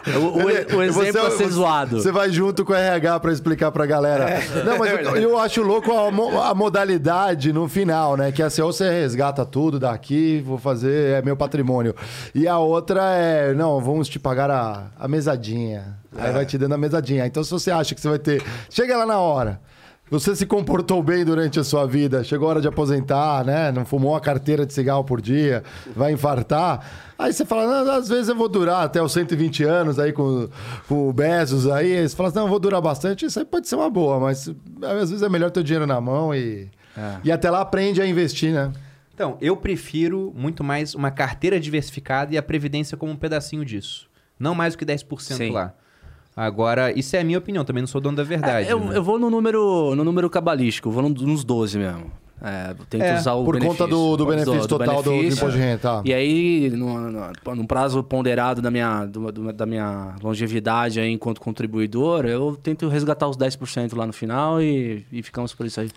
[0.06, 0.76] o exemplo.
[0.76, 2.00] O, o- exemplo você- é ser você- zoado.
[2.00, 4.40] Você vai junto com o RH pra explicar pra galera.
[4.64, 8.32] Não, mas eu, eu acho louco a, mo- a modalidade no final, né?
[8.32, 11.94] Que é assim, ou você resgata tudo daqui, vou fazer, é meu patrimônio.
[12.34, 15.98] E a outra é, não, vamos te pagar a, a mesadinha.
[16.16, 17.24] Aí vai te dando a mesadinha.
[17.26, 18.42] Então, se você acha que você vai ter.
[18.68, 19.60] Chega lá na hora.
[20.10, 23.70] Você se comportou bem durante a sua vida, chegou a hora de aposentar, né?
[23.70, 25.62] Não fumou uma carteira de cigarro por dia,
[25.94, 26.84] vai infartar.
[27.16, 30.48] Aí você fala, não, às vezes eu vou durar até os 120 anos aí com,
[30.88, 31.96] com o Bezos aí.
[31.96, 33.24] Aí você fala, não, eu vou durar bastante.
[33.24, 34.48] Isso aí pode ser uma boa, mas
[34.82, 36.68] às vezes é melhor ter o dinheiro na mão e,
[37.22, 38.72] e até lá aprende a investir, né?
[39.14, 44.08] Então, eu prefiro muito mais uma carteira diversificada e a previdência como um pedacinho disso.
[44.38, 45.50] Não mais do que 10% Sim.
[45.50, 45.74] lá.
[46.42, 48.66] Agora, isso é a minha opinião, também não sou dono da verdade.
[48.66, 48.96] É, eu, né?
[48.96, 52.10] eu vou no número, no número cabalístico, vou no- nos 12 mesmo.
[52.42, 53.78] É, eu tento É, usar o Por benefício.
[53.78, 55.36] conta do, do benefício total do, do benefício.
[55.38, 55.78] imposto de renda.
[55.78, 56.02] Tá.
[56.04, 62.24] E aí, no, prazo ponderado da minha, do- do- da minha longevidade aí enquanto contribuidor,
[62.24, 65.90] eu tento resgatar os 10% lá no final e, e ficamos por isso aí.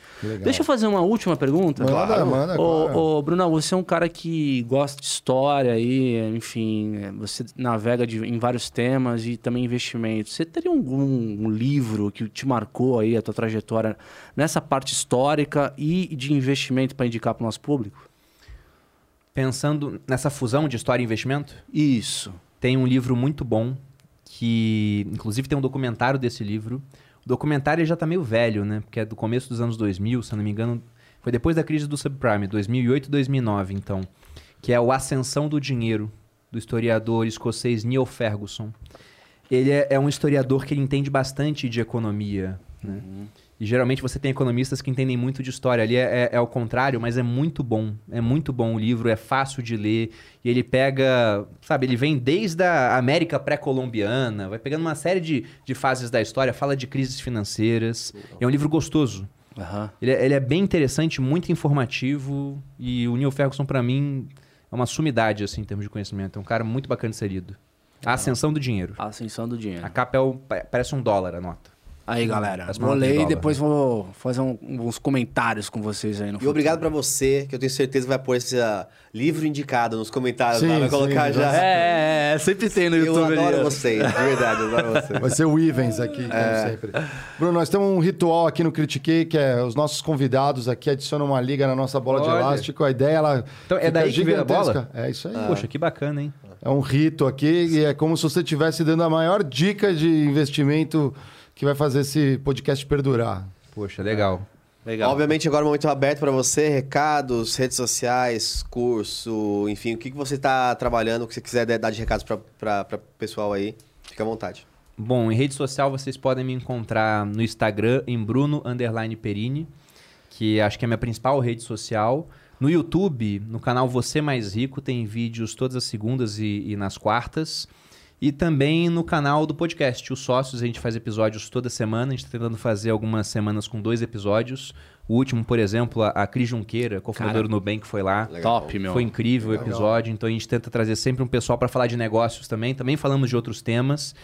[0.43, 1.83] Deixa eu fazer uma última pergunta.
[1.83, 2.97] Manda, manda, Ô, claro.
[2.99, 8.23] ô, Bruna, você é um cara que gosta de história aí, enfim, você navega de-
[8.25, 10.33] em vários temas e também investimentos.
[10.33, 13.97] Você teria algum um livro que te marcou aí a tua trajetória
[14.35, 18.09] nessa parte histórica e de investimento para indicar para o nosso público?
[19.33, 22.33] Pensando nessa fusão de história e investimento, Isso.
[22.59, 23.75] tem um livro muito bom
[24.25, 26.81] que, inclusive, tem um documentário desse livro.
[27.25, 28.81] O documentário já tá meio velho, né?
[28.81, 30.81] Porque é do começo dos anos 2000, se eu não me engano.
[31.21, 34.01] Foi depois da crise do subprime, 2008 2009, então.
[34.61, 36.11] Que é o Ascensão do Dinheiro,
[36.51, 38.71] do historiador escocês Neil Ferguson.
[39.49, 43.01] Ele é, é um historiador que ele entende bastante de economia, né?
[43.63, 45.81] E geralmente você tem economistas que entendem muito de história.
[45.85, 47.93] Ali é, é, é ao contrário, mas é muito bom.
[48.11, 50.11] É muito bom o livro, é fácil de ler.
[50.43, 55.45] E ele pega, sabe, ele vem desde a América pré-colombiana, vai pegando uma série de,
[55.65, 58.13] de fases da história, fala de crises financeiras.
[58.37, 59.27] É um livro gostoso.
[59.57, 59.89] Aham.
[60.01, 62.61] Ele é, ele é bem interessante, muito informativo.
[62.77, 64.27] E o Neil Ferguson, pra mim,
[64.69, 66.37] é uma sumidade, assim, em termos de conhecimento.
[66.37, 67.55] É um cara muito bacana de ser lido.
[68.05, 68.93] A Ascensão do Dinheiro.
[68.97, 69.85] A ascensão do dinheiro.
[69.85, 71.71] A capa é o- pa- parece um dólar, a nota.
[72.05, 76.21] Aí, galera, As vou de ler e depois vou fazer um- uns comentários com vocês
[76.21, 79.45] aí no E obrigado pra você, que eu tenho certeza vai pôr esse ah, livro
[79.45, 81.41] indicado nos comentários Sim, lá, vai sim, colocar já.
[81.51, 83.31] já- É, é, é, sempre tem no Eu YouTube.
[83.33, 83.63] adoro ali, ó.
[83.63, 85.19] vocês, de verdade, eu adoro vocês.
[85.19, 86.91] Vai ser o Ivens aqui, como sempre.
[87.39, 91.25] Bruno, nós temos um ritual aqui no Critiquei, que é os nossos convidados aqui adicionam
[91.27, 92.39] uma liga na nossa bola de Olha.
[92.41, 92.83] elástico.
[92.83, 94.63] A ideia, ela Então, é daí que a bola?
[94.65, 94.89] gigantesca.
[94.93, 95.35] É isso aí.
[95.47, 96.33] Poxa, que bacana, hein?
[96.61, 100.07] É um rito aqui e é como se você estivesse dando a maior dica de
[100.07, 101.13] investimento
[101.55, 103.47] que vai fazer esse podcast perdurar.
[103.73, 104.47] Poxa, legal.
[104.85, 105.11] Legal.
[105.11, 110.11] Obviamente, agora é um momento aberto para você, recados, redes sociais, curso, enfim, o que,
[110.11, 113.75] que você está trabalhando, o que você quiser dar de recados para o pessoal aí,
[114.03, 114.67] fica à vontade.
[114.97, 119.67] Bom, em rede social vocês podem me encontrar no Instagram em Bruno underline Perini,
[120.29, 122.27] que acho que é a minha principal rede social.
[122.59, 126.97] No YouTube, no canal Você Mais Rico, tem vídeos todas as segundas e, e nas
[126.97, 127.67] quartas.
[128.23, 132.13] E também no canal do podcast, Os Sócios, a gente faz episódios toda semana.
[132.13, 134.73] A gente está tentando fazer algumas semanas com dois episódios.
[135.09, 138.29] O último, por exemplo, a, a Cris Junqueira, cofundadora do Nubank, foi lá.
[138.41, 138.93] Top, meu.
[138.93, 141.97] Foi incrível o episódio, então a gente tenta trazer sempre um pessoal para falar de
[141.97, 142.73] negócios também.
[142.73, 144.15] Também falamos de outros temas.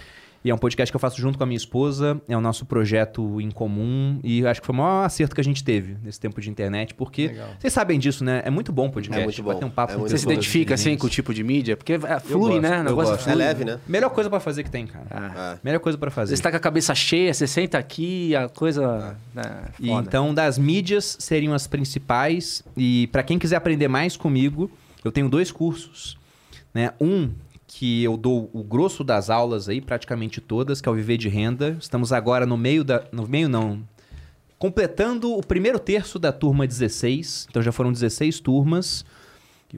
[0.44, 2.66] E é um podcast que eu faço junto com a minha esposa, é o nosso
[2.66, 6.20] projeto em comum e acho que foi o maior acerto que a gente teve nesse
[6.20, 7.50] tempo de internet, porque Legal.
[7.60, 8.42] vocês sabem disso, né?
[8.46, 9.22] É muito bom o podcast.
[9.22, 9.54] É muito bom.
[9.54, 11.76] Bater um papo É muito Você se identifica assim com o tipo de mídia?
[11.76, 12.80] Porque é, flui, gosto, né?
[12.80, 13.30] O negócio gosto.
[13.30, 13.36] É flui.
[13.36, 13.80] leve, né?
[13.86, 15.06] Melhor coisa para fazer que tem, cara.
[15.12, 15.56] Ah.
[15.56, 15.60] É.
[15.62, 16.30] Melhor coisa para fazer.
[16.30, 19.18] Você está com a cabeça cheia, você senta aqui, a coisa.
[19.34, 19.44] né,
[19.78, 22.64] E então, das mídias seriam as principais.
[22.78, 24.72] E para quem quiser aprender mais comigo,
[25.04, 26.18] eu tenho dois cursos.
[26.74, 26.92] Né?
[27.02, 27.30] Um
[27.80, 31.30] que eu dou o grosso das aulas aí, praticamente todas, que é o Viver de
[31.30, 31.78] Renda.
[31.80, 33.06] Estamos agora no meio da.
[33.10, 33.88] No meio não.
[34.58, 37.48] Completando o primeiro terço da turma 16.
[37.50, 39.06] Então já foram 16 turmas.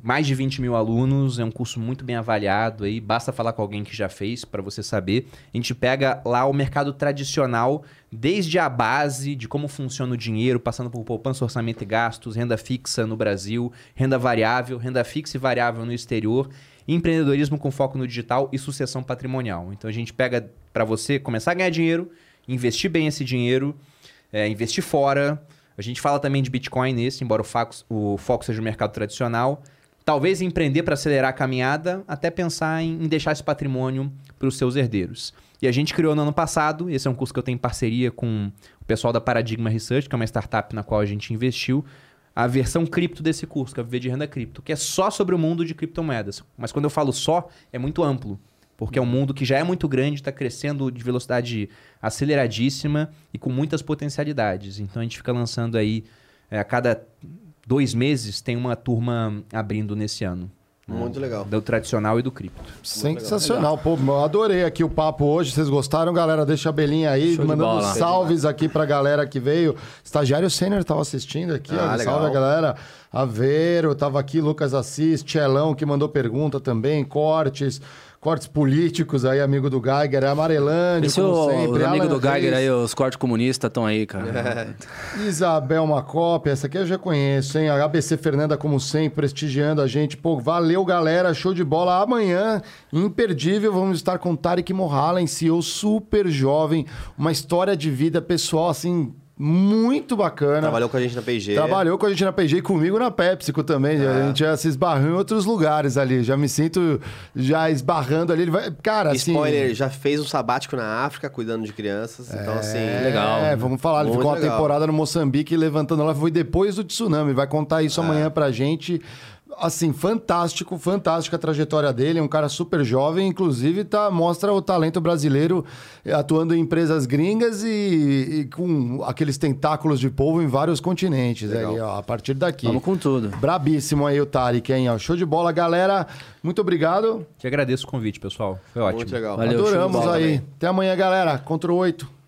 [0.01, 3.61] Mais de 20 mil alunos, é um curso muito bem avaliado aí, basta falar com
[3.61, 5.27] alguém que já fez para você saber.
[5.53, 10.61] A gente pega lá o mercado tradicional, desde a base de como funciona o dinheiro,
[10.61, 15.39] passando por poupança, orçamento e gastos, renda fixa no Brasil, renda variável, renda fixa e
[15.39, 16.49] variável no exterior,
[16.87, 19.71] empreendedorismo com foco no digital e sucessão patrimonial.
[19.71, 22.11] Então a gente pega para você começar a ganhar dinheiro,
[22.47, 23.75] investir bem esse dinheiro,
[24.31, 25.41] é, investir fora.
[25.77, 28.91] A gente fala também de Bitcoin nesse, embora o foco, o foco seja o mercado
[28.91, 29.63] tradicional.
[30.03, 34.57] Talvez empreender para acelerar a caminhada, até pensar em, em deixar esse patrimônio para os
[34.57, 35.33] seus herdeiros.
[35.61, 37.59] E a gente criou no ano passado, esse é um curso que eu tenho em
[37.59, 38.51] parceria com
[38.81, 41.85] o pessoal da Paradigma Research, que é uma startup na qual a gente investiu,
[42.35, 45.35] a versão cripto desse curso, que é Viver de Renda Cripto, que é só sobre
[45.35, 46.43] o mundo de criptomoedas.
[46.57, 48.39] Mas quando eu falo só, é muito amplo,
[48.77, 51.69] porque é um mundo que já é muito grande, está crescendo de velocidade
[52.01, 54.79] aceleradíssima e com muitas potencialidades.
[54.79, 56.03] Então a gente fica lançando aí,
[56.49, 57.05] é, a cada
[57.67, 60.49] dois meses, tem uma turma abrindo nesse ano.
[60.91, 61.45] Muito legal.
[61.45, 62.61] Do tradicional e do cripto.
[62.83, 63.77] Sensacional.
[63.77, 65.51] Pô, eu adorei aqui o papo hoje.
[65.51, 66.45] Vocês gostaram, galera?
[66.45, 67.93] Deixa a belinha aí, Show mandando bola.
[67.93, 69.75] salves aqui pra galera que veio.
[70.03, 72.03] Estagiário Sênior tava assistindo aqui, Ah, ó.
[72.03, 72.75] Salve a galera.
[73.11, 77.81] Aveiro, tava aqui, Lucas Assis, Tchelão, que mandou pergunta também, cortes.
[78.21, 81.79] Cortes políticos aí, amigo do Geiger, Amarelândia, Esse como o, sempre.
[81.79, 82.53] os amigos Alan do Geiger Reis.
[82.53, 84.75] aí, os cortes comunistas estão aí, cara.
[85.25, 87.69] Isabel Macópia, essa aqui eu já conheço, hein?
[87.69, 90.15] A ABC Fernanda, como sempre, prestigiando a gente.
[90.15, 91.33] Pô, valeu, galera.
[91.33, 91.99] Show de bola.
[91.99, 92.61] Amanhã,
[92.93, 96.85] imperdível, vamos estar com Tarek Mohallen, CEO super jovem.
[97.17, 100.61] Uma história de vida pessoal, assim, muito bacana.
[100.61, 101.55] Trabalhou com a gente na PG.
[101.55, 103.99] Trabalhou com a gente na PG e comigo na PepsiCo também.
[103.99, 104.07] É.
[104.07, 106.21] A gente já se esbarrou em outros lugares ali.
[106.21, 107.01] Já me sinto
[107.35, 108.43] já esbarrando ali.
[108.43, 108.69] Ele vai...
[108.83, 109.31] Cara, assim...
[109.31, 112.31] Spoiler, já fez um sabático na África, cuidando de crianças.
[112.31, 112.77] Então, assim...
[112.77, 113.39] legal.
[113.39, 114.01] É, vamos falar.
[114.01, 114.55] Ele Muito ficou uma legal.
[114.55, 116.13] temporada no Moçambique levantando lá.
[116.13, 117.33] Foi depois do tsunami.
[117.33, 119.01] Vai contar isso amanhã pra gente.
[119.57, 122.19] Assim, fantástico, fantástica a trajetória dele.
[122.19, 123.27] É um cara super jovem.
[123.27, 125.65] Inclusive, tá, mostra o talento brasileiro
[126.03, 127.67] eh, atuando em empresas gringas e,
[128.41, 131.49] e com aqueles tentáculos de povo em vários continentes.
[131.49, 131.73] Legal.
[131.73, 132.65] Aí, ó, a partir daqui.
[132.65, 133.29] Vamos com tudo.
[133.37, 134.89] Brabíssimo aí o Tarek, hein?
[134.89, 134.97] ó.
[134.97, 136.07] Show de bola, galera.
[136.41, 137.25] Muito obrigado.
[137.37, 138.59] Te agradeço o convite, pessoal.
[138.73, 138.99] Foi ótimo.
[138.99, 139.37] Muito legal.
[139.37, 140.23] Valeu, Adoramos aí.
[140.23, 140.41] também.
[140.57, 141.37] Até amanhã, galera.
[141.37, 142.20] Contra o 8.